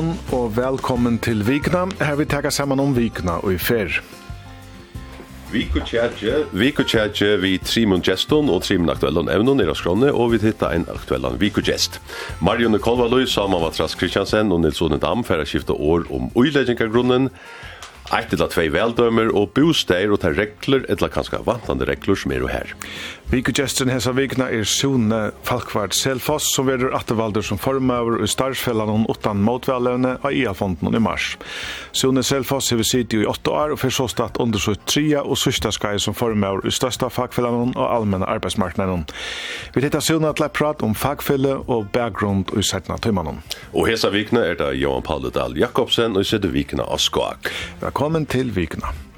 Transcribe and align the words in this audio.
morgon 0.00 0.18
og 0.32 0.56
velkommen 0.56 1.18
til 1.18 1.42
Vikna. 1.44 1.84
Her 2.00 2.16
vi 2.16 2.24
tega 2.24 2.50
saman 2.50 2.80
om 2.80 2.94
Vikna 2.96 3.40
og 3.44 3.52
i 3.52 3.58
fer. 3.58 4.00
Vikutjadje, 5.50 7.30
vi 7.42 7.58
trimon 7.58 8.02
geston 8.06 8.48
og 8.48 8.62
trimon 8.62 8.92
aktuellan 8.92 9.28
evnon 9.28 9.60
av 9.60 9.74
skronne, 9.74 10.12
og 10.12 10.32
vi 10.32 10.38
hitta 10.44 10.70
en 10.72 10.86
aktuellan 10.88 11.40
viku 11.40 11.60
gest. 11.60 11.98
Marion 12.40 12.78
Kolvaløy, 12.78 13.26
Sama 13.26 13.58
Vatras 13.58 13.96
Kristiansen 13.98 14.52
og 14.52 14.62
Nils 14.62 14.80
Odne 14.80 15.00
Dam 15.02 15.24
færa 15.26 15.44
skifta 15.44 15.74
år 15.74 16.06
om 16.10 16.30
uileggingargrunnen, 16.34 17.28
Eitt 18.10 18.32
eller 18.34 18.48
tvei 18.50 18.66
veldømer 18.74 19.28
og 19.38 19.52
bosteir 19.54 20.10
og 20.10 20.18
ta 20.24 20.32
regler, 20.34 20.82
eller 20.90 21.10
kanskje 21.14 21.38
vantande 21.46 21.86
regler 21.86 22.18
som 22.18 22.32
er 22.34 22.42
jo 22.42 22.48
her. 22.50 22.72
Vikugesten 23.30 23.86
hesa 23.92 24.10
vikna 24.10 24.48
er 24.50 24.64
Sune 24.66 25.20
Falkvart 25.46 25.94
Selfoss, 25.94 26.48
som 26.50 26.66
verður 26.66 26.96
attervaldur 26.98 27.44
som 27.46 27.60
formøver 27.62 28.24
i 28.24 28.26
starfsfellan 28.26 28.90
og 28.90 29.12
åttan 29.12 29.44
motvellevne 29.46 30.16
av 30.18 30.34
IA-fonden 30.34 30.98
i 30.98 31.02
mars. 31.04 31.36
Sune 31.94 32.24
Selfoss 32.26 32.72
hever 32.74 32.88
siti 32.88 33.20
i 33.22 33.28
åtta 33.30 33.54
år 33.54 33.76
og 33.76 33.78
fyrir 33.84 33.94
så 33.94 34.08
statt 34.10 34.40
undersøkt 34.42 34.82
tria 34.90 35.22
og 35.22 35.38
sørsta 35.38 35.70
skai 35.70 35.94
som 36.02 36.16
formøver 36.18 36.66
i 36.66 36.74
størsta 36.74 37.06
fagfellan 37.14 37.76
og 37.76 37.86
allmenna 37.86 38.26
arbeidsmarknaden. 38.34 39.06
Vi 39.76 39.84
tittar 39.86 40.02
Sune 40.02 40.34
at 40.34 40.42
leir 40.42 40.50
prat 40.50 40.82
om 40.82 40.98
fagfelle 40.98 41.60
og 41.70 41.86
bakgrund 41.94 42.50
i 42.58 42.66
setna 42.66 42.98
tøymannen. 42.98 43.38
Og 43.70 43.86
hesa 43.86 44.10
vikna 44.10 44.42
er 44.50 44.58
det 44.58 44.72
Johan 44.82 45.06
Palle 45.06 45.30
Dahl 45.30 45.54
Jakobsen 45.54 46.18
og 46.18 46.26
i 46.26 46.32
sættu 46.32 46.50
vikna 46.50 46.90
av 46.90 46.98
Skak. 46.98 47.54
Velkommen 47.78 47.99
velkommen 48.00 48.24
til 48.26 48.48
Vikna. 48.56 49.09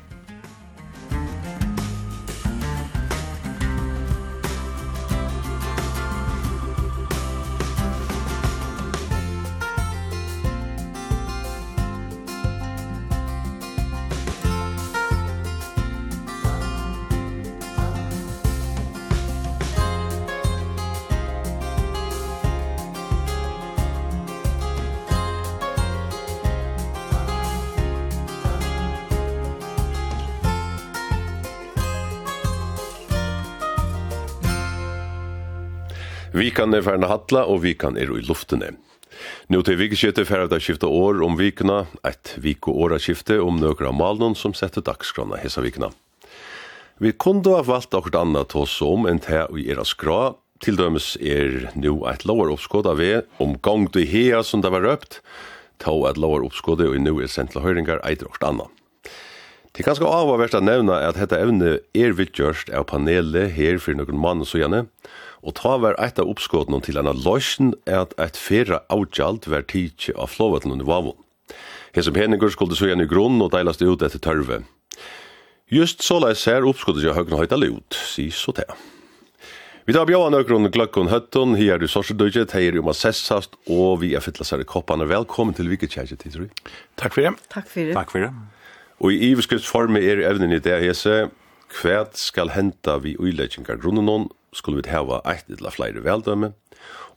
Vikan 36.73 36.81
er 36.81 36.87
færna 36.89 37.09
hatla, 37.11 37.41
og 37.53 37.59
vikan 37.67 37.99
er 38.01 38.09
i 38.09 38.23
luftene. 38.25 38.71
Nå 39.53 39.59
til 39.61 39.77
vikeskiftet 39.77 40.25
færre 40.25 40.49
da 40.49 40.57
skiftet 40.57 40.89
år 40.89 41.19
om 41.21 41.35
vikene, 41.37 41.83
et 42.09 42.33
vik 42.41 42.65
og 42.65 42.79
åra 42.87 42.97
skifte 42.97 43.37
om 43.45 43.59
nøkra 43.61 43.91
av 43.91 43.99
malen 43.99 44.33
som 44.33 44.55
setter 44.57 44.81
dagskrona 44.81 45.37
hessa 45.43 45.61
vikene. 45.61 45.91
Vi 46.97 47.13
kunne 47.13 47.53
ha 47.53 47.61
valgt 47.67 47.93
akkurat 47.93 48.23
annet 48.23 48.49
til 48.55 48.63
oss 48.65 48.79
om 48.81 49.05
enn 49.05 49.21
til 49.21 49.53
vi 49.53 49.67
er 49.69 49.85
skra, 49.85 50.33
til 50.65 50.81
dømes 50.81 51.19
er 51.21 51.69
nå 51.77 51.99
et 52.09 52.25
lovar 52.25 52.55
oppskåd 52.55 52.89
av 52.89 53.03
vi, 53.03 53.19
om 53.37 53.59
gang 53.61 53.85
du 53.93 54.01
hea 54.01 54.41
som 54.41 54.65
det 54.65 54.73
var 54.73 54.87
røpt, 54.87 55.21
ta 55.77 55.93
et 56.09 56.17
lovar 56.17 56.47
oppskåd 56.47 56.87
og 56.87 56.97
nå 57.05 57.19
er 57.21 57.29
sendt 57.29 57.53
til 57.53 57.67
høyringar 57.67 58.01
eitir 58.01 58.33
akkurat 58.33 58.49
annet. 58.55 58.79
Det 59.73 59.85
er 59.85 59.97
skal 59.97 60.13
avhverst 60.25 60.57
å 60.57 60.65
nevne 60.65 60.97
at 61.05 61.21
dette 61.21 61.37
evne 61.37 61.79
er 61.97 62.17
vidtgjørst 62.17 62.73
av 62.73 62.89
panelet 62.89 63.53
her 63.59 63.77
for 63.81 63.97
noen 63.97 64.19
mann 64.21 64.45
og 64.45 64.49
Og 65.43 65.57
ta 65.59 65.75
var 65.83 65.99
eit 65.99 66.21
av 66.23 66.31
oppskåten 66.31 66.79
til 66.87 67.01
anna 67.01 67.15
løysen 67.19 67.75
er 67.83 68.05
at 68.05 68.15
eit 68.23 68.39
fyrre 68.39 68.85
avgjalt 68.95 69.49
var 69.51 69.67
tidsi 69.67 70.15
av 70.15 70.31
flåvetlen 70.31 70.77
under 70.77 70.87
vavun. 70.87 71.19
Hes 71.93 72.07
som 72.07 72.15
peningur 72.15 72.53
skulle 72.55 72.79
søgja 72.79 72.97
i 72.97 73.11
grunn 73.11 73.43
og 73.43 73.51
deilast 73.53 73.83
ut 73.83 74.03
etter 74.07 74.23
tørve. 74.23 74.63
Just 75.73 76.05
så 76.05 76.21
lai 76.23 76.35
ser 76.39 76.67
oppskåten 76.69 77.03
seg 77.03 77.17
høyne 77.17 77.41
høyta 77.41 77.59
ut, 77.59 77.97
si 77.97 78.31
så 78.31 78.55
til. 78.57 78.71
Vi 79.83 79.95
tar 79.97 80.07
bjóan 80.07 80.31
nøkron 80.31 80.71
gløkkon 80.71 81.11
høtton, 81.11 81.57
hi 81.59 81.67
er 81.75 81.81
du 81.83 81.89
sorsedøyget, 81.91 82.53
hei 82.55 82.69
er 82.69 82.77
jo 82.79 82.85
ma 82.87 82.95
sessast, 82.95 83.57
og 83.67 83.99
vi 84.05 84.13
er 84.15 84.23
fytla 84.23 84.47
sær 84.47 84.63
i 84.63 84.67
koppane. 84.69 85.09
Velkommen 85.11 85.57
til 85.59 85.67
Viketjækje, 85.73 86.21
Tidru. 86.21 86.47
Takk 87.01 87.17
for 87.17 87.27
det. 87.27 87.33
Takk 87.51 87.67
for 87.67 87.89
det. 87.89 87.97
Takk 87.97 88.15
for 88.15 88.23
det. 88.23 88.31
Og 89.03 89.11
i 89.11 89.33
iverskriftsforme 89.33 89.99
er 89.99 90.23
evnen 90.29 90.55
i 90.55 90.61
det 90.63 90.79
hese, 90.85 91.33
kvært 91.73 92.15
skal 92.21 92.55
henta 92.55 93.01
vi 93.03 93.17
uileggingar 93.19 93.81
grunnen 93.83 94.07
skulle 94.53 94.83
vi 94.83 94.93
hava 94.93 95.21
eitt 95.29 95.51
eller 95.51 95.75
flere 95.75 96.05
veldømme, 96.05 96.53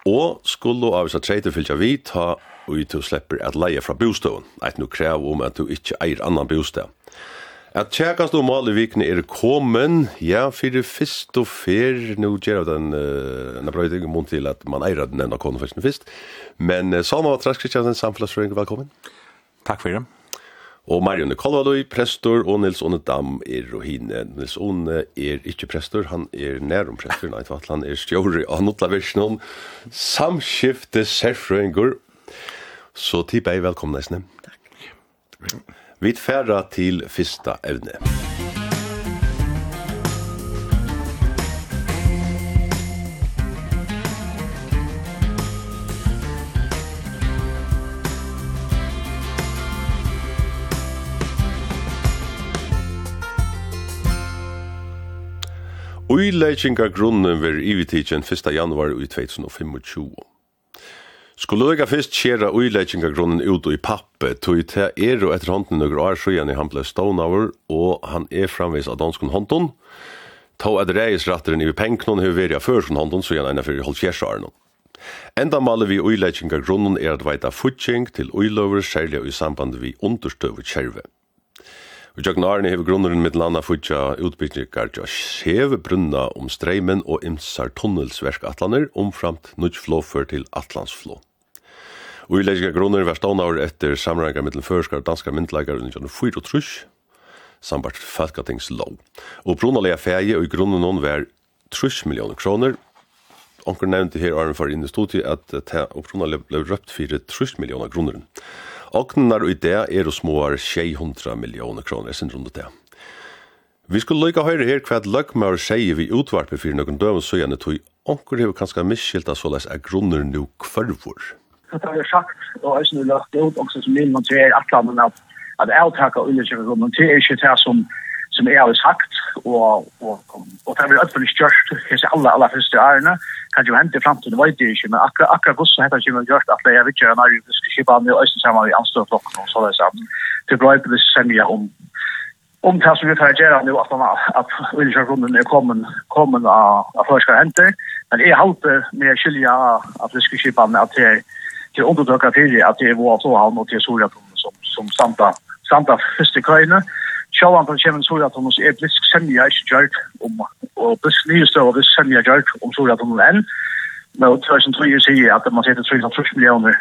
og 0.05 0.41
skulle 0.45 0.91
av 0.93 1.09
disse 1.09 1.21
treite 1.23 1.53
fylgja 1.53 1.77
vi 1.79 1.95
ta 1.97 2.35
og 2.65 2.81
du 2.89 3.01
slipper 3.03 3.41
at 3.45 3.57
leie 3.57 3.81
fra 3.83 3.93
bostøven, 3.97 4.45
eit 4.65 4.79
no 4.81 4.87
krev 4.89 5.25
om 5.29 5.43
at 5.45 5.57
du 5.59 5.69
ikkje 5.69 5.97
eier 6.01 6.23
annan 6.25 6.49
bostøv. 6.49 6.89
At 7.75 7.91
tjekast 7.91 8.33
og 8.37 8.45
mal 8.47 8.69
i 8.71 8.73
vikene 8.77 9.03
er 9.03 9.19
kommen, 9.27 10.05
ja, 10.23 10.45
fyrir 10.55 10.85
fyrst 10.87 11.35
og 11.35 11.49
fyr, 11.51 12.15
nu 12.15 12.37
gjer 12.39 12.61
av 12.61 12.69
den, 12.69 12.93
uh, 12.95 13.59
na 13.59 13.73
brøy 13.75 13.91
mot 14.07 14.29
til 14.31 14.47
at 14.47 14.63
man 14.71 14.85
eier 14.87 15.03
den 15.11 15.25
enda 15.25 15.37
konen 15.41 15.59
fyrst, 15.59 15.75
men 15.75 15.83
fyrst, 15.83 16.07
men 16.57 16.95
uh, 16.95 17.03
Salma 17.03 17.35
Trask 17.35 17.65
Kristiansen, 17.65 17.97
samfunnsføring, 17.99 18.55
velkommen. 18.55 18.87
Takk 19.67 19.83
fyrir. 19.83 20.07
Og 20.85 21.01
Marion 21.01 21.33
Kolvaløy, 21.33 21.81
prestor, 21.89 22.43
og 22.45 22.59
Nils 22.61 22.83
Åne 22.85 22.99
Dam 23.01 23.39
er 23.49 23.71
og 23.73 23.85
hine. 23.87 24.21
Nils 24.35 24.53
Åne 24.61 25.01
er 25.17 25.41
ikke 25.49 25.69
prestor, 25.71 26.05
han 26.11 26.27
er 26.33 26.59
nærum 26.61 26.99
prestor, 27.01 27.31
nei, 27.33 27.41
for 27.47 27.63
han 27.71 27.85
er 27.87 27.97
stjåri 27.97 28.45
av 28.45 28.61
Notla 28.65 28.91
Versjonen, 28.93 29.39
samskifte 29.89 31.05
Serfrøyngur. 31.09 31.97
Så 32.93 33.25
tippa 33.27 33.55
er 33.57 33.65
velkomna, 33.65 34.03
Isne. 34.05 34.21
Takk. 34.45 34.85
Vi 36.05 36.13
tfæra 36.13 36.61
til 36.71 37.01
fyrsta 37.09 37.57
evne. 37.65 37.97
Takk. 37.97 38.24
Uilegginga 56.15 56.87
grunnen 56.95 57.41
ver 57.41 57.57
ivitidjen 57.59 58.21
1. 58.23 58.51
januar 58.53 58.93
i 59.03 59.07
2025. 59.07 60.13
Skulle 61.35 61.65
lukka 61.67 61.87
fyrst 61.91 62.13
kjera 62.15 62.53
uilegginga 62.55 63.09
grunnen 63.11 63.41
ut 63.43 63.67
i 63.67 63.75
pappe, 63.75 64.29
tog 64.39 64.61
til 64.71 64.93
er 64.95 65.25
og 65.27 65.33
etter 65.35 65.51
hånden 65.51 65.81
nøkker 65.83 65.99
år 65.99 66.15
sjøen 66.21 66.53
i 66.53 66.55
han 66.55 66.71
ble 66.71 66.85
stånavur, 66.87 67.49
og 67.67 68.07
han 68.07 68.29
er 68.31 68.47
framvis 68.47 68.87
av 68.87 69.01
danskun 69.01 69.33
hånden, 69.33 69.73
tog 70.55 70.79
at 70.85 70.93
reisratteren 70.95 71.65
i 71.65 71.67
pengnån 71.75 72.23
hever 72.23 72.39
veri 72.39 72.55
av 72.55 72.63
førskun 72.63 73.01
hånden, 73.01 73.19
så 73.19 73.35
gjerne 73.35 73.51
enn 73.51 73.67
fyrir 73.67 73.83
holdt 73.83 73.99
kjersjaren. 74.05 74.47
Enda 75.35 75.59
maler 75.59 75.91
vi 75.91 75.99
uilegginga 75.99 76.61
grunnen 76.63 76.95
er 76.95 77.17
at 77.17 77.27
veita 77.27 77.51
futsing 77.51 78.07
til 78.15 78.31
uilover, 78.31 78.79
særlig 78.79 79.25
i 79.27 79.35
samband 79.35 79.75
vi 79.83 79.97
understøver 79.99 80.63
kjerve. 80.63 81.03
Og 82.15 82.23
Jøgnarni 82.23 82.69
hever 82.71 82.87
grunneren 82.87 83.19
mitt 83.19 83.35
landa 83.35 83.59
futja 83.59 84.13
utbyggningar 84.23 84.93
til 84.95 85.03
å 85.03 85.09
skjeve 85.11 85.75
brunna 85.83 86.29
om 86.39 86.47
streimen 86.47 87.01
og 87.03 87.25
imsar 87.27 87.73
tunnelsverk 87.75 88.45
atlaner 88.47 88.87
omframt 88.95 89.51
nudj 89.59 89.81
flåfør 89.83 90.29
til 90.31 90.45
atlansflå. 90.55 91.17
Og 92.31 92.39
i 92.39 92.45
leisga 92.45 92.71
grunner 92.73 93.03
var 93.03 93.19
stånaur 93.19 93.59
etter 93.59 93.97
samrangar 93.99 94.47
mittel 94.47 94.63
førskar 94.63 95.03
og 95.03 95.09
danskar 95.09 95.35
myndleikar 95.35 95.81
under 95.81 95.91
Jan 95.91 96.07
Fyr 96.07 96.39
og 96.39 96.47
Trush, 96.47 96.85
sambart 97.59 97.99
Falkatings 97.99 98.71
lov. 98.71 98.95
Og 99.43 99.59
brunalega 99.59 99.99
feie 99.99 100.39
og 100.39 100.47
i 100.47 100.51
grunnen 100.55 100.87
hon 100.87 101.03
var 101.03 101.27
Trush 101.75 102.07
millioner 102.07 102.39
kroner, 102.39 102.79
Onker 103.65 103.89
nevnte 103.89 104.21
her 104.21 104.35
Arne 104.37 104.53
for 104.53 104.69
inn 104.69 104.85
i 104.85 104.89
til 104.93 105.23
at 105.25 105.49
det 105.49 105.87
opprunnet 105.97 106.43
ble 106.45 106.61
røpt 106.61 106.91
fyrir 106.93 107.23
trusk 107.25 107.57
millioner 107.57 107.89
kroner. 107.89 108.21
Ognar 108.95 109.43
og 109.43 109.59
det 109.59 109.75
er 109.75 110.07
og 110.07 110.13
småar 110.15 110.55
600 110.55 111.35
millioner 111.35 111.83
kroner, 111.83 112.13
jeg 112.13 112.15
synes 112.21 112.35
rundt 112.35 112.55
det. 112.55 112.65
Vi 113.91 113.99
skulle 113.99 114.29
lykka 114.29 114.45
høyre 114.47 114.65
her 114.65 114.79
hva 114.87 115.01
løgmaur 115.03 115.59
sier 115.61 115.97
vi 115.99 116.07
utvarpet 116.09 116.61
for 116.63 116.73
noen 116.73 116.97
døven 117.01 117.21
så 117.21 117.41
gjerne 117.41 117.59
tog 117.59 117.83
Onker 118.05 118.37
hefur 118.37 118.53
kanskje 118.53 118.85
miskilt 118.85 119.29
av 119.29 119.37
såleis 119.39 119.65
er 119.65 119.81
grunner 119.81 120.21
nu 120.23 120.45
kvarvor. 120.61 121.31
Det 121.73 121.81
har 121.83 121.95
jeg 121.97 122.07
sagt, 122.11 122.37
og 122.61 122.77
jeg 122.77 123.01
har 123.01 123.07
lagt 123.09 123.35
ut, 123.35 123.57
også 123.57 123.81
som 123.81 123.95
min 123.97 124.13
monterer 124.13 124.53
at 124.53 124.69
landet 124.71 125.01
at 125.01 125.23
at 125.63 125.69
avtaka 125.71 126.19
undersøkere, 126.19 126.75
men 126.75 126.91
det 126.95 127.05
er 127.07 127.19
ikke 127.21 127.39
det 127.43 127.55
som 127.63 127.85
som 128.35 128.47
jeg 128.47 128.59
har 128.59 128.73
sagt, 128.85 129.11
og, 129.45 129.87
og, 130.05 130.15
og 130.65 130.71
det 130.71 130.81
har 130.81 130.91
vært 130.91 131.05
ødvendig 131.05 131.31
størst, 131.35 131.67
jeg 131.91 131.99
ser 131.99 132.13
alle, 132.15 132.33
alle 132.35 132.49
første 132.55 132.77
ærene, 132.89 133.13
kan 133.55 133.67
jo 133.69 133.77
hente 133.79 134.03
frem 134.05 134.17
til 134.19 134.31
det 134.31 134.39
vet 134.41 134.61
jeg 134.61 134.75
ikke, 134.75 134.91
men 134.91 134.99
akkurat, 135.07 135.31
akkurat 135.35 135.57
hvordan 135.59 135.83
heter 135.83 135.97
det 135.97 136.03
ikke 136.03 136.15
mye 136.17 136.29
gjort, 136.31 136.53
at 136.53 136.67
jeg 136.75 136.85
vet 136.85 136.93
ikke, 136.93 137.15
når 137.19 137.33
vi 137.33 137.57
skal 137.59 137.73
kjøpe 137.75 137.95
an, 137.95 138.09
i 138.09 138.17
Øysten 138.21 138.41
sammen 138.43 138.61
med 138.65 138.77
anstående 138.79 139.09
flokken, 139.11 139.41
og 139.41 139.47
så 139.51 139.57
det 139.65 139.73
sånn, 139.79 140.07
Det 140.45 140.53
er 140.53 140.61
bra 140.61 140.73
ikke 140.75 140.93
det 140.93 141.01
semje 141.15 141.43
om, 141.55 141.61
om 142.69 142.75
det 142.83 142.93
som 142.97 143.09
vi 143.09 143.15
tar 143.19 143.37
gjøre 143.39 143.63
nå, 143.65 143.73
at, 143.81 143.93
at 144.41 144.49
Ullsjøkronen 144.79 145.39
er 145.39 145.47
kommet, 145.53 145.87
kommet 146.15 146.45
av, 146.57 146.91
av 146.99 147.07
forskere 147.09 147.39
henter, 147.41 147.71
men 148.11 148.21
jeg 148.25 148.41
halte 148.43 148.75
med 148.99 149.17
skylja 149.21 149.55
at 150.03 150.11
vi 150.13 150.21
skal 150.27 150.43
kjøpe 150.43 150.67
an, 150.67 150.77
at 150.83 150.93
det 150.97 151.07
er 151.11 151.17
til 151.75 151.87
undertøkker 151.89 152.31
fyrir, 152.37 152.61
at 152.67 152.77
det 152.79 152.89
er 152.89 152.99
vår 152.99 153.17
avtåhavn 153.17 153.57
og 153.61 153.67
til 153.69 153.81
Soratron 153.83 154.39
som, 154.41 154.53
som 154.75 154.91
samta, 154.99 155.31
samta 155.69 155.97
første 156.17 156.41
køyene, 156.41 156.79
Sjåland 157.37 157.69
han 157.69 157.81
kommer 157.83 158.03
så 158.07 158.15
at 158.27 158.37
han 158.37 158.47
er 158.67 158.77
blisk 158.79 159.01
semja 159.11 159.45
ikke 159.51 159.69
gjørt 159.71 159.95
om, 160.25 160.43
og 160.81 160.99
blisk 161.03 161.21
nye 161.31 161.47
støv 161.51 161.69
og 161.69 161.75
blisk 161.77 161.91
semja 161.97 162.23
gjørt 162.27 162.49
om 162.63 162.73
så 162.75 162.87
at 162.93 163.03
han 163.03 163.19
er 163.19 163.31
enn. 163.31 163.45
Men 164.19 164.35
det 164.39 164.51
er 164.55 164.63
som 164.63 164.73
tror 164.73 164.87
jeg 164.87 165.03
sier 165.03 165.33
at 165.35 165.47
man 165.51 165.63
sier 165.65 165.75
til 165.75 165.87
3,3 165.89 166.37
millioner 166.37 166.75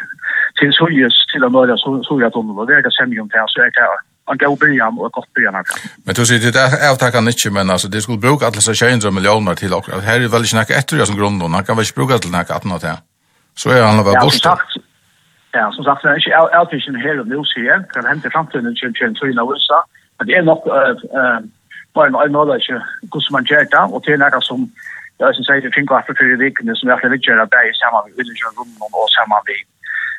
til 0.60 0.70
Sojus 0.76 1.16
til 1.32 1.46
å 1.46 1.50
møte 1.50 1.76
Sojatun, 1.82 2.52
og 2.54 2.68
det 2.68 2.76
er 2.78 2.84
det 2.86 2.94
semja 2.94 3.22
om 3.24 3.30
det, 3.32 3.46
så 3.50 3.64
er 3.64 3.72
det 3.74 3.88
en 4.30 4.38
god 4.42 4.58
byrjan 4.62 4.98
og 5.00 5.06
et 5.08 5.16
godt 5.16 5.30
byrjan. 5.36 5.58
Men 6.06 6.16
du 6.16 6.22
sier, 6.28 6.38
det 6.44 6.62
er 6.62 6.86
avtakene 6.90 7.34
ikke, 7.34 7.50
men 7.56 7.74
altså, 7.74 7.90
det 7.94 8.02
skulle 8.04 8.22
bruke 8.26 8.46
alle 8.46 8.60
disse 8.60 8.74
200 8.84 9.10
millioner 9.18 9.58
til 9.58 9.74
dere. 9.74 10.00
Her 10.06 10.22
er 10.22 10.30
vel 10.34 10.46
ikke 10.46 10.60
noe 10.60 10.78
etter 10.78 11.04
som 11.10 11.18
grunn, 11.18 11.42
han 11.42 11.66
kan 11.66 11.76
vel 11.76 11.86
ikke 11.88 12.00
bruke 12.00 12.20
til 12.22 12.32
nekka 12.36 12.60
18 12.62 12.76
og 12.76 12.80
til. 12.86 13.02
Så 13.58 13.74
er 13.74 13.82
han 13.82 14.04
vel 14.06 14.20
bort. 14.22 14.78
Ja, 15.54 15.68
som 15.74 15.84
sagt, 15.86 16.02
det 16.02 16.10
er 16.10 16.18
ikke 16.18 16.38
avtakkan 16.60 16.96
her 16.98 17.20
og 17.22 17.28
nå 17.30 17.44
sier, 17.50 17.66
jeg. 17.70 17.82
kan 17.94 18.08
hente 18.10 18.30
fremtiden 18.34 18.74
til 18.78 18.94
23 18.94 19.38
av 19.38 19.50
USA, 19.50 19.78
at 20.20 20.26
det 20.26 20.36
er 20.36 20.48
nok 20.50 20.62
bare 21.94 22.08
en 22.08 22.20
øyne 22.22 22.40
eller 22.42 22.60
ikke 22.60 22.80
hvordan 23.10 23.34
man 23.36 23.48
gjør 23.50 23.64
det, 23.74 23.84
og 23.94 24.04
til 24.04 24.18
nære 24.18 24.42
som 24.42 24.60
jeg 25.20 25.34
synes 25.34 25.48
jeg 25.48 25.74
finner 25.74 25.92
hvert 25.94 26.08
for 26.08 26.18
fire 26.20 26.36
vikene 26.44 26.74
som 26.76 26.88
jeg 26.88 26.98
har 27.02 27.12
vidt 27.12 27.26
gjør 27.26 27.44
at 27.44 27.52
det 27.54 27.60
er 27.62 27.78
sammen 27.78 28.02
med 28.04 28.18
underkjørende 28.20 28.62
og 28.98 29.08
sammen 29.16 29.38
med 29.48 29.62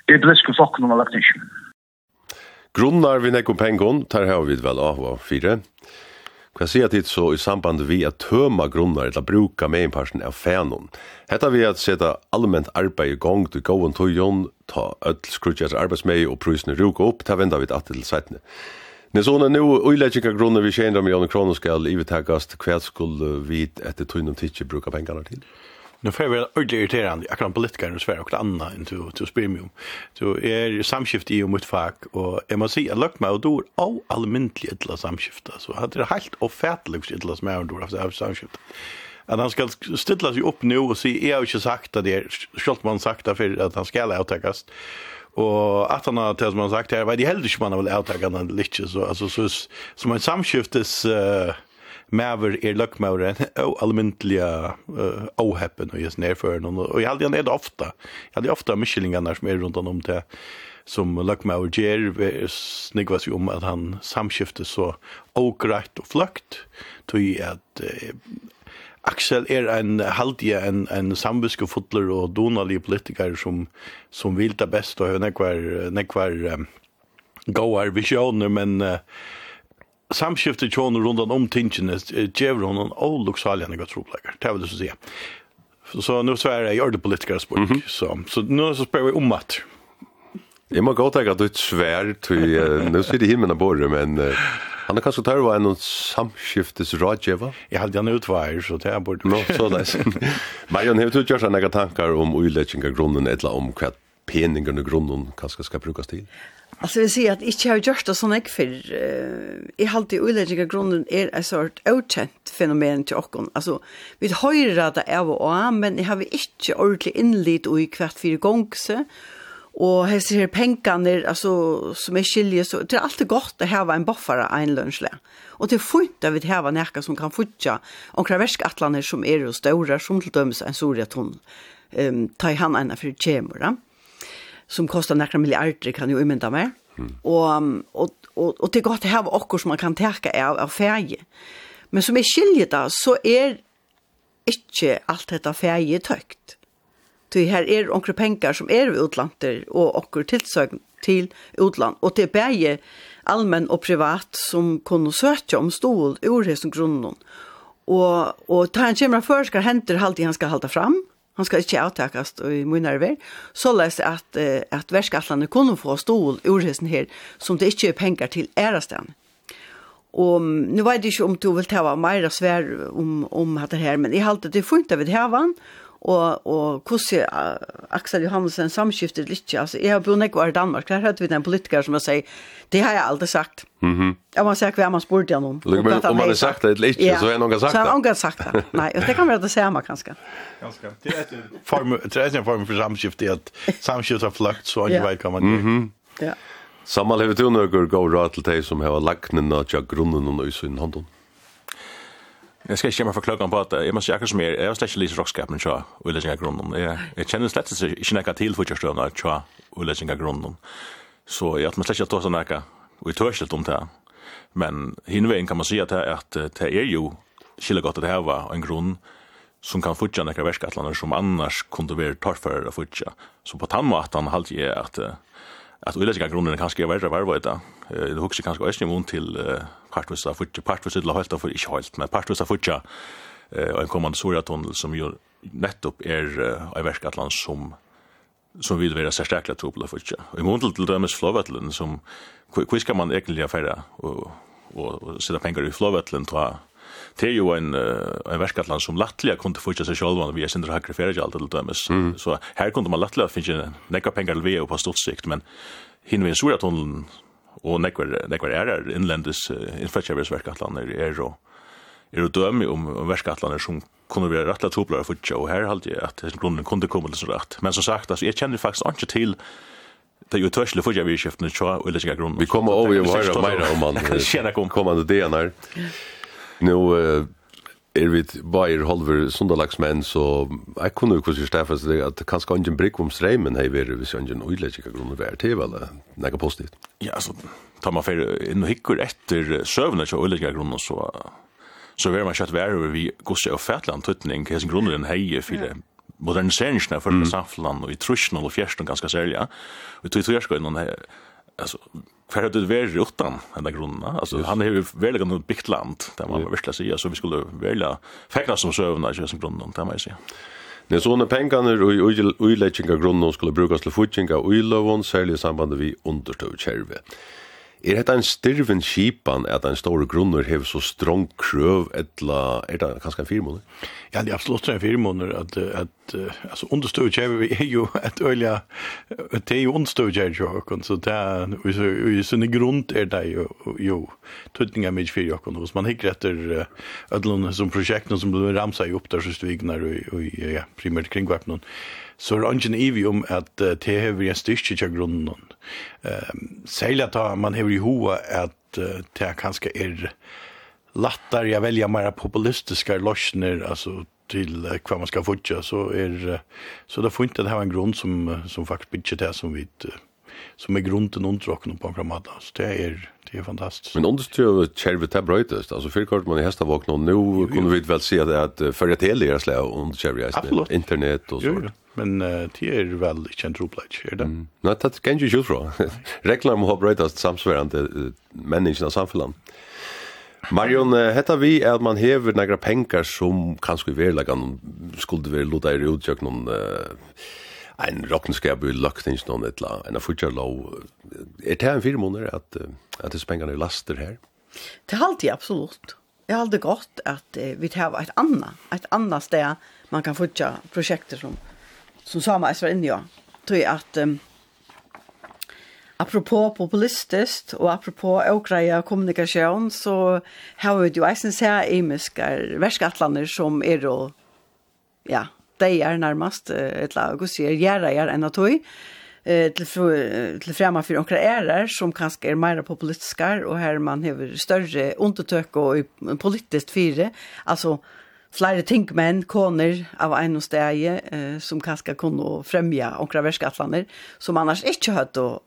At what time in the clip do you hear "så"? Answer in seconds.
7.07-7.33, 19.23-19.37, 30.13-30.37, 35.57-35.73, 48.87-49.05, 49.29-49.49, 64.65-64.93, 85.91-86.01, 86.01-86.21, 87.87-88.19, 88.27-88.41, 88.73-88.83, 98.61-98.77, 99.55-99.69, 122.63-122.79, 142.87-143.17, 163.51-163.75, 187.19-187.25, 187.71-187.77, 194.67-194.87, 205.59-205.83, 207.67-207.87, 209.15-209.41, 211.27-211.59, 223.43-223.57, 252.17-252.37, 280.03-280.47, 290.81-291.09, 291.95-292.11, 306.97-307.09, 311.01-311.15, 320.65-320.79, 330.87-330.97, 339.21-339.35, 342.17-342.39, 355.61-355.89, 356.87-357.01, 362.39-362.51, 371.41-371.47, 409.71-410.21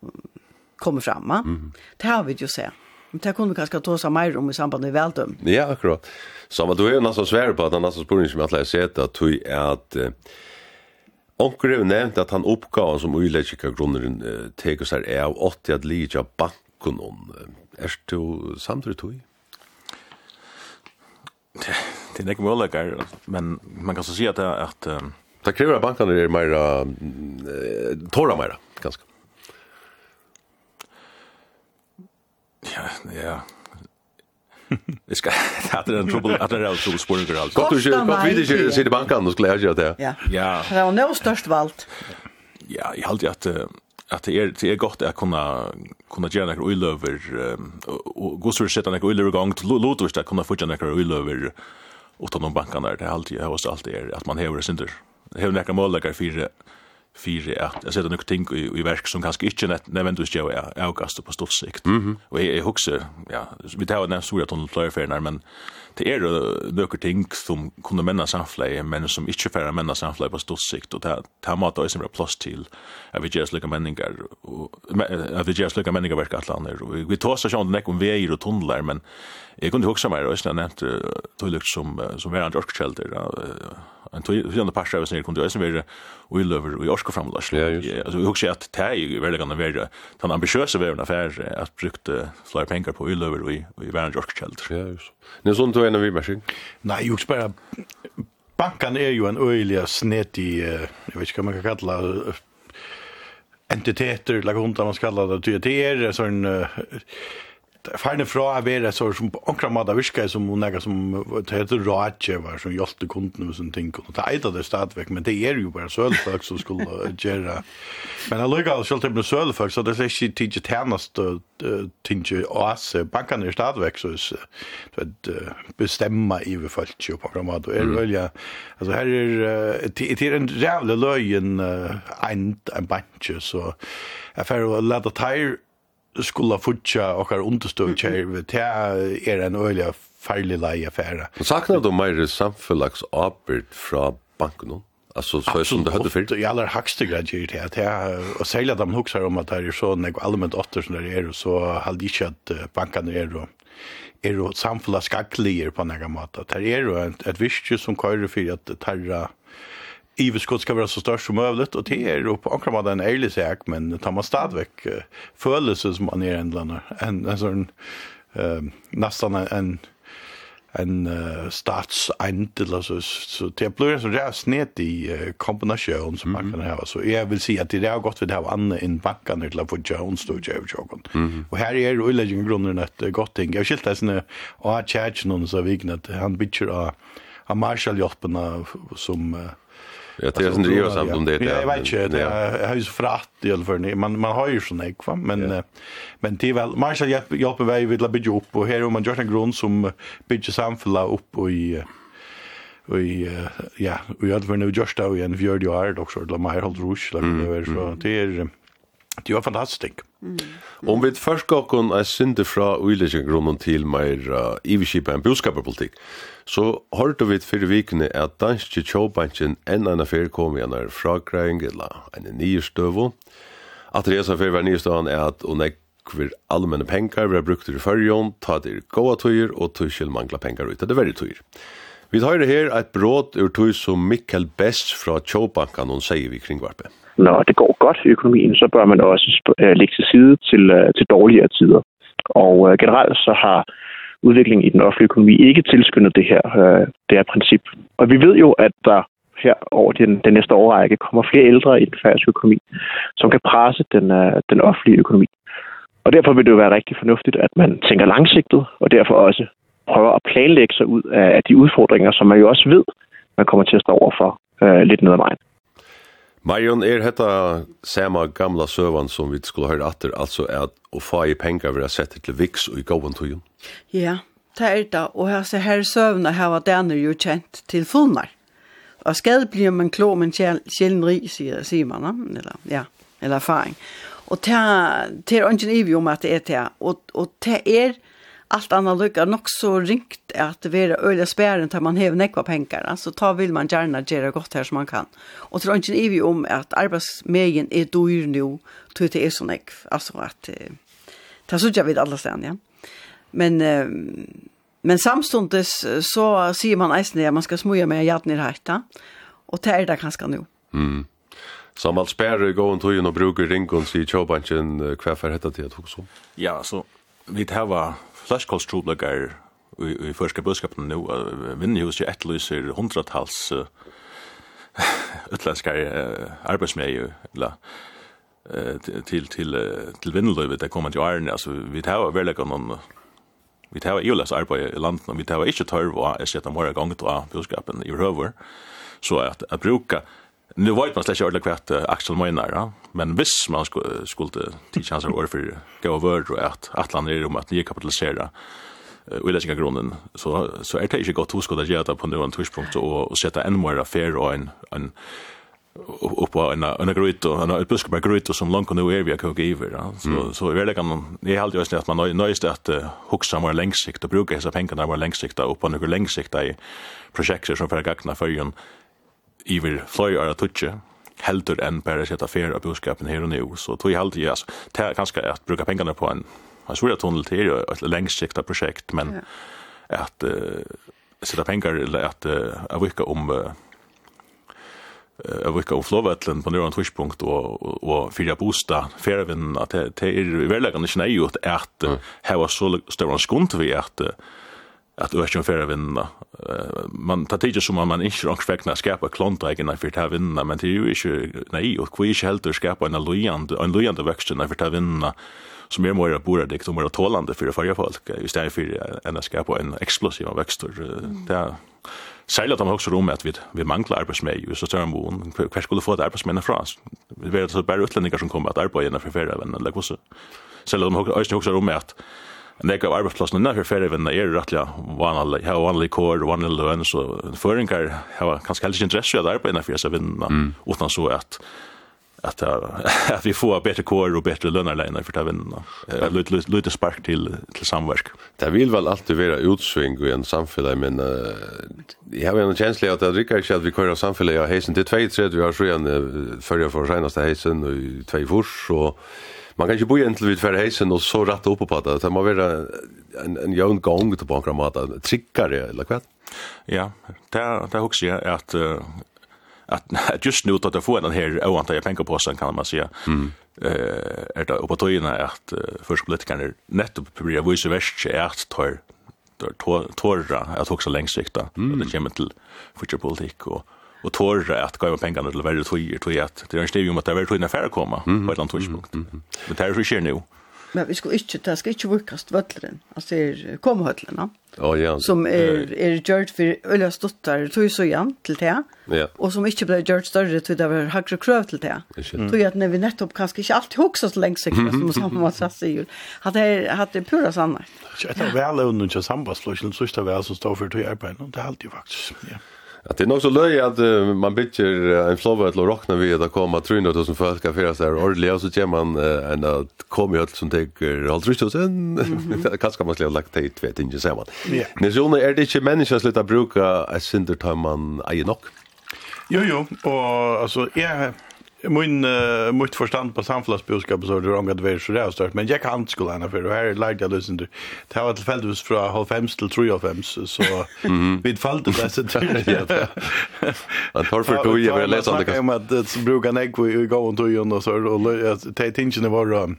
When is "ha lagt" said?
513.08-513.32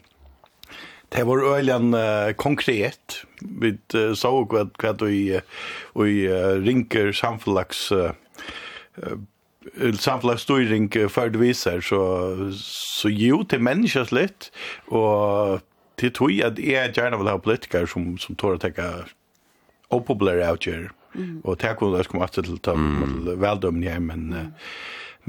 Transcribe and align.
Det 1.10 1.24
var 1.24 1.58
öligen 1.58 1.94
uh, 1.94 2.34
konkret. 2.36 3.26
Vi 3.42 3.78
uh, 3.96 4.14
såg 4.14 4.54
vad 4.54 4.70
vad 4.84 5.02
vi 5.02 5.42
vi 5.94 6.28
uh, 6.28 6.62
rinker 6.62 7.12
samfällags 7.12 7.92
uh, 7.92 8.12
samflagsstyring 10.00 11.10
för 11.10 11.30
det 11.30 11.38
visar 11.38 11.82
så 11.82 12.36
så 12.54 13.10
ju 13.10 13.44
till 13.44 13.60
människas 13.60 14.12
lätt 14.12 14.52
och 14.86 15.60
till 15.96 16.14
tog 16.14 16.42
att 16.42 16.60
är 16.60 16.94
gärna 16.98 17.18
vill 17.18 17.28
ha 17.28 17.40
politiker 17.40 17.86
som 17.86 18.18
som 18.18 18.36
tar 18.36 18.54
att 18.54 18.62
ta 18.62 18.94
opopulära 19.90 20.52
out 20.52 20.66
here 20.66 20.90
och 21.44 21.60
ta 21.60 21.74
kunde 21.74 22.04
komma 22.04 22.28
till 22.28 22.58
ta 22.58 22.76
väldom 23.36 23.80
nej 23.80 24.00
men 24.00 24.54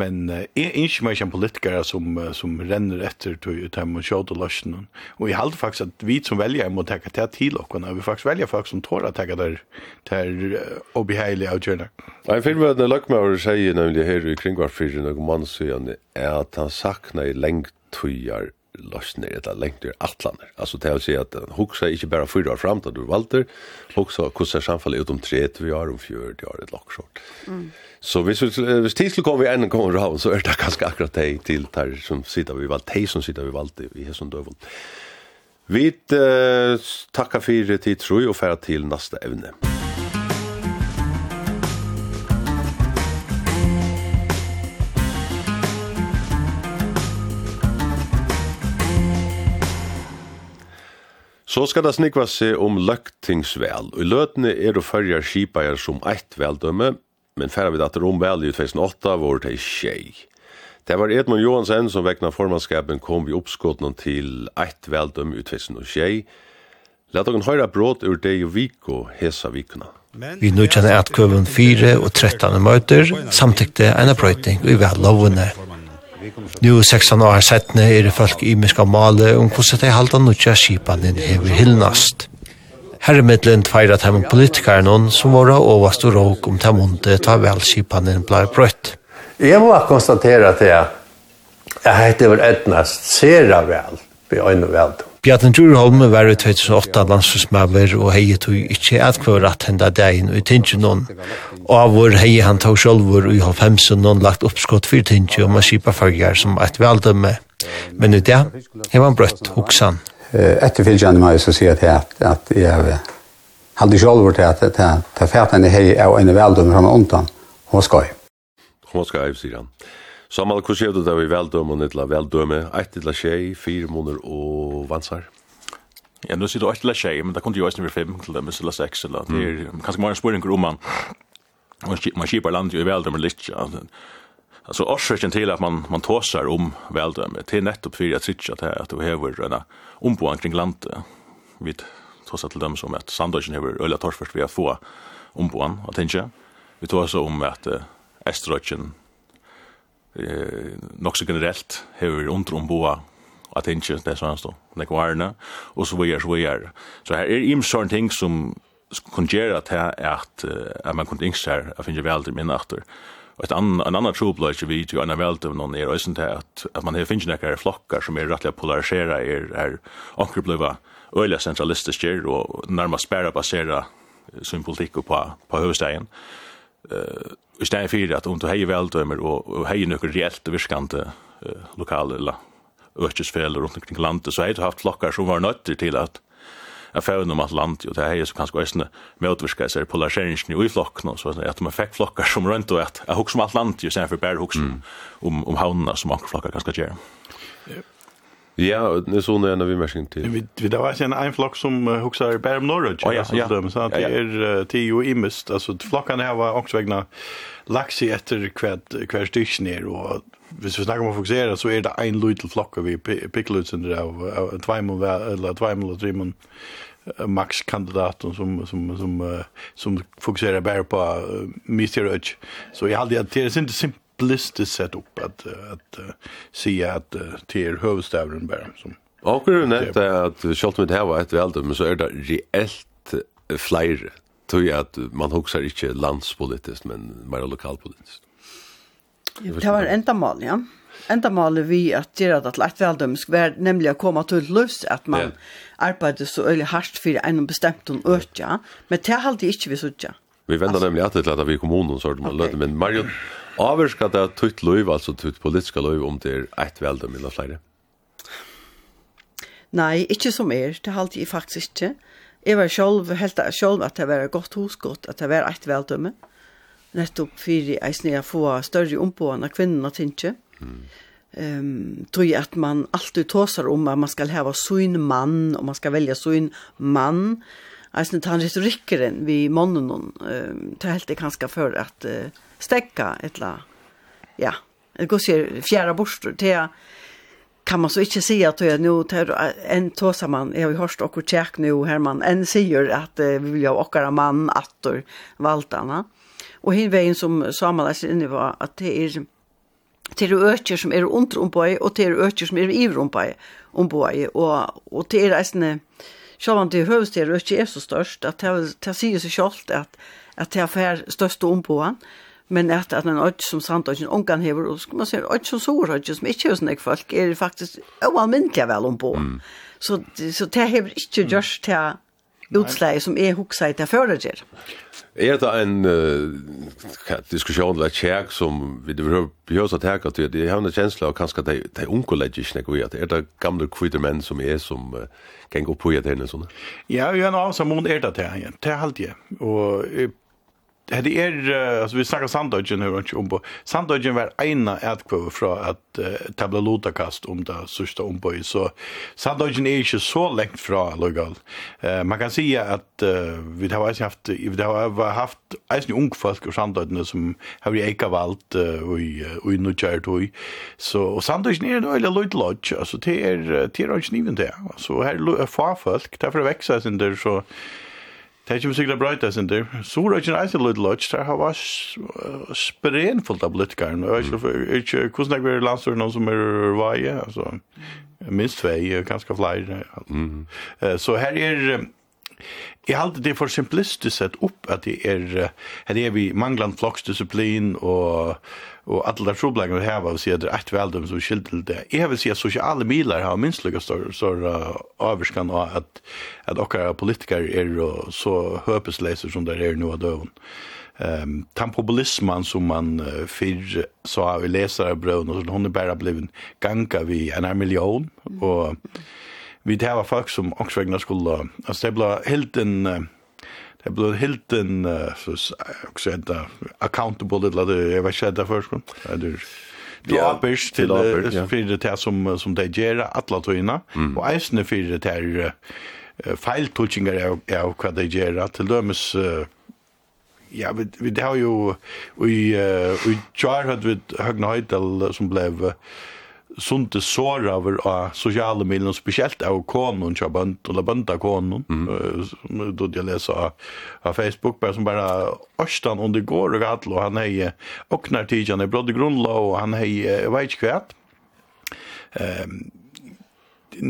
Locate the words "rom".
57.96-58.18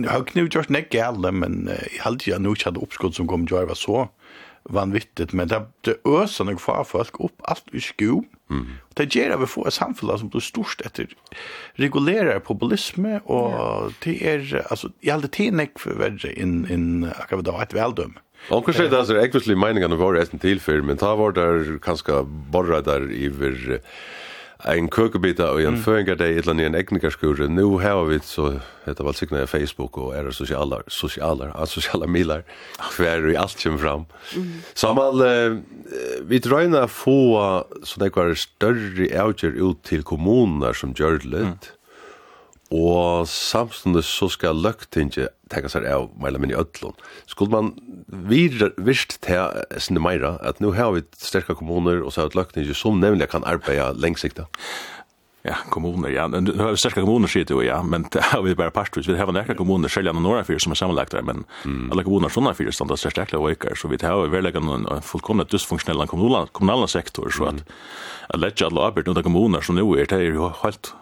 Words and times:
har 0.09 0.25
knu 0.25 0.49
just 0.53 0.69
näck 0.69 0.95
gärle 0.95 1.33
men 1.33 1.71
jag 1.97 2.05
hade 2.05 2.25
ju 2.25 2.39
nog 2.39 2.63
hade 2.65 2.81
uppskott 2.81 3.15
som 3.15 3.29
kom 3.29 3.47
ju 3.51 3.67
var 3.67 3.75
så 3.75 4.09
vanvittigt 4.63 5.33
men 5.33 5.49
det 5.49 5.97
öser 6.05 6.45
nog 6.45 6.61
för 6.61 6.85
folk 6.85 7.21
upp 7.21 7.43
allt 7.43 7.65
i 7.73 7.81
skog 7.81 8.25
Mm. 8.51 8.79
Det 8.99 9.07
gjør 9.15 9.37
vi 9.41 9.49
får 9.49 9.69
et 9.71 9.77
samfunn 9.77 10.17
som 10.19 10.31
blir 10.33 10.43
stort 10.45 10.83
etter 10.87 11.13
regulerer 11.79 12.41
populisme, 12.45 13.21
og 13.31 13.95
det 14.05 14.17
er, 14.27 14.43
altså, 14.67 14.91
i 15.07 15.13
alle 15.15 15.31
tiden 15.31 15.63
jeg 15.63 15.73
in 15.79 16.33
inn, 16.35 16.57
inn 16.67 17.13
akkurat 17.15 17.47
da, 17.47 17.61
et 17.63 17.77
veldøm. 17.77 18.19
Onkur 18.51 18.75
sier 18.75 18.89
det, 18.89 18.99
altså, 18.99 19.19
ekvislig 19.21 19.59
meningene 19.61 19.99
var 20.01 20.19
etter 20.19 20.41
tilfyr, 20.43 20.83
men 20.83 20.99
ta 20.99 21.15
var 21.15 21.37
där 21.37 21.79
kanskje 21.85 22.25
borra 22.51 22.81
der 22.83 23.07
iver 23.13 23.81
en 24.69 24.89
køkebita 24.93 25.51
og 25.55 25.63
en 25.63 25.79
mm. 25.79 25.83
føringardag, 25.85 26.31
et 26.31 26.45
eller 26.45 26.55
annet 26.55 26.67
en 26.71 26.79
eknikerskure. 26.81 27.49
Nå 27.49 27.79
har 27.81 28.05
vi 28.09 28.19
så, 28.25 28.51
heter 28.87 29.07
vel 29.07 29.17
sikkert 29.17 29.49
Facebook 29.49 29.99
og 29.99 30.13
er 30.17 30.31
sosiale, 30.37 30.83
sosiale, 30.89 31.51
sosiale 31.71 32.09
miler, 32.11 32.45
hver 32.97 33.29
i 33.31 33.37
alt 33.41 33.57
kommer 33.63 33.81
fram. 33.81 34.07
Mm. 34.37 34.53
Samal, 34.75 35.25
eh, 35.27 35.59
vi 36.29 36.43
drøyna 36.45 36.87
få 36.91 37.19
sånne 37.83 38.11
ekvar 38.11 38.35
større 38.39 39.11
avgjør 39.25 39.61
ut 39.61 39.85
til 39.89 40.05
kommuner 40.07 40.77
som 40.77 40.97
gjør 40.97 41.23
det 41.23 41.35
litt. 41.37 41.71
Mm 41.71 41.77
Og 42.71 43.27
samstundes 43.27 44.07
så 44.07 44.29
skal 44.31 44.61
løgtinget 44.63 45.33
tenka 45.51 45.71
seg 45.73 45.89
av 45.91 46.07
meila 46.23 46.39
minni 46.39 46.55
öllum. 46.55 46.95
Skulle 47.27 47.51
man 47.51 47.73
vir, 48.31 48.71
virst 48.79 49.17
til 49.27 49.59
sinne 49.83 50.03
meira, 50.03 50.37
at 50.47 50.63
nu 50.63 50.71
har 50.77 50.95
vi 50.95 51.03
sterka 51.19 51.57
kommuner 51.59 52.05
og 52.05 52.15
så 52.15 52.29
har 52.29 52.31
vi 52.55 52.75
som 52.75 53.03
nemlig 53.03 53.29
kan 53.33 53.43
arbeida 53.43 53.91
lengsikta? 53.99 54.47
Ja, 55.43 55.55
kommuner, 55.71 56.09
ja. 56.09 56.27
Nu 56.29 56.59
har 56.59 56.71
vi 56.71 56.77
starka 56.77 57.01
kommuner 57.01 57.29
sier 57.29 57.45
du, 57.49 57.63
ja, 57.65 57.83
men 57.83 58.05
det 58.13 58.21
har 58.21 58.43
vi 58.43 58.55
bare 58.55 58.71
partvis. 58.71 59.09
Vi 59.09 59.17
har 59.17 59.33
några 59.33 59.55
kommuner 59.55 59.89
sälja 59.89 60.13
några 60.13 60.45
fyra 60.45 60.59
som 60.59 60.73
er 60.73 60.77
sammenlagt 60.77 61.13
der, 61.13 61.23
men 61.23 61.45
mm. 61.65 61.93
alle 61.93 62.05
kommuner 62.05 62.29
såna 62.29 62.55
fyra 62.55 62.73
stannar 62.73 62.97
så 62.97 63.11
starka 63.11 63.39
og 63.39 63.51
ökar 63.51 63.75
så 63.75 63.89
vi 63.89 63.97
har 64.03 64.29
vi 64.29 64.41
lägga 64.41 64.61
en 64.61 65.03
fullkomligt 65.03 65.51
dysfunktionell 65.51 66.07
kommunal 66.07 66.49
kommunala 66.53 66.87
sektor 66.87 67.31
så 67.31 67.45
at 67.45 67.65
att 68.29 68.41
lägga 68.41 68.67
alla 68.67 68.87
arbeid 68.87 69.09
under 69.09 69.23
kommuner 69.23 69.61
som 69.61 69.75
nu 69.75 70.01
är 70.01 70.07
det 70.07 70.17
är 70.17 70.21
ju 70.21 70.51
helt 70.63 70.95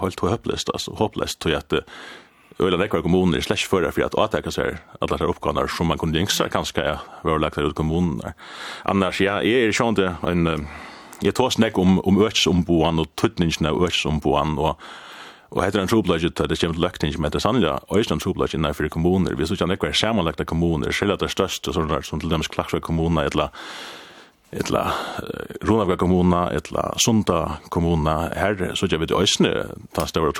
helt 0.00 0.20
hopplöst 0.20 0.70
alltså 0.70 0.90
hopplöst 0.90 1.38
tror 1.38 1.52
jag 1.52 1.58
att 1.58 2.80
ekvar 2.80 3.02
kommuner 3.02 3.40
slash 3.40 3.68
förra 3.68 3.92
för 3.92 4.02
att 4.02 4.14
attacka 4.14 4.50
så 4.50 4.60
här 4.60 4.78
alla 5.00 5.16
de 5.16 5.24
uppgångar 5.24 5.66
som 5.66 5.86
man 5.86 5.98
kunde 5.98 6.18
jinxa 6.18 6.48
kanske 6.48 6.98
var 7.22 7.38
lagt 7.38 7.58
ut 7.58 7.74
kommuner. 7.74 8.32
Annars 8.82 9.20
ja, 9.20 9.42
är 9.42 9.66
det 9.66 9.78
ju 9.80 9.88
inte 9.88 10.14
en 10.22 10.66
jeg 11.22 11.34
tar 11.36 11.50
snakk 11.54 11.78
om, 11.78 11.98
om 12.04 12.22
øksombåan 12.26 13.00
og 13.02 13.10
tøtningene 13.16 13.72
av 13.72 13.84
øksombåan 13.88 14.56
og 14.60 14.80
Og 15.50 15.62
heter 15.62 15.78
en 15.80 15.88
trobladje 15.88 16.30
til 16.34 16.48
det 16.50 16.58
kommer 16.58 16.74
til 16.74 16.82
løkning, 16.82 17.12
men 17.20 17.30
det 17.30 17.38
er 17.38 17.44
sannlig 17.44 17.68
også 17.70 18.16
en 18.16 18.62
nei 18.62 18.72
fyrir 18.74 18.90
kommuner. 18.90 19.36
Vi 19.36 19.46
synes 19.46 19.60
ikke 19.60 19.68
nekvar 19.70 19.92
samanlagte 19.94 20.44
kommuner, 20.44 20.90
selv 20.90 21.14
at 21.14 21.20
det 21.20 21.28
er 21.30 21.36
største, 21.36 21.72
sånn 21.72 21.88
der, 21.88 22.02
som 22.02 22.20
til 22.20 22.30
dømis 22.30 22.50
klagsra 22.50 22.80
kommuner, 22.80 23.28
etla, 23.30 23.52
etla 24.50 24.82
Runavga 25.62 25.96
kommunar 25.96 26.52
etla 26.52 26.90
Sunda 26.98 27.60
kommunar. 27.70 28.34
Her 28.34 28.74
så 28.74 28.90
gjør 28.90 29.04
vi 29.04 29.06
det 29.06 29.16
også, 29.16 29.52
ta 29.94 30.06
større 30.10 30.34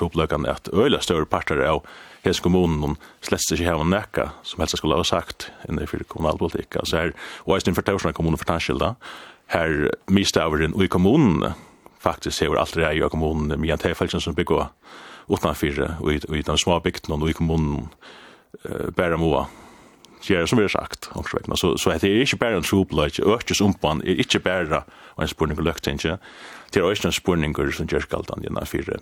at 0.51 0.69
øyla 0.73 0.99
større 1.01 1.25
parter 1.25 1.63
av 1.63 1.85
hese 2.25 2.43
kommunen, 2.43 2.97
slett 3.21 3.47
ikke 3.51 3.63
heva 3.63 3.87
nekka, 3.87 4.33
som 4.43 4.59
helst 4.59 4.77
skulle 4.77 4.99
ha 4.99 5.07
sagt, 5.07 5.49
fyrir 5.87 6.03
kommunalpolitikk. 6.03 6.75
Altså 6.83 6.97
her, 6.97 7.15
og 7.45 7.55
også 7.55 7.69
innenfor 7.69 7.87
Taursna 7.87 8.11
kommunen 8.11 8.37
for 8.37 8.45
her 9.47 9.89
mistaveren 10.07 10.75
i 10.81 10.87
kommunen 10.87 11.53
faktisk 11.99 12.41
hever 12.41 12.59
alt 12.61 12.77
rei 12.77 12.97
i 12.99 13.09
kommunen 13.09 13.59
med 13.59 13.73
en 13.73 13.81
tilfelsen 13.81 14.21
som 14.21 14.35
bygger 14.35 14.67
utenfor 15.27 15.97
og 15.99 16.13
i 16.13 16.41
den 16.41 16.57
små 16.57 16.79
bygden 16.79 17.21
og 17.21 17.29
i 17.29 17.35
kommunen 17.35 17.87
uh, 18.65 18.89
bare 18.95 19.17
må 19.17 19.45
gjøre 20.27 20.47
som 20.47 20.59
vi 20.59 20.65
har 20.65 20.73
sagt 20.73 21.09
omkring. 21.15 21.45
Så, 21.57 21.77
så 21.77 21.93
det 21.93 22.09
er 22.09 22.23
ikke 22.23 22.39
bare 22.41 22.57
en 22.57 22.63
trobløyt, 22.63 23.19
økes 23.19 23.61
umpan 23.61 24.01
er 24.01 24.19
ikke 24.19 24.39
bare 24.39 24.83
en 25.19 25.27
spurning 25.27 25.59
og 25.59 25.65
løkt, 25.65 25.87
ikke? 25.87 26.17
Det 26.73 26.81
er 26.81 26.87
også 26.87 27.07
en 27.07 27.15
spurning 27.15 27.55
som 27.71 27.87
gjør 27.87 28.07
skaldan 28.07 28.43
innenfor 28.43 28.99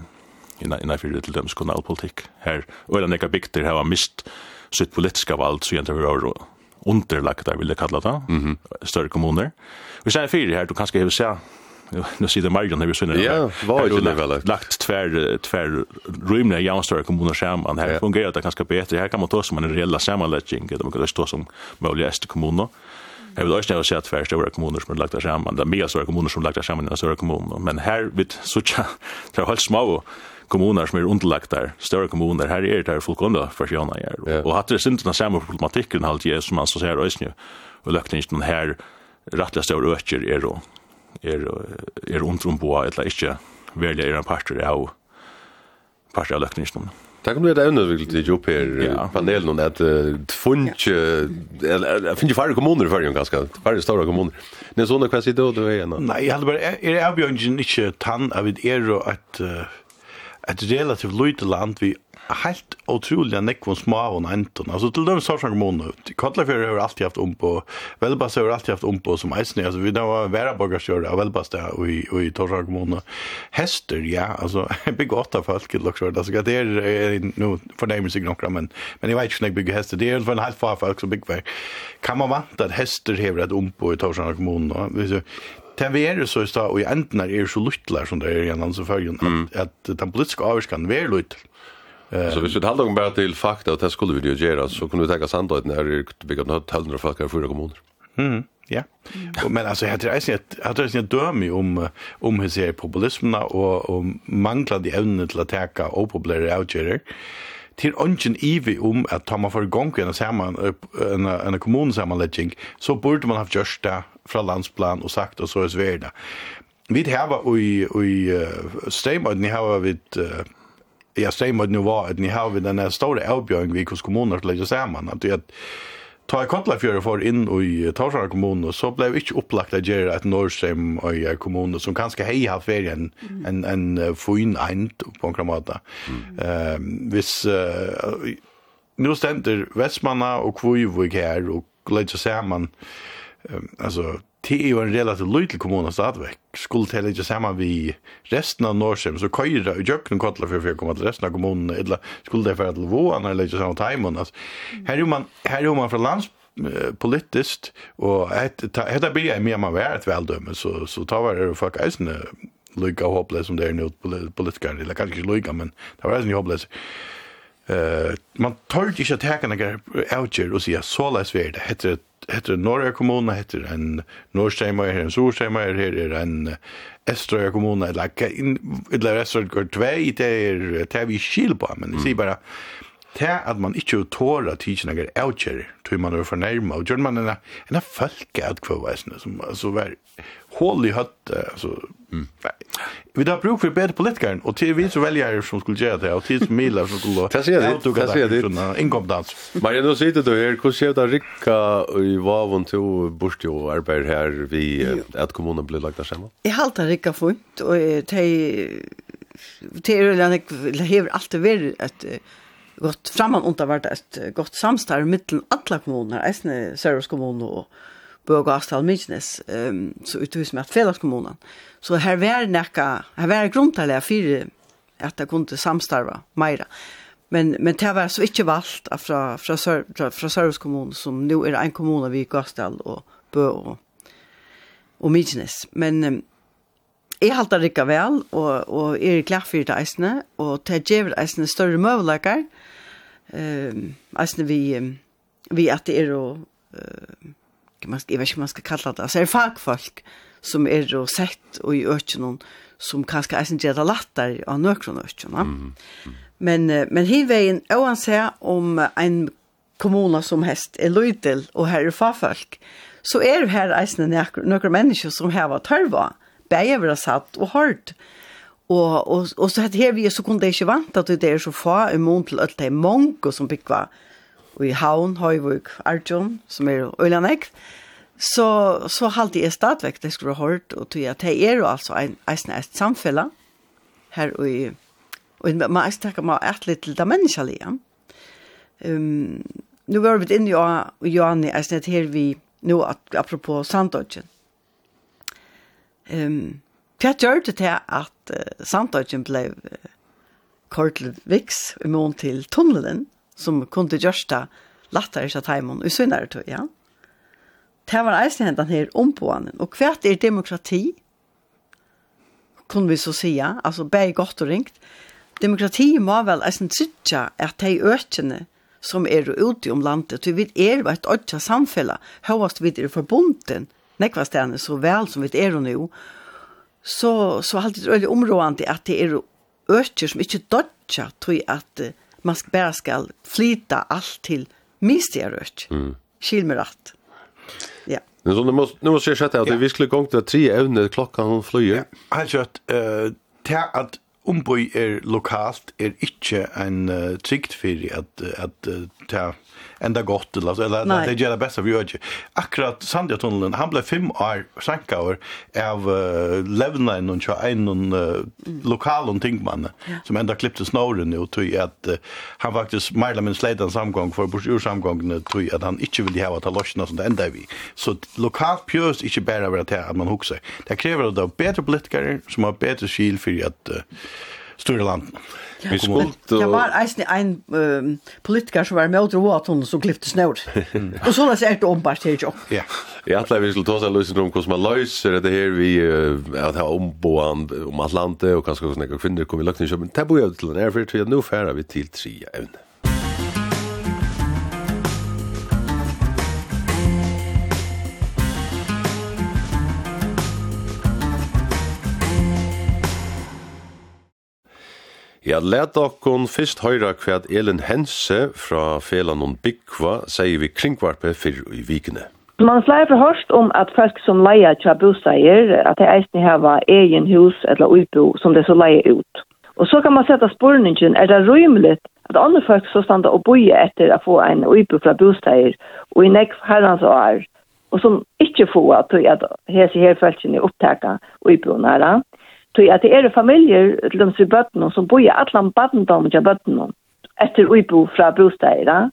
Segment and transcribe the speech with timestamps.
[0.62, 2.28] innanfyrir til dømes kommunalpolitikk.
[2.46, 4.24] Her, og er nekka bygder har mist
[4.72, 6.46] sitt politiska vald, så gjerne det
[6.86, 8.86] underlagda, vil jeg kalla det, mm -hmm.
[8.86, 9.52] større kommuner.
[10.06, 11.38] Vi sier fire her, du kanskje hever seg,
[12.17, 13.21] nu sitter Marion her vi synes.
[13.21, 14.41] Ja, var ikke det väl.
[14.45, 15.86] Lagt tvär, tvär
[16.30, 17.78] rymliga jaunstørre kommuner samman.
[17.78, 18.00] Här ja.
[18.32, 18.98] det ganska bättre.
[18.98, 20.00] Här kan man ta som en reella
[20.78, 21.45] det man kan ta som
[21.80, 22.67] mulig æste kommuner.
[23.36, 25.88] Jag vill också säga att två stora kommuner som har lagt samman, det är mer
[25.88, 28.86] stora kommuner som har lagt samman än stora kommuner, men här vid Sucha,
[29.36, 30.04] det är helt små
[30.52, 34.20] kommuner som er underlagt der, større kommuner, her er det fullkomne versjoner her.
[34.28, 34.42] Ja.
[34.44, 37.34] Og hatt det sin den samme problematikken halt jeg som man så ser øyne,
[37.86, 38.76] og løkningen her
[39.34, 40.62] rettelig større økker er og
[41.24, 41.48] er,
[42.08, 43.38] er undrum på eller ikke
[43.76, 44.90] velja er en parter av
[46.16, 46.92] parter av løkningen.
[47.26, 52.38] Det kan du er evne vil til jobb her i panelen, at det finnes ikke
[52.38, 54.46] færre kommuner i Førjen ganske, færre større kommuner.
[54.78, 55.64] Men sånn, hva sier du?
[56.06, 59.42] Nei, jeg hadde bare, er avbjørnsen ikke tann av et er og at
[60.48, 61.96] et relativt lite land vi
[62.44, 64.70] helt otroliga nekvon små og enten.
[64.74, 67.60] Altså til dem Sorsang kommune, Kotlafjør har alltid haft om på,
[68.02, 71.90] Velbast har alltid haft om på som eisne, altså vi var Væraborgarskjøret av Velbast og
[71.90, 73.02] i, og i Torsang kommune.
[73.58, 74.66] Hester, ja, altså
[74.98, 79.20] bygge åtta folk i Loksjøret, altså det er nu fornærmer sig nokra, men, men jeg
[79.20, 81.46] vet ikke når jeg bygger hester, det er for en halv far folk som bygger
[82.06, 84.90] Kan man vant at hester hever et om på i Torsang kommune?
[85.80, 88.47] den vi er så i stad, og i enden er så luttler som det er
[88.49, 89.20] gjennom så følgen,
[89.54, 91.45] at, at den politiske avgjørskan er luttler.
[92.14, 94.70] Uh, så hvis vi talar om bare til fakta, og det skulle vi jo gjøre,
[94.70, 95.88] så kunne vi tenke sandøyden her,
[96.26, 97.82] vi kan ha 100 folk her i fyra kommuner.
[98.16, 98.43] Mm.
[98.70, 98.82] Ja.
[99.43, 101.88] Og men alltså jag tror jag att jag tror dömi om
[102.22, 106.99] om hur ser populismen och och manglar de evnen till att ta och populära outgärder
[107.78, 110.55] til ungen ivi om at ta man for gong en, saman,
[111.01, 115.65] en, en kommunesammanlegging, så burde man ha gjort det fra landsplan og sagt og så
[115.65, 116.11] er sverda.
[116.89, 120.45] Vi har i, i uh, ni har vi uh,
[121.17, 121.32] ja,
[121.67, 124.65] nu var at ni har vi den store avbjøring vi hos kommuner til saman legge
[124.65, 125.32] sammen, at det
[126.32, 130.15] Ta i Kottlafjøret for inn i kommun kommune, så ble vi ikke opplagt å gjøre
[130.15, 133.11] et Norrstrøm i kommune, som kanskje hei har ferien
[133.45, 135.82] en, en, en fin eind på en kramata.
[136.09, 136.23] Mm.
[136.41, 136.78] Uh,
[137.13, 138.26] hvis, uh,
[138.97, 142.71] nå stender Vestmanna og Kvøyvøk her, og gleder seg sammen,
[143.51, 146.38] um, altså, det er jo en relativt lydelig kommune stadigvæk.
[146.54, 147.96] Skulle det ikke sammen vi
[148.32, 151.74] resten av Nordsheim, så køyre og jøkken kottler for å komme til resten av kommunen,
[151.74, 154.20] eller skulle det være til våan, eller ikke sammen teimen.
[154.22, 154.34] Altså.
[154.88, 156.30] Her er man, her er man fra lands
[156.98, 158.30] politiskt och
[158.62, 162.22] detta blir jag mer man var ett väldöme så så tar var det fuck eisne
[162.76, 163.89] lika hopplös som det är nu
[164.36, 165.72] politiker eller kanske inte lika men
[166.02, 166.68] det var eisne hopplös
[167.68, 169.80] Eh, man tar ikke at hekene er
[170.13, 171.63] avgjør og sier så leis vi er det.
[171.66, 171.97] Heter,
[172.30, 174.03] heter Norge kommune, heter en
[174.38, 176.55] Norrsteimer, her en Sorsteimer, her er en
[177.09, 178.09] Estrøya kommune, eller,
[178.91, 179.86] eller Estrøya 2,
[180.18, 182.86] det er, det vi skil på, men jeg sier bare, mm
[183.16, 187.22] Det at man ikke tåler tidsen er avkjører, tror man er fornærmet, og gjør man
[187.22, 187.36] en,
[187.72, 189.95] en følge av kvaveisene, som altså var
[190.55, 191.74] hål i høtt, altså,
[192.16, 192.28] mm.
[193.16, 196.11] vi har bruk for bedre politikeren, og til vi som velger som skulle gjøre det,
[196.16, 199.34] og til som miler som skulle avtukke det, sånn innkomtdans.
[199.63, 201.57] Maria, nå sitter du her, hvordan skjer det Rikka
[201.99, 204.66] i Vavon til Borsti og arbeid her, vi,
[205.16, 206.32] at kommunen blir lagt av sammen?
[206.47, 208.34] Jeg halte Rikka funnet, og til
[209.91, 212.07] er det er alltid vært at
[212.78, 217.67] gått framman och det varit ett gott samstarv mellan alla kommuner, Esne, Sörjus kommun och
[218.26, 221.38] Bøge og Astal Mykinesnes, um, så uthus med felagskommunen.
[221.82, 224.51] Så her var nekka, her var grunn til det
[224.99, 226.65] at det kunne samstarva meira.
[227.30, 230.59] Men, men det var så ikke valgt fra, fra, Sør, fra, fra Sørhus
[230.97, 233.78] som nå er en kommune vi i Gastal og Bø og,
[234.99, 235.67] og Mykinesnes.
[235.73, 236.23] Men um,
[237.21, 241.47] jeg halter ikke vel, og, og er glad for det eisene, og det gjør eisene
[241.47, 242.64] større møvelager, og
[243.28, 244.93] ehm alltså vi
[245.49, 246.39] vi att det är då
[247.80, 250.03] kan man jag vet inte man ska kalla det alltså är fagfolk
[250.41, 252.38] som är då sett och i öknen
[252.78, 255.32] som kanske är inte det lättare av nökron öknen.
[255.32, 255.47] va
[256.38, 259.30] Men men hivvägen oansett om en
[259.78, 262.61] kommun som häst är lydel och här är fagfolk
[263.01, 266.13] så är det här eisne några människor som har varit törva
[266.49, 267.93] bäver har satt och hört.
[268.70, 271.51] Og, og, og så her vi så kunne det ikke vant at det er så
[271.53, 273.91] få i mån til alt det mange som bygger
[274.63, 277.49] i Havn, Høyvøk, Arjun, som er Ølanegg.
[278.18, 278.47] Så,
[278.88, 281.93] så halte jeg stadigvæk det skulle ha hørt, og tog at det er jo altså
[281.99, 283.32] en, en, et samfunn
[284.16, 284.72] her i
[285.39, 287.76] Og man er stakka meg et litt til det menneskelige.
[288.86, 289.43] Um,
[289.86, 292.24] nå var vi inne i Johanne, jeg snitt her vi,
[292.66, 292.80] nå
[293.13, 294.26] apropos Sandodgen.
[296.09, 296.61] Um,
[297.02, 299.89] Hva gjør det til at uh, Sandøyden ble uh,
[300.74, 304.43] kortlet viks i mån til tunnelen, som kunne gjøre det
[304.96, 306.66] lettere til Taimon i sønnere tog, ja?
[307.86, 309.54] Det var eisen hentan her ompående.
[309.62, 310.96] Og hva er demokrati?
[312.68, 314.80] Kunne vi så sija, altså bare godt og ringt.
[315.41, 318.46] Demokrati må vel eisen trytja at de økene
[318.86, 321.98] som er ute om landet, til vi er jo et økja samfella,
[322.30, 323.68] høyest vi er forbundet,
[324.02, 325.88] nekva stedene så vel som vi er jo nå,
[326.86, 329.22] så, så har det väldigt områdende att det är
[329.70, 331.88] öcher som ikke dodger att uh,
[332.22, 334.48] man ska bara ska flyta allt till
[334.80, 335.32] mistiga.
[335.70, 335.96] Mm.
[336.20, 336.64] Skil.
[337.86, 338.00] Ja.
[338.24, 340.50] Men så nu måste nu måste jag säga att det vi skulle gång till tre
[340.50, 341.76] evne klockan hon flyger.
[341.76, 341.84] Ja.
[342.10, 348.69] Alltså kört eh att umboi er lokalt er ikkje ein uh, trygt fyrir at, at
[348.71, 349.32] uh, ta
[349.80, 352.03] enda gott eller, eller at det gjør det beste for Jørgen.
[352.39, 355.01] Akkurat Sandjatunnelen, han ble fem år sanka
[355.59, 358.23] av uh, levnein og en uh,
[358.65, 359.99] lokalen tingmann ja.
[360.07, 361.99] som enda klippte snoren og tog at uh,
[362.43, 366.07] han faktisk meila min sleit samgang samgång for bors ur samgången tog at han ikkje
[366.07, 367.45] vil hava ta lossna som det enda vi.
[367.76, 370.39] Så lokalt pjøs ikkje bæra vera til at man hukse.
[370.67, 373.84] Det krever at det er bedre som har bedre skil fyrir at uh,
[374.58, 375.18] större land.
[375.72, 379.66] Vi skulle Det var eisen en um, politiker som var med och drog åt hon
[379.66, 380.39] som klippte snor.
[381.08, 382.34] och så läser det ombart här jobb.
[382.49, 382.64] Ja.
[383.06, 386.47] Jag tror vi skulle ta oss en om hur man löser det här vi uh,
[386.47, 389.68] att ha omboan om Atlante och kanske sådana kvinnor kommer lagt in.
[389.80, 392.49] Men det bor jag till en här för att nu färrar vi till tre ämnen.
[405.26, 411.47] Ja, let okkon fyrst høyra kvad Elin Hense fra Felanon Bikva sier vi kringvarpe fyrir
[411.49, 412.03] i vikene.
[412.38, 416.59] Man slår for hørst om at folk som leier tja bosteier, at det eisne heva
[416.69, 419.26] egen hus eller utbo som det så leier ut.
[419.57, 421.80] Og så kan man sette spurningen, er det rymelig
[422.11, 425.57] at andre folk så standa og boie etter å få en utbo fra bosteier
[425.95, 427.26] og i nekv herrans år,
[427.73, 428.93] og som ikke få at
[429.49, 431.95] hese her folkene opptaka uibo næra.
[432.56, 436.24] Tui at det er familjer, til dem som bøttene, som bor i alle badendom til
[436.24, 436.70] bøttene,
[437.22, 438.89] etter uibo fra bosteier,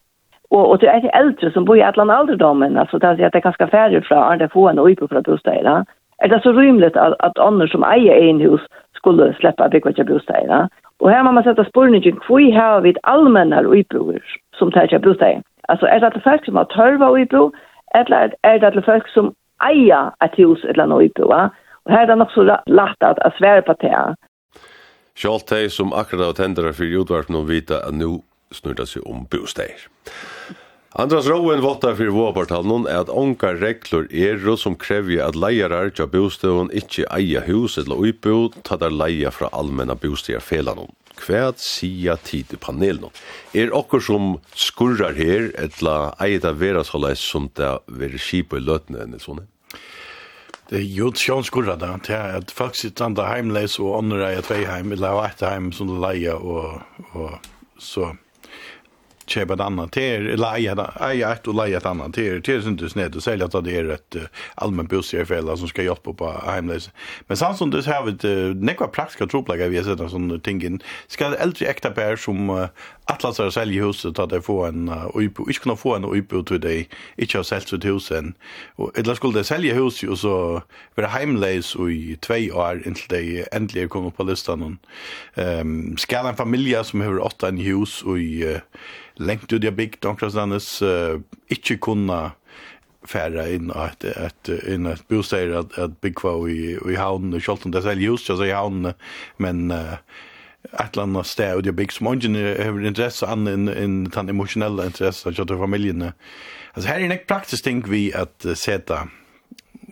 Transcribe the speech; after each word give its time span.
og, 0.51 0.69
og 0.71 0.81
det 0.81 0.89
er 0.89 0.95
äldre 0.95 1.19
eldre 1.21 1.51
som 1.51 1.65
bor 1.65 1.75
i 1.75 1.85
alle 1.87 2.13
alderdommen, 2.13 2.77
altså 2.77 2.99
det 2.99 3.09
er, 3.09 3.27
at 3.27 3.33
det 3.33 3.41
er 3.41 3.49
ganske 3.49 3.69
færre 3.71 4.03
fra 4.09 4.33
andre 4.33 4.49
få 4.53 4.69
enn 4.69 4.79
uibo 4.79 5.07
fra 5.07 5.21
bosteier, 5.21 5.85
er 6.23 6.29
det 6.29 6.43
så 6.43 6.53
rymligt 6.53 6.97
at, 6.97 7.15
at 7.21 7.39
andre 7.39 7.69
som 7.69 7.85
eier 7.87 8.15
en 8.15 8.41
hus 8.41 8.67
skulle 8.95 9.35
släppa 9.35 9.69
bygga 9.69 9.93
til 9.93 10.07
bosteier. 10.07 10.69
Og 11.01 11.11
her 11.11 11.23
må 11.23 11.31
man 11.31 11.45
sette 11.45 11.65
spørningen, 11.65 12.21
hvor 12.27 12.53
har 12.55 12.81
vi 12.81 12.95
allmennere 13.05 13.69
uiboer 13.69 14.23
som 14.59 14.71
tar 14.71 14.87
til 14.87 15.01
bosteier? 15.01 15.43
Alltså 15.69 15.87
är 15.87 16.01
det 16.01 16.07
att 16.07 16.23
folk 16.23 16.45
som 16.45 16.57
har 16.57 16.65
törva 16.65 17.11
uibo, 17.11 17.53
eller 17.95 18.33
är 18.43 18.59
det 18.59 18.67
att 18.67 18.85
folk 18.85 19.09
som 19.09 19.35
eier 19.71 20.11
et 20.25 20.35
hus 20.37 20.65
eller 20.65 20.87
noe 20.87 21.03
uibo, 21.03 21.33
Og 21.87 21.95
her 21.95 22.05
er 22.05 22.11
det 22.13 22.19
nok 22.19 22.35
så 22.35 22.45
lagt 22.67 23.03
at 23.03 23.19
jeg 23.25 23.39
svære 23.39 23.65
på 23.67 23.75
det. 23.83 24.03
Kjalt 25.19 25.51
de 25.51 25.69
som 25.71 25.93
akkurat 25.93 26.33
av 26.33 26.37
tendere 26.39 26.73
for 26.73 26.89
jordvarpen 26.89 27.37
og 27.37 27.49
vita 27.51 27.83
at 27.85 27.97
nå 27.97 28.21
snur 28.55 28.77
det 28.79 28.89
seg 28.89 29.05
om 29.09 29.27
bosteier. 29.33 29.89
Andras 30.93 31.25
Rowen 31.25 31.63
våttar 31.65 31.95
fyrir 31.97 32.13
våpartalen 32.13 32.85
er 32.85 32.99
at 33.01 33.13
onka 33.13 33.55
reglur 33.57 34.11
er 34.13 34.43
som 34.61 34.75
krevje 34.77 35.25
at 35.25 35.37
leierar 35.37 35.89
tja 35.89 36.05
bostøvun 36.05 36.69
ikkje 36.77 37.07
eia 37.09 37.41
hus 37.47 37.79
eller 37.81 37.97
uibo 37.97 38.51
ta 38.63 38.77
der 38.77 38.93
leia 38.93 39.33
fra 39.33 39.49
allmenna 39.53 39.97
bostøyarfelanon. 39.97 40.93
Hva 41.17 41.53
sia 41.57 42.17
tid 42.17 42.53
i 42.53 42.61
panelen. 42.61 43.09
Er 43.55 43.73
okkur 43.73 44.05
som 44.05 44.37
skurrar 44.53 45.17
her 45.17 45.49
etla 45.57 46.13
eida 46.21 46.53
vera 46.53 46.85
såleis 46.85 47.25
som 47.25 47.49
det 47.57 47.73
veri 47.89 48.21
skipa 48.21 48.61
i 48.61 48.65
løtene 48.65 49.07
enn 49.07 49.17
sånne? 49.21 49.49
Det 50.73 50.79
är 50.79 50.83
ju 50.83 51.13
sjonskurra 51.13 51.75
da, 51.77 51.99
til 52.01 52.17
at 52.17 52.51
folk 52.51 52.79
sitter 52.81 53.05
andre 53.05 53.27
heimleis 53.29 53.75
og 53.77 53.99
andra 53.99 54.31
är 54.33 54.41
tvei 54.41 54.65
heim, 54.65 54.93
eller 54.93 55.09
har 55.13 55.27
ett 55.27 55.43
heim 55.45 55.67
som 55.73 55.91
du 55.91 55.99
leier 56.01 56.41
og, 56.41 56.81
og 57.13 57.35
så 57.77 58.15
kjøper 59.29 59.59
et 59.59 59.65
annet. 59.67 59.93
Til, 59.93 60.31
eller 60.33 60.57
eier 60.57 60.81
et 61.29 61.51
og 61.51 61.59
leier 61.59 61.77
et 61.77 61.89
annet. 61.91 62.15
Til, 62.17 62.41
til 62.41 62.63
sin 62.65 62.79
du 62.81 62.87
sned 62.89 63.19
og 63.21 63.23
særlig 63.23 63.51
at 63.51 63.65
det 63.65 63.77
är 63.77 63.91
ett 63.99 64.17
allmenn 64.57 64.89
bostadsfälla 64.89 65.57
som 65.57 65.69
skal 65.69 65.91
hjelpe 65.91 66.17
på 66.17 66.33
heimleis. 66.47 66.89
Men 67.29 67.37
sånn 67.37 67.59
som 67.61 67.71
du 67.71 67.83
har 67.83 68.09
ett 68.09 68.25
nekva 68.57 68.89
praktiska 68.89 69.27
troplegger 69.27 69.69
vi 69.69 69.77
har 69.77 69.85
sett 69.85 70.01
sånne 70.01 70.41
ting 70.41 70.65
inn, 70.65 70.81
skal 71.09 71.37
eldre 71.37 71.69
ekta 71.69 71.93
bær 71.93 72.17
som 72.17 72.49
uh, 72.49 72.69
Atlas 73.07 73.41
er 73.41 73.51
säljer 73.51 73.83
huset 73.83 74.19
att 74.19 74.31
det 74.31 74.43
får 74.43 74.69
en 74.69 74.91
uipo. 75.15 75.49
ikke 75.49 75.61
kunna 75.61 75.77
få 75.77 75.97
en 75.97 76.05
uipo 76.05 76.43
til 76.43 76.63
dig. 76.63 76.89
Inte 77.19 77.39
har 77.39 77.43
sålt 77.43 77.69
sitt 77.69 77.85
husen 77.85 78.35
og 78.77 78.85
Och 78.85 78.99
eller 78.99 79.15
skulle 79.15 79.39
det 79.39 79.47
sälja 79.47 79.75
huset 79.75 80.11
og 80.11 80.19
så 80.19 80.61
vara 80.97 81.09
hemlös 81.09 81.77
i 81.77 82.17
två 82.17 82.35
år 82.55 82.83
intill 82.87 83.17
endelig 83.17 83.45
äntligen 83.53 83.89
kommer 83.89 84.11
på 84.11 84.23
listan. 84.23 84.79
Ehm 85.37 85.61
um, 85.61 85.97
skall 85.97 86.27
en 86.27 86.37
familie 86.37 86.85
som 86.85 87.01
har 87.01 87.19
åtta 87.19 87.49
en 87.49 87.59
hus 87.59 88.03
och 88.03 88.19
i 88.19 88.45
uh, 88.45 88.59
lengt 89.17 89.53
ut 89.53 89.65
i 89.65 89.71
bygd 89.71 90.05
omkringstandes 90.05 90.83
uh, 90.83 91.21
inte 91.49 91.77
kunna 91.77 92.31
färra 93.07 93.49
in 93.49 93.71
att 93.71 94.05
att 94.05 94.49
in 94.49 94.87
att 94.87 95.09
bostäder 95.09 95.59
att 95.59 95.79
att 95.79 96.01
bygga 96.01 96.49
i 96.49 96.79
i 96.93 96.97
havnen 96.97 97.35
och 97.35 97.43
självt 97.45 97.73
det 97.73 97.83
säljer 97.83 98.11
hus 98.11 98.27
så 98.27 98.45
i 98.45 98.53
havnen 98.53 98.95
men 99.37 99.71
uh, 99.71 99.95
ett 100.73 100.97
land 100.97 101.17
annet 101.17 101.27
sted 101.27 101.55
och 101.55 101.63
det 101.63 101.73
bygg, 101.73 101.93
som 101.93 102.07
ingen 102.07 102.35
har 102.35 102.87
intresse 102.87 103.27
an 103.27 103.47
enn 103.47 103.69
en, 103.69 104.05
den 104.05 104.29
emosjonelle 104.29 104.87
interesse 104.87 105.29
av 105.29 105.59
familjen 105.59 106.13
alltså 106.73 106.89
här 106.89 107.01
är 107.01 107.11
en 107.11 107.19
praktisk 107.27 107.65
ting 107.65 107.83
vi 107.89 108.15
att 108.15 108.47
uh, 108.47 108.55
sätta 108.55 109.09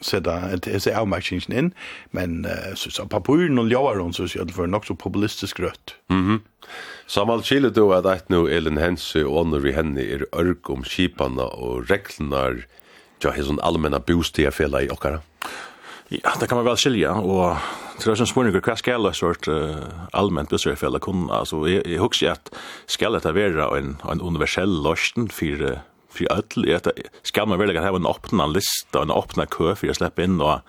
seta 0.03 0.51
et 0.51 0.83
se 0.83 0.93
avmärkningen 0.93 1.53
in 1.53 1.75
men 2.11 2.45
uh, 2.45 2.75
så 2.75 2.91
så 2.91 3.03
och 3.03 3.31
og 3.31 3.71
ljøren 3.71 4.13
så 4.13 4.29
så 4.29 4.47
för 4.49 4.67
något 4.67 4.87
så 4.87 4.95
populistisk 4.95 5.61
rött 5.61 5.95
Mhm. 6.09 6.19
Mm 6.19 6.41
Samal 7.07 7.43
chile 7.43 7.71
då 7.71 7.93
att 7.93 8.07
att 8.07 8.29
nu 8.29 8.49
Ellen 8.49 8.79
Hense 8.79 9.25
och 9.25 9.41
Onner 9.41 9.59
vi 9.59 9.73
henne 9.73 10.01
är 10.01 10.27
örk 10.33 10.71
om 10.71 10.85
skiparna 10.85 11.45
och 11.45 11.89
reglerna 11.89 12.63
ja, 13.23 13.31
hesson 13.31 13.61
allmänna 13.61 13.99
bostäder 13.99 14.51
fälla 14.51 14.83
i 14.83 14.91
okkara? 14.91 15.21
Ja, 16.09 16.33
det 16.41 16.47
kan 16.47 16.57
man 16.57 16.65
väl 16.65 16.77
skilja, 16.77 17.13
og 17.15 17.57
Så 18.01 18.09
det 18.09 18.17
som 18.17 18.25
sånn 18.25 18.31
spørninger, 18.33 18.63
hva 18.65 18.75
skal 18.81 19.05
jeg 19.05 19.17
sort 19.19 19.47
uh, 19.53 20.07
allment 20.17 20.49
besøkfelle 20.49 20.97
kunne? 21.05 21.29
Altså, 21.37 21.59
jeg, 21.69 21.83
jeg 21.85 22.01
husker 22.01 22.33
at 22.33 22.49
skal 22.89 23.13
dette 23.13 23.35
være 23.37 23.67
en, 23.77 23.99
en 24.09 24.23
universell 24.25 24.73
løsning 24.87 25.29
for 25.33 25.81
för 26.11 26.33
öll 26.33 26.69
är 26.69 26.81
det 26.85 26.93
ska 27.23 27.47
man 27.47 27.59
väl 27.59 27.77
ha 27.77 27.97
en 27.97 28.07
öppen 28.07 28.53
lista 28.53 28.99
och 28.99 29.03
en 29.03 29.11
öppen 29.11 29.47
kö 29.47 29.75
för 29.75 29.89
att 29.89 29.97
släppa 29.97 30.23
in 30.23 30.41
och 30.41 30.61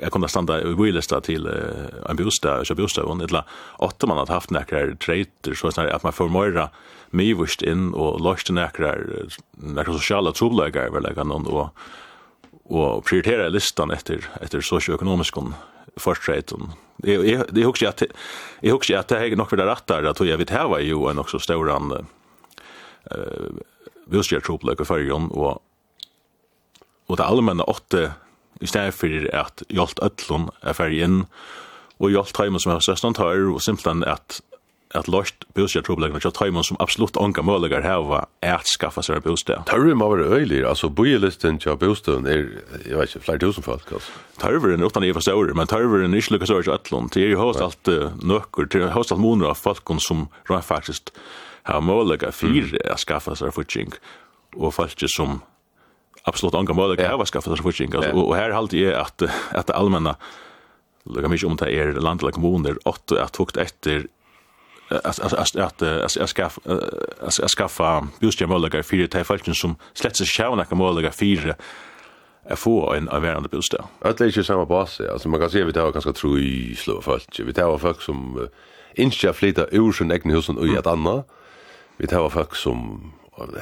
jag 0.00 0.12
kommer 0.12 0.26
stanna 0.26 0.60
i 0.60 0.74
vilista 0.74 1.20
till 1.20 1.46
en 2.08 2.16
bostad 2.16 2.66
så 2.66 2.74
bostad 2.74 3.04
och 3.04 3.22
eller 3.22 3.44
åtta 3.78 4.06
man 4.06 4.18
har 4.18 4.26
haft 4.26 4.50
några 4.50 4.96
trader 4.96 5.54
så 5.54 5.68
att 5.68 6.02
man 6.02 6.12
får 6.12 6.28
mera 6.28 6.68
myvust 7.10 7.62
in 7.62 7.94
och 7.94 8.20
lost 8.20 8.50
några 8.50 8.96
några 9.50 9.92
sociala 9.92 10.32
trubbelagar 10.32 10.90
väl 10.90 11.14
kan 11.14 11.30
och 11.30 11.76
och 12.64 13.04
prioritera 13.04 13.48
listan 13.48 13.90
efter 13.90 14.28
efter 14.40 14.60
socioekonomisk 14.60 15.34
förstreten. 15.96 16.72
Jag 16.96 17.26
jag 17.26 17.46
jag 17.52 17.66
husar 17.66 17.86
att 17.86 18.02
jag 18.60 18.74
husar 18.74 18.94
att 18.94 19.08
det 19.08 19.18
är 19.18 19.36
nog 19.36 19.50
för 19.50 19.56
det 19.56 19.66
rätta 19.66 20.10
att 20.10 20.20
jag 20.20 20.38
vet 20.38 20.50
här 20.50 20.68
var 20.68 20.78
ju 20.78 21.10
en 21.10 21.18
också 21.18 21.38
stor 21.38 21.70
an 21.70 22.06
eh 23.10 23.16
vilsjer 24.06 24.40
troplek 24.40 24.86
för 24.86 24.98
Jon 24.98 25.30
och 25.30 25.62
och 27.06 27.16
det 27.16 27.24
allmänna 27.24 27.64
åtta 27.64 28.12
i 28.60 28.66
stedet 28.66 28.94
för 28.94 29.34
att 29.34 29.62
hjälpt 29.68 29.98
öllon 29.98 30.50
är 30.60 30.72
färgen 30.72 31.26
och 31.96 32.10
hjälpt 32.10 32.38
hemma 32.38 32.58
som 32.58 32.72
har 32.72 32.80
sestan 32.80 33.14
tar 33.14 33.54
och 33.54 33.62
simpelthen 33.62 34.04
att 34.04 34.42
at 34.94 35.08
lost 35.08 35.34
bostad 35.54 35.84
problem 35.84 36.12
och 36.24 36.34
tajmon 36.34 36.64
som 36.64 36.76
absolut 36.80 37.16
onka 37.16 37.42
möjligar 37.42 37.82
hava 37.82 38.26
att 38.40 38.66
skaffa 38.66 39.02
sig 39.02 39.16
en 39.16 39.22
bostad. 39.22 39.66
Törren 39.66 39.98
må 39.98 40.08
vera 40.10 40.34
øyli, 40.34 40.64
alltså 40.64 40.88
bojelisten 40.88 41.58
til 41.58 41.76
bostaden 41.76 42.26
er 42.26 42.48
jag 42.86 42.98
vet 42.98 43.14
inte, 43.14 43.24
flera 43.24 43.38
tusen 43.38 43.62
folk. 43.62 43.92
Alltså. 43.92 44.10
Törren 44.38 44.82
utan 44.82 45.04
i 45.04 45.12
för 45.12 45.20
större, 45.20 45.54
men 45.54 45.66
törren 45.66 46.14
er 46.14 46.16
inte 46.16 46.32
lukka 46.32 46.46
större 46.46 46.62
till 46.62 46.72
Ötlund. 46.72 47.10
Det 47.14 47.20
är 47.20 47.28
ju 47.28 47.36
högst 47.36 47.60
allt 47.60 47.88
nöcker, 48.22 48.64
det 48.64 48.74
är 48.78 48.88
högst 48.88 49.12
allt 49.12 49.20
månader 49.20 49.50
av 49.50 49.54
folk 49.54 50.00
som 50.00 50.28
rör 50.48 50.60
faktiskt 50.60 51.12
har 51.62 51.80
möjliga 51.80 52.32
fyra 52.32 52.92
att 52.92 53.00
skaffa 53.00 53.36
sig 53.36 53.46
en 53.46 53.92
og 54.56 54.64
och 54.64 54.74
folk 54.74 55.02
som 55.06 55.40
absolut 56.24 56.54
onka 56.54 56.72
möjligar 56.72 57.10
hava 57.10 57.24
skaffa 57.24 57.56
sig 57.56 57.86
en 57.86 57.94
Og 57.94 58.28
Och 58.28 58.36
här 58.36 58.50
halter 58.50 58.92
at 58.92 59.22
att, 59.22 59.30
att 59.52 59.66
det 59.66 59.74
allmänna 59.74 60.16
Lukka 61.04 61.28
mykje 61.28 61.46
om 61.48 61.56
det 61.56 61.72
er 61.72 61.92
landliga 61.92 62.32
kommuner, 62.32 62.76
åtte 62.84 63.22
att 63.22 63.32
tukt 63.32 63.56
efter 63.56 64.06
att 64.90 65.32
att 67.42 67.50
skaffa 67.50 68.08
just 68.20 68.40
jag 68.40 68.50
möjliga 68.50 68.82
fyra 68.82 69.06
till 69.06 69.24
falken 69.24 69.54
som 69.54 69.76
slett 69.92 70.16
så 70.16 70.24
sjävna 70.24 70.64
kan 70.64 70.78
möjliga 70.78 71.12
fyra 71.12 71.54
att 72.48 72.58
få 72.58 72.94
en 72.94 73.08
avvärande 73.08 73.48
bostad. 73.48 73.84
Det 74.02 74.20
är 74.20 74.38
ju 74.38 74.44
samma 74.44 74.66
bas. 74.66 75.00
Alltså 75.00 75.28
man 75.28 75.40
kan 75.40 75.50
se 75.50 75.64
vi 75.64 75.72
tar 75.72 75.92
ganska 75.92 76.12
tro 76.12 76.38
i 76.38 76.74
slå 76.76 77.02
folk. 77.02 77.40
Vi 77.46 77.52
tar 77.52 77.78
folk 77.78 78.02
som 78.02 78.48
inte 78.94 79.32
flytta 79.32 79.66
ur 79.70 79.92
sin 79.92 80.10
egen 80.10 80.30
hus 80.30 80.48
och 80.48 80.66
i 80.66 80.76
ett 80.76 80.86
annat. 80.86 81.28
Vi 81.96 82.06
tar 82.06 82.28
folk 82.28 82.54
som 82.54 83.12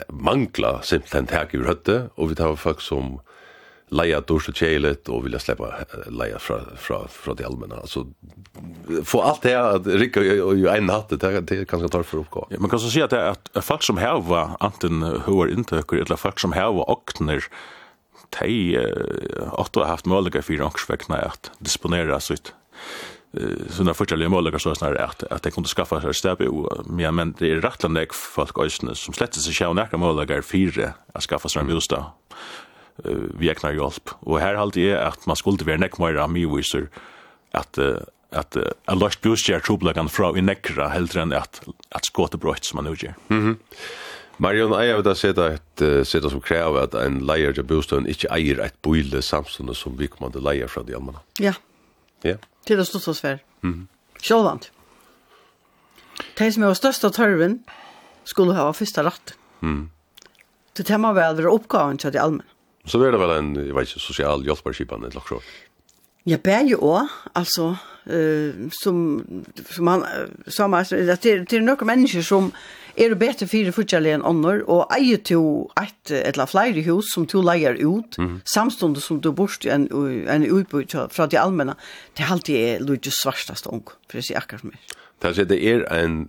manglar 0.09 0.81
simpelthen 0.83 1.27
tak 1.27 1.55
i 1.55 1.59
rötte 1.59 2.11
och 2.15 2.31
vi 2.31 2.35
tar 2.35 2.57
folk 2.57 2.81
som 2.81 3.21
leia 3.91 4.21
dors 4.21 4.49
og 4.49 4.57
kjelet 4.57 5.09
och 5.09 5.25
vilja 5.25 5.39
släppa 5.39 5.75
leia 6.07 6.39
fra, 6.39 6.61
fra, 6.77 7.09
fra 7.09 7.35
de 7.35 7.45
allmänna. 7.45 7.77
Alltså, 7.77 8.07
få 9.05 9.21
allt 9.21 9.43
det 9.43 9.49
här 9.49 9.77
att 9.77 9.87
rycka 9.87 10.21
i 10.21 10.67
en 10.67 10.87
natt, 10.87 11.09
det 11.09 11.25
er 11.25 11.65
ganske 11.65 11.99
är 11.99 12.03
for 12.03 12.19
oppgå. 12.19 12.47
för. 12.49 12.55
Ja, 12.55 12.61
man 12.61 12.71
kan 12.71 12.81
så 12.81 12.91
si 12.91 13.03
att, 13.03 13.11
det 13.11 13.17
er 13.17 13.35
att 13.55 13.65
folk 13.65 13.83
som 13.83 13.99
heva 13.99 14.57
antingen 14.61 15.03
hör 15.03 15.49
inntøkker, 15.49 15.97
eller 15.97 16.17
folk 16.17 16.39
som 16.39 16.53
heva 16.53 16.85
åkner 16.89 17.45
de 18.41 18.77
uh, 18.77 19.53
åtta 19.53 19.81
har 19.81 19.87
haft 19.87 20.07
möjlighet 20.07 20.45
för 20.45 20.63
åksväckna 20.63 21.17
at 21.17 21.51
disponera 21.59 22.21
sitt 22.21 22.53
såna 23.71 23.95
förtäliga 23.95 24.29
målagar 24.29 24.59
så 24.59 24.75
snarare 24.75 25.05
att 25.05 25.23
att 25.23 25.43
det 25.43 25.51
kunde 25.51 25.69
skaffa 25.69 26.01
sig 26.01 26.15
stäbe 26.15 26.49
och 26.49 26.87
men 26.87 27.15
men 27.15 27.35
det 27.39 27.51
är 27.51 27.61
rätt 27.61 27.83
landet 27.83 28.15
folk 28.15 28.59
ösnen 28.59 28.95
som 28.95 29.15
slätter 29.15 29.41
sig 29.41 29.53
själva 29.53 29.73
nära 29.73 29.99
målagar 29.99 30.43
fyra 30.43 30.93
att 31.13 31.23
skaffa 31.23 31.49
sig 31.49 31.61
en 31.61 31.69
bostad 31.69 32.05
uh, 33.05 33.29
veknar 33.41 33.77
hjelp. 33.77 34.15
Og 34.27 34.41
her 34.41 34.59
halte 34.59 34.83
jeg 34.83 34.99
at 34.99 35.27
man 35.27 35.37
skulle 35.37 35.67
være 35.67 35.83
nekk 35.85 35.99
mer 36.03 36.19
amiviser 36.23 36.89
at 37.57 37.79
uh, 37.79 37.99
at 38.31 38.57
uh, 38.57 38.63
a 38.87 38.95
lost 38.95 39.23
booster 39.23 39.61
trublagan 39.61 40.09
fra 40.13 40.33
i 40.37 40.45
nekra 40.45 40.91
heldre 40.93 41.25
enn 41.25 41.33
at, 41.37 41.63
at 41.95 42.09
skåte 42.09 42.41
brøtt 42.41 42.69
som 42.69 42.81
man 42.81 42.91
nu 42.91 42.97
gjør. 42.97 43.15
Mm 43.29 43.41
-hmm. 43.45 43.57
Marion, 44.39 44.73
jeg 44.83 44.97
vil 44.97 45.05
da 45.05 45.15
sette 45.15 45.47
et 45.55 45.83
uh, 45.83 46.05
sette 46.05 46.31
som 46.31 46.41
krever 46.41 46.83
at 46.83 46.95
en 46.95 47.27
leier 47.27 47.53
til 47.53 47.65
bostøen 47.65 48.07
ikke 48.07 48.29
eier 48.31 48.65
et 48.65 48.75
boile 48.83 49.23
samstående 49.23 49.75
som 49.75 49.99
vi 49.99 50.07
kommer 50.07 50.41
leier 50.41 50.67
fra 50.67 50.83
de 50.83 50.95
allmänna. 50.95 51.19
Ja. 51.41 51.55
Ja. 52.25 52.37
Til 52.67 52.77
det 52.77 52.87
stod 52.87 53.01
så 53.01 53.15
svært. 53.15 53.41
Mm 53.63 53.75
-hmm. 53.75 54.23
Sjålvand. 54.23 54.71
De 56.39 56.53
som 56.53 56.63
er 56.63 56.75
størst 56.75 57.05
av 57.05 57.11
tørven 57.13 57.65
skulle 58.25 58.55
ha 58.55 58.73
første 58.73 59.03
ratt. 59.03 59.35
Mm. 59.61 59.91
Det 60.77 60.87
tema 60.87 61.13
vel 61.13 61.41
er 61.41 61.49
oppgaven 61.49 61.99
til 61.99 62.13
de 62.13 62.19
allmänna. 62.21 62.58
Så 62.89 63.01
er 63.05 63.13
det 63.13 63.21
vel 63.21 63.35
en, 63.37 63.55
jeg 63.57 63.75
vet 63.77 63.91
ikke, 63.91 64.01
sosial 64.01 64.45
hjelparskipan, 64.47 65.05
et 65.05 65.15
lakk 65.15 65.35
Ja, 66.29 66.37
bär 66.37 66.65
ju 66.69 66.77
også, 66.77 67.09
alltså, 67.33 67.77
uh, 68.11 68.69
som, 68.83 69.25
som 69.71 69.87
han 69.87 70.05
som 70.47 70.75
alltså 70.75 70.97
det 70.97 71.25
är 71.27 71.47
det 71.51 71.57
är 71.57 71.61
några 71.61 71.85
människor 71.85 72.23
som 72.23 72.53
bättre 73.17 73.39
för 73.39 73.47
fire 73.47 73.73
fortjellig 73.73 74.13
än 74.13 74.25
annor 74.25 74.71
och 74.71 74.97
eier 74.97 75.17
til 75.17 75.67
ett 75.83 76.11
eller 76.11 76.47
flera 76.47 76.83
hus 76.83 77.05
som 77.15 77.27
to 77.27 77.43
leier 77.43 77.75
ut, 77.75 78.19
mm. 78.19 78.41
samstående 78.45 79.01
som 79.01 79.21
du 79.21 79.33
bor 79.33 79.51
en, 79.67 79.89
en 80.29 80.45
utbud 80.45 80.91
från 81.11 81.29
det 81.29 81.37
allmänna, 81.37 81.77
det 82.15 82.23
är 82.23 82.33
alltid 82.33 82.55
lite 82.55 82.85
lukket 82.85 83.13
svartast 83.13 83.67
ung, 83.67 83.85
for 84.11 84.19
å 84.19 84.23
si 84.23 84.35
akkurat 84.35 84.63
mer. 84.63 84.98
Det 85.19 85.33
er 85.43 85.49
det 85.51 85.59
er 85.67 85.85
en 85.91 86.29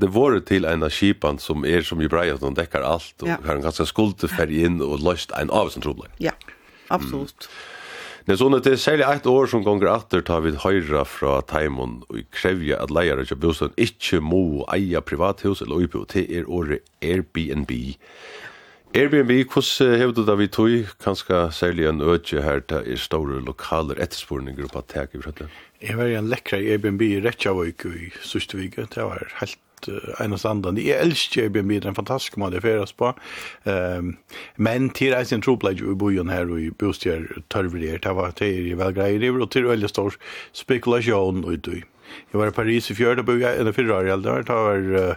det 0.00 0.12
var 0.14 0.38
til 0.46 0.64
en 0.64 0.86
av 0.86 0.92
skipan 0.94 1.40
som 1.42 1.64
er 1.66 1.82
som 1.82 2.00
i 2.00 2.08
breia 2.08 2.36
som 2.38 2.54
dekkar 2.54 2.86
alt 2.86 3.24
og 3.24 3.28
ja. 3.28 3.40
har 3.42 3.58
en 3.58 3.64
ganske 3.64 3.86
skulde 3.90 4.30
ferdig 4.30 4.62
inn 4.68 4.78
og 4.84 5.02
løst 5.02 5.34
en 5.36 5.50
av 5.50 5.72
sin 5.74 5.82
trobler. 5.82 6.12
Ja, 6.22 6.36
absolutt. 6.88 7.48
Mm. 7.50 7.76
Det 8.26 8.36
er 8.36 8.38
sånn 8.38 8.54
at 8.54 8.66
det 8.66 8.72
er 8.76 8.82
særlig 8.82 9.06
ett 9.08 9.26
år 9.26 9.48
som 9.50 9.64
gonger 9.66 9.88
atter 9.90 10.22
tar 10.22 10.44
vi 10.44 10.52
høyra 10.62 11.02
fra 11.08 11.40
Taimon 11.50 12.02
og 12.12 12.20
krevja 12.36 12.76
at 12.78 12.92
leier 12.94 13.22
ikke 13.22 13.38
bostad 13.40 13.74
ikke 13.80 14.20
må 14.22 14.62
eia 14.70 15.00
privathus 15.02 15.64
eller 15.64 15.82
uipo 15.82 16.04
til 16.06 16.28
er 16.28 16.46
året 16.46 16.84
Airbnb. 17.02 17.72
Airbnb, 18.94 19.32
hvordan 19.50 19.98
hevde 19.98 20.20
du 20.20 20.28
da 20.28 20.36
vi 20.38 20.46
tog, 20.50 20.92
kanskje 21.02 21.40
særlig 21.54 21.88
en 21.88 22.02
øtje 22.02 22.42
her 22.44 22.62
til 22.70 22.92
er 22.92 23.00
store 23.00 23.40
lokaler 23.46 23.98
ettersporninger 24.02 24.70
på 24.70 24.84
tek 24.90 25.14
i 25.14 25.24
Frøtland? 25.24 25.50
Jeg 25.80 25.96
var 25.96 26.10
i 26.10 26.16
en 26.18 26.28
lekkere 26.28 26.60
Airbnb 26.74 27.02
i 27.06 27.20
Reykjavik 27.24 27.86
i 27.88 28.10
Sustvika. 28.20 28.84
Det 28.92 29.04
var 29.06 29.30
helt 29.40 29.88
uh, 29.88 30.10
en 30.20 30.36
av 30.36 30.40
standan. 30.42 30.76
Jeg 30.76 31.00
elsker 31.00 31.46
Airbnb, 31.46 31.72
det 31.78 31.88
er 31.88 31.94
en 31.94 31.96
fantastisk 31.96 32.36
måte 32.40 32.58
jeg 32.58 32.66
feras 32.66 32.92
på. 32.92 33.14
Um, 33.64 34.10
men 34.60 34.90
til 34.96 35.16
eis 35.16 35.32
en 35.32 35.44
troplegg 35.44 35.80
i 35.80 35.96
bojen 35.96 36.28
her 36.32 36.52
og 36.52 36.60
i 36.60 36.68
bostjer 36.68 37.24
tørver 37.48 37.86
det 37.96 38.12
var 38.18 38.36
til 38.36 38.68
jeg 38.68 38.80
vel 38.80 38.92
greier 38.98 39.24
i, 39.24 39.32
og 39.32 39.48
til 39.54 39.70
veldig 39.70 39.88
stor 39.88 40.20
spekulasjon 40.60 41.46
ut 41.48 41.72
i. 41.72 41.80
Jeg 42.28 42.42
var 42.42 42.52
i 42.52 42.56
Paris 42.60 42.90
i 42.90 42.98
fjør, 42.98 43.16
da 43.16 43.24
bor 43.24 43.40
jeg 43.40 43.56
en 43.56 43.70
av 43.70 43.76
fyrre 43.76 44.02
år, 44.02 44.12
det 44.20 44.60
var 44.60 45.16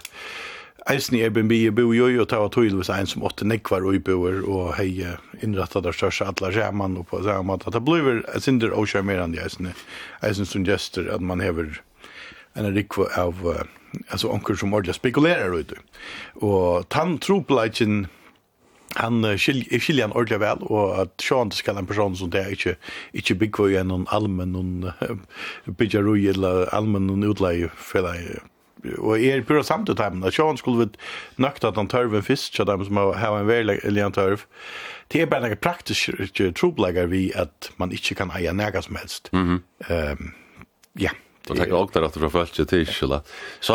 Eisen 0.91 1.15
i 1.15 1.21
Airbnb 1.23 1.51
i 1.55 1.69
bo 1.71 1.85
jo 1.95 2.09
jo 2.11 2.25
ta 2.27 2.41
var 2.41 2.49
tydligvis 2.51 2.89
en 2.91 3.07
som 3.07 3.23
åtte 3.23 3.45
nekvar 3.47 3.85
og 3.87 4.01
boer 4.03 4.41
og 4.43 4.73
hei 4.75 5.05
innrettet 5.45 5.85
der 5.85 5.95
største 5.95 6.27
atla 6.27 6.51
skjermen 6.51 6.97
og 6.99 7.07
på 7.07 7.21
samme 7.23 7.47
måte. 7.53 7.71
Det 7.71 7.83
blir 7.87 8.19
et 8.35 8.43
sinder 8.43 8.75
og 8.75 8.89
skjermerende 8.91 9.39
eisen, 9.39 9.71
eisen 10.21 10.49
som 10.49 10.67
gester 10.67 11.07
at 11.13 11.23
man 11.23 11.43
hever 11.43 11.79
en 12.59 12.73
rikva 12.75 13.07
av 13.15 13.39
altså 14.09 14.33
onker 14.33 14.59
som 14.59 14.73
ordentlig 14.73 14.97
spekulerer 14.99 15.55
ut. 15.55 15.73
Og 16.43 16.83
tann 16.91 17.17
tropleikken 17.23 18.07
han 18.99 19.23
skiljer 19.39 19.81
skiljer 19.81 20.05
han 20.05 20.13
ordentlig 20.13 20.41
vel 20.43 20.67
og 20.67 20.97
at 21.01 21.13
Sean 21.23 21.51
skal 21.55 21.79
en 21.79 21.87
person 21.89 22.15
som 22.17 22.29
det 22.29 22.43
er 22.43 22.51
ikke 22.53 22.75
ikke 23.17 23.39
bygger 23.45 23.71
i 23.71 23.77
en 23.81 24.03
allmenn 24.13 24.53
noen 24.53 24.91
bygger 25.79 26.11
eller 26.33 26.67
allmenn 26.75 27.07
noen 27.09 27.31
utleie 27.31 27.71
for 27.73 28.05
det 28.05 28.43
och 28.97 29.19
är 29.19 29.41
pura 29.41 29.63
samtidigt 29.63 29.99
här 29.99 30.27
at 30.27 30.33
Sean 30.33 30.57
skulle 30.57 30.77
vi 30.77 30.89
nøkta 31.35 31.67
att 31.67 31.75
han 31.75 31.87
törven 31.87 32.23
fisk 32.23 32.55
så 32.55 32.63
dem 32.63 32.85
som 32.85 32.97
har 32.97 33.39
en 33.39 33.47
veldig 33.47 33.79
eller 33.83 34.05
en 34.05 34.11
det 35.07 35.21
är 35.21 35.25
bare 35.25 35.47
en 35.47 35.57
praktisk 35.57 36.09
trubbläggar 36.55 37.05
vi 37.05 37.33
att 37.35 37.71
man 37.75 37.91
inte 37.91 38.15
kan 38.15 38.31
äga 38.31 38.53
nega 38.53 38.81
som 38.81 38.95
helst 38.95 39.29
mm 39.31 39.59
-hmm. 39.87 40.11
um, 40.11 40.33
ja 40.93 41.11
Och 41.49 41.57
tack 41.57 41.71
också 41.71 42.03
att 42.03 42.13
du 42.13 42.19
har 42.19 42.29
följt 42.29 42.55
sig 42.55 42.65
till 42.65 42.87
Kjella. 42.87 43.21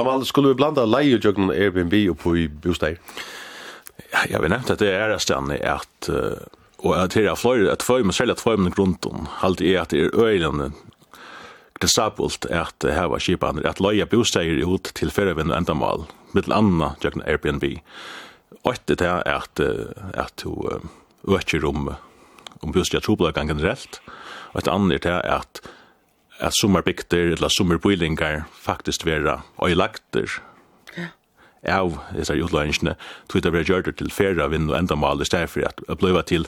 man 0.04 0.24
skulle 0.24 0.48
vi 0.48 0.54
blanda 0.54 0.84
jogna 1.02 1.52
Airbnb 1.52 2.10
och 2.10 2.18
på 2.18 2.36
i 2.36 2.50
Ja, 4.12 4.18
Jag 4.28 4.40
vet 4.40 4.50
nämna 4.50 4.72
att 4.72 4.78
det 4.78 4.94
är 4.94 5.08
resten 5.08 5.50
är 5.50 5.66
att 5.66 6.08
och 6.76 7.02
att 7.02 7.10
det 7.10 7.26
är 7.26 7.34
flöjt 7.34 7.70
att 7.70 7.82
få 7.82 8.04
med 8.04 8.14
sälja 8.14 8.34
två 8.34 8.56
med 8.56 8.74
grunden. 8.74 9.26
Allt 9.40 9.60
är 9.60 9.80
att 9.80 9.88
det 9.88 10.00
är 10.00 10.24
öjlande 10.24 10.72
akseptabelt 11.78 12.46
at 12.50 12.84
hava 12.94 13.18
skipaner, 13.18 13.66
at 13.66 13.80
loja 13.80 14.06
bosteier 14.06 14.64
ut 14.66 14.90
til 14.94 15.10
ferievenn 15.14 15.52
og 15.52 15.58
endamal, 15.58 16.06
mittel 16.34 16.52
anna 16.52 16.94
jøkken 17.02 17.22
Airbnb. 17.26 17.64
Åtte 18.66 18.96
det 18.98 19.06
er 19.06 19.22
at, 19.22 19.60
at 20.14 20.42
du 20.42 20.80
øker 21.28 21.66
om, 21.66 21.94
om 22.62 22.72
bosteier 22.72 23.04
troblagan 23.04 23.48
generelt, 23.48 24.00
og 24.52 24.62
et 24.62 24.72
annet 24.72 25.06
er 25.06 25.22
at 25.22 25.62
at 26.38 26.54
sommarbygter 26.54 27.32
eller 27.34 27.50
sommerboilingar 27.50 28.44
faktisk 28.54 29.02
vera 29.06 29.40
øylagter 29.58 30.38
av 31.66 31.96
disse 32.14 32.36
utløyngene, 32.38 32.94
tog 33.26 33.42
det 33.42 33.50
ble 33.50 33.64
gjørt 33.66 33.90
til 33.98 34.12
færre 34.14 34.46
vind 34.52 34.70
og 34.70 34.78
endamal 34.78 35.18
i 35.18 35.26
stedet 35.26 35.50
for 35.50 35.66
at 35.66 35.82
det 35.82 35.98
ble 35.98 36.22
til 36.22 36.46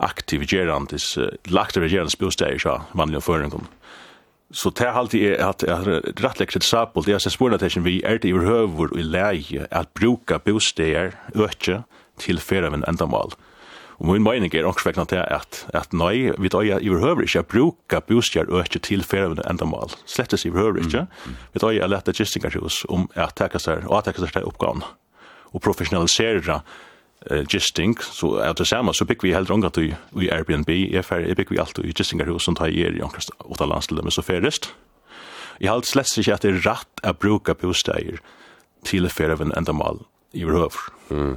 aktivigerandes, 0.00 1.18
eller 1.18 1.60
aktivigerandes 1.60 2.16
bosteier, 2.16 2.56
sa 2.58 2.78
vanlige 2.96 3.20
føringen. 3.28 3.68
Ja 3.68 4.05
Så 4.54 4.70
det 4.70 4.86
er 4.86 4.94
alltid 4.94 5.24
at 5.42 5.64
jeg 5.66 5.74
har 5.74 6.04
rettelig 6.22 6.48
kritisabel, 6.52 7.02
det 7.04 7.16
er 7.16 7.18
sin 7.18 7.54
at 7.54 7.84
vi 7.84 8.00
er 8.04 8.18
det 8.18 8.30
i 8.30 8.32
høver 8.32 8.92
og 8.92 8.98
i 8.98 9.02
leie 9.02 9.66
at 9.70 9.88
bruka 9.88 10.38
bosteder 10.38 11.16
økje 11.34 11.82
til 12.18 12.38
ferien 12.38 12.84
endamal. 12.86 13.34
Og 13.98 14.12
min 14.12 14.22
mening 14.22 14.54
er 14.54 14.66
også 14.68 14.90
vegna 14.90 15.04
til 15.08 15.18
at, 15.24 15.66
at 15.74 15.92
nei, 15.92 16.30
vi 16.38 16.48
tar 16.52 16.62
jeg 16.62 16.84
i 16.84 16.88
høver 16.92 17.24
ikke 17.24 17.42
at 17.42 17.48
bruka 17.50 18.00
bosteder 18.00 18.52
økje 18.52 18.80
til 18.80 19.02
ferien 19.02 19.40
endamal. 19.50 19.90
Slettes 20.06 20.44
i 20.44 20.52
høver 20.54 20.78
ikke. 20.84 21.06
Vi 21.54 21.58
tar 21.58 21.74
jeg 21.74 21.88
lette 21.90 22.12
gistingarhus 22.14 22.84
om 22.88 23.08
at 23.16 23.34
tekka 23.34 23.58
seg 23.58 23.88
og 23.88 23.98
at 23.98 24.12
tekka 24.12 24.28
seg 24.28 24.46
oppgaven 24.46 24.84
og 25.54 25.62
professionalisera 25.64 26.60
uh, 27.30 27.42
gisting 27.48 27.96
så 28.00 28.36
är 28.36 28.54
det 28.54 28.64
samme, 28.64 28.92
så 28.94 29.04
bygger 29.04 29.22
vi 29.22 29.34
heller 29.34 29.52
ångat 29.52 29.74
till 29.74 29.94
i 30.20 30.30
Airbnb 30.30 30.68
jeg, 30.68 31.04
är 31.10 31.20
jeg 31.20 31.36
bygger 31.36 31.50
vi 31.50 31.58
allt 31.58 31.78
i 31.78 31.92
gistingarhus 31.92 32.42
som 32.42 32.54
tar 32.54 32.68
er 32.68 32.96
i 32.96 33.02
ankrast 33.02 33.30
åt 33.38 33.60
alla 33.60 33.74
landställen 33.74 34.10
så 34.10 34.22
färrest. 34.22 34.74
Jeg 35.60 35.70
har 35.70 35.82
slett 35.82 36.18
ikke 36.18 36.34
at 36.34 36.42
det 36.42 36.54
er 36.54 36.64
rett 36.66 37.02
å 37.02 37.12
bruke 37.16 37.54
bosteier 37.54 38.20
til 38.84 39.08
för 39.08 39.30
av 39.30 39.42
en 39.42 39.52
ändamal 39.56 40.04
i 40.32 40.44
behöver. 40.44 40.92
Mm. 41.10 41.36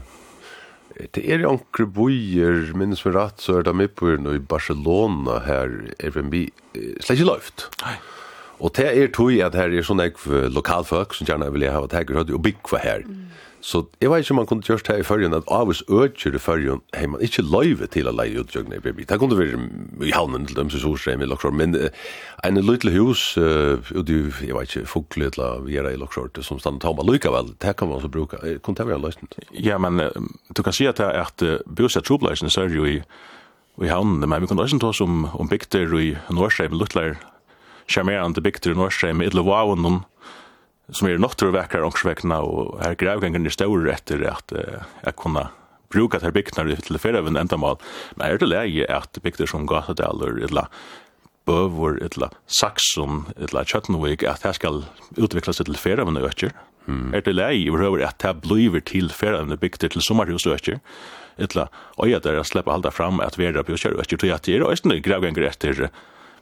Det 1.15 1.23
er 1.23 1.47
ankre 1.47 1.85
bojer 1.85 2.73
minnes 2.75 3.05
vi 3.05 3.11
rett, 3.11 3.39
så 3.39 3.59
er 3.59 3.63
det 3.63 3.75
med 3.75 3.95
på 3.95 4.11
i 4.11 4.39
Barcelona 4.39 5.39
her, 5.39 5.93
Airbnb 6.03 6.49
slett 6.99 7.19
ikke 7.19 7.31
løft. 7.31 7.69
Nei. 7.81 7.95
Og 8.59 8.73
det 8.75 8.89
er 8.91 9.07
tog 9.07 9.31
at 9.39 9.55
her 9.55 9.71
er 9.71 9.85
sånne 9.87 10.11
lokalfolk 10.51 11.13
som 11.15 11.25
gjerne 11.25 11.47
vil 11.53 11.69
ha 11.71 11.85
ett 11.85 11.93
her, 11.95 12.17
og 12.19 12.43
bygge 12.43 12.83
her. 12.83 13.05
Mm 13.07 13.29
Så 13.61 13.81
jeg 13.99 14.07
vet 14.11 14.23
ikke 14.23 14.33
om 14.33 14.39
man 14.39 14.47
kunne 14.47 14.63
gjørst 14.63 14.87
her 14.87 15.01
i 15.01 15.03
førjen, 15.03 15.33
at 15.35 15.47
av 15.51 15.67
oss 15.71 15.81
øker 15.91 16.35
i 16.35 16.39
førjen, 16.39 16.79
hei 16.95 17.07
man 17.11 17.23
ikke 17.23 17.43
løyve 17.43 17.89
til 17.91 18.07
å 18.07 18.13
leie 18.15 18.39
utgjøkne 18.39 18.77
i 18.77 18.83
BB. 18.83 19.03
Det 19.09 19.17
kunne 19.19 19.35
være 19.35 19.59
i 20.07 20.13
havnen 20.15 20.45
til 20.47 20.55
dem 20.55 20.71
som 20.71 20.79
sorstrem 20.83 21.23
i 21.23 21.27
Loksjord, 21.27 21.57
men 21.59 21.75
uh, 21.75 21.89
en 22.47 22.61
lydelig 22.63 22.95
hus, 22.95 23.23
uh, 23.37 23.75
og 23.95 24.05
du, 24.07 24.31
jeg 24.31 24.55
vet 24.55 24.71
ikke, 24.71 24.87
fukle 24.87 25.31
til 25.35 25.43
å 25.43 25.51
gjøre 25.67 25.91
i 25.95 25.99
Loksjord, 25.99 26.39
som 26.45 26.61
stand 26.61 26.85
og 26.87 27.01
man 27.01 27.09
lykka 27.11 27.33
vel, 27.35 27.51
det 27.59 27.75
kan 27.79 27.91
man 27.91 27.99
så 28.03 28.11
bruka. 28.11 28.39
Kunne 28.63 28.79
det 28.79 28.87
være 28.87 29.03
løsning? 29.03 29.33
Ja, 29.51 29.79
men 29.81 29.99
uh, 29.99 30.31
du 30.55 30.63
kan 30.63 30.75
si 30.75 30.87
at 30.87 31.01
det 31.01 31.09
er 31.09 31.25
at 31.25 31.43
uh, 31.43 31.59
bjøsja 31.67 32.05
trobleisen 32.07 32.51
sør 32.53 32.71
jo 32.71 32.87
i, 32.87 33.01
i 33.83 33.91
havnen, 33.91 34.23
men 34.23 34.45
vi 34.45 34.47
kunne 34.47 34.63
også 34.63 34.79
ta 34.79 34.93
oss 34.93 35.03
om, 35.03 35.25
om 35.35 35.51
bygter 35.51 35.91
i 35.99 36.13
Norrstrem, 36.31 36.79
luttler, 36.79 37.19
charmerande 37.91 38.39
bygter 38.45 38.71
i 38.71 38.79
Norrstrem, 38.79 39.19
i 39.19 39.27
Idlevaun, 39.27 40.05
som 40.91 41.07
är 41.07 41.17
något 41.17 41.37
tror 41.37 41.51
verkar 41.51 41.81
också 41.81 42.07
väckna 42.07 42.41
och 42.41 42.83
här 42.83 42.95
grävgången 42.95 43.45
är 43.45 43.49
stor 43.49 43.89
efter 43.89 44.23
att 44.23 44.53
jag 45.03 45.15
kunna 45.15 45.49
bruka 45.89 46.19
till 46.19 46.31
byggnader 46.31 46.75
till 46.75 46.97
flera 46.97 47.17
även 47.17 47.35
ändamål. 47.35 47.77
Men 48.15 48.31
är 48.31 48.37
det 48.37 48.45
läge 48.45 48.97
att 48.97 49.21
byggnader 49.21 49.45
som 49.45 49.65
Gatadaler 49.65 50.43
eller 50.43 50.67
Bövor 51.45 52.03
eller 52.03 52.29
Saxon 52.45 53.25
eller 53.37 53.63
Köttenvik 53.63 54.23
att 54.23 54.43
här 54.43 54.53
ska 54.53 54.81
utvecklas 55.17 55.57
till 55.57 55.75
flera 55.75 56.01
även 56.01 56.17
ökar? 56.17 56.51
Mm. 56.87 57.13
Er 57.13 57.21
det 57.21 57.35
lei 57.35 57.67
i 57.67 57.69
røver 57.69 58.01
at 58.07 58.23
det 58.23 58.39
blir 58.41 58.79
til 58.81 59.11
ferende 59.13 59.57
bygder 59.61 59.91
til 59.93 60.01
sommerhusøkker, 60.01 60.79
etla, 61.37 61.67
og 61.97 62.09
jeg 62.09 62.23
der 62.25 62.41
slipper 62.43 62.73
halda 62.73 62.89
fram 62.89 63.21
at 63.21 63.37
vera 63.37 63.61
bjørkjørøkker, 63.63 64.17
tog 64.17 64.33
at 64.33 64.47
det 64.47 64.57
er 64.57 64.65
også 64.65 64.97
grevganger 65.05 65.45
etter 65.45 65.89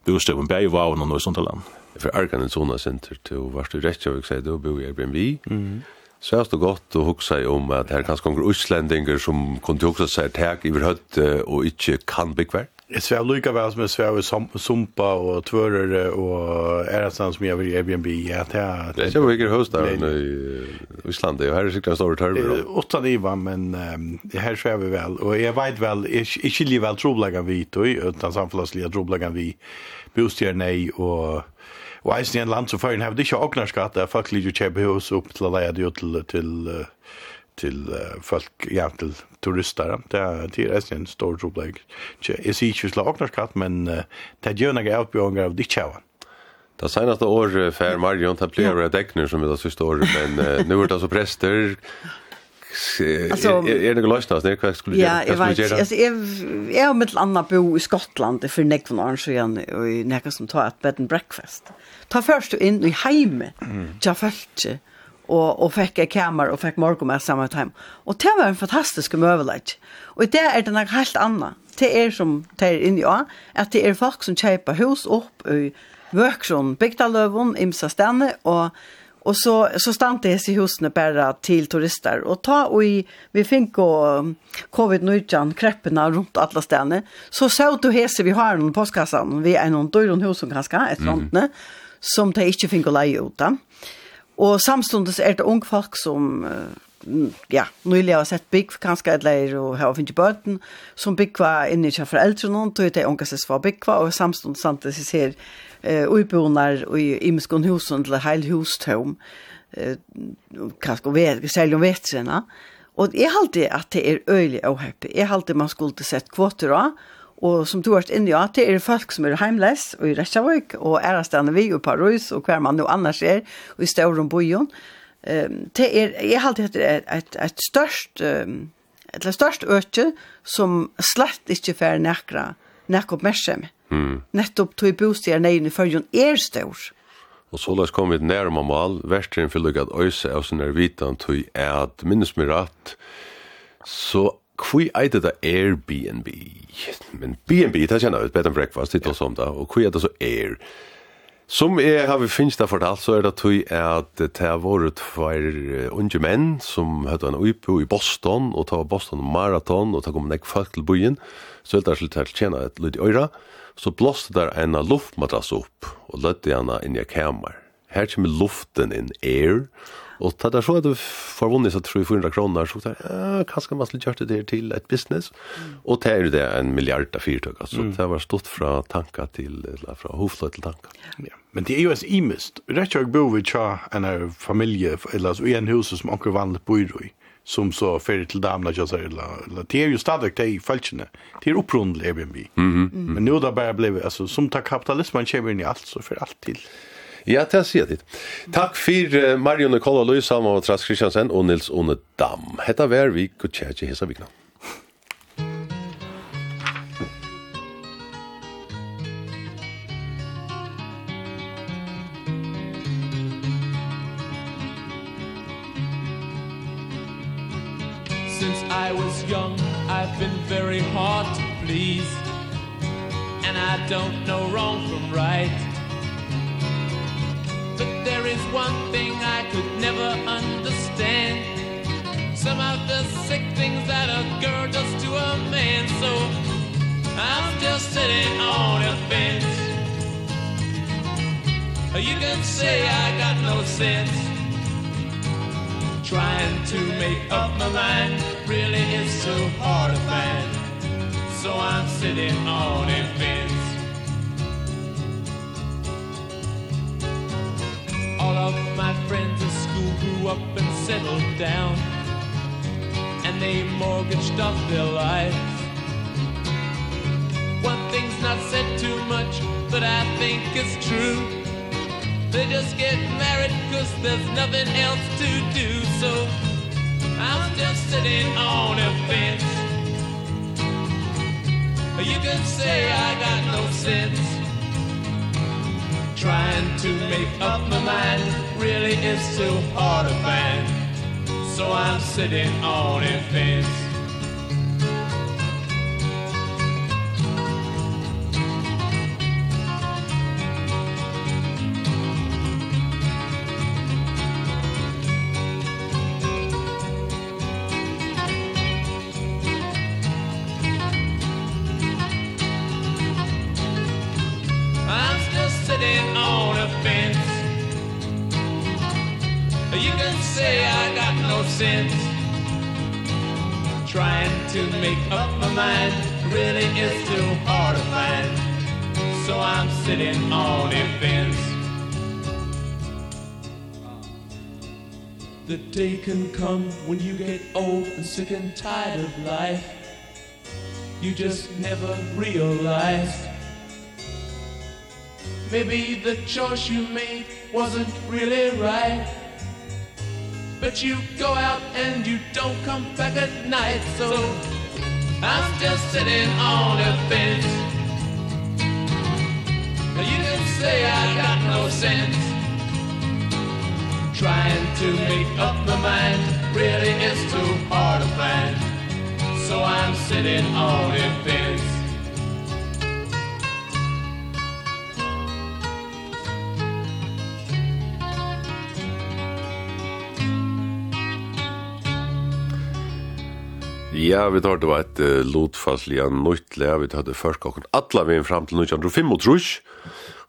bostøven, 0.05 0.47
bæg 0.47 0.69
i 0.69 0.71
vavn 0.71 1.03
og 1.03 1.11
noe 1.11 1.19
sånt 1.19 1.41
land 1.41 1.65
för 1.99 2.15
Arkan 2.17 2.41
en 2.41 2.49
Sona 2.49 2.77
Center 2.77 3.17
till 3.23 3.37
vart 3.37 3.71
du 3.71 3.79
rätt 3.79 4.05
jag 4.05 4.25
säger 4.25 4.41
då 4.41 4.57
bor 4.57 4.81
jag 4.81 4.87
Airbnb. 4.87 5.37
Mm. 5.49 5.81
Så 6.19 6.35
är 6.39 6.47
det 6.51 6.57
gott 6.57 6.95
att 6.95 7.05
huxa 7.05 7.49
om 7.49 7.71
att 7.71 7.89
här 7.89 8.03
kanske 8.03 8.23
kommer 8.23 8.49
utländingar 8.49 9.17
som 9.17 9.59
kunde 9.59 9.85
också 9.85 10.07
säga 10.07 10.29
tag 10.29 10.57
i 10.61 10.71
hött 10.71 11.17
och 11.45 11.65
inte 11.65 11.97
kan 12.05 12.33
bygga. 12.33 12.65
Jag 12.89 13.03
svär 13.03 13.23
lika 13.23 13.51
väl 13.51 13.71
som 13.71 13.81
jag 13.81 13.89
svär 13.89 14.57
sumpa 14.57 15.13
och 15.13 15.45
tvörer 15.45 16.09
och 16.09 16.85
är 16.85 17.01
det 17.01 17.11
som 17.11 17.45
jag 17.45 17.57
vill 17.57 17.75
Airbnb 17.75 18.07
att 18.41 18.53
jag 18.53 18.95
Det 18.95 19.03
är 19.03 19.21
ju 19.21 19.27
vilket 19.27 19.51
hus 19.51 19.69
där 19.69 20.05
i 20.15 21.09
Island 21.09 21.41
och 21.41 21.55
här 21.55 21.65
är 21.65 21.69
säkert 21.69 21.87
en 21.87 21.95
stor 21.95 22.15
turbo. 22.15 22.69
Åtta 22.69 22.99
niva 22.99 23.35
men 23.35 23.73
här 24.33 24.55
svär 24.55 24.77
vi 24.77 24.89
väl 24.89 25.15
och 25.15 25.37
jag 25.37 25.53
vet 25.53 25.79
väl 25.79 26.07
inte 26.07 26.49
skiljer 26.49 26.79
väl 26.79 26.95
troblagan 26.95 27.45
vi 27.45 27.67
utan 27.73 28.33
samfälliga 28.33 28.89
troblagan 28.89 29.33
vi 29.33 29.57
bostjer 30.13 30.53
nej 30.53 30.89
och 30.89 31.41
Og 32.05 32.13
eisen 32.17 32.39
i 32.39 32.43
en 32.43 32.53
land 32.53 32.69
som 32.71 32.81
føren 32.81 33.03
hevde 33.05 33.23
ikke 33.23 33.39
åknarskatt, 33.47 33.95
det 33.95 34.05
er 34.05 34.11
folk 34.11 34.31
ligger 34.31 34.55
kjøpe 34.55 34.85
hus 34.85 35.11
opp 35.15 35.33
til 35.33 35.49
å 35.49 35.53
leie 35.55 35.73
det 35.75 35.91
til, 35.99 36.17
til, 36.31 36.51
til 37.57 37.93
folk, 38.25 38.67
ja, 38.71 38.89
til 38.99 39.13
turister. 39.45 39.95
Det 40.11 40.21
er 40.21 40.51
til 40.53 40.73
eisen 40.73 41.01
en 41.01 41.09
stor 41.09 41.39
troblegg. 41.41 41.81
Jeg 42.27 42.57
sier 42.57 42.73
ikke 42.73 42.93
slå 42.93 43.07
åknarskatt, 43.13 43.55
men 43.59 43.85
det 43.87 44.51
er 44.51 44.59
gjønne 44.61 44.85
avbjørnger 44.99 45.49
av 45.49 45.57
ditt 45.57 45.73
kjøven. 45.73 46.03
Det 46.77 46.89
senaste 46.93 47.25
året 47.25 47.75
för 47.75 47.97
Marion, 47.97 48.35
det 48.35 48.47
blir 48.47 48.75
det 48.75 48.89
däckner 48.89 49.27
som 49.27 49.41
vi 49.41 49.47
har 49.47 49.55
sista 49.57 49.83
året, 49.83 50.09
men 50.13 50.67
nu 50.67 50.83
är 50.83 50.87
det 50.87 50.93
alltså 50.93 51.07
präster, 51.07 51.75
Alltså 53.31 53.49
är 53.67 53.95
det 53.95 54.01
löst 54.01 54.29
det 54.29 54.55
det 54.61 54.73
skulle 54.73 54.97
Ja, 54.97 55.23
jag 55.23 55.37
vet. 55.37 55.71
Alltså 55.71 55.95
jag 55.95 56.13
är 56.75 56.93
med 56.93 57.09
ett 57.09 57.15
annat 57.15 57.49
bo 57.49 57.77
i 57.77 57.79
Skottland 57.79 58.51
för 58.51 58.63
näck 58.63 58.87
från 58.87 58.99
Arns 58.99 59.27
igen 59.27 59.59
och 59.73 59.89
i 59.89 60.03
näka 60.03 60.31
som 60.31 60.47
tar 60.47 60.67
ett 60.67 60.81
bed 60.81 60.95
and 60.97 61.09
breakfast. 61.09 61.71
Ta 62.07 62.21
först 62.21 62.53
in 62.53 62.83
i 62.83 62.89
hemmet. 62.89 63.53
Jag 64.01 64.17
följde 64.17 64.79
och 65.25 65.63
och 65.63 65.73
fick 65.73 65.99
en 65.99 66.07
kammare 66.07 66.51
och 66.51 66.59
fick 66.59 66.77
morgonmat 66.77 67.23
samma 67.23 67.47
time. 67.47 67.71
Och 67.79 68.15
det 68.17 68.33
var 68.37 68.45
en 68.45 68.55
fantastisk 68.55 69.13
möjlighet. 69.13 69.77
Och 70.15 70.27
det 70.27 70.39
är 70.39 70.61
det 70.61 70.71
något 70.71 70.89
helt 70.89 71.15
annat. 71.15 71.53
Det 71.79 72.03
är 72.03 72.11
som 72.11 72.45
det 72.55 72.65
är 72.65 72.73
i 72.73 72.99
ja, 73.01 73.25
att 73.53 73.71
det 73.71 73.87
är 73.87 73.93
folk 73.93 74.23
som 74.23 74.35
köper 74.35 74.73
hus 74.73 75.05
upp 75.05 75.47
i 75.47 75.73
Vøksjon, 76.11 76.75
Bygdaløvun, 76.75 77.55
Imsa 77.59 77.89
Stene, 77.91 78.31
og 78.47 78.69
Og 79.27 79.35
så 79.35 79.55
så 79.77 79.91
stand 79.93 80.21
det 80.23 80.37
sig 80.41 80.55
husene 80.55 80.89
bare 80.89 81.33
till 81.41 81.67
turister 81.67 82.23
och 82.23 82.41
ta 82.41 82.65
och 82.65 82.83
i, 82.83 83.07
vi 83.31 83.43
fick 83.43 83.77
och 83.77 84.25
covid-19 84.71 85.53
kreppene 85.53 86.09
runt 86.09 86.37
alle 86.37 86.61
städerna. 86.61 87.01
Så 87.29 87.49
så 87.49 87.77
du 87.81 87.91
hese 87.91 88.23
vi 88.23 88.31
har 88.31 88.57
noen 88.57 88.73
postkassene, 88.73 89.41
vi 89.41 89.55
är 89.55 89.69
någon 89.69 89.89
dörren 89.89 90.21
hus 90.21 90.37
som 90.37 90.51
et 90.51 90.73
ett 90.91 91.03
sånt 91.03 91.33
mm. 91.33 91.49
som 91.99 92.31
de 92.31 92.45
ikke 92.45 92.67
fikk 92.67 92.87
å 92.87 92.91
leie 92.91 93.19
ut. 93.19 93.41
Och 94.37 94.61
samstundes 94.61 95.19
er 95.19 95.33
det 95.33 95.43
unge 95.43 95.65
folk 95.65 95.97
som 95.97 96.45
ja, 97.47 97.65
nylig 97.83 98.13
har 98.13 98.25
sett 98.25 98.49
bygg 98.49 98.71
kanske 98.79 99.11
ett 99.11 99.23
lejer 99.23 99.55
och 99.55 99.77
har 99.77 99.93
finnet 99.93 100.15
bøten, 100.15 100.59
som 100.95 101.15
byggva 101.15 101.67
inne 101.69 101.87
i 101.87 102.05
foreldre 102.05 102.49
noen, 102.49 102.71
tog 102.71 102.85
då 102.85 102.87
är 102.87 102.93
det 102.93 103.05
ångastes 103.05 103.49
var 103.49 103.59
byggva 103.59 103.97
och 103.97 104.13
samstundes 104.13 104.61
samtidig 104.61 105.05
ser 105.05 105.33
eh 105.81 106.05
uppbonar 106.09 106.97
i 106.97 107.27
imskon 107.27 107.63
husen 107.63 108.03
till 108.03 108.13
heilhustom 108.13 109.15
eh 109.71 109.97
kanske 110.81 111.09
vet 111.09 111.51
säljer 111.51 111.75
om 111.75 111.81
vetserna 111.81 112.43
och 112.95 113.09
jag 113.13 113.29
hade 113.29 113.71
att 113.71 113.91
det 113.91 114.11
är 114.11 114.19
öjligt 114.27 114.65
happy 114.65 115.07
jag 115.15 115.25
hade 115.25 115.53
man 115.53 115.69
skulle 115.69 116.03
sett 116.03 116.31
kvoter 116.31 116.69
då 116.69 116.95
Og 117.37 117.67
som 117.69 117.83
du 117.85 117.91
har 117.91 118.01
vært 118.01 118.13
inne 118.17 118.31
i, 118.31 118.33
ja, 118.33 118.47
det 118.49 118.65
er 118.65 118.79
folk 118.81 119.13
som 119.13 119.27
er 119.29 119.37
heimless 119.37 119.91
og 119.99 120.07
i 120.09 120.15
Restavik, 120.17 120.73
og 120.79 120.97
ærestene 121.05 121.53
vi 121.53 121.67
og 121.75 121.83
Paris, 121.85 122.31
og 122.33 122.47
hver 122.47 122.63
man 122.65 122.79
nå 122.79 122.87
annars 122.89 123.21
er, 123.21 123.43
og 123.77 123.85
i 123.85 123.89
Stauron 123.91 124.29
Bojon. 124.29 124.69
Um, 125.27 125.59
det 125.77 125.87
er, 125.91 126.15
jeg 126.23 126.41
har 126.41 126.53
alltid 126.53 126.79
et, 126.81 127.05
et, 127.13 127.37
et 127.43 127.65
størst, 127.67 128.23
um, 128.25 128.71
et 129.13 129.29
størst 129.33 129.67
øke 129.67 130.11
som 130.45 130.87
slett 131.13 131.53
ikke 131.53 131.75
får 131.77 132.01
nekra, 132.01 132.51
nekra 132.89 133.19
oppmerksomhet. 133.19 133.73
Mm. 133.89 134.23
Nettopp 134.35 134.75
tog 134.79 134.97
bostier 134.99 135.39
nei 135.39 135.57
i 135.59 135.73
fyrjon 135.73 136.07
er 136.13 136.39
stor. 136.41 136.89
Og 137.51 137.61
så 137.63 137.75
lades 137.75 137.93
kom 137.95 138.11
vi 138.11 138.19
nærmere 138.19 138.67
mal, 138.67 138.99
versteren 139.07 139.51
fyllig 139.51 139.77
at 139.79 139.93
øyse 139.95 140.31
av 140.31 140.43
sin 140.43 140.61
ervitan 140.61 141.15
tog 141.15 141.45
er 141.55 141.71
at 141.85 142.03
minnes 142.03 142.35
mig 142.35 142.49
rett, 142.51 142.97
så 143.87 144.33
Kvi 144.57 144.89
eit 144.97 145.13
da 145.21 145.31
Airbnb? 145.45 146.27
Men 147.13 147.37
B&B, 147.45 147.85
det 147.85 148.01
kjenner 148.01 148.25
vi, 148.25 148.33
bed 148.33 148.49
and 148.49 148.55
breakfast, 148.57 148.93
det 148.93 149.05
er 149.05 149.17
som 149.17 149.35
det, 149.37 149.45
og 149.45 149.69
kvi 149.69 149.85
eit 149.85 149.97
så 150.01 150.09
Air? 150.17 150.57
Som 151.47 151.77
jeg 151.79 152.07
har 152.09 152.17
vi 152.19 152.27
finnes 152.27 152.57
det 152.59 152.67
fortalt, 152.67 152.99
så 152.99 153.19
er 153.19 153.21
det 153.23 153.35
tog 153.39 153.69
at 153.71 154.09
det 154.17 154.41
har 154.41 154.57
vært 154.65 154.99
for 154.99 155.37
unge 155.95 156.19
menn 156.19 156.47
som 156.63 157.05
høyde 157.07 157.29
en 157.29 157.37
uipo 157.39 157.77
i 157.79 157.87
Boston, 157.87 158.49
og 158.57 158.67
ta 158.73 158.81
Boston 158.83 159.21
Marathon, 159.23 159.93
og 159.95 160.03
ta 160.03 160.11
kom 160.11 160.27
nek 160.27 160.49
folk 160.49 160.73
til 160.75 160.83
byen, 160.89 161.21
så 161.63 161.77
er 161.77 161.85
det 161.85 161.99
til 162.01 162.25
å 162.25 162.27
tjene 162.33 162.65
et 162.65 162.81
lyd 162.81 162.97
i 162.97 163.05
øyra, 163.05 163.29
og 163.29 163.56
så 163.77 163.93
blåste 163.93 164.33
der 164.35 164.51
en 164.57 164.77
luftmadrass 164.89 165.53
opp 165.55 165.87
og 166.09 166.23
lødde 166.25 166.55
henne 166.55 166.81
inn 166.85 166.97
i 166.97 167.05
kamer. 167.07 167.55
Her 167.93 168.09
kommer 168.11 168.33
luften 168.41 168.91
inn 168.95 169.13
air, 169.23 169.67
og 170.17 170.33
ta 170.41 170.49
der 170.49 170.65
så 170.65 170.79
er 170.79 170.83
det 170.85 170.95
forvunnet 170.97 171.75
seg 171.75 171.85
300 171.85 172.33
kroner, 172.33 172.65
så 172.69 172.81
tar 172.81 172.97
jeg, 172.97 173.47
kanskje 173.51 173.77
man 173.77 173.89
skulle 173.89 174.07
gjøre 174.07 174.27
det 174.29 174.39
til 174.49 174.73
et 174.75 174.87
business, 174.89 175.29
mm. 175.29 175.75
og 175.85 176.01
det 176.03 176.13
er 176.13 176.31
det 176.33 176.45
en 176.57 176.73
milliard 176.75 177.13
av 177.15 177.23
fyrtøk, 177.23 177.61
så 177.69 177.85
mm. 177.85 177.91
det 177.99 178.07
var 178.13 178.23
stått 178.23 178.49
fra 178.49 178.71
tanka 178.89 179.27
til, 179.37 179.61
eller 179.61 179.99
fra 179.99 180.15
hofløy 180.17 180.49
til 180.55 180.65
tanka. 180.65 180.93
Ja. 181.21 181.37
Men 181.53 181.69
det 181.69 181.77
er 181.77 181.85
jo 181.85 181.93
en 181.93 182.07
imist, 182.19 182.63
rett 182.69 182.91
og 182.91 182.97
slett 182.97 183.13
bor 183.13 183.29
vi 183.35 183.43
tja 183.45 183.67
en 183.95 184.09
familie, 184.33 184.97
eller 185.13 185.37
i 185.45 185.55
en 185.57 185.69
hus 185.69 185.93
som 185.93 186.13
anker 186.13 186.33
vanlig 186.35 186.65
bor 186.65 186.81
i, 186.81 187.13
som 187.47 187.69
så 187.71 187.93
fer 188.03 188.25
til 188.27 188.41
damna 188.43 188.71
jag 188.75 188.89
säger 188.89 189.09
la 189.09 189.63
det 189.69 189.83
är 189.83 189.87
ju 189.87 189.97
stadigt 189.97 190.35
det 190.35 190.45
i 190.45 190.59
falskne 190.59 191.05
det 191.43 191.49
är 191.49 191.57
upprundligt 191.57 192.05
Airbnb 192.05 192.35
mm 192.35 192.47
-hmm. 192.55 193.13
men 193.13 193.25
nu 193.25 193.39
da 193.39 193.51
bare 193.51 193.73
blev 193.73 194.01
altså 194.03 194.27
som 194.27 194.49
tar 194.49 194.61
kapitalismen 194.61 195.25
kommer 195.25 195.51
inn 195.51 195.59
i 195.59 195.63
alt 195.63 195.85
så 195.85 196.01
för 196.01 196.15
alt 196.21 196.41
til 196.41 196.57
Ja, 197.27 197.43
det 197.51 197.65
sier 197.67 197.83
jeg 197.83 197.89
dit. 197.89 198.03
Takk 198.55 198.75
for 198.75 199.37
Marion 199.37 199.71
Nikola 199.71 200.03
Louis, 200.03 200.25
Salma 200.25 200.49
og 200.49 200.63
Tras 200.63 200.85
Kristiansen 200.87 201.31
og 201.31 201.45
Nils 201.45 201.69
Onedam. 201.69 202.59
Hetta 202.67 202.87
vær 202.87 203.09
vi, 203.09 203.27
god 203.37 203.49
tjej, 203.49 203.73
hesa 203.89 204.05
vikna. 204.05 204.25
I 223.77 223.87
don't 223.87 224.25
know 224.25 224.49
wrong 224.49 224.89
from 224.89 225.13
right. 225.13 225.51
But 227.77 228.03
there 228.03 228.25
is 228.25 228.41
one 228.51 228.91
thing 228.91 229.13
I 229.13 229.47
could 229.51 229.69
never 229.79 230.09
understand. 230.27 231.37
Some 232.35 232.59
of 232.59 232.87
the 232.87 233.03
sick 233.27 233.43
things 233.55 233.87
that 233.87 234.09
a 234.09 234.23
girl 234.41 234.65
does 234.71 234.91
to 235.03 235.09
a 235.15 235.37
man. 235.51 235.87
So 236.01 236.11
I'm 237.21 237.59
just 237.59 237.93
sitting 237.93 238.41
on 238.41 238.81
a 238.81 238.95
fence. 239.09 239.45
You 241.93 242.15
can 242.23 242.43
say 242.43 242.87
I 242.87 243.07
got 243.19 243.37
no 243.43 243.63
sense. 243.63 244.11
Trying 246.03 246.65
to 246.65 246.79
make 246.97 247.31
up 247.31 247.51
my 247.59 247.69
mind 247.69 248.23
Really 248.47 248.81
is 248.95 249.11
so 249.11 249.35
hard 249.59 249.93
to 249.93 250.01
find. 250.01 250.49
So 251.41 251.53
I'm 251.53 251.87
sitting 251.87 252.35
on 252.47 252.89
a 252.89 253.03
fence. 253.17 253.66
grew 260.27 260.35
up 260.35 260.57
and 260.57 260.75
settled 260.85 261.37
down. 261.37 261.75
And 263.25 263.41
they 263.41 263.63
mortgaged 263.77 264.39
off 264.39 264.57
their 264.69 264.83
lives. 264.83 265.35
One 267.63 267.89
thing's 267.91 268.21
not 268.21 268.39
said 268.51 268.79
too 268.79 268.97
much 269.05 269.41
But 269.71 269.83
I 269.83 270.03
think 270.17 270.41
it's 270.55 270.75
true. 270.87 271.17
They 272.31 272.45
just 272.49 272.77
get 272.77 272.97
married 273.17 273.51
Cause 273.71 273.91
there's 274.01 274.25
nothing 274.41 274.67
else 274.87 275.05
to 275.21 275.29
do. 275.59 275.69
So 276.01 276.11
I'm 277.19 277.41
still 277.53 277.75
sitting 277.91 278.27
on 278.37 278.79
a 278.79 278.91
fence. 279.07 279.43
You 282.11 282.19
can 282.19 282.41
say 282.45 282.91
I 282.91 283.09
got 283.25 283.41
no 283.55 283.71
sense. 283.71 284.19
Trying 286.15 286.77
to 286.79 286.89
make 287.09 287.41
up 287.41 287.61
my 287.69 287.79
mind 287.83 288.46
really 288.59 288.93
is 288.93 289.37
too 289.37 289.55
hard 289.73 290.07
to 290.07 290.13
find 290.21 290.67
So 291.55 291.71
I'm 291.71 291.99
sitting 291.99 292.51
on 292.63 293.03
a 293.03 293.21
fence. 293.31 293.86
sitting 329.87 330.33
on 330.33 330.73
a 330.73 330.99
fence 330.99 331.37
The 335.47 335.55
day 335.71 335.95
can 335.95 336.29
come 336.33 336.69
when 336.87 336.99
you 336.99 337.13
get 337.17 337.39
old 337.55 337.87
and 337.87 338.05
sick 338.05 338.31
and 338.31 338.53
tired 338.53 338.99
of 338.99 339.19
life. 339.19 339.65
You 341.01 341.13
just 341.15 341.57
never 341.59 341.97
realized. 342.17 343.29
Maybe 345.53 346.01
the 346.03 346.17
choice 346.25 346.69
you 346.69 346.85
made 346.87 347.27
wasn't 347.53 347.87
really 348.09 348.59
right. 348.59 349.07
But 350.59 350.83
you 350.83 350.97
go 351.17 351.33
out 351.33 351.61
and 351.75 352.05
you 352.05 352.19
don't 352.33 352.61
come 352.65 352.93
back 352.97 353.15
at 353.15 353.47
night. 353.47 353.79
So 353.95 354.09
I'm 355.23 355.59
just 355.61 355.93
sitting 355.93 356.29
on 356.39 356.77
a 356.81 356.91
fence 357.07 357.66
say 360.59 360.85
I 360.85 361.05
got 361.21 361.39
no 361.53 361.69
sense 361.69 362.17
Trying 364.17 364.65
to 364.81 364.87
make 365.09 365.31
up 365.37 365.57
my 365.67 365.77
mind 365.89 366.23
Really 366.55 366.95
is 367.09 367.19
too 367.31 367.51
hard 367.69 368.01
to 368.01 368.09
find 368.19 368.55
So 369.47 369.55
I'm 369.61 369.93
sitting 370.09 370.45
on 370.55 370.91
a 370.91 371.07
fence 371.23 371.77
Ja, 383.97 384.27
vi 384.29 384.39
tar 384.45 384.59
det 384.61 384.67
var 384.69 384.83
et 384.83 384.99
uh, 385.01 385.23
lotfastlige 385.25 386.05
nøytle, 386.13 386.67
vi 386.83 386.89
tar 386.91 387.01
det 387.07 387.15
først 387.17 387.41
kokken 387.41 387.65
alle 387.73 388.03
veien 388.05 388.25
frem 388.27 388.45
til 388.45 388.61
1905 388.61 389.13
og 389.15 389.23
trus. 389.25 389.47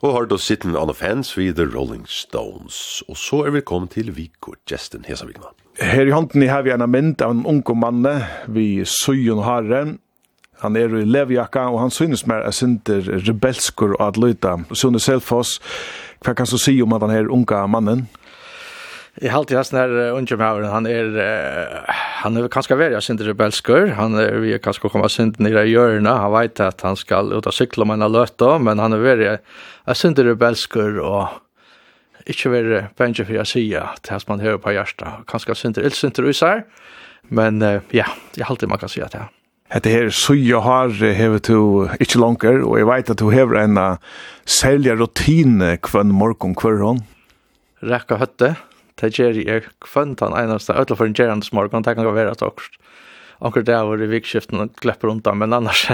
Og 0.03 0.12
har 0.12 0.26
då 0.26 0.38
sitten 0.38 0.76
on 0.76 0.88
the 0.88 0.94
fans 0.94 1.38
with 1.38 1.57
The 1.57 1.66
Rolling 1.66 2.07
Stones. 2.09 3.03
Og 3.09 3.16
så 3.16 3.44
er 3.46 3.51
vi 3.51 3.61
kommet 3.61 3.90
til 3.90 4.16
Viko 4.16 4.53
Justin 4.70 5.05
Hesavikna. 5.09 5.51
Her 5.80 6.07
i 6.07 6.11
hånden 6.11 6.49
har 6.49 6.62
vi 6.62 6.70
en 6.70 6.90
mynd 6.90 7.22
av 7.22 7.30
en 7.30 7.46
unge 7.46 7.74
manne 7.74 8.26
vi 8.49 8.84
Søyen 8.84 9.42
Harren. 9.42 9.99
Han 10.62 10.76
er 10.76 10.94
i 10.99 11.05
levjakka, 11.05 11.68
og 11.70 11.80
han 11.80 11.90
synes 11.90 12.26
mer 12.26 12.42
er 12.46 12.51
synder 12.51 13.07
rebelskur 13.28 13.94
og 13.99 14.07
at 14.09 14.16
løyta. 14.18 14.57
Sunne 14.72 15.01
Selfoss, 15.01 15.61
hva 16.24 16.34
kan 16.34 16.46
du 16.51 16.59
si 16.59 16.80
om 16.82 16.92
at 16.92 17.03
han 17.07 17.14
er 17.14 17.30
unga 17.30 17.66
mannen? 17.66 18.09
Jeg 19.19 19.33
halte 19.35 19.57
jeg 19.57 19.66
sånn 19.66 19.81
her 19.81 20.12
ungemhaveren, 20.14 20.69
han 20.71 20.87
er, 20.87 21.09
han 22.21 22.39
er 22.39 22.45
kanskje 22.55 22.77
veri 22.79 22.95
av 22.95 23.03
sin 23.03 23.19
rebelskur, 23.19 23.97
han 23.99 24.14
er 24.21 24.37
vi 24.45 24.53
er 24.55 24.61
kanskje 24.62 24.93
kommet 24.93 25.11
sin 25.11 25.33
nere 25.43 25.64
i 25.66 25.73
hjørnet, 25.73 26.21
han 26.23 26.31
vet 26.37 26.62
at 26.62 26.85
han 26.87 26.99
skal 26.99 27.33
ut 27.35 27.49
av 27.51 27.57
sykla 27.57 27.89
med 27.89 27.99
en 27.99 28.07
har 28.07 28.61
men 28.62 28.79
han 28.79 28.95
er 28.95 29.03
veri 29.03 29.33
av 29.33 29.99
sin 29.99 30.14
rebelskur, 30.14 31.01
og 31.03 32.31
ikke 32.31 32.53
veri 32.53 32.85
bensje 33.01 33.27
for 33.27 33.41
jeg 33.41 33.51
sier 33.51 33.99
til 34.05 34.14
hans 34.14 34.29
man 34.31 34.45
hører 34.45 34.62
på 34.62 34.77
hjertet, 34.77 35.27
kanskje 35.27 35.59
sin 35.59 35.75
ildsynter 35.75 36.29
usar, 36.29 36.62
men 37.27 37.59
ja, 37.91 38.07
jeg 38.39 38.47
halte 38.47 38.71
man 38.71 38.79
kan 38.79 38.93
si 38.93 39.03
at 39.03 39.19
ja. 39.19 39.27
Hette 39.69 39.91
her 39.93 40.14
suja 40.14 40.62
har 40.64 40.95
hevet 40.95 41.51
du 41.51 41.91
ikke 41.99 42.23
langer, 42.23 42.62
og 42.62 42.79
jeg 42.79 42.87
vet 42.89 43.11
at 43.12 43.21
du 43.21 43.29
hever 43.35 43.64
en 43.66 43.83
særlig 44.47 44.95
rutine 44.97 45.75
kvann 45.83 46.14
morgon 46.14 46.55
morgen 46.55 46.57
kvarhånd. 46.57 47.03
Rekka 47.83 48.23
høtte 48.23 48.55
det 49.01 49.14
gjør 49.16 49.38
jeg 49.40 49.68
kvønt 49.84 50.22
han 50.24 50.36
eneste, 50.36 50.74
i 50.74 50.96
for 50.96 51.07
en 51.07 51.16
gjerne 51.16 51.44
smorgon, 51.46 51.84
det 51.86 51.96
kan 51.96 52.07
gå 52.07 52.14
være 52.16 52.36
tokst. 52.40 52.78
Anker 53.38 53.62
det 53.62 53.76
var 53.86 54.03
i 54.03 54.11
vikskiften 54.11 54.64
og 54.64 54.74
glepper 54.82 55.12
undan, 55.12 55.38
men 55.38 55.55
annars, 55.55 55.86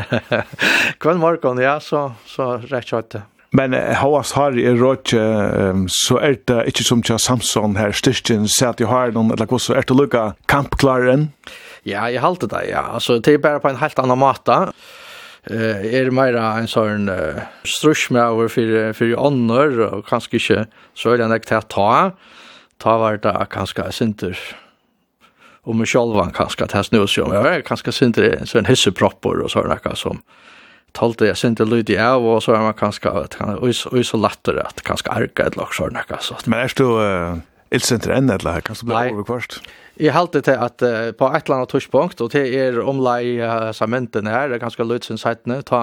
kvønt 1.03 1.21
morgon, 1.21 1.61
ja, 1.61 1.77
så, 1.81 2.11
så 2.29 2.57
rett 2.71 2.89
og 2.89 2.95
slett. 2.95 3.21
Men 3.55 3.77
Havas 3.77 4.33
har 4.35 4.57
i 4.59 4.67
rådje, 4.75 5.21
så 5.95 6.17
er 6.19 6.41
det 6.49 6.65
ikke 6.73 6.87
som 6.89 7.05
til 7.07 7.21
Samson 7.23 7.77
her, 7.79 7.95
styrkjen, 7.95 8.49
se 8.51 8.67
at 8.67 8.83
jeg 8.83 8.91
har 8.91 9.15
noen, 9.15 9.31
eller 9.37 9.47
hva 9.47 9.61
så 9.63 9.77
er 9.79 9.87
det 9.87 9.95
lukka 9.95 10.33
kampklaren? 10.51 11.29
Ja, 11.87 12.09
jeg 12.11 12.25
halte 12.25 12.49
det, 12.51 12.65
ja. 12.73 12.83
Altså, 12.97 13.21
det 13.21 13.37
er 13.37 13.45
bare 13.45 13.63
på 13.63 13.71
en 13.71 13.79
helt 13.79 14.01
annan 14.03 14.19
måte 14.19 14.59
eh 15.51 16.01
er 16.01 16.11
meira 16.11 16.55
ein 16.57 16.69
sånn 16.69 17.09
uh, 17.13 17.43
strusch 17.65 18.11
med 18.11 18.25
over 18.25 18.49
för 18.49 18.93
för 18.93 19.27
annor 19.27 19.81
och 19.81 20.07
kanske 20.07 20.37
inte 20.37 20.67
så 20.95 21.13
er 21.13 21.19
det 21.19 21.29
nek 21.29 21.45
til 21.45 21.59
å 21.59 21.69
ta 21.69 22.13
ta 22.83 22.97
var 23.01 23.21
det 23.23 23.35
kanskje 23.53 23.91
sinter, 23.93 24.39
og 25.65 25.79
meg 25.79 25.89
sjálvan 25.89 26.35
kanskje 26.37 26.69
til 26.73 26.85
snus, 26.85 27.19
og 27.19 27.33
jeg 27.33 27.47
var 27.47 27.63
kanskje 27.67 27.95
sinter 27.95 28.45
så 28.45 28.61
en 28.61 28.69
hissepropper 28.69 29.45
og 29.45 29.53
sånne 29.53 29.79
noe 29.79 29.97
som 29.99 30.21
talte 30.95 31.29
jeg 31.29 31.41
sinter 31.41 31.69
lyd 31.69 31.91
i 31.91 31.99
av, 31.99 32.23
og 32.23 32.43
så 32.45 32.55
er 32.55 32.63
man 32.69 32.77
kanskje, 32.79 33.11
og 33.11 34.05
så 34.07 34.21
latter 34.21 34.61
at 34.63 34.85
kanskje 34.87 35.11
arka 35.15 35.49
et 35.49 35.59
lagt 35.59 35.77
sånne 35.79 36.05
noe 36.05 36.21
sånt. 36.23 36.47
Men 36.47 36.63
er 36.63 36.77
du 36.79 36.85
uh, 36.95 37.41
ildsenter 37.75 38.15
enn 38.15 38.31
et 38.31 38.45
lag, 38.47 38.63
kanskje 38.67 38.87
blir 38.91 39.15
overkvarst? 39.15 39.59
Jeg 39.99 40.15
halte 40.15 40.43
til 40.43 40.59
at 40.59 40.83
uh, 40.87 41.11
på 41.15 41.31
et 41.31 41.49
eller 41.49 41.61
annet 41.61 41.75
tørspunkt, 41.75 42.23
og 42.23 42.31
til 42.35 42.55
er 42.59 42.79
omlai 42.83 43.41
uh, 43.41 43.73
samenten 43.75 44.31
her, 44.31 44.49
det 44.51 44.59
er 44.59 44.65
ganske 44.67 44.87
løyt 44.87 45.09
sin 45.09 45.21
seitene, 45.21 45.61
ta, 45.67 45.83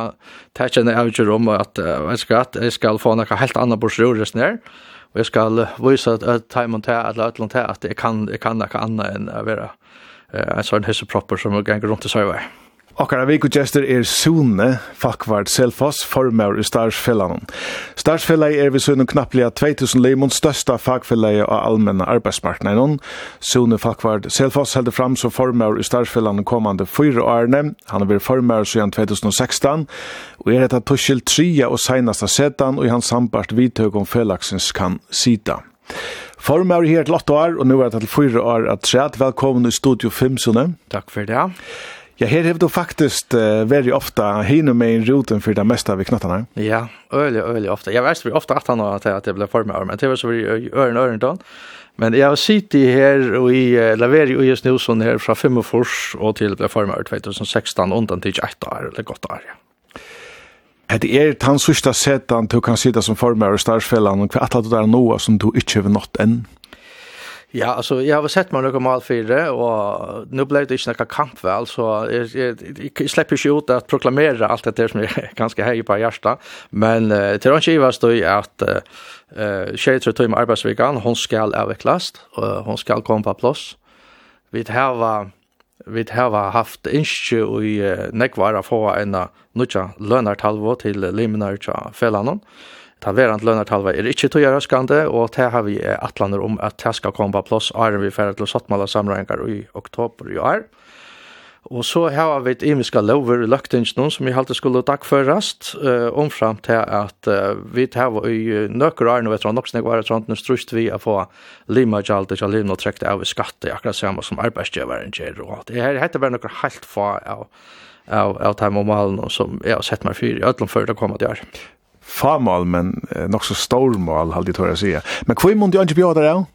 ta 0.58 0.70
kjenner 0.72 0.96
jeg 0.96 1.14
ikke 1.14 1.28
om 1.36 1.52
at, 1.56 1.80
uh, 1.80 2.08
jeg 2.14 2.24
skal, 2.24 2.48
jeg 2.64 2.76
skal 2.78 3.00
få 3.02 3.18
noe 3.20 3.42
helt 3.44 3.60
annet 3.60 3.84
bortsrøres 3.84 4.36
ned, 4.38 4.64
Og 5.12 5.20
jeg 5.20 5.28
skal 5.28 5.66
vise 5.84 6.16
at 6.16 6.24
jeg 6.24 6.46
tar 6.50 6.70
imot 6.70 6.86
til, 6.88 6.96
eller 6.96 7.28
et 7.28 7.40
eller 7.40 7.50
annet 7.50 7.60
at 7.68 7.88
jeg 7.88 7.98
kan, 8.00 8.28
jeg 8.32 8.40
kan 8.40 8.64
ikke 8.64 8.80
annet 8.80 9.18
enn 9.18 9.30
å 9.32 9.44
være 9.48 9.70
en 10.32 10.64
sånn 10.64 10.88
hissepropper 10.88 11.40
som 11.40 11.58
ganger 11.68 11.92
rundt 11.92 12.08
i 12.08 12.12
server. 12.12 12.46
Okkara 13.00 13.24
vikugester 13.26 13.86
er 13.88 14.04
Sune 14.04 14.80
Fakvard 15.00 15.48
Selfoss, 15.48 16.04
formar 16.06 16.58
i 16.60 16.64
Starsfellan. 16.64 17.46
Starsfellan 17.96 18.52
er 18.52 18.74
vi 18.74 18.82
sunnum 18.84 19.08
knapplega 19.08 19.50
2000 19.56 20.02
limon, 20.04 20.30
størsta 20.30 20.76
fagfellan 20.76 21.40
av 21.46 21.62
allmenna 21.72 22.04
arbeidsmarknaden. 22.12 22.98
Sune 23.40 23.80
Fakvard 23.80 24.28
Selfoss 24.32 24.76
heldur 24.76 24.92
fram 24.92 25.16
som 25.16 25.32
formar 25.32 25.80
i 25.80 25.86
Starsfellan 25.88 26.44
kommande 26.44 26.86
fyra 26.86 27.24
årene. 27.24 27.76
Han 27.94 28.04
har 28.04 28.10
vært 28.12 28.28
formar 28.28 28.68
siden 28.68 28.92
2016, 28.92 29.88
og 30.44 30.52
er 30.52 30.68
etta 30.68 30.82
tushil 30.84 31.24
tria 31.24 31.72
og 31.72 31.80
seinasta 31.80 32.28
setan, 32.28 32.78
og 32.78 32.86
i 32.86 32.92
hans 32.92 33.08
sambart 33.08 33.56
vidtøk 33.56 33.96
om 33.96 34.06
felaksins 34.06 34.74
kan 34.76 35.00
sida. 35.10 35.62
Formar 36.42 36.84
her 36.84 37.08
til 37.08 37.16
8 37.16 37.34
år, 37.34 37.58
og 37.60 37.68
nu 37.68 37.80
er 37.80 37.90
det 37.90 38.04
til 38.04 38.12
4 38.36 38.42
år 38.42 38.68
at 38.72 38.84
træt. 38.84 39.20
Velkommen 39.20 39.66
i 39.66 39.72
Studio 39.72 40.10
5, 40.10 40.38
Sune. 40.38 40.74
Takk 40.92 41.12
for 41.12 41.24
det. 41.24 41.48
Ja, 42.22 42.28
her 42.30 42.46
har 42.46 42.58
du 42.62 42.68
faktisk 42.70 43.34
uh, 43.34 43.64
veldig 43.66 43.96
ofte 43.98 44.22
hinner 44.46 44.76
med 44.78 44.92
en 44.94 45.06
roten 45.08 45.40
for 45.42 45.58
det 45.58 45.64
meste 45.66 45.90
av 45.90 46.04
knottarna. 46.06 46.44
Ja, 46.54 46.84
øyelig, 47.10 47.42
øyelig 47.42 47.72
ofte. 47.74 47.94
Jeg 47.96 48.04
vet 48.06 48.22
ikke 48.22 48.38
ofte 48.38 48.54
at 48.60 48.68
han 48.70 48.84
har 48.84 49.02
at 49.02 49.26
jeg 49.26 49.34
ble 49.40 49.48
formet 49.50 49.74
av, 49.74 49.88
men 49.90 49.98
det 49.98 50.10
var 50.12 50.20
så 50.22 50.30
vi 50.30 50.44
øren 50.46 51.00
øren 51.02 51.18
øren. 51.18 51.42
Men 51.98 52.14
jeg 52.14 52.28
har 52.28 52.38
sittet 52.38 52.94
her 52.94 53.26
og 53.40 53.50
i 53.50 53.74
uh, 53.74 53.96
leverer 53.98 54.36
i 54.36 54.52
Jes 54.52 54.62
Nilsson 54.68 55.02
her 55.02 55.18
fra 55.18 55.34
5 55.34 55.58
og 55.58 56.36
til 56.38 56.54
ble 56.56 56.70
formet 56.70 57.02
av 57.02 57.10
2016, 57.10 57.90
undan 57.90 58.22
til 58.22 58.38
1 58.38 58.70
år, 58.70 58.92
eller 58.92 59.04
godt 59.04 59.26
år, 59.26 59.42
ja. 59.42 59.58
Det 61.02 61.10
er 61.16 61.34
den 61.34 61.58
sørste 61.58 61.94
setan 61.96 62.52
du 62.52 62.60
kan 62.62 62.78
sitte 62.78 63.02
som 63.02 63.16
former 63.16 63.56
og 63.56 63.60
starfellan, 63.64 64.22
og 64.22 64.34
hva 64.36 64.46
er 64.46 64.62
det 64.62 64.72
der 64.72 64.86
noe 64.86 65.18
som 65.20 65.40
du 65.40 65.50
ikke 65.56 65.82
har 65.82 65.90
nått 65.90 66.22
enn? 66.22 66.44
Ja, 67.54 67.68
alltså 67.68 68.02
jag 68.02 68.22
har 68.22 68.28
sett 68.28 68.52
mig 68.52 68.62
några 68.62 68.80
mål 68.80 69.02
fyra 69.02 69.52
och 69.52 70.28
nu 70.32 70.46
blev 70.46 70.68
det 70.68 70.74
inte 70.74 70.90
några 70.90 71.06
kamp 71.06 71.44
väl 71.44 71.66
så 71.68 72.08
jag, 72.12 72.26
jag, 72.26 72.92
jag 72.98 73.10
släpper 73.10 73.48
ju 73.48 73.58
ut 73.58 73.70
att 73.70 73.88
proklamera 73.88 74.48
allt 74.48 74.64
det 74.64 74.76
där 74.76 74.88
som 74.88 75.00
är 75.00 75.32
ganska 75.36 75.66
hej 75.66 75.84
på 75.84 75.98
hjärta. 75.98 76.38
Men 76.70 77.12
eh, 77.12 77.38
till 77.38 77.52
och 77.52 77.56
med 77.56 77.64
står 77.94 78.14
ju 78.14 78.26
att 78.26 78.62
eh 79.36 79.76
tjej 79.76 80.00
tror 80.00 80.14
timmar 80.14 80.38
arbetsveckan 80.38 80.98
hon 80.98 81.16
skall 81.16 81.54
avvecklas 81.54 82.14
och 82.32 82.48
hon 82.48 82.78
skall 82.78 83.02
komma 83.02 83.24
på 83.24 83.34
plats. 83.34 83.78
Vi 84.50 84.66
har 84.70 85.32
vi 85.86 86.06
har 86.12 86.52
haft 86.52 86.88
i 86.88 87.06
och 87.42 87.66
i 87.66 87.98
nekvara 88.12 88.64
få 88.64 88.90
en 88.90 89.18
nutja 89.54 89.90
lönartalvo 90.00 90.76
till 90.76 91.16
liminar 91.16 91.58
tja 91.58 91.92
fällanon. 91.94 92.40
Ta 93.02 93.14
verant 93.18 93.42
lønartalva 93.42 93.96
er 93.98 94.06
ikkje 94.06 94.30
tøyra 94.36 94.60
skande, 94.62 95.08
og 95.10 95.34
det 95.34 95.50
har 95.54 95.66
vi 95.66 95.80
atlander 95.82 96.44
om 96.46 96.60
at 96.62 96.78
det 96.84 96.94
skal 97.00 97.16
komme 97.18 97.34
på 97.34 97.48
plass 97.50 97.72
åren 97.74 98.04
vi 98.04 98.14
ferdig 98.14 98.38
til 98.38 98.50
sattmala 98.50 98.86
samrøyngar 98.90 99.42
i 99.50 99.64
oktober 99.74 100.30
i 100.30 100.38
år. 100.38 100.68
Og 101.70 101.86
så 101.86 102.08
har 102.10 102.40
vi 102.42 102.56
et 102.56 102.64
imiska 102.66 103.04
lover 103.06 103.44
i 103.44 103.50
løgtingsen 103.50 104.10
som 104.10 104.26
vi 104.26 104.34
halte 104.34 104.56
skulle 104.58 104.82
dagførast, 104.86 105.76
uh, 105.82 106.10
omfram 106.18 106.58
til 106.66 106.82
at 106.82 107.30
uh, 107.30 107.54
vi 107.74 107.86
tar 107.86 108.18
i 108.30 108.68
nøkker 108.70 109.10
årene, 109.10 109.30
og 109.30 109.36
vet 109.36 109.46
tror 109.46 109.54
nok 109.58 109.70
snakk 109.70 109.86
var 109.86 110.02
et 110.02 110.10
sånt, 110.10 110.30
nå 110.30 110.38
strust 110.38 110.74
vi 110.74 110.88
å 110.90 110.98
få 111.02 111.20
lima 111.70 112.02
gjaldt, 112.02 112.34
ikke 112.34 112.50
lima 112.50 112.78
trekt 112.82 113.06
av 113.06 113.22
skatte, 113.30 113.70
akkurat 113.70 113.98
samme 113.98 114.26
som 114.26 114.42
arbeidsgjøveren 114.42 115.14
gjør. 115.14 115.44
Og 115.46 115.70
det 115.70 115.82
her 115.82 116.02
heter 116.02 116.22
bare 116.22 116.38
nøkker 116.38 116.60
helt 116.64 116.86
få 116.86 117.14
av 117.22 117.48
av 118.12 118.34
av 118.42 118.56
time 118.58 118.82
og 118.82 118.88
malen 118.90 119.20
som 119.30 119.60
jeg 119.64 119.78
har 119.78 119.86
sett 119.86 120.04
meg 120.04 120.18
fyr 120.18 120.40
i 120.40 120.44
ødlom 120.44 120.68
før 120.68 120.90
det 120.90 120.98
kommer 121.00 121.22
til 121.22 121.32
her 121.32 121.44
famal, 122.12 122.66
men 122.68 122.96
eh, 123.16 123.28
nok 123.32 123.46
så 123.48 123.58
stormal, 123.58 124.34
halde 124.36 124.52
jeg 124.52 124.60
tør 124.60 124.74
å 124.74 124.80
si. 124.80 124.96
Men 125.28 125.40
hva 125.40 125.54
må 125.58 125.70
du 125.72 125.80
ikke 125.82 126.00
bjøre 126.02 126.20
det 126.20 126.32
av? 126.32 126.48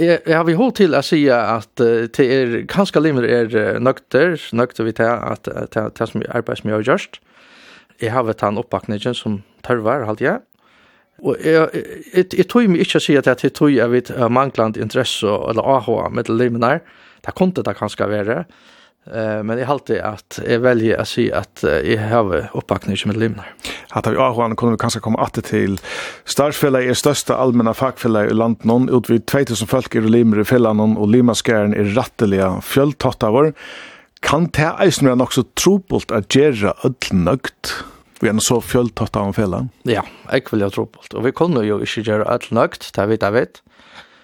Jeg, 0.00 0.22
jeg 0.24 0.36
har 0.38 0.46
vi 0.48 0.56
holdt 0.56 0.78
til 0.80 0.96
å 0.96 1.02
si 1.04 1.20
at 1.28 1.82
uh, 1.84 2.06
det 2.08 2.24
er 2.24 2.54
ganske 2.70 3.00
limer 3.02 3.26
er 3.28 3.50
uh, 3.52 3.80
nøkter, 3.82 4.38
nøkter 4.56 4.88
vi 4.88 4.94
til 4.96 5.10
at 5.10 5.44
det 5.44 5.82
er 5.84 6.08
som 6.08 6.24
arbeid 6.32 6.62
som 6.62 6.70
jeg 6.70 6.78
har 6.78 6.86
gjort. 6.88 7.20
Jeg 8.00 8.14
har 8.14 8.24
vært 8.24 8.40
han 8.42 8.60
oppbakningen 8.60 9.14
som 9.14 9.42
tørver, 9.66 10.06
halde 10.08 10.24
jeg. 10.24 10.40
Og 11.22 11.36
jeg, 11.44 11.84
jeg, 12.08 12.30
jeg 12.38 12.48
tog 12.50 12.70
meg 12.72 12.82
ikke 12.82 12.98
å 12.98 13.04
si 13.04 13.18
at 13.20 13.28
jeg 13.28 13.52
tog 13.54 13.70
jeg 13.70 13.92
vet 13.92 14.10
manglant 14.32 14.80
interesse 14.80 15.28
eller 15.28 15.62
AHA 15.76 16.08
med 16.10 16.32
limer. 16.32 16.80
Det 17.22 17.36
kunne 17.38 17.62
det 17.62 17.76
kanskje 17.78 18.08
være. 18.10 18.38
Eh 19.06 19.42
men 19.42 19.56
det 19.56 19.64
hållte 19.64 20.04
att 20.04 20.40
jag 20.48 20.58
väljer 20.58 20.98
att 20.98 21.08
se 21.08 21.32
att 21.32 21.64
jag 21.84 22.08
har 22.08 22.50
uppbackning 22.54 22.96
med 23.04 23.16
limnar. 23.16 23.54
Att 23.88 24.06
vi 24.06 24.16
har 24.16 24.42
han 24.42 24.56
kunde 24.56 24.78
kanske 24.78 25.00
komma 25.00 25.18
att 25.18 25.44
till 25.44 25.80
Starsfälla 26.24 26.82
är 26.82 26.94
största 26.94 27.36
allmänna 27.36 27.74
fackfälla 27.74 28.26
i 28.26 28.30
landet 28.34 28.64
någon 28.64 28.88
ut 28.88 29.10
vid 29.10 29.26
2000 29.26 29.66
folk 29.66 29.94
i 29.94 30.00
limmer 30.00 30.40
i 30.40 30.44
fällan 30.44 30.80
och 30.96 31.08
limaskärn 31.08 31.74
är 31.74 31.84
ratteliga 31.84 32.60
fjölltottavar. 32.60 33.52
Kan 34.20 34.46
det 34.52 34.72
eisen 34.80 35.08
vara 35.08 35.22
också 35.22 35.42
trobult 35.42 36.10
att 36.10 36.34
göra 36.34 36.74
öll 36.84 36.94
nögt? 37.10 37.84
Vi 38.20 38.28
er 38.28 38.38
så 38.38 38.60
fjölltottavar 38.60 39.32
fällan. 39.32 39.68
Ja, 39.82 40.02
jag 40.32 40.42
vill 40.50 40.60
jag 40.60 40.72
trobult. 40.72 41.14
Och 41.14 41.26
vi 41.26 41.32
kunde 41.32 41.66
ju 41.66 41.80
inte 41.80 42.00
göra 42.00 42.24
öll 42.24 42.40
nögt, 42.50 42.94
det 42.94 43.06
vet 43.06 43.22
jag 43.22 43.32
vet 43.32 43.62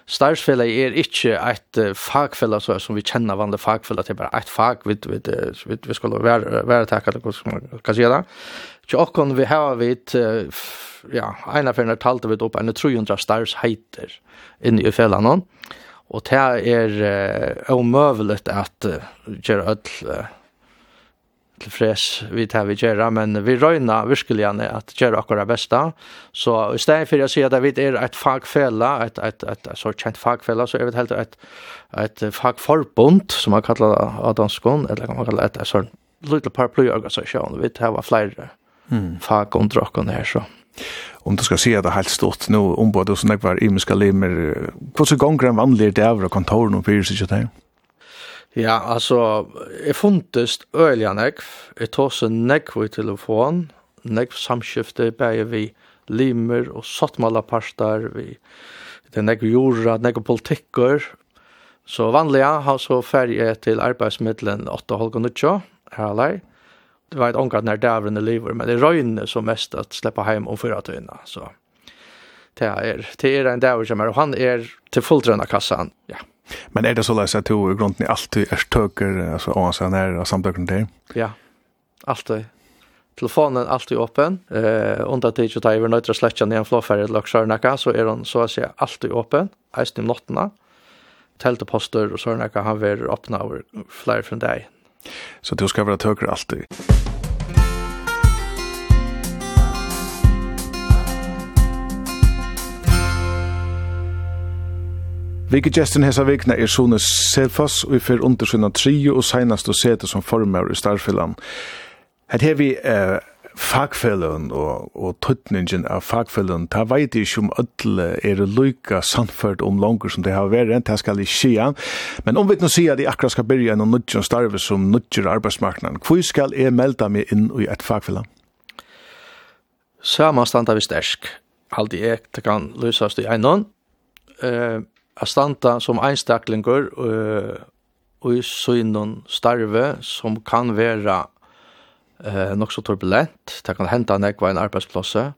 starsfella 0.08 0.64
er 0.64 0.96
ikke 0.96 1.36
et 1.36 1.80
fagfella 1.98 2.60
så 2.64 2.78
som 2.80 2.96
vi 2.96 3.04
kjenner 3.04 3.38
vanlig 3.38 3.60
fagfella 3.60 4.04
til 4.06 4.16
bare 4.18 4.32
et 4.38 4.48
fag 4.48 4.86
vi, 4.88 4.96
vi, 5.08 5.20
vi, 5.20 5.76
vi 5.84 5.96
skal 5.96 6.16
være, 6.24 6.62
være 6.68 6.88
takket, 6.88 7.18
eller 7.18 7.28
hva 7.28 7.82
kan 7.84 7.98
jeg 7.98 8.12
da? 8.12 8.22
Så 8.88 9.02
okkon 9.02 9.36
vi 9.36 9.44
har 9.44 9.76
vidt, 9.76 10.14
ja, 11.12 11.28
ene 11.52 11.74
ferner 11.76 11.98
talte 12.00 12.30
vi 12.30 12.38
opp 12.40 12.56
en 12.56 12.72
300 12.72 13.20
stars 13.20 13.58
heiter 13.60 14.14
inne 14.64 14.80
i 14.80 14.92
fellene, 14.94 15.42
og 16.08 16.24
det 16.24 16.40
er 16.72 16.94
uh, 17.68 17.74
omøvelig 17.76 18.40
at 18.48 18.88
uh, 18.88 19.04
gjøre 19.44 19.74
ødel 19.74 20.08
uh, 20.08 20.37
tilfreds 21.62 22.24
vi 22.34 22.46
tar 22.50 22.66
vi 22.68 22.76
gjøre, 22.78 23.10
men 23.14 23.38
vi 23.46 23.56
røyna 23.58 24.00
virkelig 24.08 24.46
at 24.46 24.94
gjøre 24.98 25.20
akkurat 25.20 25.48
besta. 25.48 25.92
Så 26.32 26.54
i 26.74 26.82
stedet 26.82 27.08
for 27.10 27.24
å 27.24 27.30
si 27.30 27.44
at 27.46 27.56
vi 27.62 27.72
er 27.82 27.98
et 28.00 28.18
fagfella, 28.18 28.92
et, 29.06 29.18
et, 29.18 29.44
et, 29.44 29.70
et 29.70 29.78
så 29.78 29.92
kjent 29.92 30.20
fagfella, 30.20 30.66
så 30.66 30.78
er 30.78 30.88
vi 30.88 30.96
helt 30.98 31.14
et, 31.14 31.38
et 31.96 32.24
fagforbund, 32.34 33.32
som 33.32 33.56
man 33.56 33.64
kallar 33.66 33.96
av 33.98 34.36
danskon, 34.40 34.86
eller 34.90 35.06
kan 35.06 35.18
man 35.18 35.28
kallar 35.28 35.50
et, 35.50 35.60
et 35.60 35.70
sånn 35.70 35.90
little 36.26 36.50
paraplyorganisasjon. 36.50 37.60
Vi 37.62 37.70
tar 37.74 37.94
var 37.94 38.06
flere 38.06 38.50
mm. 38.90 39.18
fag 39.22 39.56
under 39.56 39.84
okkon 39.84 40.10
her, 40.12 40.24
så. 40.26 40.44
Om 41.26 41.36
du 41.36 41.42
skal 41.44 41.58
si 41.60 41.74
at 41.74 41.84
det 41.84 41.90
er 41.90 41.98
helt 41.98 42.12
stort 42.12 42.46
nå, 42.52 42.60
om 42.78 42.92
både 42.94 43.12
hos 43.12 43.26
var 43.42 43.62
imenska 43.62 43.96
limer, 43.98 44.70
hvordan 44.96 45.18
gonger 45.18 45.50
en 45.50 45.58
vanlig 45.58 45.96
dæver 45.96 46.28
og 46.28 46.32
kontoren 46.32 46.78
og 46.78 46.86
fyrir 46.86 47.04
seg 47.04 47.22
til 47.22 47.30
det? 47.32 47.46
Ja, 48.58 48.80
altså, 48.90 49.46
jeg 49.86 49.94
funtest 49.94 50.64
øyelig 50.74 51.12
nekv, 51.14 51.44
jeg 51.78 51.92
tog 51.94 52.10
seg 52.10 52.32
nekv 52.34 52.82
i 52.82 52.90
telefon, 52.90 53.68
nekv 54.02 54.34
samskifte, 54.34 55.12
bare 55.14 55.44
vi 55.46 55.68
limer 56.10 56.66
og 56.72 56.82
sottmalaparster, 56.88 58.08
vi 58.16 58.32
det 59.14 59.22
nekv 59.22 59.46
jorda, 59.46 59.94
nekv 60.02 60.24
politikker, 60.26 61.06
så 61.86 62.08
vanlig 62.12 62.42
ja, 62.42 62.56
har 62.66 62.80
så 62.82 62.98
ferie 63.06 63.46
til 63.62 63.78
arbeidsmiddelen 63.80 64.66
8.30, 64.68 65.62
her 65.94 66.10
alai, 66.10 66.32
det 67.14 67.20
var 67.22 67.32
et 67.32 67.38
omgatt 67.40 67.64
nær 67.64 67.78
dævren 67.78 68.18
i 68.18 68.24
livet, 68.24 68.56
men 68.58 68.66
det 68.68 68.80
røyne 68.82 69.28
som 69.30 69.46
mest 69.46 69.76
at 69.78 69.94
slippe 69.94 70.26
heim 70.26 70.50
om 70.50 70.58
fyra 70.58 70.80
tøyna, 70.82 71.20
så 71.24 71.46
det 72.58 72.66
er, 72.66 73.06
det 73.22 73.32
er 73.38 73.52
en 73.52 73.62
dæver 73.62 73.86
som 73.86 74.02
er, 74.02 74.10
og 74.10 74.18
han 74.18 74.34
er 74.34 74.66
til 74.90 75.06
fulltrønna 75.06 75.46
kassan, 75.46 75.94
ja. 76.10 76.18
Men 76.68 76.84
er 76.84 76.94
det 76.94 77.04
så 77.04 77.14
läs 77.14 77.34
att 77.34 77.44
du 77.44 77.72
i 77.72 77.74
grunden 77.74 78.08
alltid 78.08 78.52
är 78.52 78.56
töker 78.56 79.32
alltså 79.32 79.50
om 79.50 79.72
sen 79.72 79.94
är 79.94 80.24
samtöken 80.24 80.66
där? 80.66 80.86
Ja. 81.14 81.30
Alltid. 82.04 82.44
Telefonen 83.18 83.66
är 83.66 83.70
alltid 83.70 83.98
öppen. 83.98 84.38
Eh 84.50 85.12
under 85.12 85.30
tid 85.30 85.50
så 85.50 85.60
tar 85.60 85.78
vi 85.78 85.88
några 85.88 86.14
släcka 86.14 86.46
ner 86.46 86.56
en 86.56 86.64
flåfärg 86.64 87.02
eller 87.02 87.22
skärnaka 87.22 87.76
så 87.76 87.90
är 87.90 88.04
den 88.04 88.24
så 88.24 88.40
att 88.40 88.50
säga 88.50 88.72
alltid 88.76 89.12
öppen. 89.12 89.48
Äst 89.76 89.98
i 89.98 90.02
natten. 90.02 90.50
Tälteposter 91.38 92.12
och 92.12 92.20
sådana 92.20 92.48
kan 92.48 92.64
han 92.64 92.80
vara 92.80 93.12
öppna 93.12 93.38
över 93.38 93.62
flyr 93.88 94.22
från 94.22 94.38
dig. 94.38 94.68
Så 95.40 95.54
du 95.54 95.68
ska 95.68 95.84
vara 95.84 95.96
töker 95.96 96.26
alltid. 96.26 96.66
Vikegesten 105.48 106.04
hesa 106.04 106.26
vikna 106.28 106.58
er 106.60 106.68
Sone 106.68 106.98
Selfoss, 107.00 107.80
og 107.86 107.94
vi 107.94 107.98
fyrir 108.04 108.20
undersynna 108.26 108.68
trio 108.76 109.14
og 109.16 109.24
seinast 109.24 109.68
og 109.72 109.76
sete 109.80 110.04
som 110.04 110.20
formar 110.20 110.66
i 110.68 110.74
Starfilan. 110.76 111.38
Her 112.28 112.42
hevi 112.44 112.66
eh, 112.76 113.14
fagfellun 113.56 114.50
og, 114.52 114.90
og 114.92 115.16
tøtningin 115.24 115.86
av 115.88 116.04
fagfellun, 116.04 116.66
ta 116.68 116.82
veit 116.90 117.16
ikkje 117.16 117.46
om 117.46 117.48
öll 117.62 118.02
er 118.20 118.42
luka 118.44 119.00
sannført 119.00 119.64
om 119.64 119.80
langer 119.80 120.12
som 120.12 120.26
det 120.26 120.34
har 120.36 120.50
vært, 120.52 120.84
det 120.84 120.98
skal 121.00 121.24
ikkje 121.24 121.38
skia. 121.38 121.70
Men 122.28 122.36
om 122.36 122.52
vi 122.52 122.58
nå 122.60 122.68
sier 122.68 122.92
at 122.92 123.00
jeg 123.00 123.08
akkurat 123.08 123.38
skal 123.38 123.48
byrja 123.48 123.78
enn 123.78 123.86
nudjon 123.88 124.28
starve 124.28 124.60
som 124.60 124.90
nudjon 124.92 125.30
arbeidsmarknaden, 125.32 126.02
hvor 126.04 126.20
skal 126.28 126.52
jeg 126.52 126.76
melda 126.76 127.08
meg 127.08 127.32
inn 127.32 127.48
i 127.56 127.70
et 127.72 127.86
fagfellan? 127.88 128.28
Samanstanda 130.04 130.76
vi 130.76 130.84
stersk. 130.84 131.32
Aldi 131.80 132.04
ek, 132.12 132.28
det 132.36 132.44
kan 132.44 132.68
løsast 132.76 133.16
i 133.24 133.26
einon. 133.32 133.64
Uh, 134.44 134.84
a 135.18 135.26
standa 135.26 135.78
som 135.82 136.00
einstaklingur 136.02 136.92
uh, 136.98 137.58
og 138.24 138.38
i 138.38 138.44
synon 138.44 139.20
starve 139.30 139.98
som 140.02 140.38
kan 140.46 140.72
vera 140.74 141.20
eh, 142.24 142.54
nok 142.58 142.72
så 142.74 142.82
turbulent, 142.82 143.60
det 143.62 143.76
kan 143.78 143.90
henta 143.90 144.18
nekva 144.18 144.50
en 144.50 144.58
arbeidsplasse, 144.58 145.28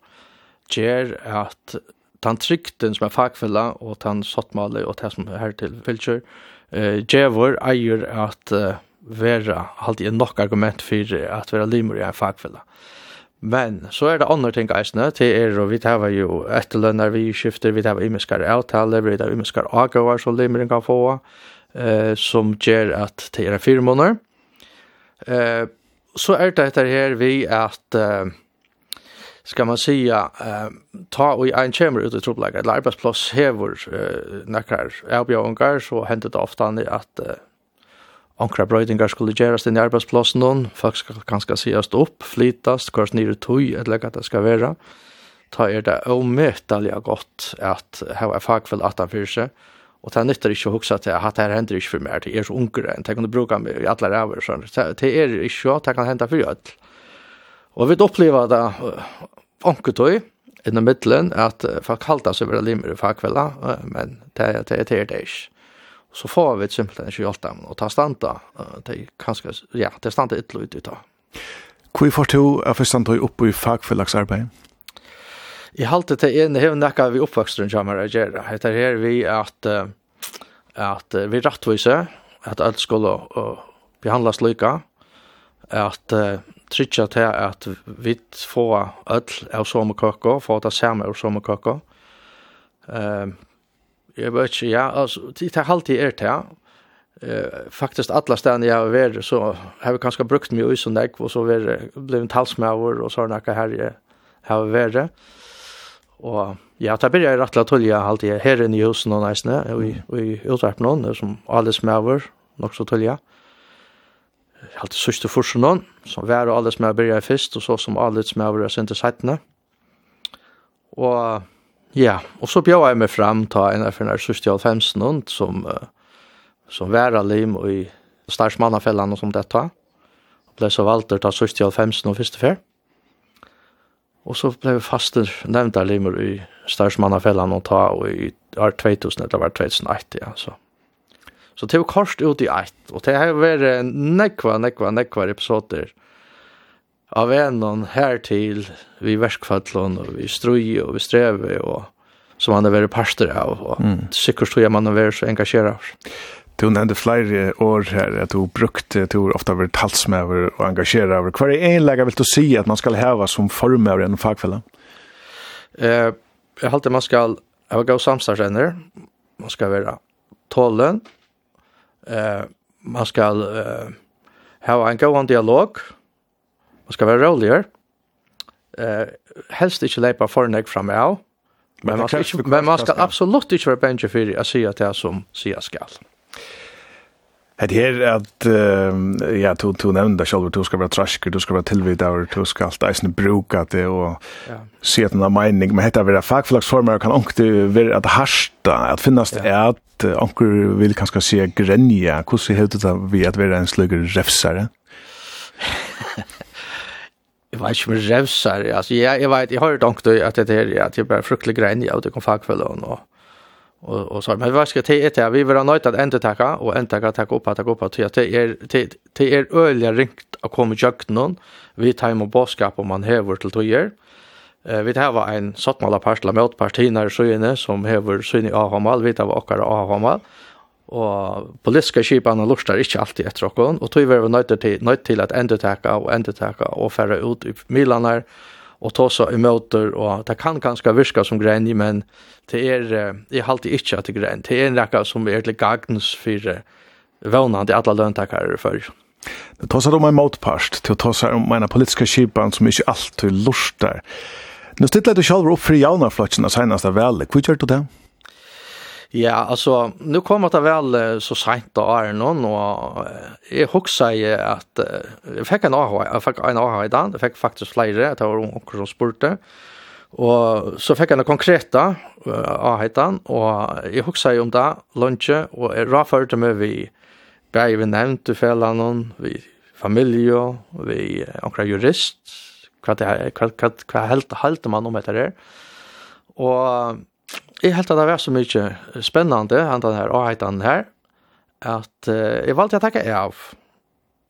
gjer 0.73 1.13
at 1.27 1.77
tan 2.25 2.39
trygten 2.41 2.97
som 2.97 3.09
er 3.09 3.15
fagfella 3.15 3.67
og 3.81 3.99
tan 4.05 4.23
sottmale 4.27 4.85
og 4.87 4.99
det 5.01 5.13
som 5.15 5.29
er 5.29 5.43
her 5.43 5.57
til 5.61 5.77
fylkjør, 5.85 6.23
eh, 6.73 7.03
gjevor 7.05 7.59
eier 7.61 8.07
at 8.09 8.55
uh, 8.57 8.81
vera, 9.01 9.71
halte 9.85 10.05
jeg 10.05 10.17
nok 10.17 10.41
argument 10.41 10.83
for 10.85 11.17
at 11.17 11.53
vera 11.53 11.69
limur 11.69 11.99
i 11.99 12.05
en 12.05 12.17
fagfella. 12.17 12.65
Men 13.41 13.87
så 13.89 14.11
er 14.13 14.21
det 14.21 14.29
andre 14.29 14.53
ting 14.53 14.69
eisne, 14.77 15.07
til 15.17 15.33
er 15.33 15.57
og 15.63 15.71
vi 15.71 15.79
tar 15.81 16.03
jo 16.13 16.43
etterlønner 16.53 17.13
vi 17.15 17.31
skifter, 17.33 17.73
vi 17.73 17.85
tar 17.85 18.01
imiskar 18.05 18.45
avtaler, 18.45 19.01
vi 19.01 19.17
tar 19.17 19.33
imiskar 19.33 19.69
agavar 19.73 20.21
som 20.21 20.37
limeren 20.37 20.69
kan 20.69 20.85
få, 20.85 21.21
eh, 21.75 22.13
som 22.21 22.53
gjør 22.61 22.93
at 22.99 23.31
det 23.37 23.49
er 23.49 23.59
fire 23.59 23.81
måneder. 23.81 24.19
Eh, 25.27 25.67
så 26.17 26.37
er 26.37 26.53
det 26.53 26.69
etter 26.69 26.85
her 26.85 27.17
vi 27.17 27.47
at, 27.47 27.81
eh, 27.95 28.29
skal 29.45 29.67
man 29.67 29.77
säga, 29.77 30.31
eh, 30.41 30.71
ta 31.11 31.33
og 31.33 31.49
i 31.49 31.53
en 31.57 31.73
kjemer 31.73 32.05
ut 32.05 32.15
i 32.15 32.21
troblaget, 32.21 32.61
eller 32.61 32.75
arbeidsplass 32.75 33.31
hever 33.31 33.73
eh, 33.89 34.45
nekkar 34.47 34.93
avbjørngar, 35.09 35.81
så 35.81 36.05
hender 36.05 36.29
det 36.29 36.41
ofte 36.41 36.65
at 36.65 37.09
eh, 37.25 37.41
Onkra 38.41 38.65
brøydingar 38.65 39.11
skulle 39.13 39.35
gjerast 39.37 39.69
inn 39.69 39.77
i 39.77 39.83
arbeidsplassen 39.83 40.41
noen, 40.41 40.63
folk 40.73 40.97
skal 40.97 41.19
kanskje 41.29 41.59
sigast 41.61 41.97
opp, 41.97 42.25
flytast, 42.25 42.89
kvart 42.97 43.13
nire 43.13 43.35
tøy, 43.37 43.75
eller 43.77 44.01
hva 44.01 44.09
det 44.15 44.25
skal 44.25 44.47
være. 44.47 44.71
Ta 45.53 45.67
er 45.69 45.85
det 45.85 45.99
omøtaliga 46.09 47.03
godt 47.05 47.51
at 47.59 48.01
hava 48.17 48.39
er 48.39 48.45
fagfell 48.45 48.85
at 48.87 49.03
han 49.03 49.13
fyrir 49.13 49.29
seg, 49.29 49.69
og 50.01 50.15
det 50.15 50.25
nyttar 50.25 50.55
ikkje 50.55 50.71
å 50.71 50.75
hugsa 50.79 50.97
til 51.05 51.13
at 51.13 51.37
det 51.37 51.45
her 51.45 51.57
hender 51.59 51.77
ikke 51.77 51.99
for 51.99 52.07
mer, 52.07 52.25
det 52.25 52.33
er 52.33 52.49
så 52.49 52.57
unger 52.57 52.89
enn, 52.95 53.05
det 53.05 53.19
kan 53.19 53.29
du 53.29 53.33
bruka 53.35 53.61
med 53.61 53.83
i 53.83 53.89
alle 53.91 54.09
ræver, 54.09 54.41
sånn. 54.47 54.65
det 54.65 55.13
er 55.13 55.37
ikkje, 55.45 55.77
det 55.85 55.97
kan 55.99 56.09
henda 56.09 56.31
fyrir 56.31 56.55
alt. 56.55 56.73
Og 57.77 57.93
vi 57.93 58.01
opplever 58.01 58.49
det 58.49 58.65
onketøy, 59.69 60.23
innan 60.65 60.89
middelen, 60.89 61.35
at 61.37 61.67
folk 61.85 62.09
halda 62.09 62.33
seg 62.33 62.49
vera 62.49 62.65
limer 62.65 62.95
i 62.95 62.97
fagfella, 62.97 63.51
men 63.85 64.23
det 64.33 64.49
er 64.49 64.63
det, 64.65 64.65
det, 64.65 64.77
det, 64.81 64.85
det, 64.89 64.89
det, 64.89 65.05
det, 65.05 65.05
det, 65.05 65.09
det, 65.11 65.27
det, 65.29 65.50
så 66.13 66.29
får 66.29 66.57
vi 66.61 66.69
simpelthen 66.75 67.11
ikke 67.11 67.23
hjalt 67.23 67.43
dem, 67.43 67.63
og 67.71 67.79
ta 67.79 67.89
standa, 67.93 68.37
det 68.87 69.05
kanskje, 69.23 69.55
ja, 69.79 69.93
det 70.03 70.13
standa 70.15 70.39
ytlo 70.41 70.65
ut 70.65 70.75
i 70.75 70.83
ta. 70.85 70.99
Hvor 71.95 72.11
får 72.15 72.31
du 72.33 72.43
er 72.67 72.75
for 72.75 72.89
standa 72.89 73.17
opp 73.23 73.43
i 73.47 73.53
fagfellagsarbeid? 73.55 74.51
Jeg 75.79 75.87
halte 75.87 76.17
til 76.19 76.35
en 76.43 76.59
hev 76.59 76.75
nekka 76.75 77.09
vi 77.15 77.23
oppvoksteren 77.23 77.71
kommer 77.71 78.01
å 78.03 78.09
gjøre. 78.11 78.43
Etter 78.51 78.75
her 78.75 78.99
vi 78.99 79.21
at, 79.23 79.67
at 80.75 81.19
vi 81.31 81.43
rettviser 81.43 82.09
at 82.49 82.63
alt 82.65 82.81
skulle 82.83 83.15
behandlas 84.03 84.41
lyka, 84.43 84.81
at 85.71 86.15
tryggja 86.71 87.07
til 87.11 87.29
at 87.29 87.69
vi 87.87 88.17
får 88.35 88.91
alt 89.07 89.37
av 89.55 89.67
sommerkøkker, 89.69 90.41
får 90.43 90.65
ta 90.67 90.75
samme 90.75 91.07
av 91.07 91.15
sommerkøkker, 91.19 91.79
Jeg 94.21 94.33
vet 94.35 94.51
ikke, 94.51 94.71
ja, 94.71 95.01
altså, 95.01 95.21
det 95.39 95.57
er 95.57 95.71
alltid 95.71 96.01
er 96.01 96.11
til, 96.11 96.57
eh 97.23 97.71
faktiskt 97.71 98.11
alla 98.11 98.37
ställen 98.37 98.63
jag 98.63 98.77
har 98.77 98.87
varit 98.87 99.25
så 99.25 99.57
har 99.81 99.93
vi 99.93 99.99
kanske 99.99 100.25
brukt 100.25 100.53
mig 100.53 100.73
i 100.73 100.77
sån 100.77 100.95
där 100.95 101.11
och 101.19 101.31
så 101.31 101.43
var 101.43 101.81
blev 101.95 102.21
en 102.21 102.29
talsmäver 102.29 103.01
och 103.01 103.13
så 103.13 103.27
några 103.27 103.53
här 103.53 103.95
har 104.43 104.67
varit 104.67 105.11
och 106.19 106.57
ja 106.79 106.97
ta 106.97 107.09
börjar 107.09 107.39
rätt 107.39 107.57
att 107.57 107.67
tolja 107.67 107.99
alltid 107.99 108.33
det 108.33 108.65
inne 108.65 108.77
i 108.77 108.85
husen 108.85 109.13
och 109.13 109.29
nästan 109.29 109.75
och 109.75 109.85
i 109.85 110.03
och 110.07 110.19
i 110.19 110.41
utvärp 110.45 110.79
någon 110.79 111.15
som 111.15 111.39
alldeles 111.47 111.83
mauer 111.83 112.23
nog 112.57 112.75
så 112.75 112.85
tulja. 112.85 113.19
Alltid 114.77 114.95
sørste 114.95 115.29
försen 115.29 115.61
någon 115.61 115.85
som 116.05 116.27
var 116.27 116.47
alldeles 116.47 116.79
mauer 116.79 116.95
börjar 116.95 117.21
först 117.21 117.57
och 117.57 117.63
så 117.63 117.77
som 117.79 117.97
alldeles 117.97 118.37
mauer 118.37 118.65
är 118.65 118.81
inte 118.81 118.95
sättna 118.95 119.39
och 120.91 121.43
Ja, 121.97 122.21
og 122.39 122.51
så 122.51 122.63
bjør 122.63 122.87
jeg 122.87 122.99
meg 123.03 123.11
frem 123.11 123.45
til 123.51 123.75
en 123.75 123.83
av 123.83 123.97
denne 123.99 124.15
sørste 124.23 124.53
av 124.53 124.63
femsen 124.63 125.23
som, 125.27 125.65
som 126.71 126.91
værer 126.93 127.27
lim 127.27 127.57
i 127.67 127.83
starsmannafellene 128.31 129.19
som 129.19 129.33
dette. 129.35 129.65
Og 130.47 130.61
ble 130.61 130.71
så 130.71 130.87
valgt 130.87 131.17
ta 131.19 131.33
sørste 131.35 131.67
av 131.67 131.75
första 131.75 132.11
og 132.11 132.17
første 132.21 132.39
fer. 132.39 132.61
Og 134.25 134.37
så 134.37 134.53
ble 134.55 134.77
vi 134.77 134.85
fast 134.87 135.17
nevnt 135.49 135.77
av 135.77 135.91
i 135.91 136.41
starsmannafellene 136.69 137.57
og 137.57 137.65
ta 137.65 137.89
och 137.89 138.09
i 138.09 138.33
år 138.57 138.71
2000 138.71 139.25
eller 139.25 139.39
var 139.39 139.51
2008, 139.51 140.19
ja, 140.21 140.33
så. 140.37 140.55
Så 141.55 141.67
det 141.67 141.79
var 141.79 141.85
kort 141.85 142.21
ut 142.23 142.41
i 142.41 142.47
ett, 142.47 142.75
og 142.93 143.03
det 143.03 143.17
har 143.17 143.35
vært 143.35 143.85
nekva, 143.85 144.59
nekva, 144.59 144.91
nekva 144.91 145.29
episoder. 145.29 145.91
Ja 145.91 146.10
av 147.19 147.33
enon 147.35 147.87
her 147.95 148.21
til 148.23 148.67
vi 149.03 149.17
verskfallon 149.19 149.99
og 150.03 150.13
vi 150.19 150.29
strui 150.31 150.79
og 150.83 150.95
vi 150.97 151.03
streve 151.03 151.59
og 151.61 151.89
som 152.41 152.55
han 152.57 152.65
har 152.65 152.73
vært 152.73 152.95
parster 152.95 153.33
av 153.37 153.61
og 153.61 153.81
mm. 153.83 154.11
sikkert 154.17 154.53
tror 154.53 154.65
jeg 154.65 154.73
man 154.73 154.89
har 154.89 154.97
vært 154.97 155.19
så 155.19 155.29
engasjeret 155.29 155.77
av. 155.77 156.15
Du 156.61 156.69
nevnte 156.69 156.97
flere 156.97 157.51
år 157.65 157.89
her 157.89 158.17
at 158.21 158.35
du 158.37 158.45
brukte, 158.53 159.07
du 159.09 159.31
ofte 159.33 159.53
har 159.53 159.61
vært 159.63 159.77
talsmøver 159.77 160.51
og 160.51 160.65
engasjeret 160.67 161.13
av. 161.17 161.29
Hva 161.33 161.49
er 161.49 161.65
egentlig 161.71 162.09
vil 162.11 162.19
du 162.21 162.27
si 162.29 162.45
at 162.61 162.69
man 162.69 162.81
skal 162.81 162.99
heve 163.01 163.29
som 163.33 163.49
formøver 163.53 164.05
enn 164.05 164.21
fagfelle? 164.21 164.61
Eh, 165.81 166.11
jeg 166.61 166.73
halte 166.73 166.93
man 166.93 167.05
skal 167.05 167.39
ha 167.73 167.83
gav 167.87 168.01
samstagsender, 168.03 168.75
man 169.41 169.53
skal 169.53 169.73
være 169.73 169.97
tålen, 170.53 171.01
eh, 172.07 172.45
man 172.83 173.09
skal 173.09 173.41
eh, 173.47 173.97
ha 174.67 174.77
en 174.91 175.01
god 175.01 175.29
dialog, 175.31 175.81
Man 176.91 176.95
skal 176.95 177.07
være 177.07 177.27
roligere. 177.29 177.65
Eh, 178.79 179.07
helst 179.51 179.83
ikke 179.87 180.01
leipa 180.03 180.27
for 180.27 180.51
nek 180.51 180.67
fram 180.69 180.91
av. 180.91 181.21
Men 181.87 182.01
man 182.03 182.09
skal, 182.09 182.25
ikke, 182.27 182.43
men 182.51 182.65
man 182.67 182.81
skal 182.83 182.99
absolutt 182.99 183.53
ikke 183.55 183.71
være 183.71 183.79
bensje 183.85 184.11
for 184.11 184.33
å 184.43 184.45
si 184.45 184.65
at 184.67 184.81
det 184.81 184.89
er 184.89 184.97
som 184.99 185.21
sier 185.33 185.63
skal. 185.63 186.01
Det 187.61 187.75
här 187.75 188.01
är 188.01 188.07
att 188.07 188.47
uh, 188.47 189.39
ja, 189.39 189.55
du, 189.55 189.73
du 189.73 189.93
nämnde 189.93 190.27
själv 190.27 190.47
att 190.47 190.53
du 190.53 190.65
ska 190.65 190.77
vara 190.77 190.89
trasker, 190.89 191.31
du 191.31 191.41
ska 191.41 191.55
vara 191.55 191.63
tillvidare, 191.63 192.27
du 192.35 192.45
ska 192.45 192.65
alltid 192.65 192.89
eisen 192.89 193.13
bruka 193.13 193.67
det 193.71 193.87
och 193.87 194.23
ja. 194.49 194.55
se 194.83 195.05
att 195.05 195.13
den 195.13 195.21
har 195.21 195.31
mening, 195.31 195.75
men 195.75 195.85
det 195.85 195.97
är 195.97 196.05
være 196.05 196.23
fagforlagsformer, 196.23 196.99
kan 196.99 197.13
också 197.13 197.67
vara 197.67 197.97
att 197.97 198.07
harsta, 198.07 198.75
att 198.75 199.01
finnas 199.01 199.31
det 199.31 199.49
ja. 199.49 199.69
att 199.69 200.05
ångte 200.05 200.45
vill 200.79 200.95
kanske 200.95 201.21
se 201.21 201.47
grenja, 201.47 202.25
Hur 202.31 202.39
ser 202.39 202.67
det 202.67 203.11
vi 203.13 203.27
att 203.27 203.37
vara 203.37 203.59
en 203.59 203.67
slugger 203.67 203.99
refsare? 203.99 204.69
jag 207.51 207.59
vet 207.59 207.87
inte 207.87 207.91
om 207.91 207.97
revsar. 207.97 208.65
Alltså, 208.65 208.95
jag, 208.95 209.21
jag 209.21 209.29
vet, 209.31 209.51
jag 209.51 209.61
har 209.61 209.71
ju 209.71 209.79
tänkt 209.79 210.07
att 210.07 210.35
det 210.35 210.51
är 210.51 210.81
att 210.81 210.97
jag 210.97 211.07
bara 211.07 211.23
fruktlig 211.23 211.57
grej 211.57 211.85
jag 211.85 212.03
det 212.03 212.11
kom 212.11 212.23
fackfälla 212.23 212.65
och 212.65 212.99
och 213.81 214.13
och 214.13 214.25
så 214.25 214.37
men 214.37 214.53
vad 214.53 214.69
ska 214.69 214.83
det 214.83 215.19
är 215.19 215.31
vi 215.31 215.45
vill 215.45 215.57
ha 215.57 215.63
något 215.63 215.87
att 215.87 215.95
ända 215.95 216.19
tacka 216.19 216.57
och 216.57 216.77
ända 216.77 216.91
tacka 216.91 217.13
tacka 217.13 217.35
upp 217.35 217.49
att 217.49 217.59
gå 217.59 217.71
upp 217.71 217.83
att 217.83 217.93
det 217.93 218.35
är 218.35 218.57
till 219.13 219.33
är 219.33 219.57
öliga 219.57 219.93
ringt 219.93 220.37
att 220.41 220.51
komma 220.51 220.75
jukt 220.79 221.09
någon 221.09 221.37
vi 221.75 221.93
tar 221.93 222.23
och 222.23 222.29
boskap 222.29 222.79
om 222.79 222.87
man 222.87 223.03
häver 223.03 223.37
till 223.37 223.51
tojer 223.51 223.91
eh 224.65 224.83
vi 224.83 224.93
har 224.99 225.29
en 225.29 225.55
sortmala 225.55 225.99
parstla 225.99 226.33
mot 226.33 226.57
partierna 226.57 227.11
så 227.11 227.25
inne 227.25 227.57
som 227.57 227.85
häver 227.85 228.23
syn 228.23 228.47
i 228.47 228.53
Ahamal 228.53 229.03
vi 229.03 229.15
tar 229.15 229.27
våra 229.27 229.65
Ahamal 229.65 230.21
og 230.91 231.51
politiska 231.67 232.03
skipene 232.03 232.47
lustar 232.49 232.81
ikke 232.83 233.01
alltid 233.03 233.29
etter 233.31 233.47
okken, 233.47 233.79
og 233.81 233.93
tog 233.95 234.09
var 234.11 234.25
vi 234.25 234.33
nøyt 234.35 234.55
til, 234.63 234.79
nøyt 234.85 235.05
til 235.07 235.23
at 235.23 235.35
enda 235.37 235.59
teka 235.61 235.99
og 236.03 236.11
enda 236.15 236.35
teka 236.35 236.73
og 236.75 236.93
færre 236.93 237.21
ut 237.23 237.47
i 237.47 237.55
milanar, 237.69 238.25
og 238.81 238.95
ta 238.97 239.07
så 239.13 239.29
emøter, 239.29 239.93
og 239.93 240.25
det 240.27 240.39
kan 240.41 240.61
ganske 240.61 240.95
virka 240.97 241.25
som 241.25 241.39
grein, 241.39 241.69
men 241.77 242.03
det 242.51 242.63
er, 242.65 243.15
jeg 243.31 243.45
halte 243.45 243.71
ikke 243.71 243.99
at 243.99 244.09
det 244.09 244.17
er 244.17 244.21
grein, 244.21 244.45
det 244.49 244.57
er 244.57 244.71
en 244.71 244.79
rekka 244.81 245.05
som 245.05 245.29
er 245.29 245.45
til 245.45 245.55
gagns 245.55 246.15
for 246.17 246.49
vannande 247.21 247.77
alle 247.77 247.95
løntakere 247.95 248.57
før. 248.59 248.89
Det 249.61 249.69
tar 249.69 249.85
seg 249.85 249.95
om 249.99 250.07
en 250.09 250.17
motpast, 250.17 250.81
til 250.81 250.97
å 250.97 251.01
ta 251.05 251.13
seg 251.13 251.37
om 251.37 251.53
en 251.53 251.69
politiske 251.69 252.09
skipene 252.09 252.57
som 252.57 252.71
ikke 252.71 252.89
alltid 252.89 253.43
lustar. 253.45 254.01
Nå 254.81 254.89
stiller 254.89 255.13
du 255.13 255.21
selv 255.23 255.51
opp 255.53 255.61
for 255.61 255.77
jaunarflotjene 255.77 256.49
senast 256.49 256.89
av 256.89 256.97
vel, 256.97 257.21
hva 257.29 257.43
gjør 257.45 257.61
du 257.61 257.67
det? 257.69 257.83
Ja, 259.11 259.41
altså, 259.51 259.91
nu 259.99 260.21
kom 260.23 260.45
det 260.47 260.61
vel 260.63 260.95
så 261.19 261.35
sent 261.35 261.73
da 261.75 261.83
er 261.99 262.13
noen, 262.15 262.45
og 262.47 263.01
jeg 263.51 263.67
husker 263.73 264.15
jeg 264.15 264.39
at 264.39 264.83
jeg 264.85 265.47
fikk 265.49 265.67
en 265.67 265.75
AHA, 265.75 266.05
jeg 266.07 266.25
fikk 266.29 266.39
en 266.47 266.61
AHA 266.63 266.85
i 266.87 266.93
dag, 266.95 267.17
jeg 267.17 267.25
fikk 267.25 267.41
faktisk 267.41 267.75
flere, 267.75 268.13
det 268.15 268.29
var 268.29 268.39
noen 268.39 268.63
som 268.71 268.87
spurte, 268.87 269.33
og 270.15 270.79
så 270.79 270.95
fikk 270.95 271.11
jeg 271.11 271.19
noen 271.19 271.31
konkrete 271.33 271.83
AHA 272.23 272.87
i 272.87 272.95
dag, 273.01 273.19
og 273.27 273.91
jeg 273.91 274.07
husker 274.07 274.39
om 274.45 274.55
det, 274.55 274.69
lunsje, 274.95 275.43
og 275.59 275.75
jeg 275.75 275.91
raførte 275.91 276.39
meg 276.39 276.63
vi, 276.63 276.73
bare 277.51 277.83
vi 277.83 277.91
nevnte 277.91 278.39
fellene, 278.39 279.11
vi 279.19 279.41
familie, 279.75 280.53
vi 280.87 281.25
omkring 281.43 281.73
jurist, 281.73 282.39
hva, 282.87 282.95
det, 282.95 283.11
hva, 283.35 283.51
hva, 283.51 283.75
hva, 283.75 283.75
hva 283.91 284.09
heldt 284.47 284.71
man 284.71 284.87
om 284.87 285.03
etter 285.03 285.19
det, 285.19 285.31
og 286.39 287.03
jeg 287.63 287.75
helt 287.77 287.91
at 287.91 287.99
det 287.99 288.07
var 288.09 288.21
så 288.21 288.33
mye 288.35 289.03
spennende, 289.05 289.65
han 289.65 289.83
den 289.85 289.97
her, 289.97 290.13
og 290.15 290.31
han 290.31 290.63
her, 290.65 290.87
at 291.61 292.09
uh, 292.09 292.41
jeg 292.47 292.57
valgte 292.57 292.81
å 292.81 292.85
takke 292.87 293.05
av. 293.15 293.37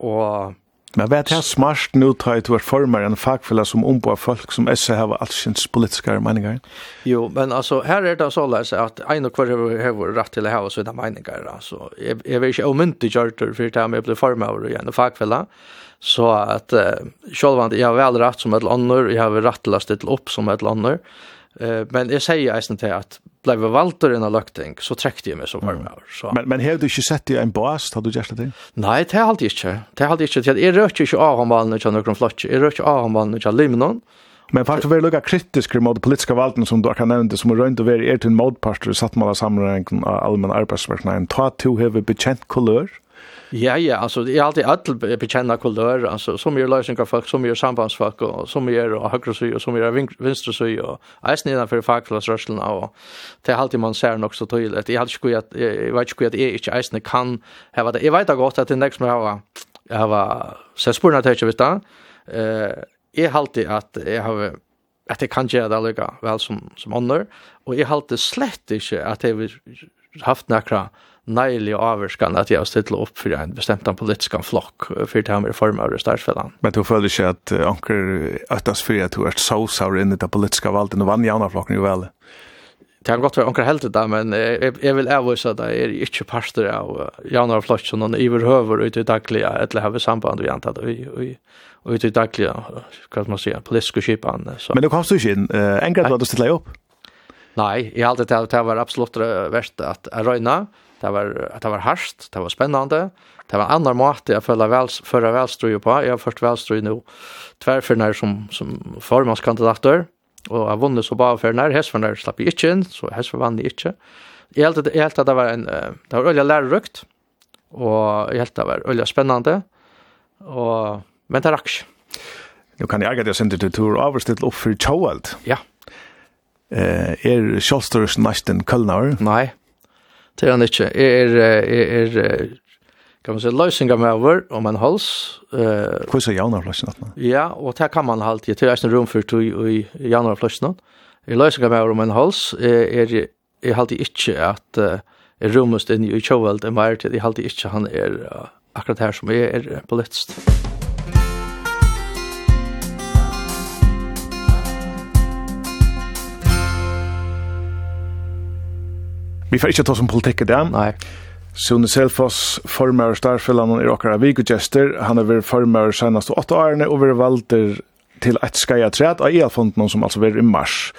Og 0.01 0.57
Men 0.99 1.07
vad 1.07 1.29
det 1.31 1.45
smart 1.47 1.93
nå 1.95 2.09
tar 2.19 2.41
jeg 2.41 2.49
ju 2.49 2.53
vart 2.57 2.67
formar 2.67 3.05
en 3.07 3.15
fagfølge 3.15 3.63
som 3.71 3.85
ombor 3.87 4.17
folk 4.19 4.51
som 4.51 4.67
SC 4.67 4.97
har 4.99 5.13
alt 5.21 5.33
sin 5.33 5.55
politiske 5.71 6.17
meninger? 6.19 6.59
Jo, 7.07 7.29
men 7.29 7.53
altså, 7.53 7.85
her 7.87 8.03
er 8.03 8.19
det 8.19 8.33
så 8.35 8.49
løs 8.51 8.73
at 8.75 8.99
en 9.07 9.29
og 9.29 9.39
hver 9.39 9.55
har 9.55 9.95
vært 9.95 10.17
rett 10.17 10.33
til 10.35 10.49
å 10.51 10.55
ha 10.57 10.71
sina 10.71 10.93
meninger. 10.93 11.47
Altså, 11.47 11.93
jeg, 11.95 12.19
jeg 12.27 12.43
vil 12.43 12.51
ikke 12.51 12.67
om 12.67 12.83
inte 12.83 13.11
charter 13.11 13.53
för 13.55 13.71
det 13.71 13.87
jeg 13.95 14.03
blir 14.03 14.15
former 14.15 14.65
och 14.65 14.71
en 14.71 14.93
fagfølge. 14.93 15.47
så 16.01 16.31
at 16.33 16.73
uh, 16.73 17.07
selv 17.29 17.61
om 17.61 17.73
jeg 17.77 17.85
har 17.85 17.95
vel 17.95 18.19
rett 18.19 18.41
som 18.41 18.55
et 18.55 18.63
eller 18.65 18.73
annet, 18.73 19.13
jeg 19.13 19.21
har 19.21 19.43
rett 19.45 19.63
til 19.63 19.77
å 19.77 19.81
stille 19.85 20.09
opp 20.09 20.33
som 20.33 20.49
et 20.49 20.63
eller 20.63 20.73
annet, 20.73 21.11
Eh 21.61 21.87
men 21.91 22.11
jag 22.11 22.23
säger 22.23 22.55
eisen 22.55 22.77
till 22.77 22.93
att 22.93 23.21
blev 23.45 23.59
valter 23.59 24.11
en 24.11 24.33
lökting 24.33 24.77
så 24.79 24.95
träckte 24.95 25.31
jag 25.31 25.39
mig 25.39 25.49
så 25.49 25.59
varm 25.59 25.89
så. 26.11 26.31
Men 26.35 26.49
men 26.49 26.61
hade 26.61 26.77
du 26.77 26.87
inte 26.87 27.03
sett 27.03 27.27
dig 27.27 27.37
en 27.37 27.51
boss 27.51 27.95
hade 27.95 28.11
du 28.11 28.19
gjort 28.19 28.37
det? 28.37 28.53
Nej, 28.75 29.07
det 29.11 29.19
hade 29.19 29.45
jag 29.45 29.53
inte. 29.53 29.81
Det 29.95 30.05
hade 30.05 30.25
jag 30.25 30.37
inte. 30.37 30.61
Jag 30.61 30.77
rörde 30.77 31.03
inte 31.03 31.17
av 31.17 31.37
honom 31.37 31.71
när 31.71 31.81
jag 31.85 31.93
någon 31.93 32.15
flotch. 32.15 32.45
Jag 32.45 32.63
rörde 32.63 32.83
av 32.83 33.03
honom 33.03 33.31
när 33.31 33.41
jag 33.45 33.55
limnon. 33.55 34.01
Men 34.53 34.65
faktiskt 34.65 34.91
var 34.91 34.97
det 34.97 35.03
lukka 35.03 35.21
kritisk 35.21 35.75
mot 35.75 35.95
de 35.97 36.01
politiska 36.01 36.35
valden 36.35 36.67
som 36.67 36.83
du 36.83 36.89
har 36.89 37.07
nevnt 37.07 37.39
som 37.39 37.51
runt 37.51 37.61
rönt 37.61 37.81
og 37.81 37.87
veri 37.87 38.09
er 38.11 38.17
till 38.17 38.31
en 38.31 38.95
satt 38.95 39.15
man 39.15 39.29
av 39.29 39.35
sammenhengen 39.35 40.05
av 40.05 40.25
allmenn 40.25 40.51
arbeidsmarknaden. 40.51 41.27
Ta 41.27 41.51
to 41.51 41.77
heve 41.77 42.03
bekjent 42.03 42.49
kulør? 42.49 42.89
Ja, 43.53 43.75
ja, 43.79 44.03
altså, 44.03 44.23
det 44.25 44.37
har 44.39 44.47
alltid 44.47 44.65
alle 44.65 45.17
bekjenner 45.19 45.57
kulør, 45.59 46.05
altså, 46.07 46.37
som 46.39 46.55
gjør 46.59 46.69
løsningerfolk, 46.71 47.27
som 47.29 47.45
gjør 47.45 47.59
sambandsfolk, 47.59 48.23
og 48.23 48.49
som 48.49 48.69
gjør 48.71 48.95
og 49.01 49.11
høyre 49.11 49.35
søy, 49.35 49.49
og 49.55 49.61
som 49.61 49.75
gjør 49.75 49.97
vinstre 50.23 50.55
søy, 50.55 50.77
og 50.79 51.01
eisen 51.27 51.51
innenfor 51.51 51.83
fagklassrørselene, 51.83 52.63
og 52.63 52.95
det 53.47 53.55
er 53.55 53.59
alltid 53.59 53.83
man 53.83 53.95
ser 53.95 54.23
nok 54.23 54.39
så 54.39 54.47
tydelig. 54.47 54.85
Jeg, 54.89 55.03
ikke, 55.03 55.33
jeg, 55.35 55.43
jeg 55.59 55.95
vet 55.95 56.15
ikke 56.15 56.31
at 56.31 56.39
jeg 56.39 56.61
ikke 56.61 56.77
eisen 56.79 57.01
kan 57.01 57.37
hava 57.75 57.97
det. 57.97 58.05
Jeg 58.07 58.15
vet 58.15 58.31
da 58.31 58.39
godt 58.39 58.63
at 58.63 58.71
det 58.71 58.79
er 58.79 58.85
nek 58.85 58.95
som 58.95 59.09
jeg 59.09 59.19
har, 59.19 59.43
jeg 59.91 59.99
har 59.99 60.57
sett 60.79 61.01
spurnet 61.01 61.27
til 61.27 61.35
ikke, 61.35 61.51
vet 61.51 61.59
du, 61.59 62.87
jeg 63.19 63.31
har 63.33 63.41
alltid 63.41 63.67
at 63.67 64.05
jeg 64.07 64.23
har 64.23 64.53
at 65.11 65.23
jeg 65.25 65.31
kan 65.33 65.49
gjøre 65.51 65.69
det 65.73 65.79
allika 65.81 66.13
vel 66.23 66.39
som, 66.39 66.61
som 66.79 66.95
ånder, 66.95 67.27
og 67.67 67.75
jeg 67.75 67.89
har 67.89 67.99
alltid 67.99 68.23
slett 68.23 68.75
ikke 68.77 69.01
at 69.03 69.25
jeg 69.27 69.35
har 69.35 70.29
haft 70.29 70.51
nekra 70.53 70.85
nejlig 71.31 71.75
avvarskan 71.77 72.37
jeg 72.41 72.59
har 72.59 72.69
stilt 72.69 72.93
opp 72.95 73.17
for 73.19 73.35
en 73.37 73.55
bestämd 73.57 73.89
politisk 73.99 74.37
flokk 74.47 74.91
for 74.91 75.21
det 75.21 75.33
her 75.33 75.43
med 75.43 75.53
reformer 75.55 75.87
av 75.87 76.03
statsfällan. 76.03 76.55
Men 76.61 76.75
du 76.75 76.83
føler 76.85 77.11
ikke 77.11 77.33
at 77.35 77.55
uh, 77.55 77.67
anker 77.71 78.39
öttas 78.51 78.83
för 78.83 79.01
at 79.05 79.17
du 79.17 79.27
er 79.27 79.37
så 79.39 79.63
saur 79.67 79.99
inn 79.99 80.13
i 80.13 80.21
det 80.21 80.29
politiske 80.29 80.71
valget, 80.71 81.01
och 81.01 81.07
vann 81.07 81.25
gärna 81.25 81.51
flokken 81.51 81.77
jo 81.77 81.83
vel. 81.83 82.09
Det 83.01 83.09
kan 83.09 83.21
godt 83.21 83.39
være 83.39 83.49
anker 83.49 83.65
helt 83.65 83.87
det, 83.93 84.07
men 84.13 84.33
jeg 84.37 84.75
jeg 84.83 84.97
vil 84.97 85.09
avvise 85.09 85.55
at 85.55 85.61
jeg 85.65 85.85
er 85.85 85.95
ikke 86.05 86.27
parster 86.29 86.69
av 86.69 87.15
Janar 87.25 87.63
Flotsson 87.65 88.03
og 88.03 88.19
iverhøver 88.19 88.85
ut 88.85 88.97
i 88.97 89.03
daglige, 89.03 89.49
eller 89.49 89.81
har 89.81 89.91
vi 89.91 89.99
samband 89.99 90.41
vi 90.41 90.51
antar 90.53 90.77
det, 90.77 90.99
og 91.85 91.95
ut 91.95 92.05
i 92.05 92.11
daglige, 92.11 92.53
hva 93.11 93.25
man 93.27 93.39
sier, 93.39 93.61
politiske 93.65 94.03
kipan. 94.05 94.45
Men 94.75 94.83
du 94.83 94.91
komst 94.91 95.11
du 95.11 95.17
ikke 95.17 95.33
inn, 95.33 95.49
en 95.49 95.97
grad 95.97 96.11
var 96.11 96.21
du 96.21 96.29
stille 96.29 96.53
opp? 96.53 96.69
Nei, 97.57 97.91
jeg 97.95 98.05
har 98.05 98.13
halte 98.13 98.29
det, 98.29 98.51
det 98.53 98.63
var 98.69 98.79
absolutt 98.79 99.17
verst 99.51 99.81
at 99.81 100.13
jeg 100.13 100.27
røyna, 100.27 100.67
Det 101.01 101.11
var, 101.11 101.51
det 101.63 101.69
var 101.69 101.79
harst, 101.79 102.33
det 102.33 102.41
var 102.41 102.49
spännande. 102.49 103.11
Det 103.51 103.57
var 103.57 103.65
andra 103.65 103.95
måte 103.95 104.33
jag 104.33 104.45
föll 104.45 104.69
väl 104.69 104.89
förra 104.89 105.33
velstrøy 105.33 105.79
på. 105.79 106.03
Jag 106.05 106.13
har 106.13 106.19
først 106.19 106.71
nu 106.71 106.81
nå 106.81 107.03
tverrførner 107.59 108.13
som, 108.13 108.49
som 108.51 108.97
formanskandidater 109.01 110.07
och 110.49 110.71
jag 110.71 110.81
vunnit 110.81 111.05
så 111.05 111.15
bara 111.15 111.39
för 111.39 111.53
när 111.53 111.71
häst 111.71 111.91
för 111.91 111.99
när 111.99 112.15
slapp 112.15 112.41
jeg 112.41 112.49
ikke 112.49 112.71
inn, 112.71 112.85
så 112.85 113.11
Hesfer 113.13 113.39
vann 113.39 113.59
jeg 113.59 113.67
ikke. 113.67 113.95
Helt 114.57 114.77
jag 114.95 115.03
helt 115.03 115.19
att 115.19 115.27
det 115.27 115.35
var 115.35 115.49
en 115.49 115.65
det 115.65 116.17
var 116.17 116.25
öliga 116.25 116.45
lærerøkt 116.45 117.05
och 117.71 118.33
jeg 118.33 118.39
helt 118.39 118.55
det 118.55 118.65
var 118.65 118.83
öliga 118.87 119.07
spännande. 119.07 119.63
Och 120.41 121.01
men 121.29 121.43
det 121.43 121.53
rakk. 121.53 121.85
Nu 122.77 122.87
kan 122.87 123.03
jag 123.03 123.17
gæta 123.17 123.35
sender 123.35 123.59
till 123.59 123.73
tur 123.73 123.97
overstilt 123.97 124.43
upp 124.43 124.55
för 124.55 124.75
Chowald. 124.75 125.29
Ja. 125.45 125.59
Eh 126.71 127.27
är 127.27 127.61
Scholsters 127.61 128.19
nästan 128.19 128.65
Kölnar? 128.65 129.17
Nej. 129.21 129.55
Det 130.41 130.49
er 130.49 130.57
han 130.57 130.65
ikke. 130.65 130.89
Jeg 130.97 131.23
er, 131.23 132.15
er, 132.17 132.45
kan 133.25 133.37
man 133.37 133.43
si, 133.45 133.51
løsninger 133.53 133.97
med 134.01 134.11
over 134.17 134.41
om 134.51 134.67
en 134.67 134.79
hals. 134.81 135.09
Uh, 135.53 136.01
Hva 136.09 136.21
er 136.21 136.37
jaunere 136.39 136.65
fløsene? 136.65 137.11
Ja, 137.21 137.51
og 137.53 137.77
det 137.77 137.91
kan 137.93 138.07
man 138.09 138.23
alltid. 138.25 138.57
Det 138.57 138.69
er 138.69 138.73
ikke 138.79 138.95
rom 138.95 139.07
for 139.11 139.21
to 139.21 139.41
i 139.41 139.85
jaunere 140.01 140.41
fløsene. 140.41 140.73
Jeg 141.29 141.37
løsninger 141.37 141.69
med 141.69 141.81
over 141.81 141.93
om 141.93 142.01
en 142.01 142.17
hals 142.17 142.55
er, 142.59 142.89
er, 143.05 143.27
er 143.63 143.83
alltid 143.83 144.01
ikke 144.01 144.39
at 144.49 144.81
uh, 144.81 145.05
er 145.41 145.53
rommest 145.57 145.93
inn 145.93 146.09
i 146.09 146.21
kjøveld 146.25 146.65
er 146.65 146.73
mer 146.73 146.97
til. 146.97 147.13
Jeg 147.13 147.25
alltid 147.25 147.53
ikke 147.53 147.75
han 147.77 147.91
er 147.93 148.17
uh, 148.25 148.49
akkurat 148.75 149.05
her 149.05 149.13
som 149.13 149.37
er, 149.37 149.61
er 149.61 149.85
politisk. 149.89 150.33
Vi 159.51 159.59
får 159.59 159.75
ikke 159.75 159.87
ta 159.89 159.97
som 159.99 160.11
politikk 160.11 160.45
i 160.45 160.51
det. 160.51 160.61
Nei. 160.71 160.91
Sune 161.59 161.89
Selfoss, 161.91 162.61
formar 162.71 163.17
starfellan 163.19 163.73
og 163.75 163.89
okkara 163.97 164.21
vikudjester, 164.23 164.95
han 165.03 165.19
er 165.19 165.27
vært 165.27 165.49
formar 165.49 165.91
senast 165.97 166.31
åtte 166.31 166.55
årene 166.55 166.87
og 166.87 167.03
vært 167.03 167.19
valgt 167.19 167.51
til 168.23 168.39
et 168.39 168.61
skaja 168.61 168.91
træt 168.95 169.25
av 169.25 169.35
EL-fonden 169.35 169.91
som 169.91 170.07
altså 170.07 170.23
vært 170.23 170.39
i 170.39 170.47
mars. 170.47 170.93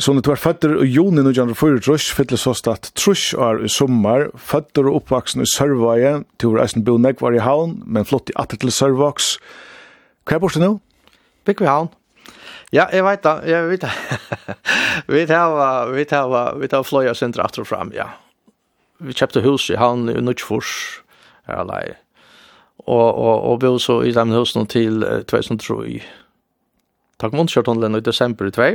Sune, 0.00 0.22
du 0.22 0.30
er 0.30 0.40
føtter 0.40 0.76
i 0.80 0.88
juni 0.88 1.24
1904, 1.26 2.14
fylle 2.14 2.38
sås 2.38 2.62
at 2.70 2.92
trus 2.96 3.32
er 3.34 3.64
i 3.66 3.70
sommar, 3.72 4.28
føtter 4.38 4.86
og 4.86 5.02
oppvaksen 5.02 5.42
i 5.42 5.50
Sørvaje, 5.50 6.20
til 6.38 6.52
hvor 6.52 6.62
eisen 6.62 6.86
bo 6.86 6.96
var 6.96 7.34
i 7.34 7.42
havn, 7.42 7.82
men 7.84 8.06
flott 8.06 8.30
i 8.30 8.36
atter 8.38 8.56
til 8.56 8.72
Sørvaks. 8.72 9.36
Hva 10.24 10.38
er 10.38 10.44
borte 10.44 10.62
nå? 10.62 10.78
Bygg 11.44 11.60
vi 11.60 11.68
havn. 11.68 11.90
Ja, 12.72 12.84
jeg 12.92 13.04
vet 13.06 13.22
da, 13.24 13.38
jeg 13.48 13.68
vet 13.70 13.84
da. 13.86 13.90
vi 15.14 15.24
tar, 15.28 15.88
vi 15.94 16.04
tar, 16.04 16.34
vi 16.60 16.68
tar 16.68 16.84
fløya 16.84 17.14
sindra 17.16 17.46
aftur 17.48 17.64
fram, 17.64 17.94
ja. 17.96 18.10
Vi 19.00 19.14
kjøpte 19.16 19.44
hus 19.44 19.70
i 19.72 19.78
havn 19.78 20.10
i 20.12 20.18
Nutsfors, 20.20 20.72
ja, 21.48 21.62
nei. 21.64 21.96
Og, 22.84 23.08
og, 23.08 23.36
og 23.48 23.62
vi 23.62 23.72
så 23.80 24.00
i 24.04 24.12
dem 24.12 24.34
husene 24.36 24.68
til 24.68 25.00
2003. 25.30 26.02
Takk 27.18 27.34
måned 27.34 27.50
kjørt 27.50 27.70
i 27.72 28.04
desember 28.04 28.46
i 28.46 28.54
2. 28.54 28.68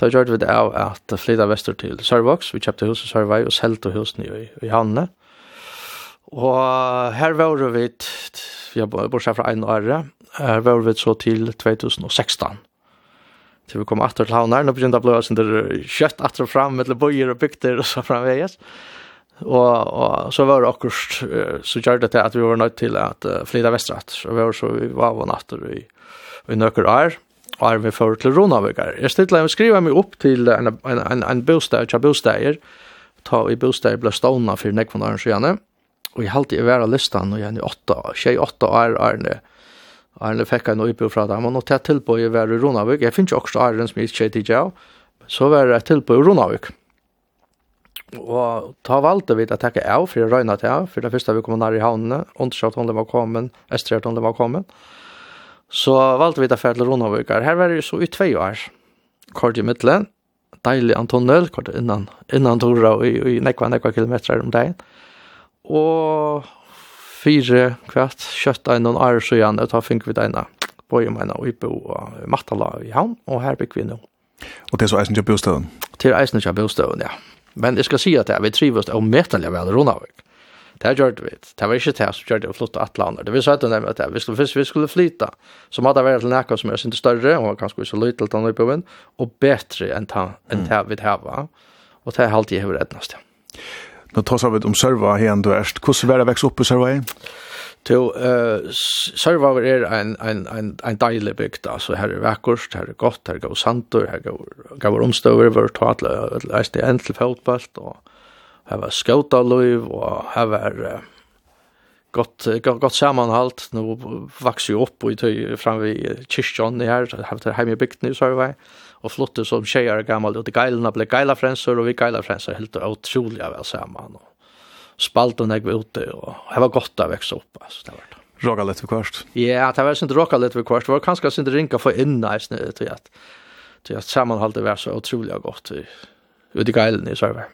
Da 0.00 0.08
gjør 0.10 0.32
vi 0.32 0.40
det 0.42 0.50
av 0.50 0.72
at 0.74 1.14
flytta 1.20 1.46
vestur 1.46 1.76
til 1.78 2.00
Sørvox, 2.02 2.50
vi 2.54 2.62
kjøpte 2.64 2.88
hus 2.88 3.04
i 3.04 3.10
Sørvei 3.10 3.44
og 3.46 3.54
selte 3.54 3.92
husene 3.94 4.26
i, 4.26 4.48
i 4.64 4.72
havnene. 4.72 5.06
Og 6.34 6.58
her 7.14 7.36
var 7.38 7.60
vi, 7.76 7.88
vi 8.74 8.82
har 8.82 8.88
bortsett 8.90 9.38
fra 9.38 9.52
en 9.52 9.62
året, 9.62 10.10
her 10.40 10.64
var 10.66 10.82
vi 10.82 10.96
så 10.98 11.14
til 11.20 11.52
2016. 11.52 12.58
Så 13.70 13.80
vi 13.80 13.86
kom 13.88 14.02
åter 14.04 14.28
til 14.28 14.36
havnar, 14.36 14.64
nå 14.66 14.74
begynte 14.76 15.00
å 15.00 15.04
bli 15.04 15.16
sånn 15.24 15.40
kjøtt 15.88 16.20
åter 16.24 16.48
fram 16.50 16.76
mellom 16.78 17.00
bøyer 17.00 17.32
og 17.32 17.40
bygder 17.40 17.80
og 17.80 17.88
så 17.88 18.04
framveges. 18.04 18.58
Og, 19.42 19.66
og 19.66 20.30
så 20.34 20.44
var 20.46 20.62
det 20.62 20.70
akkurat 20.70 21.64
så 21.66 21.82
gjør 21.82 22.04
det 22.04 22.12
til 22.12 22.22
at 22.22 22.36
vi 22.36 22.44
var 22.44 22.60
nødt 22.60 22.76
til 22.78 22.98
at 23.00 23.26
uh, 23.26 23.40
flytta. 23.48 24.00
Så 24.12 24.30
vi 24.30 24.44
var 24.44 24.54
så 24.54 24.70
vi 24.76 24.90
var 24.94 25.16
vann 25.18 25.32
åter 25.34 25.64
i, 25.72 25.80
i 26.52 26.58
nøkker 26.60 26.86
år, 26.86 27.18
og 27.58 27.66
er 27.70 27.82
vi 27.82 27.94
for 27.94 28.20
til 28.20 28.36
Ronavøkker. 28.36 29.00
Jeg 29.02 29.14
stilte 29.14 29.40
meg 29.40 29.52
skriva 29.52 29.82
meg 29.82 29.96
opp 29.96 30.18
til 30.22 30.50
en, 30.52 30.76
en, 30.76 31.02
en, 31.02 31.24
en 31.26 31.44
bostad, 31.46 31.88
ikke 31.88 32.02
bostader, 32.04 32.60
ta 33.24 33.42
i 33.48 33.58
bostader 33.58 34.02
ble 34.02 34.12
stående 34.14 34.58
for 34.60 34.76
nekvann 34.76 35.06
åren 35.06 35.22
siden. 35.22 35.58
Og 36.14 36.22
jeg 36.22 36.34
halte 36.34 36.58
i 36.58 36.62
vera 36.62 36.86
listan, 36.86 37.32
og 37.34 37.40
jeg 37.40 37.56
är 37.56 37.58
i 37.58 37.64
åtta, 37.64 38.12
tjej 38.14 38.38
åtta 38.38 38.66
år, 38.66 38.94
er 39.00 39.16
det, 39.18 39.40
Arne 40.22 40.46
fikk 40.46 40.70
en 40.70 40.84
oppbygg 40.84 41.10
fra 41.10 41.26
dem, 41.30 41.46
og 41.48 41.54
nå 41.54 41.62
til 41.66 41.80
tilbøy 41.88 42.28
var 42.34 42.52
i 42.52 42.58
Ronavik. 42.62 43.02
Jeg 43.02 43.14
finner 43.16 43.32
ikke 43.32 43.40
også 43.42 43.62
Arne 43.64 43.86
som 43.90 44.00
ikke 44.02 44.28
er 44.28 44.32
tidligere, 44.34 44.88
så 45.26 45.48
var 45.50 45.70
det 45.70 45.82
tilbøy 45.88 46.20
i 46.20 46.26
Ronavik. 46.28 46.70
Og 48.20 48.74
ta 48.86 49.00
valgte 49.02 49.34
vi 49.34 49.46
å 49.48 49.58
takke 49.58 49.82
av 49.90 50.06
for 50.12 50.22
å 50.22 50.30
røyne 50.30 50.54
til, 50.60 50.86
for 50.86 51.02
det 51.02 51.10
første 51.10 51.34
vi 51.34 51.42
kom 51.42 51.58
nær 51.58 51.74
i 51.74 51.82
havnene, 51.82 52.22
undersøkt 52.38 52.78
om 52.78 52.86
det 52.86 52.94
var 52.94 53.08
kommet, 53.10 53.50
estrert 53.74 54.06
om 54.06 54.14
det 54.14 54.22
var 54.22 54.36
kommet. 54.38 54.70
Så 55.74 55.94
valgte 56.20 56.44
vi 56.44 56.50
å 56.52 56.58
fære 56.60 56.78
til 56.78 56.86
Ronavik. 56.86 57.32
Her 57.32 57.58
var 57.58 57.72
det 57.72 57.82
så 57.82 57.98
i 57.98 58.06
tve 58.06 58.30
år. 58.38 58.68
Kort 59.34 59.58
i 59.58 59.64
midtelen, 59.66 60.06
deilig 60.62 60.94
Antonell, 60.94 61.48
kort 61.50 61.72
innan, 61.74 62.06
innan 62.30 62.60
Tora, 62.62 62.94
og 63.00 63.06
i, 63.08 63.16
i 63.34 63.40
nekva, 63.42 63.72
nekva 63.72 63.90
kilometer 63.96 64.44
om 64.44 64.52
dagen. 64.54 64.76
Og 65.64 66.46
fire 67.24 67.74
kvart 67.90 68.24
kjøtt 68.36 68.68
ein 68.72 68.88
og 68.90 69.00
ar 69.02 69.20
så 69.24 69.38
gjerne 69.38 69.66
ta 69.70 69.80
fink 69.84 70.06
vid 70.08 70.20
eina 70.20 70.46
på 70.92 71.00
jo 71.04 71.14
meina 71.14 71.36
og 71.40 71.60
på 71.60 71.70
Martala 72.30 72.74
i 72.84 72.92
havn 72.94 73.16
og 73.26 73.42
her 73.44 73.56
bygger 73.60 73.80
vi 73.80 73.86
nå. 73.92 74.00
Og 74.72 74.76
det 74.78 74.86
er 74.86 74.92
så 74.92 75.00
eisen 75.00 75.16
til 75.16 75.24
bostøven? 75.24 75.70
Til 76.02 76.12
eisen 76.16 76.42
til 76.42 76.56
bostøven, 76.56 77.00
ja. 77.00 77.14
Men 77.54 77.78
jeg 77.78 77.88
skal 77.88 78.02
si 78.02 78.12
at 78.18 78.28
vi 78.28 78.42
vil 78.44 78.52
trives 78.52 78.90
og 78.92 79.04
metelig 79.06 79.52
vel 79.54 79.72
Ronavik. 79.72 80.24
Det 80.82 80.90
har 80.90 80.96
gjort 80.98 81.20
vi. 81.22 81.30
Det 81.30 81.68
var 81.70 81.78
ikke 81.78 81.94
det 81.94 82.08
som 82.16 82.28
gjør 82.28 82.40
det 82.42 82.48
å 82.50 82.56
flytte 82.56 82.82
alle 82.82 83.06
andre. 83.06 83.24
Det 83.24 83.32
vil 83.32 83.44
si 83.46 83.52
at 83.52 83.62
nemlig 83.62 83.94
at 83.94 84.02
vi 84.12 84.20
skulle, 84.20 84.48
vi 84.58 84.64
skulle 84.66 84.90
flytte, 84.90 85.28
så 85.70 85.84
måtte 85.86 86.02
det 86.02 86.08
være 86.08 86.24
til 86.24 86.34
noe 86.34 86.58
som 86.60 86.72
er 86.74 86.82
sin 86.82 86.92
større, 86.92 87.36
og 87.38 87.60
kanskje 87.62 87.86
så 87.88 88.00
lytte 88.00 88.26
til 88.26 88.32
denne 88.34 88.52
byen, 88.58 88.82
og 89.22 89.36
bedre 89.40 89.92
enn 89.94 90.10
det 90.10 90.82
vi 90.90 90.98
har. 91.00 91.46
Og 92.04 92.12
det 92.12 92.26
er 92.26 92.34
alltid 92.34 92.58
jeg 92.58 92.66
har 92.66 92.74
rednast. 92.82 93.14
Ja. 93.14 93.22
Nå 94.14 94.22
tar 94.22 94.50
vi 94.54 94.62
om 94.66 94.76
serva 94.78 95.16
igjen 95.18 95.42
du 95.42 95.50
erst. 95.54 95.80
Hvordan 95.82 96.10
vil 96.10 96.22
det 96.22 96.28
vekse 96.30 96.46
opp 96.46 96.62
i 96.62 96.68
serva 96.68 96.92
igjen? 96.92 97.08
Jo, 97.84 98.06
uh, 98.16 98.64
serva 99.20 99.50
er 99.60 99.84
en, 99.92 100.14
en, 100.24 100.46
en, 100.48 100.70
en 100.88 101.00
deilig 101.02 101.34
bygd, 101.36 101.66
altså 101.68 101.98
her 102.00 102.14
er 102.14 102.22
vekkurst, 102.24 102.72
her 102.78 102.88
er 102.88 102.96
godt, 102.96 103.20
her 103.28 103.36
er 103.36 103.42
gav 103.42 103.58
santor, 103.60 104.06
her 104.08 104.24
er 104.24 104.78
gav 104.80 104.96
omstøver, 105.04 105.50
vi 105.52 105.60
har 105.60 105.74
tatt 105.76 106.04
leist 106.48 106.78
i 106.80 106.84
en 106.86 107.02
til 107.02 107.18
fotballt, 107.18 107.76
og 107.76 107.98
her 108.70 108.80
var 108.80 108.94
skautaløyv, 108.94 109.90
og 109.92 110.30
her 110.32 110.48
var 110.54 110.80
uh, 110.80 111.02
gott 112.14 112.46
gott, 112.62 112.80
gott 112.80 112.94
sammanhalt 112.94 113.68
nu 113.72 113.98
växer 114.42 114.72
ju 114.72 114.82
upp 114.82 115.04
och 115.04 115.12
i 115.12 115.56
fram 115.56 115.78
vid 115.78 116.24
kyrkan 116.28 116.80
här 116.80 117.24
har 117.24 117.38
det 117.44 117.52
hemma 117.52 117.76
byggt 117.76 118.02
nu 118.02 118.14
så 118.14 118.24
här 118.24 118.54
og 119.04 119.12
flotte 119.12 119.44
som 119.44 119.66
tjejer 119.68 120.04
gammal 120.08 120.36
ut 120.38 120.48
i 120.48 120.54
geilene 120.54 120.92
ble 120.94 121.06
geila 121.10 121.36
frensor 121.38 121.80
og 121.80 121.88
vi 121.88 121.96
geila 121.98 122.22
frensor 122.24 122.56
helt 122.58 122.76
utrolig 122.80 123.42
av 123.44 123.58
oss 123.60 123.74
sammen 123.76 124.16
og 124.16 124.30
spalt 125.04 125.42
og 125.44 125.50
negg 125.50 125.66
ute 125.68 126.06
og 126.14 126.30
det 126.50 126.62
var 126.64 126.74
godt 126.74 127.04
å 127.04 127.10
vekse 127.12 127.38
opp 127.40 127.64
altså 127.64 127.88
det 127.90 127.96
var 127.96 128.06
det. 128.10 128.20
Råka 128.44 128.64
litt 128.66 128.82
ved 128.82 128.90
kvart? 128.90 129.24
Ja, 129.38 129.72
det 129.72 129.84
var 129.86 130.02
inte 130.02 130.16
råka 130.16 130.38
litt 130.40 130.56
ved 130.56 130.66
kvart, 130.68 130.86
det 130.86 130.92
var 130.96 131.04
kanskje 131.04 131.30
ikke 131.30 131.54
ringa 131.54 131.80
for 131.80 131.96
inna 131.96 132.36
i 132.36 132.40
snitt 132.42 132.76
till 132.80 132.90
at, 132.92 133.10
til 133.84 134.00
at 134.00 134.08
sammenholdet 134.08 134.64
var 134.64 134.80
så 134.80 134.96
utrolig 134.98 135.36
godt 135.42 135.72
ut 135.72 136.68
i 136.68 136.74
geilene 136.74 137.12
i 137.12 137.18
Sørvær. 137.18 137.52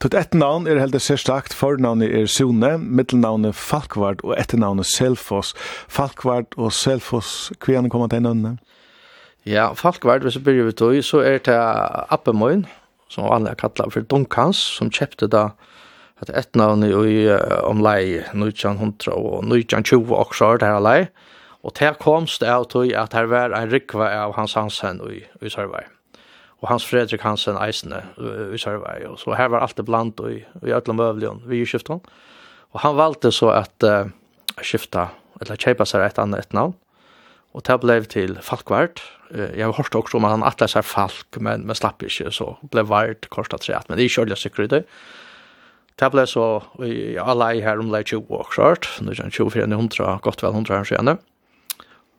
Tutt 0.00 0.14
ett 0.16 0.32
navn 0.34 0.66
er 0.66 0.80
heldig 0.80 1.00
sérstakt, 1.04 1.52
fornavnet 1.54 2.12
er 2.16 2.28
Sune, 2.30 2.78
middelnavnet 2.80 3.56
Falkvard 3.56 4.22
og 4.24 4.32
etternavnet 4.40 4.88
Selfos. 4.88 5.52
Falkvard 5.92 6.56
og 6.56 6.72
Selfos, 6.72 7.52
hva 7.60 7.76
er 7.76 7.84
det 7.84 7.92
kommet 7.92 8.14
til 8.14 8.24
nødvendig? 8.24 8.71
Ja, 9.46 9.72
Falkvard, 9.74 10.22
hvis 10.22 10.36
vi 10.38 10.44
begynner 10.46 10.68
vi 10.70 10.72
tog, 10.78 11.04
så 11.04 11.18
er 11.26 11.40
det 11.42 11.58
Appemoin, 12.14 12.66
som 13.10 13.26
vanlig 13.26 13.50
er 13.50 13.58
kallet 13.58 13.90
for 13.90 14.06
Dunkans, 14.06 14.58
som 14.78 14.90
kjøpte 14.90 15.26
da 15.26 15.48
et 16.22 16.54
navn 16.54 16.84
i 16.86 17.26
omlei 17.66 18.20
1900 18.30 19.10
og 19.10 19.42
1920 19.42 20.14
også, 20.14 20.52
det 20.62 20.68
her 20.68 20.78
lei. 20.78 21.08
Og 21.62 21.74
til 21.74 21.96
komst 21.98 22.42
er 22.42 22.62
det 22.70 22.94
at 22.94 23.12
her 23.18 23.26
var 23.26 23.54
en 23.54 23.72
rikva 23.72 24.12
av 24.14 24.36
Hans 24.36 24.54
Hansen 24.54 25.00
i, 25.10 25.24
i 25.42 25.50
Sørvei. 25.50 25.82
Og 26.62 26.68
Hans 26.68 26.86
Fredrik 26.86 27.22
Hansen 27.26 27.58
Eisne 27.58 28.04
i 28.54 28.58
Sørvei. 28.58 29.02
Og 29.10 29.18
så 29.18 29.34
her 29.34 29.50
var 29.50 29.66
alt 29.66 29.76
det 29.76 29.86
blant 29.86 30.20
i, 30.30 30.44
i 30.62 30.70
Øtland 30.70 30.98
Møvlion, 30.98 31.42
vi 31.46 31.62
i 31.62 31.66
skiftet. 31.66 32.06
Og 32.72 32.80
han 32.80 32.94
valgte 32.96 33.32
så 33.34 33.50
at 33.54 33.86
uh, 33.86 34.06
skifta, 34.62 35.08
eller 35.40 35.58
kjøpa 35.58 35.86
seg 35.86 36.06
et 36.06 36.22
annet 36.22 36.46
et 36.46 36.54
navn. 36.54 36.74
Og 37.52 37.66
det 37.66 37.80
ble 37.82 37.98
til 38.06 38.38
Falkvart, 38.40 39.02
jeg 39.32 39.64
har 39.64 39.72
hørt 39.72 39.94
også 39.94 40.18
om 40.18 40.24
at 40.24 40.30
han 40.30 40.42
att 40.42 40.70
seg 40.70 40.84
falk 40.84 41.40
men 41.40 41.66
men 41.66 41.76
slapp 41.76 42.02
ikke, 42.02 42.30
så 42.30 42.56
ble 42.70 42.84
vart 42.84 43.28
korta 43.30 43.58
treet, 43.58 43.88
men 43.88 43.98
det 43.98 44.04
er 44.04 44.08
kjølge 44.08 44.36
är 44.36 44.68
det. 44.68 44.84
Det 45.98 46.10
ble 46.10 46.26
så 46.26 46.62
i 46.84 47.16
alla 47.18 47.54
i 47.54 47.60
her 47.60 47.78
om 47.78 47.92
20 48.04 48.30
år, 48.30 48.46
klart, 48.50 48.88
nå 49.00 49.12
er 49.12 49.28
det 49.28 49.52
för 49.52 49.60
100 49.60 50.20
gott 50.22 50.42
väl 50.42 50.50
100 50.50 50.80
år 50.80 50.84
siden. 50.84 51.18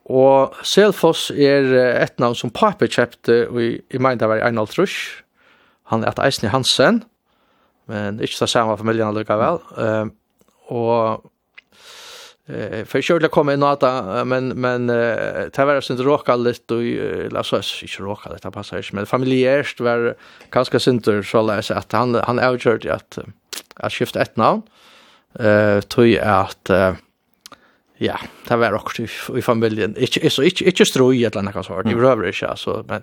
Og 0.05 0.53
Selfoss 0.63 1.31
är 1.31 1.73
et 2.03 2.19
navn 2.19 2.35
som 2.35 2.49
Piper 2.49 2.87
köpte 2.87 3.47
och 3.47 3.61
i 3.61 3.81
det 3.91 4.27
var 4.27 4.37
Arnold 4.37 4.69
Trusch, 4.69 5.23
Han 5.85 6.03
är 6.03 6.07
att 6.07 6.19
Eisner 6.19 6.49
Hansen 6.49 7.03
men 7.85 8.21
ikke 8.23 8.37
så 8.37 8.47
samme 8.47 8.77
familien 8.77 9.07
allikevel. 9.07 9.59
Uh, 9.77 10.07
og 10.71 11.31
Eh 12.47 12.85
för 12.85 13.01
själva 13.01 13.27
kom 13.27 13.49
en 13.49 13.59
nata 13.59 14.25
men 14.25 14.47
men 14.47 14.89
eh 14.89 15.45
det 15.55 15.65
var 15.65 15.81
synd 15.81 15.99
råka 15.99 16.35
lite 16.35 16.73
och 16.73 17.37
alltså 17.37 17.61
inte 17.81 18.03
råka 18.03 18.29
det 18.29 18.51
passar 18.51 18.77
inte 18.77 18.95
men 18.95 19.05
familjärt 19.05 19.79
var 19.79 20.15
ganska 20.49 20.79
synd 20.79 21.25
så 21.25 21.41
läs 21.41 21.71
att 21.71 21.91
han 21.91 22.15
han 22.15 22.39
avgjorde 22.39 22.93
att 22.93 23.17
att 23.75 23.93
skifta 23.93 24.21
ett 24.21 24.37
namn 24.37 24.61
eh 25.39 25.79
tror 25.81 26.07
jag 26.07 26.27
att 26.27 26.69
ja 27.97 28.19
det 28.47 28.55
var 28.55 28.73
också 28.73 29.03
i 29.37 29.41
familjen. 29.41 29.95
Inte 29.97 30.29
så 30.29 30.43
inte 30.43 30.63
inte 30.65 30.85
stroj 30.85 31.25
eller 31.25 31.41
något 31.41 31.65
sånt 31.65 31.89
det 31.89 31.95
behöver 31.95 32.27
inte 32.27 32.47
alltså 32.47 32.85
men 32.87 33.01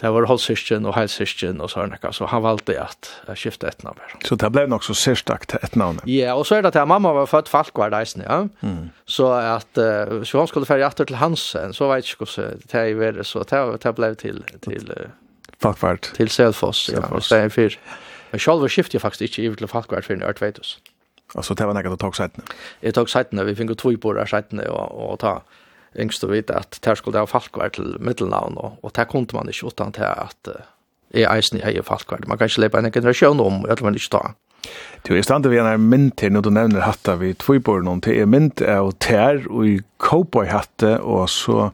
Det 0.00 0.10
var 0.10 0.26
halvsysken 0.26 0.86
og 0.90 0.96
halvsysken 0.96 1.60
og 1.62 1.70
sånn, 1.70 1.92
så 2.16 2.26
han 2.26 2.42
valgte 2.42 2.74
at 2.82 3.10
jeg 3.28 3.38
skiftet 3.44 3.68
et 3.68 3.84
navn. 3.86 4.00
Så 4.26 4.34
det 4.42 4.50
ble 4.50 4.64
nok 4.66 4.82
så 4.82 4.96
sørstakt 4.98 5.54
et 5.60 5.76
navn? 5.78 6.00
Ja, 6.10 6.34
og 6.34 6.48
så 6.48 6.58
er 6.58 6.66
det 6.66 6.72
at 6.74 6.88
mamma 6.90 7.12
var 7.14 7.28
født 7.30 7.52
Falkvardreisen, 7.52 8.24
ja. 8.26 8.40
Mm. 8.66 8.88
Så 9.06 9.28
at 9.38 9.78
uh, 9.78 10.24
så 10.26 10.42
hun 10.42 10.50
skulle 10.50 10.66
fære 10.66 10.88
etter 10.88 11.06
til 11.06 11.20
Hansen, 11.22 11.76
så 11.76 11.92
vet 11.92 12.02
jeg 12.02 12.16
ikke 12.16 12.26
hvordan 12.26 12.64
det 12.72 12.80
er 12.80 12.98
vært, 12.98 13.22
så 13.30 13.44
det, 13.46 13.62
det 13.86 13.94
ble 13.94 14.10
til, 14.18 14.42
til 14.66 14.90
uh, 14.98 15.14
Falkvard. 15.62 16.10
Til 16.18 16.32
Selfoss, 16.32 16.88
ja, 16.90 17.06
i 17.06 17.22
stedet 17.22 17.54
for. 17.54 17.78
Men 18.32 18.42
selv 18.42 18.66
skiftet 18.68 18.98
jeg 18.98 19.06
faktisk 19.06 19.30
ikke 19.30 19.46
i 19.46 19.54
til 19.62 19.70
Falkvard 19.70 20.02
for 20.02 20.18
en 20.18 20.26
Ørtveitus. 20.26 20.80
Altså 21.34 21.54
det 21.54 21.66
var 21.66 21.78
nekket 21.78 21.94
å 21.94 22.02
ta 22.02 22.10
seitene? 22.14 22.46
Jeg 22.82 22.94
tok 22.98 23.10
seitene, 23.10 23.46
vi 23.46 23.54
fikk 23.58 23.76
to 23.78 23.94
i 23.94 23.98
bordet 23.98 24.26
seitene 24.30 24.66
og, 24.70 24.90
og 24.90 25.20
ta 25.22 25.38
yngst 26.00 26.24
å 26.26 26.30
vite 26.32 26.56
at 26.58 26.78
der 26.84 26.98
skulle 26.98 27.16
det 27.18 27.24
ha 27.26 27.30
falkvær 27.30 27.74
til 27.76 27.96
middelnavn, 28.02 28.58
og, 28.58 28.78
og 28.82 28.94
der 28.96 29.08
kunne 29.10 29.36
man 29.36 29.50
ikke 29.50 29.70
utan 29.72 29.94
til 29.94 30.08
at 30.08 30.50
uh, 30.50 30.64
jeg 31.14 31.28
eisen 31.30 31.60
i 31.60 31.64
heie 31.64 31.84
falkvær. 31.86 32.26
Man 32.28 32.40
kan 32.40 32.50
ikke 32.50 32.64
lepe 32.64 32.80
en 32.80 32.92
generasjon 32.94 33.42
om, 33.42 33.62
eller 33.68 33.86
man 33.86 33.98
ikke 33.98 34.16
ta. 34.16 34.24
Du, 35.04 35.12
er 35.12 35.22
stande 35.22 35.50
vi 35.52 35.60
en 35.60 35.88
mynd 35.90 36.14
til, 36.16 36.32
når 36.32 36.46
du 36.46 36.50
nevner 36.56 36.86
hatta 36.86 37.18
vi 37.20 37.34
tviborn 37.36 37.88
om, 37.90 38.00
til 38.04 38.22
er 38.22 38.28
mynd 38.30 38.62
av 38.64 38.94
tær 39.04 39.42
og 39.50 39.66
i 39.68 39.74
cowboy-hatte, 40.00 40.96
og 41.04 41.28
så 41.32 41.68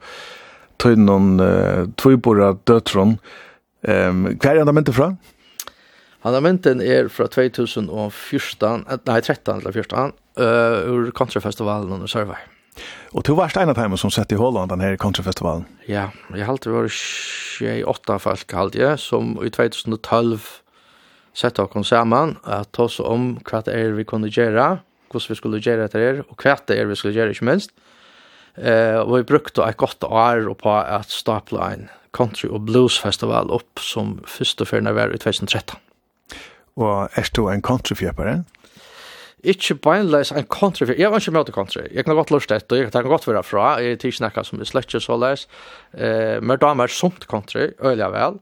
tøy 0.80 0.97
noen 0.98 1.36
uh, 1.42 1.86
tviborra 2.01 2.55
døtron. 2.66 3.18
Um, 3.86 4.26
hva 4.34 4.52
er 4.52 4.62
han 4.62 4.68
da 4.68 4.74
mynte 4.76 4.97
fra? 4.97 5.12
Han 6.24 6.36
har 6.36 6.44
mynten 6.44 6.82
er 6.84 7.09
fra 7.09 7.30
2014, 7.32 8.82
nei, 9.09 9.20
13 9.24 9.55
eller 9.55 9.72
14, 9.72 10.16
uh, 10.40 10.90
ur 10.92 11.12
Kontrafestivalen 11.16 11.94
under 11.97 12.10
Sørvei. 12.10 12.42
Och 13.12 13.23
du 13.23 13.32
var 13.35 13.59
en 13.59 13.69
av 13.69 13.74
dem 13.74 13.97
som 13.97 14.11
sett 14.11 14.32
i 14.32 14.35
Holland 14.35 14.70
den 14.70 14.81
her 14.81 14.97
countryfestivalen. 14.97 15.65
Ja, 15.86 16.11
jag 16.28 16.47
halte 16.47 16.51
alltid 16.51 16.73
var 16.73 16.89
28 16.89 18.19
folk 18.19 18.52
halte 18.52 18.78
jag 18.78 18.98
som 18.98 19.47
i 19.47 19.51
2012 19.51 20.39
sett 21.35 21.59
oss 21.59 21.89
sammen, 21.89 22.36
at 22.44 22.61
att 22.61 22.73
ta 22.73 22.82
oss 22.82 23.01
om 23.01 23.39
hva 23.44 23.62
det 23.62 23.74
er 23.74 23.93
vi 23.93 24.05
kunde 24.05 24.28
göra, 24.28 24.78
hvordan 25.11 25.28
vi 25.28 25.35
skulle 25.35 25.59
göra 25.59 25.89
det 25.89 25.98
här 25.98 26.24
och 26.28 26.44
vad 26.44 26.59
det 26.66 26.78
er 26.78 26.86
vi 26.86 26.97
skulle 26.97 27.15
göra 27.15 27.31
ikke 27.31 27.44
minst. 27.44 27.70
Eh 28.57 28.97
och 28.97 29.19
vi 29.19 29.23
brukte 29.23 29.62
ett 29.62 29.77
gott 29.77 30.05
år 30.05 30.55
på 30.55 30.70
att 30.70 31.11
stapla 31.11 31.73
en 31.73 31.89
country 32.12 32.48
og 32.48 32.61
blues 32.61 32.98
festival 32.98 33.51
upp 33.51 33.78
som 33.78 34.20
første 34.27 34.65
för 34.65 34.81
var 34.81 35.15
i 35.15 35.19
2013. 35.19 35.77
Och 36.74 37.19
är 37.19 37.28
du 37.32 37.52
en 37.52 37.62
countryfjøpere? 37.62 38.44
Ja 38.44 38.60
ikke 39.44 39.74
beinleis 39.74 40.32
en 40.32 40.46
country, 40.46 40.86
jeg 40.98 41.10
var 41.10 41.18
ikke 41.18 41.32
med 41.32 41.44
til 41.44 41.54
country. 41.54 41.82
Jeg 41.94 42.04
kan 42.04 42.14
godt 42.14 42.30
lort 42.30 42.50
etter, 42.52 42.76
jeg 42.76 42.92
kan 42.92 43.04
godt 43.08 43.28
være 43.28 43.42
fra, 43.42 43.78
jeg 43.80 43.92
er 43.92 44.00
tidsnakka 44.02 44.44
som 44.44 44.60
er 44.60 44.68
slett 44.68 44.88
ikke 44.90 45.00
så 45.00 45.16
leis, 45.16 45.46
eh, 45.94 46.40
men 46.42 46.58
da 46.60 46.74
er 46.74 46.92
sunt 46.92 47.24
country, 47.30 47.70
øyelig 47.84 48.10
vel, 48.12 48.38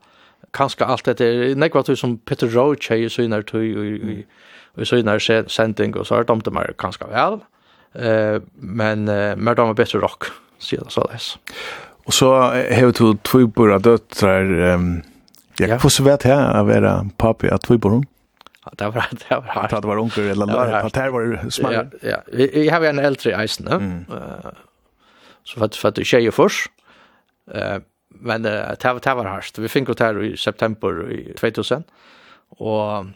kanskje 0.55 0.87
alt 0.87 1.07
dette, 1.07 1.55
nekva 1.55 1.83
tog 1.83 1.99
som 1.99 2.19
Peter 2.27 2.49
Roach 2.57 2.91
er 2.91 3.05
i 3.05 3.09
synar 3.09 3.43
tog, 3.43 3.63
og 3.63 4.83
i 4.83 4.85
synar 4.85 5.23
sending, 5.49 5.97
og 5.97 6.07
så 6.07 6.15
er 6.15 6.23
det 6.29 6.53
mer 6.53 6.75
kanskje 6.79 7.11
vel, 7.13 7.41
eh, 7.95 8.41
men 8.57 9.09
eh, 9.09 9.37
mer 9.37 9.55
da 9.55 9.69
er 9.69 9.79
bedre 9.79 10.03
rock, 10.03 10.33
sier 10.59 10.83
det 10.83 10.93
så 10.93 11.07
leis. 11.13 11.37
Og 12.07 12.13
så 12.13 12.33
har 12.73 12.93
du 12.93 13.19
två 13.25 13.47
bura 13.47 13.79
døtrar, 13.79 14.75
um, 14.75 15.03
ja, 15.61 15.77
hvordan 15.77 16.07
vet 16.07 16.25
jeg 16.25 16.39
å 16.39 16.65
være 16.65 16.93
papi 17.19 17.51
av 17.53 17.61
två 17.61 17.79
bura? 17.79 18.01
det 18.73 18.85
var 18.85 19.09
det 19.29 19.35
var 19.35 19.43
hardt. 19.43 19.83
Det 19.83 19.89
var 19.89 19.99
onkel 19.99 20.29
eller 20.29 20.47
där. 20.47 20.91
Det 20.93 21.01
här 21.01 21.11
var 21.11 21.51
smart. 21.51 21.73
Ja, 22.03 22.23
ja. 22.33 22.47
Jag 22.47 22.75
har 22.75 22.85
en 22.87 22.99
äldre 22.99 23.45
isen, 23.45 23.67
va? 23.67 24.53
Så 25.45 25.61
vad 25.61 25.75
för 25.75 25.89
att 25.89 26.07
tjejer 26.07 26.31
förs. 26.31 26.69
Eh 27.55 27.79
men 28.21 28.43
det 28.43 28.85
var 28.85 29.01
det 29.01 29.15
var 29.15 29.25
hardt. 29.25 29.59
Vi 29.59 29.69
fick 29.69 29.99
det 29.99 30.27
i 30.27 30.37
september 30.37 31.13
i 31.13 31.35
2000. 31.35 31.85
Och 32.49 33.07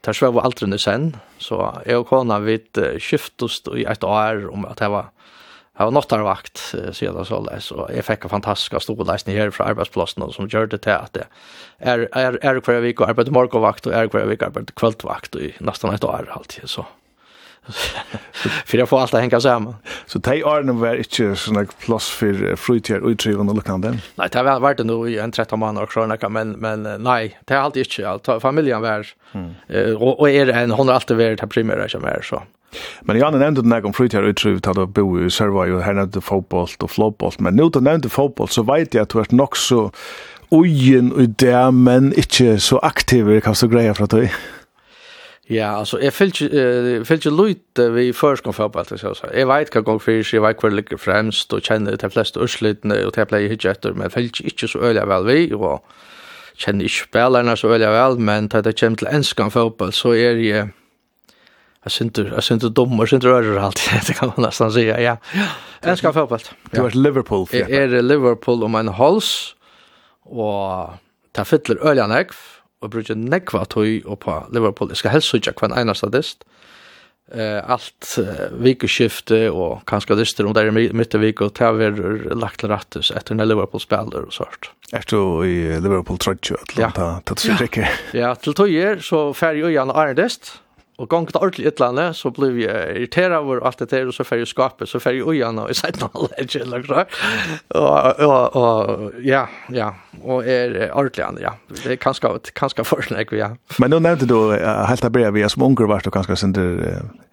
tar 0.00 0.12
sväv 0.12 0.38
aldrig 0.38 0.80
sen 0.80 1.16
så 1.38 1.80
jag 1.86 2.00
och 2.00 2.06
kona 2.06 2.38
vid 2.38 2.78
skiftost 2.98 3.68
i 3.68 3.84
ett 3.84 4.04
år 4.04 4.50
om 4.50 4.64
att 4.64 4.76
det 4.76 4.88
var 4.88 5.06
Jag 5.80 5.84
var 5.90 5.92
nattarvakt 5.92 6.74
sedan 6.92 7.24
så 7.24 7.40
läs 7.40 7.64
så 7.64 7.90
jag 7.94 8.04
fick 8.04 8.24
en 8.24 8.30
fantastisk 8.30 8.82
stor 8.82 9.04
läsning 9.04 9.36
här 9.36 9.50
från 9.50 9.66
arbetsplatsen 9.66 10.32
som 10.32 10.48
gjorde 10.48 10.66
det 10.66 10.78
till 10.78 10.92
att 10.92 11.12
det 11.12 11.26
är 11.78 12.08
är 12.12 12.38
är 12.42 12.60
kvar 12.60 12.74
vecka 12.74 13.04
arbete 13.04 13.30
morgonvakt 13.30 13.86
och 13.86 13.94
är 13.94 14.08
kvar 14.08 14.20
vecka 14.20 14.46
arbete 14.46 14.72
kvällsvakt 14.72 15.36
i 15.36 15.54
nästan 15.58 15.94
ett 15.94 16.04
år 16.04 16.28
alltid 16.30 16.68
så. 16.68 16.86
för 18.64 18.78
jag 18.78 18.88
får 18.88 19.00
allt 19.00 19.14
att 19.14 19.20
hänga 19.20 19.40
samman. 19.40 19.74
Så 20.06 20.18
de 20.18 20.62
nog 20.62 20.80
väl 20.80 20.98
inte 20.98 21.36
sådana 21.36 21.66
plats 21.78 22.10
för 22.10 22.56
fritier 22.56 23.00
och 23.00 23.08
utriven 23.08 23.48
och 23.48 23.54
liknande? 23.54 23.98
Nej, 24.14 24.28
det 24.32 24.38
har 24.38 24.60
varit 24.60 24.86
nu 24.86 25.10
i 25.10 25.18
en 25.18 25.32
13 25.32 25.58
månader 25.58 25.86
och 25.86 25.92
sådana, 25.92 26.28
men, 26.28 26.50
men 26.50 27.02
nej, 27.02 27.40
det 27.44 27.54
har 27.54 27.60
alltid 27.62 27.86
inte. 27.86 28.08
Allt. 28.08 28.28
Familjen 28.42 28.80
var, 28.80 29.06
mm. 29.32 29.96
och, 29.96 30.20
och 30.20 30.30
är 30.30 30.48
en, 30.48 30.70
hon 30.70 30.88
har 30.88 30.94
alltid 30.94 31.16
varit 31.16 31.40
det 31.40 31.46
primära 31.46 31.88
som 31.88 32.04
är 32.04 32.22
så. 32.22 32.42
Men 33.02 33.16
Janne 33.16 33.38
nevnte 33.38 33.62
den 33.62 33.72
här 33.72 33.86
om 33.86 33.92
fritid 33.92 34.20
och 34.20 34.36
til 34.36 34.60
att 34.64 34.88
bo 34.88 35.26
i 35.26 35.30
Sörva 35.30 35.74
och 35.74 35.82
här 35.82 35.94
nevnte 35.94 36.20
fotboll 36.20 36.68
och 36.78 36.90
flåboll, 36.90 37.32
men 37.38 37.56
nu 37.56 37.68
du 37.68 37.80
nevnte 37.80 38.08
fotboll, 38.08 38.48
så 38.48 38.62
vet 38.62 38.94
jag 38.94 39.02
att 39.02 39.08
du 39.08 39.18
er 39.18 39.26
nog 39.30 39.56
så 39.56 39.90
ojen 40.50 41.12
i 41.20 41.26
det, 41.26 41.70
men 41.72 42.12
inte 42.12 42.60
så 42.60 42.78
aktiv, 42.78 43.40
kan 43.40 43.54
grejer 43.70 43.94
för 43.94 44.04
att 44.04 44.10
du 44.10 44.28
Ja, 45.50 45.78
altså, 45.78 45.98
jeg 45.98 46.12
fyllt 46.12 46.42
ikke 47.10 47.30
løyt 47.34 47.80
vi 47.94 48.12
først 48.14 48.44
kom 48.46 48.54
fotboll, 48.54 48.86
så 48.86 49.08
jeg 49.08 49.16
sa. 49.18 49.30
Jeg 49.34 49.48
vet 49.50 49.72
hva 49.74 49.82
gang 49.82 49.98
fyrir, 50.02 50.28
jeg 50.32 50.42
vet 50.44 50.60
hva 50.62 50.70
ligger 50.70 51.00
fremst, 51.00 51.50
og 51.52 51.64
kjenner 51.66 51.96
de 51.98 52.10
fleste 52.10 52.38
urslitene, 52.38 53.00
og 53.06 53.16
det 53.16 53.26
pleier 53.28 53.50
ikke 53.50 53.72
etter, 53.72 53.96
men 53.98 54.14
fyllt 54.14 54.38
ikke 54.46 54.68
så 54.70 54.78
øyelig 54.78 55.08
vel 55.10 55.26
vi, 55.26 55.40
og 55.58 55.82
kjenner 56.54 56.86
ikke 56.86 57.08
spillerne 57.08 57.56
så 57.58 57.72
øyelig 57.72 57.90
vel, 57.96 58.20
men 58.20 58.46
da 58.52 58.60
det 58.62 58.76
kommer 58.78 59.02
til 59.02 59.10
enskan 59.10 59.50
fotboll, 59.50 59.90
så 59.92 60.14
er 60.14 60.38
jeg 60.38 60.70
Jag 61.82 61.92
synter, 61.92 62.32
jag 62.34 62.44
synter 62.44 62.68
syns 63.06 63.12
inte 63.12 63.26
rörer 63.26 63.58
alltid, 63.58 64.00
Det 64.06 64.12
kan 64.12 64.32
man 64.36 64.46
nästan 64.46 64.72
säga, 64.72 65.00
ja. 65.00 65.16
Jag 65.80 65.90
älskar 65.90 66.12
fotboll. 66.12 66.38
Du 66.70 66.86
är 66.86 66.90
Liverpool. 66.90 67.46
Jag 67.50 67.70
är 67.70 68.02
Liverpool 68.02 68.64
om 68.64 68.74
en 68.74 68.88
hals. 68.88 69.54
Och 70.22 70.90
ta 71.32 71.44
fyller 71.44 71.86
öliga 71.86 72.06
nekv. 72.06 72.34
Och 72.80 72.90
brukar 72.90 73.14
nekva 73.14 73.64
tog 73.64 74.02
och 74.06 74.20
på 74.20 74.46
Liverpool. 74.52 74.88
Jag 74.88 74.96
ska 74.96 75.08
helst 75.08 75.28
söka 75.28 75.52
kvann 75.52 75.78
ena 75.78 75.94
statist. 75.94 76.44
Eh, 77.34 77.70
allt 77.70 78.16
uh, 78.18 78.26
vikoskifte 78.52 79.50
och 79.50 79.88
kanske 79.88 80.14
listor 80.14 80.46
om 80.46 80.52
det 80.52 80.60
är 80.60 80.92
mitt 80.92 81.14
i 81.14 81.18
vik 81.18 81.40
och 81.40 81.54
täver 81.54 81.90
lagt 82.34 82.60
till 82.60 82.68
rattus 82.68 83.10
efter 83.10 83.34
när 83.34 83.44
Liverpool 83.44 83.80
spelar 83.80 84.20
och 84.20 84.32
sånt. 84.32 84.70
Efter 84.92 85.44
i 85.44 85.80
Liverpool 85.80 86.18
trödtjö 86.18 86.54
att 86.62 86.76
låta 86.76 87.20
ta 87.20 87.36
sig 87.36 87.88
Ja, 88.12 88.34
till 88.34 88.54
tog 88.54 88.70
er 88.70 88.98
så 88.98 89.34
färg 89.34 89.64
och 89.64 89.72
gärna 89.72 89.92
arendest 89.92 90.59
Og 91.00 91.08
gong 91.08 91.26
det 91.30 91.38
ordentlig 91.40 91.70
ytlande, 91.70 92.10
så 92.14 92.28
blir 92.34 92.52
vi 92.52 92.66
irriteret 92.68 93.38
over 93.38 93.62
alt 93.64 93.80
det 93.80 93.88
der, 93.92 94.10
og 94.10 94.14
så 94.14 94.24
fer 94.26 94.42
jeg 94.42 94.50
skapet, 94.50 94.88
så 94.90 95.00
fer 95.00 95.16
jeg 95.16 95.24
ujan 95.24 95.58
og 95.62 95.70
i 95.72 95.76
seiten 95.78 96.04
og 96.10 96.26
lege, 96.28 96.60
eller 96.60 96.84
så. 96.84 97.04
Og, 97.80 98.20
og, 98.26 98.56
og, 98.60 99.06
ja, 99.24 99.46
ja, 99.72 99.88
og 100.20 100.44
er 100.44 100.90
ordentlig 100.90 101.24
andre, 101.24 101.46
ja. 101.46 101.54
Det 101.72 101.94
er 101.94 102.00
kanskje, 102.02 102.34
kanskje 102.58 102.84
forskjellig, 102.84 103.32
ja. 103.38 103.54
Men 103.80 103.94
nå 103.94 104.02
nevnte 104.04 104.28
du 104.28 104.36
uh, 104.52 104.84
helt 104.90 105.06
av 105.08 105.14
brev, 105.16 105.40
som 105.48 105.64
unger 105.70 105.88
var 105.88 106.04
og 106.04 106.16
kanskje 106.18 106.36
sender 106.42 106.84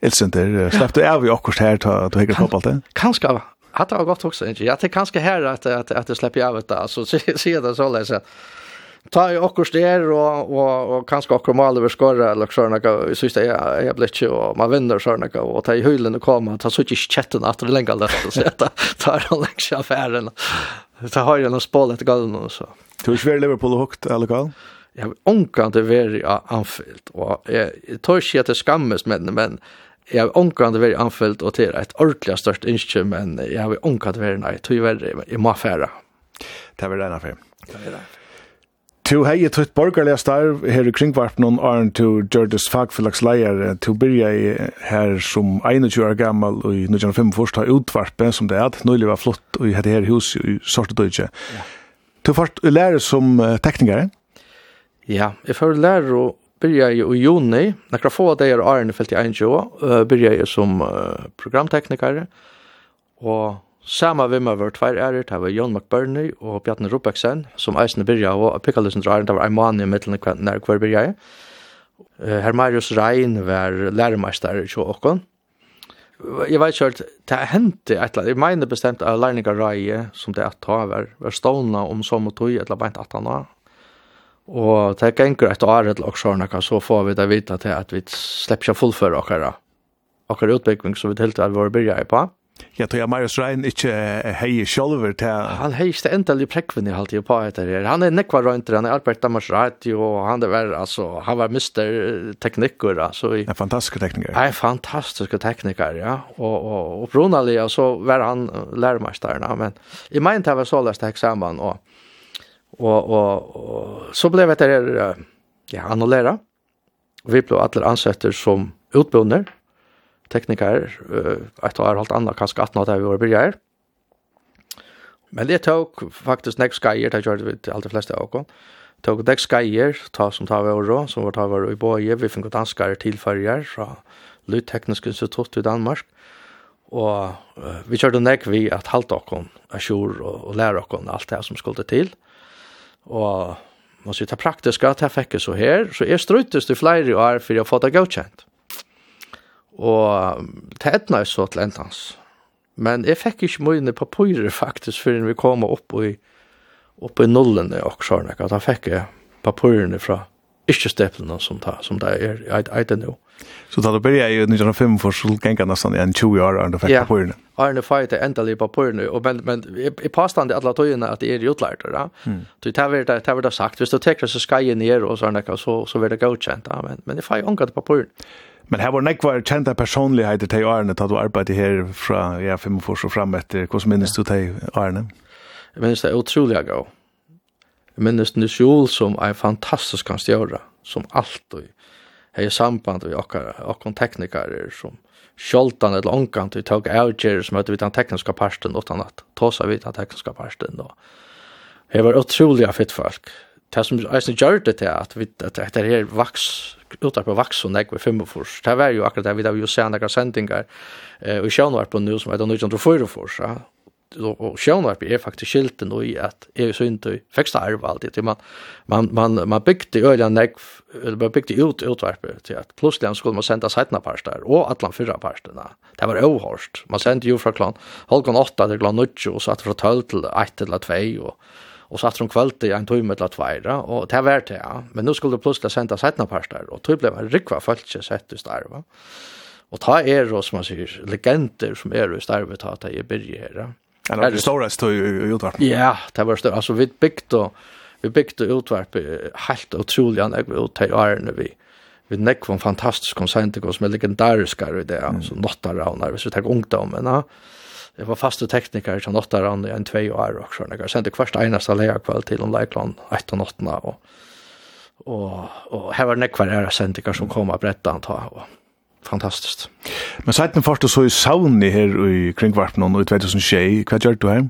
ildsenter, 0.06 0.58
slapp 0.72 0.96
du 0.96 1.04
av 1.04 1.28
i 1.28 1.34
akkurat 1.34 1.64
her, 1.66 1.84
du 1.84 2.20
hekker 2.22 2.40
på 2.40 2.48
alt 2.48 2.70
det? 2.72 2.78
Kanskje, 2.96 3.36
hatt 3.78 3.92
det 3.92 4.00
var 4.00 4.08
godt 4.14 4.26
også, 4.32 4.48
ikke? 4.54 4.64
Ja, 4.70 4.78
det 4.80 4.88
er 4.88 4.96
kanskje 4.96 5.24
her 5.24 5.44
at, 5.52 5.68
at, 5.68 5.92
at 5.92 6.10
jeg 6.10 6.22
slipper 6.22 6.48
av 6.48 6.62
det, 6.62 6.72
altså, 6.72 7.04
sier 7.44 7.60
det 7.66 7.76
så 7.76 7.92
løs 7.92 8.16
at 8.16 8.38
ta 9.14 9.28
i 9.34 9.38
okkur 9.40 9.68
styr 9.68 10.08
og, 10.14 10.52
og, 10.52 10.92
og 10.98 11.06
kanskje 11.10 11.36
okkur 11.38 11.56
maler 11.58 11.84
vi 11.84 11.92
skorre 11.94 12.32
eller 12.34 12.52
sånn 12.54 12.76
jeg 12.78 13.18
synes 13.20 13.38
det 13.38 13.46
er 13.48 13.86
jeg 13.88 13.98
blir 13.98 14.12
ikke 14.12 14.30
og 14.34 14.58
man 14.60 14.72
vinner 14.74 15.02
sånn 15.04 15.26
og 15.28 15.60
ta 15.68 15.76
i 15.78 15.84
høylen 15.86 16.20
og 16.20 16.24
komme 16.26 16.58
ta 16.62 16.72
så 16.74 16.86
ikke 16.86 17.00
kjetten 17.18 17.48
at 17.48 17.64
det 17.64 17.74
lenger 17.74 18.00
løft 18.00 18.30
og 18.30 18.36
så 18.36 18.48
ta 18.60 18.72
tar 18.98 19.28
den 19.30 19.44
lengs 19.44 19.72
affæren. 19.72 20.32
Ta 21.14 21.24
har 21.28 21.40
jo 21.40 21.52
noen 21.54 21.64
spål 21.64 21.94
etter 21.94 22.08
galen 22.10 22.36
og 22.36 22.50
så. 22.52 22.68
Du 23.06 23.12
er 23.14 23.22
svær 23.22 23.40
Liverpool 23.40 23.76
og 23.78 23.86
hukt 23.86 24.10
eller 24.10 24.30
galen? 24.30 24.56
Jeg 24.98 25.06
har 25.06 25.14
omkant 25.30 25.78
det 25.78 25.86
vært 25.86 26.24
av 26.26 26.48
Anfield 26.60 27.12
og 27.14 27.52
jeg, 27.52 27.76
jeg 27.86 28.02
tar 28.02 28.24
ikke 28.24 28.42
at 28.42 28.50
det 28.50 28.58
skammes 28.58 29.06
men, 29.06 29.30
men 29.38 29.60
jeg 30.12 30.24
har 30.24 30.36
omkant 30.40 30.74
det 30.74 30.82
vært 30.82 31.00
anfylt 31.04 31.44
og 31.44 31.58
til 31.60 31.74
et 31.78 31.96
ordentlig 32.02 32.40
størst 32.42 32.68
innskjø 32.68 33.06
men 33.12 33.38
jeg 33.44 33.62
har 33.62 33.78
omkant 33.88 34.18
det 34.18 34.26
vært 34.26 34.44
nei, 34.44 34.56
tog 34.64 34.80
jeg 34.80 35.42
må 35.42 35.54
affæra 35.54 35.92
Det 36.40 36.88
er 36.88 36.96
vel 36.96 37.04
en 37.06 37.18
affæra 37.20 37.42
Det 37.66 37.76
er 37.76 37.84
vel 37.84 38.00
en 38.00 38.06
det 38.06 38.17
Tu 39.08 39.22
hei 39.24 39.48
tutt 39.48 39.70
borgarlega 39.72 40.18
starv 40.20 40.66
her 40.68 40.88
i 40.90 40.92
kringvarpen 40.92 41.46
og 41.48 41.62
Arn 41.64 41.94
tu 41.96 42.26
Gjördes 42.28 42.66
fagfylagsleier 42.68 43.78
tu 43.80 43.94
byrja 43.96 44.32
i 44.36 44.48
her 44.84 45.14
som 45.24 45.62
21 45.64 46.02
år 46.04 46.18
gammal 46.20 46.58
og 46.68 46.74
i 46.76 46.82
1905 46.90 47.30
ta 47.56 47.64
utvarpe 47.72 48.28
som 48.36 48.50
det 48.52 48.58
er 48.60 48.82
nøylig 48.84 49.08
var 49.08 49.22
flott 49.22 49.60
og 49.62 49.70
i 49.70 49.72
hette 49.78 49.94
her 49.94 50.04
hus 50.10 50.34
i 50.42 50.58
Sortedøyge 50.60 51.30
ja. 51.30 51.64
Tu 52.28 52.34
fart 52.36 52.60
lærer 52.68 53.00
som 53.00 53.40
uh, 53.40 53.56
teknikare? 53.64 54.10
Ja, 55.08 55.32
jeg 55.48 55.56
fyrir 55.56 55.80
lærer 55.80 56.12
og 56.12 56.36
byrja 56.60 56.90
i 56.92 57.22
juni 57.22 57.64
nekra 57.96 58.12
få 58.12 58.34
av 58.34 58.42
deir 58.44 58.60
Arn 58.60 58.92
fyllt 58.92 59.16
i 59.16 59.22
21 59.22 59.48
år 59.48 60.04
byrja 60.12 60.34
i 60.36 60.50
som 60.52 60.84
programteknikare 61.40 62.28
og 63.24 63.64
Sama 63.88 64.26
vi 64.28 64.42
med 64.44 64.60
vår 64.60 64.74
tvær 64.76 64.98
ærer, 65.00 65.24
det 65.24 65.38
var 65.40 65.52
Jon 65.54 65.72
McBurney 65.72 66.34
og 66.44 66.66
Bjarne 66.66 66.90
Rubeksen, 66.92 67.46
som 67.56 67.78
eisene 67.80 68.04
byrja 68.04 68.34
og 68.36 68.50
av 68.52 68.60
pikkalisen 68.66 69.04
drar, 69.06 69.24
det 69.24 69.36
var 69.38 69.46
Armani 69.46 69.86
i 69.86 69.88
middelen 69.88 70.20
nær 70.44 70.60
hver 70.60 70.82
byrja 70.84 71.06
i. 71.08 71.14
Herr 72.20 72.56
Marius 72.58 72.92
Rein 72.98 73.38
var 73.48 73.72
læremeister 73.96 74.60
i 74.60 74.68
Tjåkon. 74.68 75.22
Jeg 76.50 76.60
vet 76.60 76.76
ikke, 76.82 77.06
det 77.30 77.38
hendte 77.54 77.96
et 77.96 78.18
eller 78.18 78.24
annet. 78.24 78.32
Jeg 78.34 78.42
mener 78.42 78.70
bestemt 78.70 79.04
av 79.06 79.20
lærninga 79.22 79.54
Reie, 79.56 80.00
som 80.18 80.36
det 80.36 80.44
er 80.44 80.50
at 80.52 80.60
ta 80.66 80.82
var, 80.90 81.12
var 81.24 81.36
stående 81.36 81.84
om 81.88 82.02
som 82.04 82.28
og 82.28 82.36
tog, 82.36 82.52
et 82.52 82.66
eller 82.66 82.82
annet 82.82 83.00
at 83.00 83.16
han 83.16 83.30
var. 83.30 83.46
Og 84.48 84.98
det 85.00 85.14
ganger 85.16 85.52
et 85.52 85.64
år 85.64 85.94
eller 85.94 86.10
åksjårene, 86.10 86.50
så 86.64 86.82
får 86.84 87.06
vi 87.08 87.16
det 87.20 87.30
vite 87.32 87.58
til 87.64 87.76
at 87.76 87.94
vi 87.94 88.02
slipper 88.12 88.72
ikke 88.72 88.82
fullføre 88.82 89.22
okkara. 89.22 89.54
Okkara 90.34 90.58
utbygging 90.58 90.98
som 90.98 91.14
vi 91.14 91.20
tilte 91.22 91.46
at 91.46 91.54
vi 91.54 91.62
var 91.62 91.72
byrja 91.72 92.02
i 92.02 92.10
på. 92.10 92.26
Ja, 92.78 92.86
tror 92.86 93.00
jeg 93.00 93.10
Marius 93.10 93.36
Rein 93.42 93.66
ikke 93.68 93.92
hei 94.40 94.64
sjolver 94.70 95.14
til... 95.18 95.32
Han 95.60 95.74
hei 95.78 95.88
ikke 95.92 96.12
endelig 96.14 96.48
prekvinni 96.54 96.94
halte 96.94 97.18
jeg 97.18 97.26
på 97.28 97.38
etter 97.46 97.70
her. 97.70 97.88
Han 97.90 98.06
er 98.06 98.14
nekvar 98.14 98.46
røynter, 98.46 98.78
han 98.78 98.86
er 98.86 98.96
arbeidt 98.98 99.24
Danmarks 99.24 99.50
Radio, 99.54 100.00
og 100.04 100.28
han 100.30 100.46
er 100.46 100.52
vær, 100.52 100.72
altså, 100.78 101.08
han 101.26 101.40
var 101.42 101.54
mister 101.54 102.32
teknikker, 102.44 103.02
altså. 103.08 103.34
I, 103.40 103.46
en 103.48 103.58
fantastisk 103.58 104.00
tekniker. 104.04 104.38
En 104.38 104.56
fantastisk 104.56 105.34
tekniker, 105.42 105.98
ja. 105.98 106.16
Og, 106.38 106.56
og 106.56 107.08
opprunelig, 107.08 107.58
så 107.74 107.90
var 108.06 108.26
han 108.26 108.48
lærmesteren, 108.78 109.48
men 109.58 109.78
i 110.12 110.22
min 110.24 110.46
jeg 110.46 110.62
var 110.62 110.70
så 110.70 110.84
løst 110.86 111.06
eksamen, 111.08 111.60
og, 111.60 111.82
og, 112.78 112.98
og, 113.02 113.56
og 113.58 114.16
så 114.18 114.30
ble 114.34 114.46
det 114.46 114.58
etter 114.58 114.76
her, 114.78 115.26
ja, 115.74 115.90
annullera. 115.90 116.38
Vi 117.28 117.42
ble 117.44 117.60
alle 117.60 117.88
ansetter 117.90 118.32
som 118.36 118.70
utbunner, 118.96 119.50
tekniker, 120.34 120.90
et 121.64 121.80
år 121.80 122.00
halvt 122.00 122.14
annet, 122.16 122.38
kanskje 122.40 122.62
18 122.64 122.82
år 122.82 122.90
da 122.90 122.98
vi 122.98 123.08
var 123.08 123.22
börjar. 123.22 123.58
Men 125.36 125.50
det 125.50 125.64
tok 125.68 126.06
faktisk 126.14 126.60
nek 126.62 126.76
skyer, 126.76 127.12
det 127.12 127.26
gjør 127.26 127.44
vi 127.44 127.58
til 127.60 127.76
allt 127.76 127.88
de 127.88 127.92
fleste 127.92 128.16
av 128.16 128.32
oss. 128.32 128.48
tok 129.04 129.26
nek 129.28 129.40
skyer, 129.40 129.98
ta 130.12 130.32
som 130.32 130.48
tar 130.48 130.64
vi 130.64 130.72
over, 130.72 131.08
som 131.08 131.24
var 131.24 131.36
tar 131.36 131.48
vi 131.52 131.72
i 131.72 131.76
Båje, 131.76 132.16
vi 132.16 132.30
fick 132.30 132.50
danskere 132.52 132.96
tillfärger 132.96 133.64
fra 133.64 133.98
Lydteknisk 134.48 135.08
Institutt 135.08 135.58
i 135.58 135.62
Danmark. 135.62 136.06
Og 136.92 137.36
uh, 137.60 137.82
vi 137.86 138.00
kjørte 138.00 138.20
nek 138.24 138.48
vi 138.48 138.70
at 138.72 138.88
halte 138.88 139.16
oss 139.16 139.34
av 139.36 139.48
asjur 139.76 140.22
og, 140.22 140.48
og 140.48 140.56
lære 140.56 140.80
oss 140.80 141.08
alt 141.08 141.30
det 141.30 141.44
som 141.44 141.58
skulle 141.60 141.84
til. 141.84 142.14
Og 143.06 143.58
man 144.06 144.16
sier, 144.16 144.28
det 144.28 144.40
praktiske, 144.40 144.88
det 144.88 145.12
fikk 145.12 145.36
jeg 145.36 145.44
så 145.44 145.54
her, 145.60 145.90
så 145.92 146.08
jeg 146.08 146.24
struttes 146.24 146.66
til 146.66 146.80
flere 146.80 147.16
år 147.16 147.42
for 147.44 147.60
å 147.60 147.68
få 147.68 147.80
det 147.84 147.92
godkjent. 147.96 148.48
Og 149.78 150.48
det 150.82 150.94
etna 150.94 151.22
er 151.22 151.30
så 151.30 151.46
til 151.48 151.68
endans. 151.68 152.18
Men 152.78 153.06
jeg 153.06 153.18
fikk 153.18 153.46
ikke 153.46 153.66
mye 153.66 153.94
på 153.94 154.10
pyrer 154.14 154.50
faktisk 154.54 155.06
før 155.06 155.24
vi 155.26 155.38
kom 155.38 155.66
opp 155.66 155.94
i, 156.02 156.16
opp 157.02 157.22
i 157.22 157.30
nullene 157.30 157.82
og 157.86 158.06
sånn. 158.06 158.30
Da 158.38 158.60
fikk 158.62 158.90
jeg 158.94 159.06
papirene 159.46 160.00
fra 160.02 160.26
ikke 160.68 160.92
steplene 160.92 161.40
som 161.40 161.62
ta, 161.64 161.78
som 161.82 162.00
det 162.02 162.18
er 162.20 162.44
i 162.52 162.84
det 162.84 163.00
nå. 163.00 163.16
Så 163.70 163.82
da 163.86 163.92
du 163.94 164.00
begynte 164.02 164.26
i 164.34 164.40
1905 164.42 164.98
for 165.00 165.14
så 165.16 165.30
gikk 165.30 165.62
jeg 165.62 165.70
nesten 165.70 165.96
en 165.96 166.14
20 166.14 166.42
år 166.42 166.58
Arne 166.58 166.80
fikk 166.82 166.90
på 166.90 167.04
papirene? 167.06 167.38
Ja, 167.38 167.68
Arne 167.68 167.84
fikk 167.86 168.10
det 168.12 168.20
endelig 168.26 168.58
på 168.58 168.68
Og, 169.08 169.22
men, 169.24 169.42
men 169.46 169.64
jeg 169.78 170.12
påstand 170.12 170.52
i 170.52 170.58
alle 170.58 170.74
togene 170.74 171.12
at 171.14 171.22
det 171.22 171.36
er 171.36 171.46
utlært. 171.50 171.86
Da. 171.86 172.08
Mm. 172.26 172.42
Så 172.64 172.72
det 172.72 172.78
var 172.78 173.06
det, 173.06 173.44
det 173.44 173.54
sagt. 173.54 173.80
Hvis 173.80 173.94
du 173.94 173.98
teker 173.98 174.28
så 174.28 174.40
skal 174.40 174.66
jeg 174.66 174.76
ned 174.76 175.04
og 175.04 175.20
sånn, 175.22 175.40
så, 175.58 175.86
så 175.86 176.00
var 176.00 176.10
det 176.10 176.20
godkjent. 176.20 176.66
Da. 176.66 176.82
Men, 176.84 177.04
men 177.06 177.22
jeg 177.22 177.28
fikk 177.28 177.46
på 177.46 177.82
papirene. 177.82 178.28
Men 178.70 178.80
här 178.80 178.92
var 178.92 179.02
nek 179.02 179.24
var 179.24 179.42
kjenta 179.42 179.74
personligheter 179.74 180.48
til 180.48 180.66
Arne, 180.68 180.94
da 180.94 181.08
du 181.08 181.16
arbeidde 181.18 181.54
her 181.56 181.86
fra 181.94 182.42
ja, 182.44 182.58
45 182.58 183.06
og 183.06 183.12
fram 183.12 183.36
etter. 183.36 183.68
som 183.80 183.90
minnes 183.90 184.12
du 184.12 184.24
til 184.24 184.60
Arne? 184.74 185.10
Jeg 185.76 185.82
minnes 185.82 186.02
det 186.02 186.14
utrolig 186.14 186.66
gå. 186.66 186.88
Jeg 187.98 188.04
minnes 188.04 188.36
Nils 188.36 188.60
Jol 188.60 188.88
som 188.88 189.16
er 189.22 189.34
fantastisk 189.34 190.06
kan 190.06 190.20
stjøre, 190.20 190.60
som 190.84 191.06
alltid 191.14 191.70
har 192.34 192.50
samband 192.50 193.04
med 193.04 193.16
och 193.16 193.96
tekniker 193.96 194.70
som 194.82 194.98
sjoltan 195.38 195.94
eller 195.94 196.14
onkant 196.14 196.56
vi 196.56 196.64
tog 196.64 196.88
avgjer 196.88 197.42
som 197.42 197.58
hette 197.58 197.72
vi 197.72 197.78
den 197.78 197.92
tekniska 197.92 198.34
parsten 198.34 198.76
utan 198.76 199.02
at 199.02 199.24
tåsa 199.36 199.68
vi 199.68 199.78
den 199.78 199.94
tekniska 199.94 200.34
parsten. 200.34 200.78
då. 200.78 200.92
jeg 201.94 202.04
var 202.04 202.14
utrolig 202.14 202.76
fitt 202.76 202.92
folk 202.92 203.30
det 203.76 203.84
som 203.84 204.00
eisen 204.16 204.38
gjør 204.40 204.62
det 204.64 204.78
til 204.80 204.92
at, 204.92 205.16
vi, 205.18 205.28
at 205.44 205.58
dette 205.60 205.84
her 205.84 206.06
vaks, 206.08 206.44
utarpå 207.04 207.36
vaks 207.36 207.66
og 207.68 207.74
negve 207.76 208.00
fimmefors, 208.00 208.62
det 208.66 208.78
var 208.80 208.94
jo 208.96 209.06
akkurat 209.08 209.28
det 209.28 209.38
vi 209.38 209.48
da 209.48 209.56
vi 209.56 209.64
jo 209.64 209.72
ser 209.72 209.90
noen 209.92 210.12
sendinger 210.12 210.64
eh, 211.20 211.42
og 211.42 211.52
sjønvarp 211.52 211.92
på 211.92 212.04
nu 212.04 212.16
som 212.20 212.34
heter 212.34 212.48
1904-fors, 212.48 213.42
ja. 213.44 213.58
Og 214.24 214.56
sjønvarp 214.56 215.02
er 215.04 215.20
faktisk 215.20 215.52
skilt 215.52 215.84
nå 215.84 215.98
i 216.08 216.14
at 216.16 216.46
jeg 216.56 216.72
så 216.78 216.86
ikke 216.88 217.18
fikk 217.36 217.50
det 217.52 217.60
arve 217.60 217.90
alltid, 217.90 218.22
man, 218.24 218.40
man, 218.88 219.10
man, 219.12 219.36
man 219.52 219.66
bygde 219.68 220.00
øyne 220.00 220.30
negv, 220.32 220.64
eller 220.96 221.20
man 221.20 221.34
bygde 221.36 221.60
ut 221.60 221.84
utvarpet 221.84 222.40
til 222.48 222.56
at 222.62 222.72
plutselig 222.80 223.20
skulle 223.20 223.36
man 223.36 223.44
sende 223.44 223.68
seitene 223.70 224.00
parster 224.00 224.48
og 224.48 224.72
atlan 224.72 224.96
fyra 224.96 225.20
parsterne. 225.20 225.74
Det 226.00 226.08
var 226.08 226.24
overhårst. 226.24 226.86
Man 226.88 227.04
sendte 227.04 227.28
jo 227.28 227.36
fra 227.36 227.52
klan 227.52 227.76
halvgån 228.08 228.40
8 228.40 228.72
til 228.72 228.80
klan 228.80 228.96
9 228.96 229.28
og 229.34 229.44
så 229.44 229.58
at 229.58 229.68
fra 229.68 229.76
12 229.76 230.04
til 230.16 230.30
1 230.32 230.56
til 230.64 230.80
2 230.88 231.02
og 231.28 231.36
Och 231.90 232.00
så 232.00 232.08
att 232.08 232.32
kvällt 232.32 232.64
i 232.64 232.72
en 232.72 232.86
timme 232.86 233.14
eller 233.14 233.28
tvåra 233.28 233.82
och 233.82 234.08
det 234.08 234.22
var 234.22 234.44
det 234.48 234.62
ja. 234.64 234.84
Men 234.94 235.06
nu 235.06 235.14
skulle 235.14 235.38
det 235.38 235.42
plötsligt 235.42 235.72
sända 235.72 235.98
sättna 235.98 236.26
parstar. 236.26 236.66
och 236.70 236.82
typ 236.82 237.00
blev 237.00 237.18
en 237.18 237.30
rikva 237.30 237.60
falske 237.60 238.02
sätt 238.02 238.34
i 238.34 238.38
starva. 238.38 238.84
Och 239.70 239.80
ta 239.80 240.02
er 240.02 240.26
då 240.26 240.42
som 240.42 240.58
man 240.58 240.64
säger 240.64 241.04
legender 241.08 241.76
som 241.76 241.94
er 241.94 242.18
i 242.18 242.22
starva 242.22 242.56
ta 242.56 242.70
att 242.70 242.86
i 242.86 243.04
bergera. 243.04 243.74
Ja, 244.10 244.16
det 244.16 244.22
var 244.22 244.32
det 244.32 244.42
stora 244.42 244.70
stod 244.70 244.94
i 244.94 244.98
utvarp. 245.34 245.62
Ja, 245.62 245.98
det 246.14 246.24
var 246.24 246.36
stort. 246.36 246.54
Alltså 246.54 246.74
vi 246.74 246.90
byggt 247.00 247.34
och 247.34 247.56
vi 248.02 248.10
byggt 248.10 248.42
utvarp 248.42 248.96
helt 249.34 249.74
otroligt 249.74 250.24
annorlunda 250.24 250.66
ut 250.66 250.90
i 250.90 250.94
åren 250.94 251.34
vi 251.38 251.54
vi 252.08 252.18
nekk 252.18 252.48
var 252.48 252.56
en 252.56 252.64
fantastisk 252.64 253.18
konsent 253.20 253.58
som 253.60 253.86
er 253.86 253.92
legendariskare 253.92 254.82
i 254.82 254.88
det, 254.88 255.02
mm. 255.04 255.22
så 255.24 255.36
nåttar 255.36 255.80
av 255.84 255.98
när 256.00 256.12
vi 256.12 256.32
tar 256.32 256.48
ungdommen. 256.48 257.06
Ja. 257.06 257.24
Det 257.98 258.06
var 258.06 258.20
faste 258.20 258.46
tekniker 258.48 259.00
som 259.02 259.16
åtta 259.18 259.42
rann 259.42 259.66
i 259.66 259.74
en 259.74 259.86
tvei 259.88 260.06
år 260.14 260.38
og 260.44 260.54
sånn. 260.54 260.76
Jeg 260.78 260.92
sendte 260.94 261.14
kvart 261.14 261.38
eneste 261.42 261.74
leia 261.74 261.98
kveld 261.98 262.28
til 262.30 262.44
om 262.46 262.54
leikland 262.54 263.00
1 263.10 263.34
och 263.34 263.42
8 263.42 263.74
og, 263.82 263.96
og, 265.06 265.50
og 265.72 265.94
her 265.96 266.06
var 266.06 266.16
nekvar 266.16 266.48
æra 266.48 266.72
sendinger 266.72 267.14
som 267.14 267.30
kom 267.30 267.50
av 267.50 267.60
bretta 267.60 267.92
han 267.92 268.02
ta 268.02 268.30
og 268.32 268.44
fantastiskt. 269.02 269.70
Men 270.26 270.34
seiten 270.34 270.64
først 270.64 270.82
du 270.82 270.88
så 270.88 271.08
i 271.08 271.10
Sauni 271.10 271.70
her 271.70 271.96
i 272.06 272.34
kringvarpen 272.38 272.84
og 272.84 273.02
i 273.02 273.06
2006, 273.06 273.90
hva 273.90 274.00
gjør 274.04 274.20
du 274.22 274.28
her? 274.30 274.46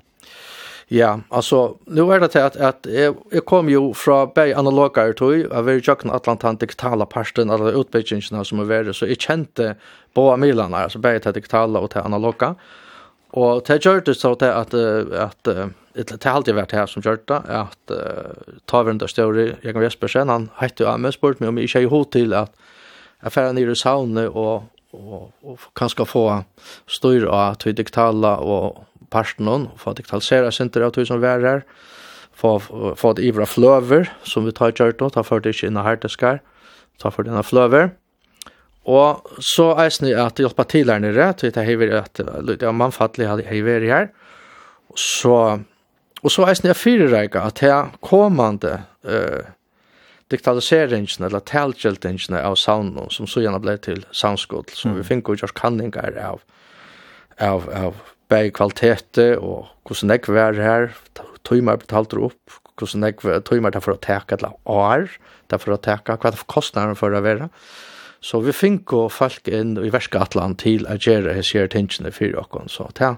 Ja, 0.89 1.17
altså, 1.31 1.77
nu 1.87 2.09
er 2.11 2.19
det 2.19 2.31
til 2.31 2.39
at, 2.39 2.55
at 2.55 2.87
jeg, 2.87 3.13
jeg 3.31 3.43
kom 3.45 3.69
jo 3.69 3.91
fra 3.93 4.25
bei 4.25 4.53
analoga 4.55 5.03
er 5.03 5.13
tog, 5.13 5.35
jeg 5.35 5.49
var 5.51 5.71
i 5.71 5.83
Jøkken 5.83 6.11
Atlantan 6.15 6.59
digitala 6.59 7.05
parsten, 7.05 7.51
alle 7.51 7.75
utbyggingene 7.75 8.43
som 8.47 8.59
er 8.63 8.69
vært, 8.71 8.95
så 8.95 9.07
jeg 9.07 9.19
kjente 9.19 9.73
båda 10.15 10.37
milarna 10.39 10.85
altså 10.87 10.99
bei 11.03 11.19
til 11.19 11.35
digitala 11.35 11.83
og 11.83 11.91
til 11.91 12.07
analoga, 12.07 12.53
og 12.55 12.86
Og 13.35 13.65
det 13.67 13.81
gjør 13.83 13.99
det 14.07 14.15
så 14.15 14.33
til 14.39 14.53
at, 14.55 14.73
at, 14.73 15.49
det 15.97 16.23
har 16.23 16.37
alltid 16.37 16.55
vært 16.55 16.75
her 16.77 16.87
som 16.87 17.03
gjør 17.03 17.19
det, 17.27 17.41
at 17.51 17.91
uh, 17.91 18.55
taverende 18.69 19.07
større, 19.11 19.57
Jørgen 19.65 19.83
Jespersen, 19.83 20.31
han 20.31 20.49
hette 20.61 20.83
jo 20.83 20.89
av 20.91 21.01
meg, 21.01 21.15
spurte 21.15 21.43
meg 21.43 21.51
om 21.51 21.59
jeg 21.59 21.67
ikke 21.67 21.83
er 21.83 21.91
hod 21.91 22.11
til 22.15 22.35
at 22.37 22.53
jeg 23.23 23.33
færre 23.33 23.55
nere 23.57 23.73
i 23.73 23.79
saunet 23.79 24.29
og, 24.29 24.69
og, 24.93 25.31
og 25.43 25.67
kanskje 25.75 26.05
få 26.07 26.23
styr 26.87 27.27
av 27.33 27.57
til 27.63 27.75
digitale 27.75 28.35
og 28.39 28.85
personen, 29.11 29.67
og 29.73 29.81
få 29.81 29.95
digitalisere 29.97 30.51
sinter 30.53 30.85
av 30.85 30.93
til 30.95 31.07
som 31.09 31.21
var 31.23 31.43
her, 31.43 31.65
få, 32.37 32.57
få 32.95 33.13
det 33.17 33.25
ivra 33.27 33.47
fløver, 33.49 34.11
som 34.23 34.45
vi 34.45 34.53
tar 34.55 34.75
gjør 34.75 34.93
det, 34.95 35.13
ta 35.15 35.25
for 35.25 35.43
det 35.43 35.55
ikke 35.55 35.71
inn 35.71 35.79
av 35.81 35.87
herdeskar, 35.89 36.43
ta 37.01 37.11
for 37.11 37.25
denne 37.25 37.39
inn 37.39 37.43
av 37.43 37.49
fløver, 37.49 37.89
Og 38.87 39.39
så 39.43 39.73
eisne 39.83 40.13
at 40.15 40.39
hjelpa 40.39 40.63
til 40.71 40.87
her 40.87 41.01
nere, 41.03 41.33
til 41.35 41.51
det 41.51 41.65
hever 41.67 41.91
at 41.99 42.21
det 42.21 42.61
ja, 42.63 42.71
mannfattelig 42.71 43.27
hadde 43.27 43.47
hever 43.49 43.83
her. 43.83 44.07
Så, 44.95 45.35
og 46.23 46.31
så 46.31 46.45
eisne 46.47 46.71
jeg 46.71 46.79
fyrirreika 46.79 47.43
at 47.49 47.59
det 47.59 47.73
kommande 48.01 48.77
uh, 49.03 49.49
digitaliseringen 50.31 51.27
eller 51.27 51.43
talgjeltingene 51.43 52.39
av 52.39 52.55
saunen, 52.59 53.11
som 53.11 53.27
så 53.27 53.43
gjerne 53.43 53.59
ble 53.63 53.75
til 53.83 54.05
saunskål, 54.15 54.69
som 54.71 54.95
mm. 54.95 55.01
vi 55.01 55.07
finner 55.09 55.35
jo 55.35 55.41
ikke 55.41 55.59
kanninger 55.59 56.21
av, 56.23 56.39
av, 57.43 57.67
av 57.67 57.99
bæg 58.31 58.53
kvalitete, 58.55 59.33
og 59.39 59.67
hvordan 59.87 60.15
jeg 60.15 60.31
var 60.31 60.63
her, 60.63 60.89
tøymer 61.47 61.79
betalte 61.83 62.23
opp, 62.29 62.57
hvordan 62.79 63.03
jeg 63.07 63.43
tøymer 63.47 63.75
derfor 63.75 63.95
å 63.97 64.01
teke 64.03 64.39
et 64.39 64.47
år, 64.47 65.11
derfor 65.51 65.75
å 65.75 65.79
teke, 65.83 66.15
hva 66.15 66.31
er 66.31 66.41
kostnaden 66.51 66.99
for 66.99 67.11
å 67.11 67.23
være. 67.23 67.51
Mm 67.51 67.93
Så 68.21 68.41
vi 68.41 68.53
finko 68.55 69.07
folk 69.13 69.47
inn 69.47 69.75
i 69.77 69.91
verska 69.93 70.23
atlan 70.25 70.55
til 70.57 70.87
a 70.89 70.97
gjere 70.97 71.35
hess 71.37 71.53
gjere 71.53 71.71
tingene 71.73 72.11
fyrir 72.11 72.39
okkon. 72.41 72.69
Så 72.69 72.89
det 72.97 73.11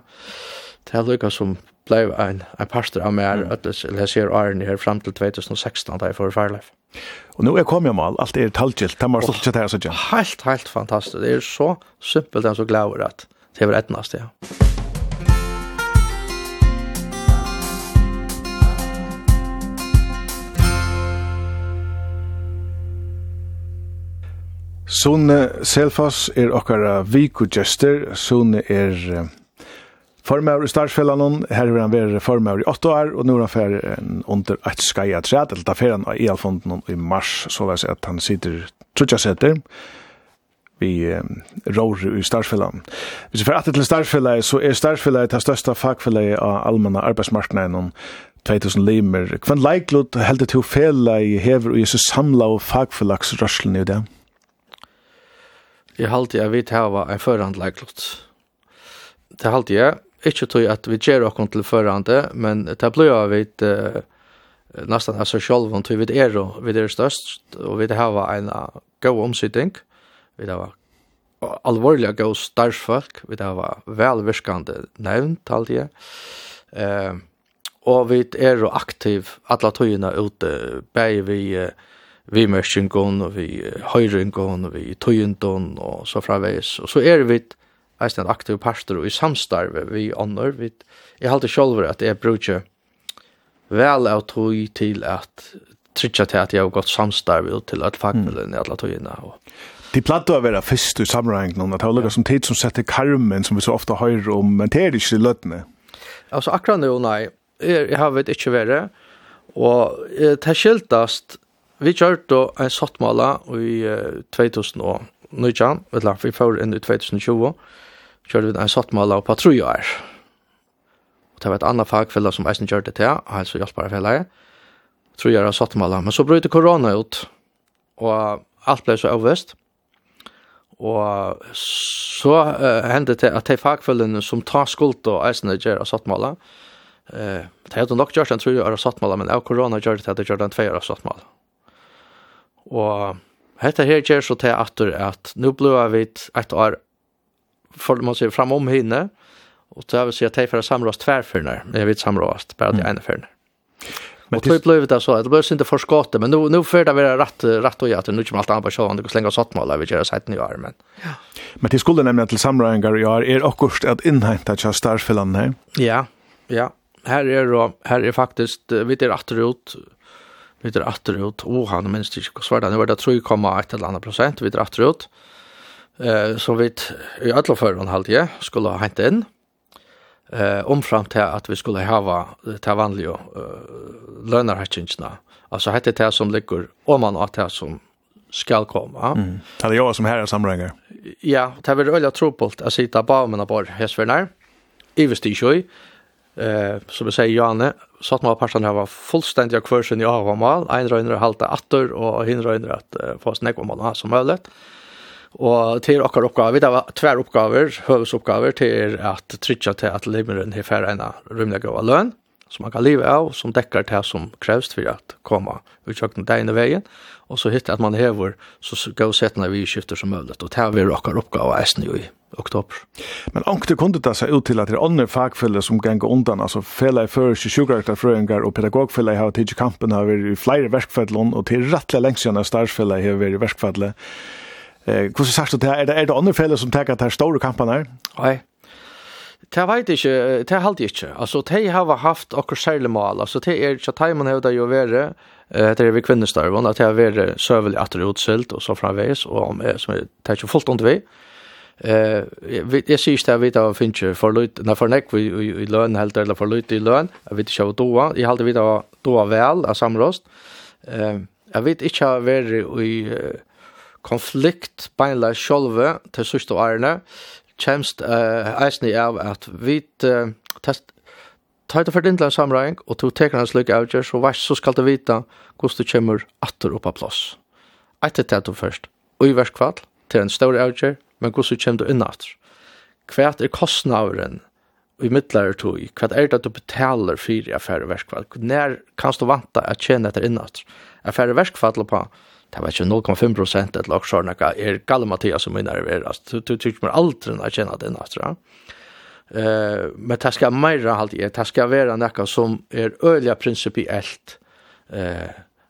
er 0.94 1.08
lykka 1.08 1.32
som 1.34 1.58
blei 1.90 2.06
en, 2.22 2.44
en 2.60 2.70
pastor 2.70 3.06
av 3.06 3.16
meg, 3.18 3.46
mm. 3.46 3.54
eller 3.56 4.04
jeg 4.04 4.12
ser 4.14 4.34
Arne 4.36 4.68
her 4.68 4.78
fram 4.78 5.02
til 5.02 5.16
2016 5.18 5.98
da 5.98 6.12
jeg 6.12 6.20
får 6.20 6.36
farleif. 6.36 6.72
Og 7.38 7.46
nå 7.46 7.56
er 7.58 7.68
kom 7.70 7.86
jeg 7.86 7.98
mal, 7.98 8.18
alt 8.22 8.38
er 8.38 8.54
talgilt, 8.54 8.98
det 9.00 9.10
må 9.10 9.22
stått 9.24 9.44
ikke 9.44 9.56
det 9.58 9.66
her, 9.66 9.74
så? 9.74 9.98
Helt, 10.10 10.46
helt 10.48 10.72
fantastisk, 10.72 11.22
det 11.24 11.36
er 11.38 11.46
så 11.46 11.76
simpelt, 12.02 12.44
det 12.44 12.54
er 12.54 12.60
så 12.62 12.68
glæver 12.70 13.06
at 13.06 13.30
det 13.58 13.66
er 13.68 13.78
etnast, 13.78 14.18
ja. 14.18 14.30
Sone 24.90 25.38
Selfoss 25.61 26.32
er 26.34 26.49
okkara 26.56 27.03
vikugjester. 27.06 28.07
Sone 28.18 28.64
er 28.66 28.95
formar 30.26 30.66
i 30.66 30.70
Starsfellanon. 30.70 31.44
Her 31.53 31.70
er 31.70 31.78
han 31.84 31.94
være 31.94 32.22
formar 32.24 32.64
i 32.64 32.66
8 32.68 32.90
år, 32.90 33.14
og 33.14 33.30
nå 33.30 33.38
er 33.38 33.45
han 33.45 33.53
fer 33.53 33.78
under 34.26 34.57
et 34.66 34.82
skaja 34.82 35.22
træt, 35.22 35.53
eller 35.53 35.68
da 35.68 35.78
fer 35.78 35.94
han 35.94 36.10
i 36.18 36.30
Alfonden 36.30 36.82
i 36.90 36.98
mars, 36.98 37.45
så 37.53 37.70
det 37.70 37.84
at 37.86 38.10
han 38.10 38.20
sitter 38.20 38.66
trutja 38.98 39.22
setter 39.22 39.61
vi 40.80 41.11
um, 41.11 41.41
rår 41.68 42.06
i 42.18 42.24
Starsfellan. 42.24 42.82
Hvis 43.30 43.41
vi 43.41 43.45
fer 43.49 43.57
atter 43.57 43.76
til 43.76 43.86
Starsfellan, 43.86 44.44
så 44.44 44.61
er 44.64 44.74
Starsfellan 44.74 45.28
det 45.28 45.41
største 45.44 45.76
fagfellan 45.76 46.38
av 46.40 46.61
allmenna 46.70 47.03
arbeidsmarknaden 47.03 47.91
2000 48.48 48.86
limer. 48.88 49.36
Hvem 49.44 49.60
leiklod 49.60 50.16
heldur 50.24 50.48
til 50.48 50.64
fela 50.64 51.18
i 51.20 51.36
hever 51.38 51.76
og 51.76 51.82
jesu 51.82 51.98
samla 52.07 52.48
og 52.56 52.64
fagfellagsrørslen 52.64 53.76
i 53.76 53.84
det? 53.84 53.99
Ja. 53.99 54.19
Jeg 56.00 56.14
halte 56.14 56.38
jeg 56.40 56.52
vidt 56.54 56.72
hava 56.72 57.04
en 57.12 57.20
førhandleiklott. 57.20 58.04
Det 59.36 59.52
halte 59.52 59.76
jeg, 59.76 59.98
ikke 60.24 60.48
tog 60.52 60.68
at 60.72 60.88
vi 60.88 60.96
gjør 60.96 61.26
okkur 61.28 61.50
til 61.52 61.66
førhande, 61.68 62.22
men 62.32 62.64
det 62.72 62.92
blir 62.96 63.12
jeg 63.12 63.32
vidt 63.34 63.66
uh, 63.68 64.00
nesten 64.88 65.20
av 65.20 65.28
seg 65.28 65.44
selv, 65.44 65.76
om 65.76 65.84
vi 65.84 66.08
er, 66.16 66.36
vi 66.64 66.76
er 66.76 66.92
størst, 66.92 67.60
og 67.60 67.82
vi 67.82 67.90
hava 67.92 68.30
en 68.38 68.48
god 69.04 69.24
omsitting, 69.28 69.74
vi 70.40 70.48
hava 70.48 70.72
alvorliga 71.68 72.14
god 72.16 72.36
starfsfolk, 72.36 73.24
vi 73.28 73.40
hava 73.40 73.82
velvirkande 73.88 74.86
nevnt, 75.04 75.44
halte 75.52 75.82
jeg. 75.82 75.92
Uh, 76.76 77.20
og 77.88 78.08
vi 78.12 78.24
er 78.40 78.64
aktiv 78.72 79.36
alle 79.52 79.76
tøyina 79.76 80.16
ute, 80.16 80.84
bare 80.96 81.28
vi 81.28 81.42
uh, 81.60 81.72
vi 82.32 82.46
mørkingon 82.50 83.24
og 83.26 83.36
vi 83.38 83.48
høyringon 83.94 84.68
og 84.70 84.76
vi 84.76 84.94
tøyendon, 85.02 85.74
og 85.82 86.06
så 86.10 86.22
fraveis. 86.24 86.78
Og 86.84 86.92
så 86.92 87.02
er 87.02 87.26
vi 87.30 87.42
eisen 88.00 88.24
en 88.24 88.32
aktiv 88.32 88.60
parster, 88.62 89.00
og 89.00 89.08
i 89.08 89.14
samstarve 89.14 89.88
vi 89.90 90.10
ånder. 90.14 90.54
Vi, 90.60 90.72
jeg 91.20 91.32
halte 91.32 91.50
sjolver 91.52 91.90
at 91.90 92.04
jeg 92.06 92.20
bruker 92.22 92.64
vel 93.70 94.08
av 94.10 94.26
tøy 94.30 94.68
til 94.78 95.04
at 95.06 95.52
trykja 96.00 96.26
til 96.30 96.42
at 96.42 96.54
jeg 96.54 96.64
har 96.64 96.72
gått 96.74 96.90
samstarve 96.90 97.52
og 97.54 97.66
til 97.70 97.84
at 97.84 97.98
fagmiddelen 98.00 98.56
i 98.56 98.62
alle 98.62 98.78
Og, 99.26 99.36
De 99.94 100.02
platt 100.02 100.30
å 100.30 100.40
være 100.42 100.62
først 100.62 101.02
i 101.02 101.06
sammenhengen, 101.06 101.74
at 101.74 101.82
det 101.82 102.04
var 102.04 102.10
som 102.10 102.24
tid 102.24 102.46
som 102.46 102.56
setter 102.56 102.84
karmen, 102.84 103.44
som 103.44 103.58
vi 103.58 103.66
så 103.66 103.74
ofte 103.74 103.98
høyre 103.98 104.32
om, 104.32 104.56
men 104.58 104.70
det 104.70 104.82
er 104.82 104.96
ikke 104.96 105.18
i 105.18 105.20
løttene. 105.20 105.64
Altså 106.32 106.52
akkurat 106.52 106.80
nå, 106.80 106.94
nei, 107.02 107.28
jeg 107.60 107.98
har 107.98 108.14
vet 108.14 108.30
ikke 108.30 108.54
vært, 108.54 108.94
og 109.58 109.98
det 110.14 110.56
skiltast 110.56 111.40
Vi 111.80 111.94
kjørte 111.96 112.42
en 112.60 112.72
sottmåla 112.76 113.38
i 113.56 113.86
2019, 114.36 115.86
vet 115.94 116.04
du, 116.04 116.10
vi 116.26 116.32
får 116.36 116.60
inn 116.60 116.76
i 116.76 116.82
2020, 116.84 117.54
kjørte 118.28 118.50
vi 118.50 118.60
en 118.60 118.72
sottmåla 118.72 119.22
på 119.24 119.36
tre 119.40 119.54
år. 119.64 119.94
Og 121.32 121.40
det 121.40 121.54
var 121.54 121.62
et 121.62 121.70
annet 121.70 121.88
fagfelle 121.88 122.34
som 122.36 122.52
eisen 122.52 122.68
kjørte 122.68 122.92
til, 123.00 123.22
altså 123.24 123.62
hjelpbarefelle, 123.62 124.26
tror 125.16 125.32
jeg 125.32 125.48
har 125.48 125.56
sottmåla, 125.56 126.02
men 126.04 126.12
så 126.12 126.28
brøyte 126.28 126.52
korona 126.52 126.98
ut, 127.00 127.22
og 128.04 128.44
alt 128.68 128.84
ble 128.84 129.00
så 129.00 129.16
avvist. 129.16 129.56
Og 130.84 131.40
så 131.56 132.36
uh, 132.60 132.92
hendte 132.92 133.16
det 133.20 133.32
at 133.32 133.48
de 133.48 133.60
fagfølgene 133.60 134.20
som 134.24 134.44
tar 134.44 134.68
skuld 134.68 135.08
og 135.08 135.24
eisene 135.28 135.56
gjør 135.56 135.80
av 135.86 135.94
sattmålet, 135.96 136.52
uh, 137.16 137.44
det 137.48 137.76
hadde 137.80 137.96
nok 137.96 138.12
gjort 138.16 138.36
en 138.36 138.44
tror 138.44 138.60
jeg 138.60 138.68
av 138.68 138.80
sattmålet, 138.84 139.24
men 139.24 139.32
av 139.32 139.48
korona 139.48 139.80
gjør 139.80 140.04
det 140.04 140.12
at 140.12 140.20
de 140.20 140.28
gjør 140.28 140.44
den 140.44 140.52
tvei 140.52 140.68
av 140.68 140.84
sattmålet. 140.84 141.24
Og 142.70 143.18
hetta 143.62 143.84
her 143.84 144.02
gjør 144.06 144.22
så 144.22 144.38
til 144.40 144.54
atur 144.54 144.94
at 144.96 145.34
nu 145.36 145.52
blua 145.52 145.88
vi 145.94 146.06
et 146.08 146.54
år 146.54 146.80
for 147.78 148.02
man 148.02 148.16
ser 148.18 148.32
framom 148.34 148.68
hinne, 148.68 149.10
og 149.70 149.86
så 149.88 150.06
vil 150.08 150.16
si 150.16 150.26
at 150.26 150.38
de 150.38 150.48
får 150.50 150.66
samrås 150.66 150.98
tverfyrner, 150.98 151.68
jeg 151.74 151.88
vil 151.88 151.98
samrås, 151.98 152.50
bare 152.58 152.76
til 152.78 152.88
ene 152.90 153.04
fyrner. 153.06 153.30
Men 154.30 154.41
det 154.46 154.60
blev 154.64 154.88
det 154.88 155.00
så, 155.02 155.22
det 155.24 155.30
blev 155.30 155.44
inte 155.52 155.66
förskott, 155.66 156.14
men 156.20 156.32
nu 156.32 156.50
nu 156.50 156.64
för 156.64 156.86
det 156.86 156.94
vara 156.94 157.18
rätt 157.18 157.44
rätt 157.44 157.82
och 157.82 157.90
jag 157.90 158.00
att 158.00 158.08
nu 158.08 158.24
kommer 158.24 158.52
allt 158.52 158.64
på 158.64 158.72
sjön 158.72 159.00
och 159.00 159.12
slänga 159.12 159.32
sått 159.32 159.54
mål 159.54 159.80
vi 159.80 159.86
gör 159.86 160.04
så 160.04 160.16
här 160.16 160.36
i 160.36 160.40
år 160.40 160.56
men. 160.58 160.74
Ja. 161.04 161.10
Men 161.56 161.70
det 161.70 161.80
skulle 161.80 162.04
nämna 162.04 162.28
till 162.28 162.40
samröringar 162.40 163.00
i 163.00 163.06
år 163.06 163.26
är 163.26 163.44
också 163.44 163.88
att 163.88 164.06
inhämta 164.06 164.56
just 164.58 164.78
starfällan 164.78 165.36
här. 165.36 165.54
Ja. 165.78 166.06
Ja. 166.48 166.74
Här 167.04 167.26
är 167.26 167.46
då 167.46 167.72
här 167.84 168.02
är 168.02 168.12
faktiskt 168.12 168.72
vi 168.72 168.96
det 168.96 169.10
rätt 169.10 169.32
ut 169.32 169.76
vi 170.61 170.72
er 170.73 170.86
atterut, 170.88 171.45
og 171.48 171.64
oh, 171.64 171.68
han 171.72 171.90
minst 171.91 172.18
ikke 172.19 172.40
hva 172.40 172.45
svært, 172.45 172.68
nå 172.68 172.80
var 172.80 172.90
det 172.90 172.99
3,1 173.02 173.76
eller 173.76 173.90
annet 173.90 174.06
prosent, 174.06 174.44
vi 174.44 174.52
er 174.52 174.61
atterut, 174.64 175.07
eh, 175.99 176.36
så 176.38 176.56
vi 176.60 176.72
i 177.26 177.31
alle 177.31 177.56
føren 177.56 177.91
jeg 178.07 178.27
skulle 178.41 178.76
ha 178.76 178.81
hentet 178.84 179.07
inn, 179.07 179.26
eh, 180.34 180.61
omfram 180.65 181.06
til 181.06 181.26
at 181.26 181.49
vi 181.49 181.56
skulle 181.56 181.86
hava 181.86 182.36
til 182.45 182.76
vanlige 182.76 183.15
uh, 183.15 184.26
lønnerhettingene, 184.26 185.18
altså 185.52 185.72
hette 185.72 185.91
det 185.91 186.14
som 186.14 186.30
ligger, 186.30 186.68
og 186.86 186.99
man 186.99 187.15
har 187.15 187.31
det 187.36 187.52
som 187.52 187.80
skal 188.30 188.65
komme. 188.65 188.99
Mm. 188.99 189.40
Det 189.61 189.68
är 189.68 189.73
jo 189.73 189.94
som 189.94 190.06
her 190.06 190.18
er 190.18 190.26
samlingar. 190.26 190.72
Ja, 191.22 191.53
det 191.57 191.72
er 191.72 191.76
veldig 191.76 191.94
öliga 191.94 192.11
tropult 192.11 192.61
att 192.61 192.73
sitta 192.73 193.03
bara 193.03 193.27
med 193.27 193.38
några 193.40 193.45
bar 193.45 194.27
i 194.95 195.06
vestisjøy, 195.07 195.64
eh 196.40 196.82
som 196.88 197.06
vi 197.06 197.11
säger 197.11 197.36
Janne 197.36 197.74
så 198.02 198.16
att 198.16 198.22
man 198.22 198.36
passan 198.36 198.64
här 198.64 198.74
var 198.74 198.86
fullständiga 198.86 199.61
kursen 199.61 200.02
i 200.02 200.06
avamal 200.06 200.68
en 200.70 200.90
rönner 200.90 201.16
halta 201.16 201.48
attor 201.48 201.91
och 201.91 202.26
hin 202.26 202.44
rönner 202.44 202.70
att 202.70 202.95
uh, 203.03 203.18
få 203.20 203.36
snägg 203.36 203.60
om 203.60 203.68
man 203.68 203.95
som 203.95 204.10
möjligt 204.10 204.48
och 205.32 205.84
till 205.84 206.02
och 206.02 206.26
uppgåvor 206.26 206.60
det 206.60 206.70
var 206.70 206.82
tvär 206.82 207.20
uppgåvor 207.20 207.88
huvuduppgåvor 207.88 208.52
till 208.52 208.99
att 208.99 209.40
trycka 209.40 209.74
till 209.74 209.90
att 209.90 210.07
limren 210.07 210.52
här 210.52 210.64
för 210.64 210.84
en 210.84 211.02
rymliga 211.32 211.82
lön 211.82 212.11
som 212.50 212.64
man 212.64 212.72
kan 212.72 212.84
leva 212.84 213.08
av, 213.08 213.32
som 213.32 213.54
dekkar 213.54 213.86
det 213.90 214.04
som 214.06 214.30
krevs 214.42 214.74
for 214.74 214.88
at 214.90 215.16
komma 215.24 215.60
ut 215.86 215.98
kjøkken 215.98 216.26
deg 216.26 216.44
inn 216.44 216.52
i 216.52 216.58
veien, 216.58 216.86
og 217.30 217.40
så 217.40 217.52
hittar 217.54 217.78
at 217.78 217.84
man 217.84 217.94
hever 217.94 218.36
så 218.60 218.92
gå 218.92 219.12
när 219.36 219.50
vi 219.50 219.66
skifter 219.66 219.96
som 219.96 220.10
mulig, 220.10 220.36
og 220.42 220.50
det 220.50 220.58
er 220.58 220.72
vi 220.72 220.84
råkar 220.84 221.18
oppgave 221.18 221.60
eisen 221.62 221.84
i 221.84 222.10
oktober. 222.38 222.76
Men 223.34 223.44
ankte 223.46 223.76
kunde 223.76 224.00
det 224.00 224.16
seg 224.18 224.30
ut 224.30 224.46
til 224.46 224.60
at 224.60 224.68
det 224.68 224.78
er 224.78 224.86
andre 224.86 225.08
fagfeller 225.08 225.62
som 225.62 225.80
ganger 225.80 226.10
undan, 226.10 226.42
altså 226.42 226.62
fela 226.62 227.04
i 227.04 227.08
først 227.08 227.46
i 227.46 227.50
sjukrektarfrøyngar 227.50 228.46
og 228.46 228.54
pedagogfella 228.54 229.14
i 229.14 229.20
hava 229.20 229.32
tidsi 229.32 229.56
kampen 229.56 229.92
har 229.92 230.06
vært 230.10 230.34
i 230.34 230.36
flere 230.36 230.72
verkfellon, 230.72 231.34
og 231.34 231.46
til 231.46 231.70
rettelig 231.70 232.02
lengst 232.02 232.24
siden 232.24 232.38
av 232.38 232.46
har 232.46 233.20
vært 233.20 233.38
i 233.38 233.42
verkfellet. 233.42 233.94
Eh, 234.86 235.12
hur 235.18 235.26
sagt 235.26 235.52
du 235.52 235.58
det? 235.58 235.68
är 235.68 235.86
det, 235.86 235.94
är 235.94 236.06
det 236.06 236.14
andra 236.14 236.34
fellet 236.34 236.60
som 236.60 236.72
tenker 236.72 236.94
att 236.94 237.00
det 237.00 237.06
er 237.06 237.10
store 237.10 237.40
Nej. 238.18 238.42
Det 239.50 239.66
vet 239.66 239.90
jeg 239.90 239.98
ikke, 239.98 240.44
det 240.46 240.62
halte 240.62 240.84
jeg 240.84 240.92
ikke. 240.94 241.14
Altså, 241.18 241.42
de 241.42 241.68
har 241.74 241.96
haft 242.04 242.36
akkur 242.38 242.56
særlig 242.56 242.90
mål. 242.94 243.22
Altså, 243.22 243.40
det 243.40 243.56
er 243.58 243.78
ikke 243.78 243.94
at 243.96 244.02
de 244.14 244.30
hevda 244.30 244.52
jo 244.54 244.68
være, 244.70 245.14
det 245.50 245.82
er 245.82 245.92
vi 245.92 246.02
kvinnestarven, 246.06 246.68
at 246.70 246.78
det 246.78 246.86
har 246.86 246.94
vært 246.94 247.42
søvelig 247.42 247.80
atter 247.82 248.06
utsilt 248.06 248.54
og 248.54 248.62
så 248.62 248.76
framveis, 248.78 249.26
og 249.26 249.48
om, 249.48 249.64
som 249.82 249.96
er, 249.96 250.06
det 250.06 250.30
er 250.30 250.38
ikke 250.38 250.52
fullt 250.52 250.70
under 250.70 250.86
vi. 250.86 251.00
Eh, 251.80 252.24
jeg 252.44 253.00
sier 253.00 253.16
ikke 253.16 253.26
det, 253.26 253.34
jeg 253.34 253.42
vet 253.46 253.58
at 253.58 253.70
vi 253.72 253.80
finner 253.80 253.96
ikke 253.96 254.20
for 254.20 254.36
løyt, 254.36 254.60
nei, 254.68 254.76
for 254.76 254.92
nekk 254.92 255.14
i 255.16 255.68
løn, 255.72 255.96
helt 255.96 256.18
eller 256.20 256.36
for 256.36 256.52
løyt 256.52 256.74
i 256.76 256.82
løn, 256.84 257.10
jeg 257.30 257.40
vet 257.40 257.54
ikke 257.54 257.68
av 257.70 257.76
doa, 257.80 258.08
jeg 258.20 258.28
halte 258.28 258.48
vi 258.48 258.56
av 258.60 258.74
doa 259.08 259.26
vel, 259.32 259.64
av 259.64 259.78
samrost. 259.80 260.28
Eh, 260.88 261.22
jeg 261.54 261.66
vet 261.66 261.86
ikke 261.88 262.10
av 262.18 262.28
vært 262.28 262.82
i 262.84 262.94
konflikt, 264.06 264.90
beinleis 265.00 265.40
sjolve, 265.40 265.98
til 266.16 266.28
sørste 266.28 266.56
årene, 266.56 267.00
eh, 267.00 267.39
kjemst 267.60 268.02
uh, 268.02 268.56
eisen 268.64 268.88
i 268.90 268.95
av 268.98 269.19
at 269.22 269.48
vi 269.52 269.81
uh, 270.07 270.31
test 270.65 270.94
tar 271.69 271.86
det 271.86 271.94
for 271.94 272.02
din 272.02 272.18
til 272.18 272.31
samreing, 272.34 272.80
og 272.88 272.98
to 272.98 273.11
teker 273.14 273.38
hans 273.38 273.53
lykke 273.53 273.76
avgjør, 273.76 274.06
så 274.06 274.22
vers 274.23 274.41
så 274.41 274.57
skal 274.57 274.73
du 274.73 274.81
vite 274.88 275.22
hvordan 275.61 275.77
du 275.77 275.91
kommer 275.91 276.26
atter 276.45 276.73
opp 276.73 276.90
av 276.90 276.98
plass. 276.98 277.19
Etter 278.06 278.26
det 278.26 278.41
du 278.48 278.56
først, 278.57 278.90
og 279.22 279.30
i 279.30 279.38
verskvall, 279.38 279.77
til 280.10 280.26
en 280.26 280.34
større 280.34 280.64
avgjør, 280.65 280.98
men 281.22 281.34
hvordan 281.36 281.60
du 281.60 281.64
kommer 281.64 281.84
du 281.84 281.91
inn 281.94 282.06
atter. 282.06 282.34
Hva 283.10 283.30
er 283.30 283.53
kostnaderen 283.53 284.41
i 285.02 285.10
midtlare 285.14 285.53
tog? 285.57 285.81
Hva 285.98 286.10
er 286.14 286.30
det 286.31 286.41
du 286.45 286.49
betaler 286.53 287.19
for 287.22 287.49
i 287.49 287.56
affære 287.56 287.90
verskvall? 287.90 288.26
Når 288.36 288.80
kan 288.98 289.18
du 289.19 289.26
vante 289.30 289.64
at 289.65 289.81
tjene 289.86 290.10
etter 290.10 290.26
inn 290.26 290.41
atter? 290.41 290.65
Affære 291.07 291.38
verskvall 291.38 291.86
på, 291.86 292.03
det 292.50 292.62
var 292.64 292.74
ikke 292.74 292.90
0,5 292.90 293.36
prosent 293.38 293.78
et 293.78 293.90
laksjørnaka 293.92 294.54
er 294.58 294.82
Galle 294.90 295.06
Mathias 295.06 295.46
som 295.46 295.54
minner 295.54 295.84
er 295.86 296.08
altså 296.08 296.42
du 296.42 296.56
tykker 296.56 296.88
meg 296.88 296.96
aldri 296.98 297.36
når 297.36 297.50
jeg 297.50 297.60
kjenner 297.60 297.82
det, 297.82 297.94
altså 298.00 298.36
Eh 299.30 299.92
men 299.96 300.18
det 300.18 300.34
skal 300.34 300.52
mer 300.52 300.82
halt 300.98 301.12
det 301.14 301.46
skal 301.46 301.70
være 301.70 301.98
noe 302.02 302.26
som 302.26 302.64
er 302.72 302.96
øyelig 303.04 303.38
prinsipielt 303.38 304.40
eh 304.90 305.30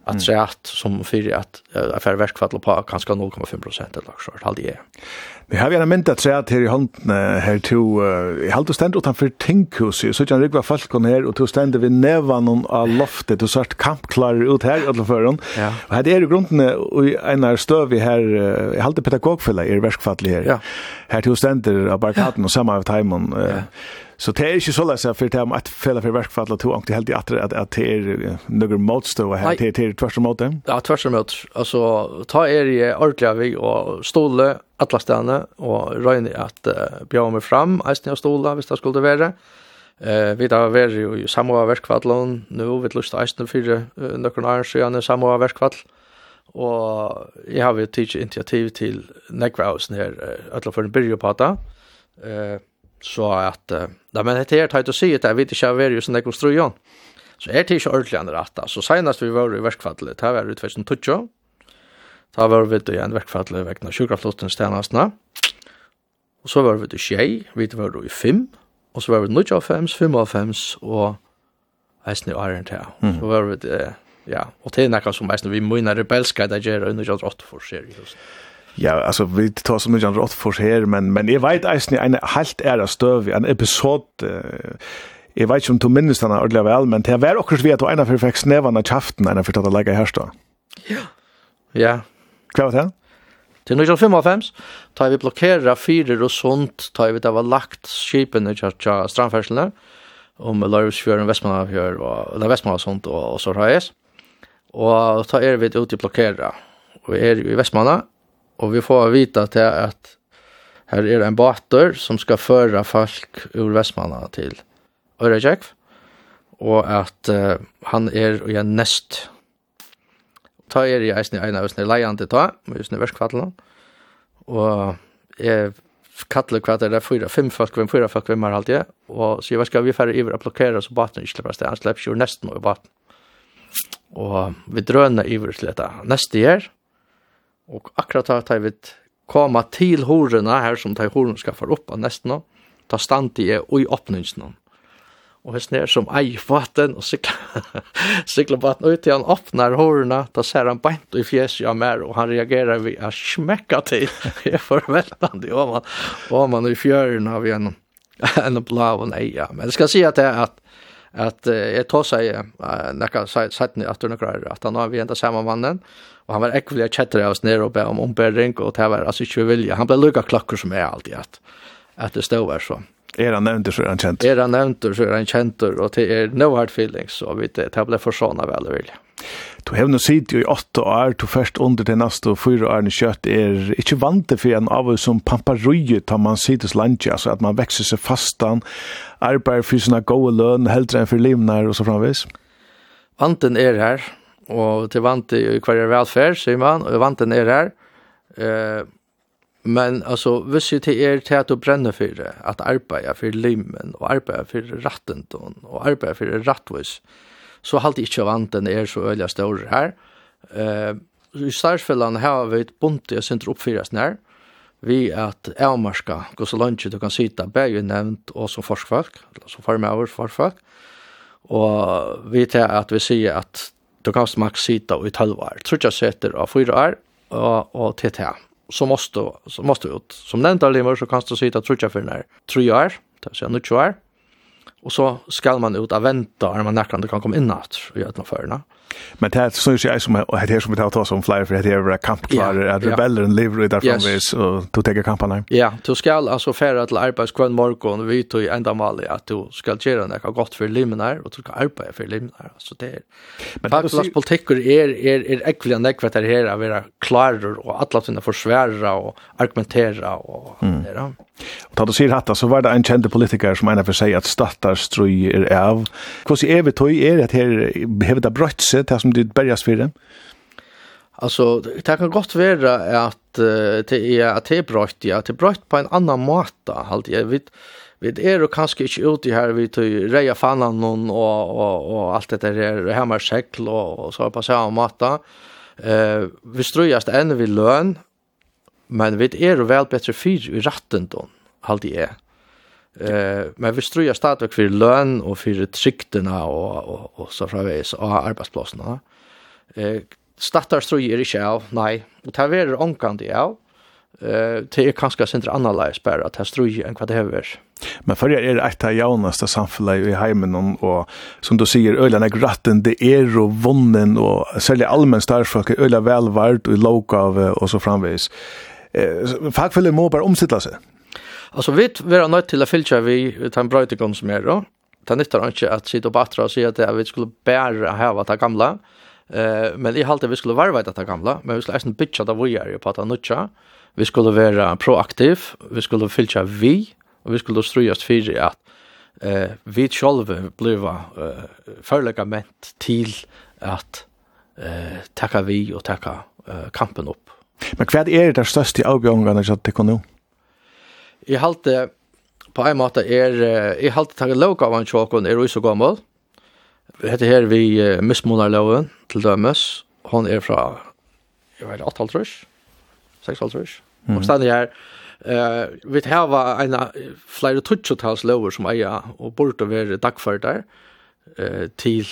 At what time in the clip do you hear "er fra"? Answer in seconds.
360.27-360.79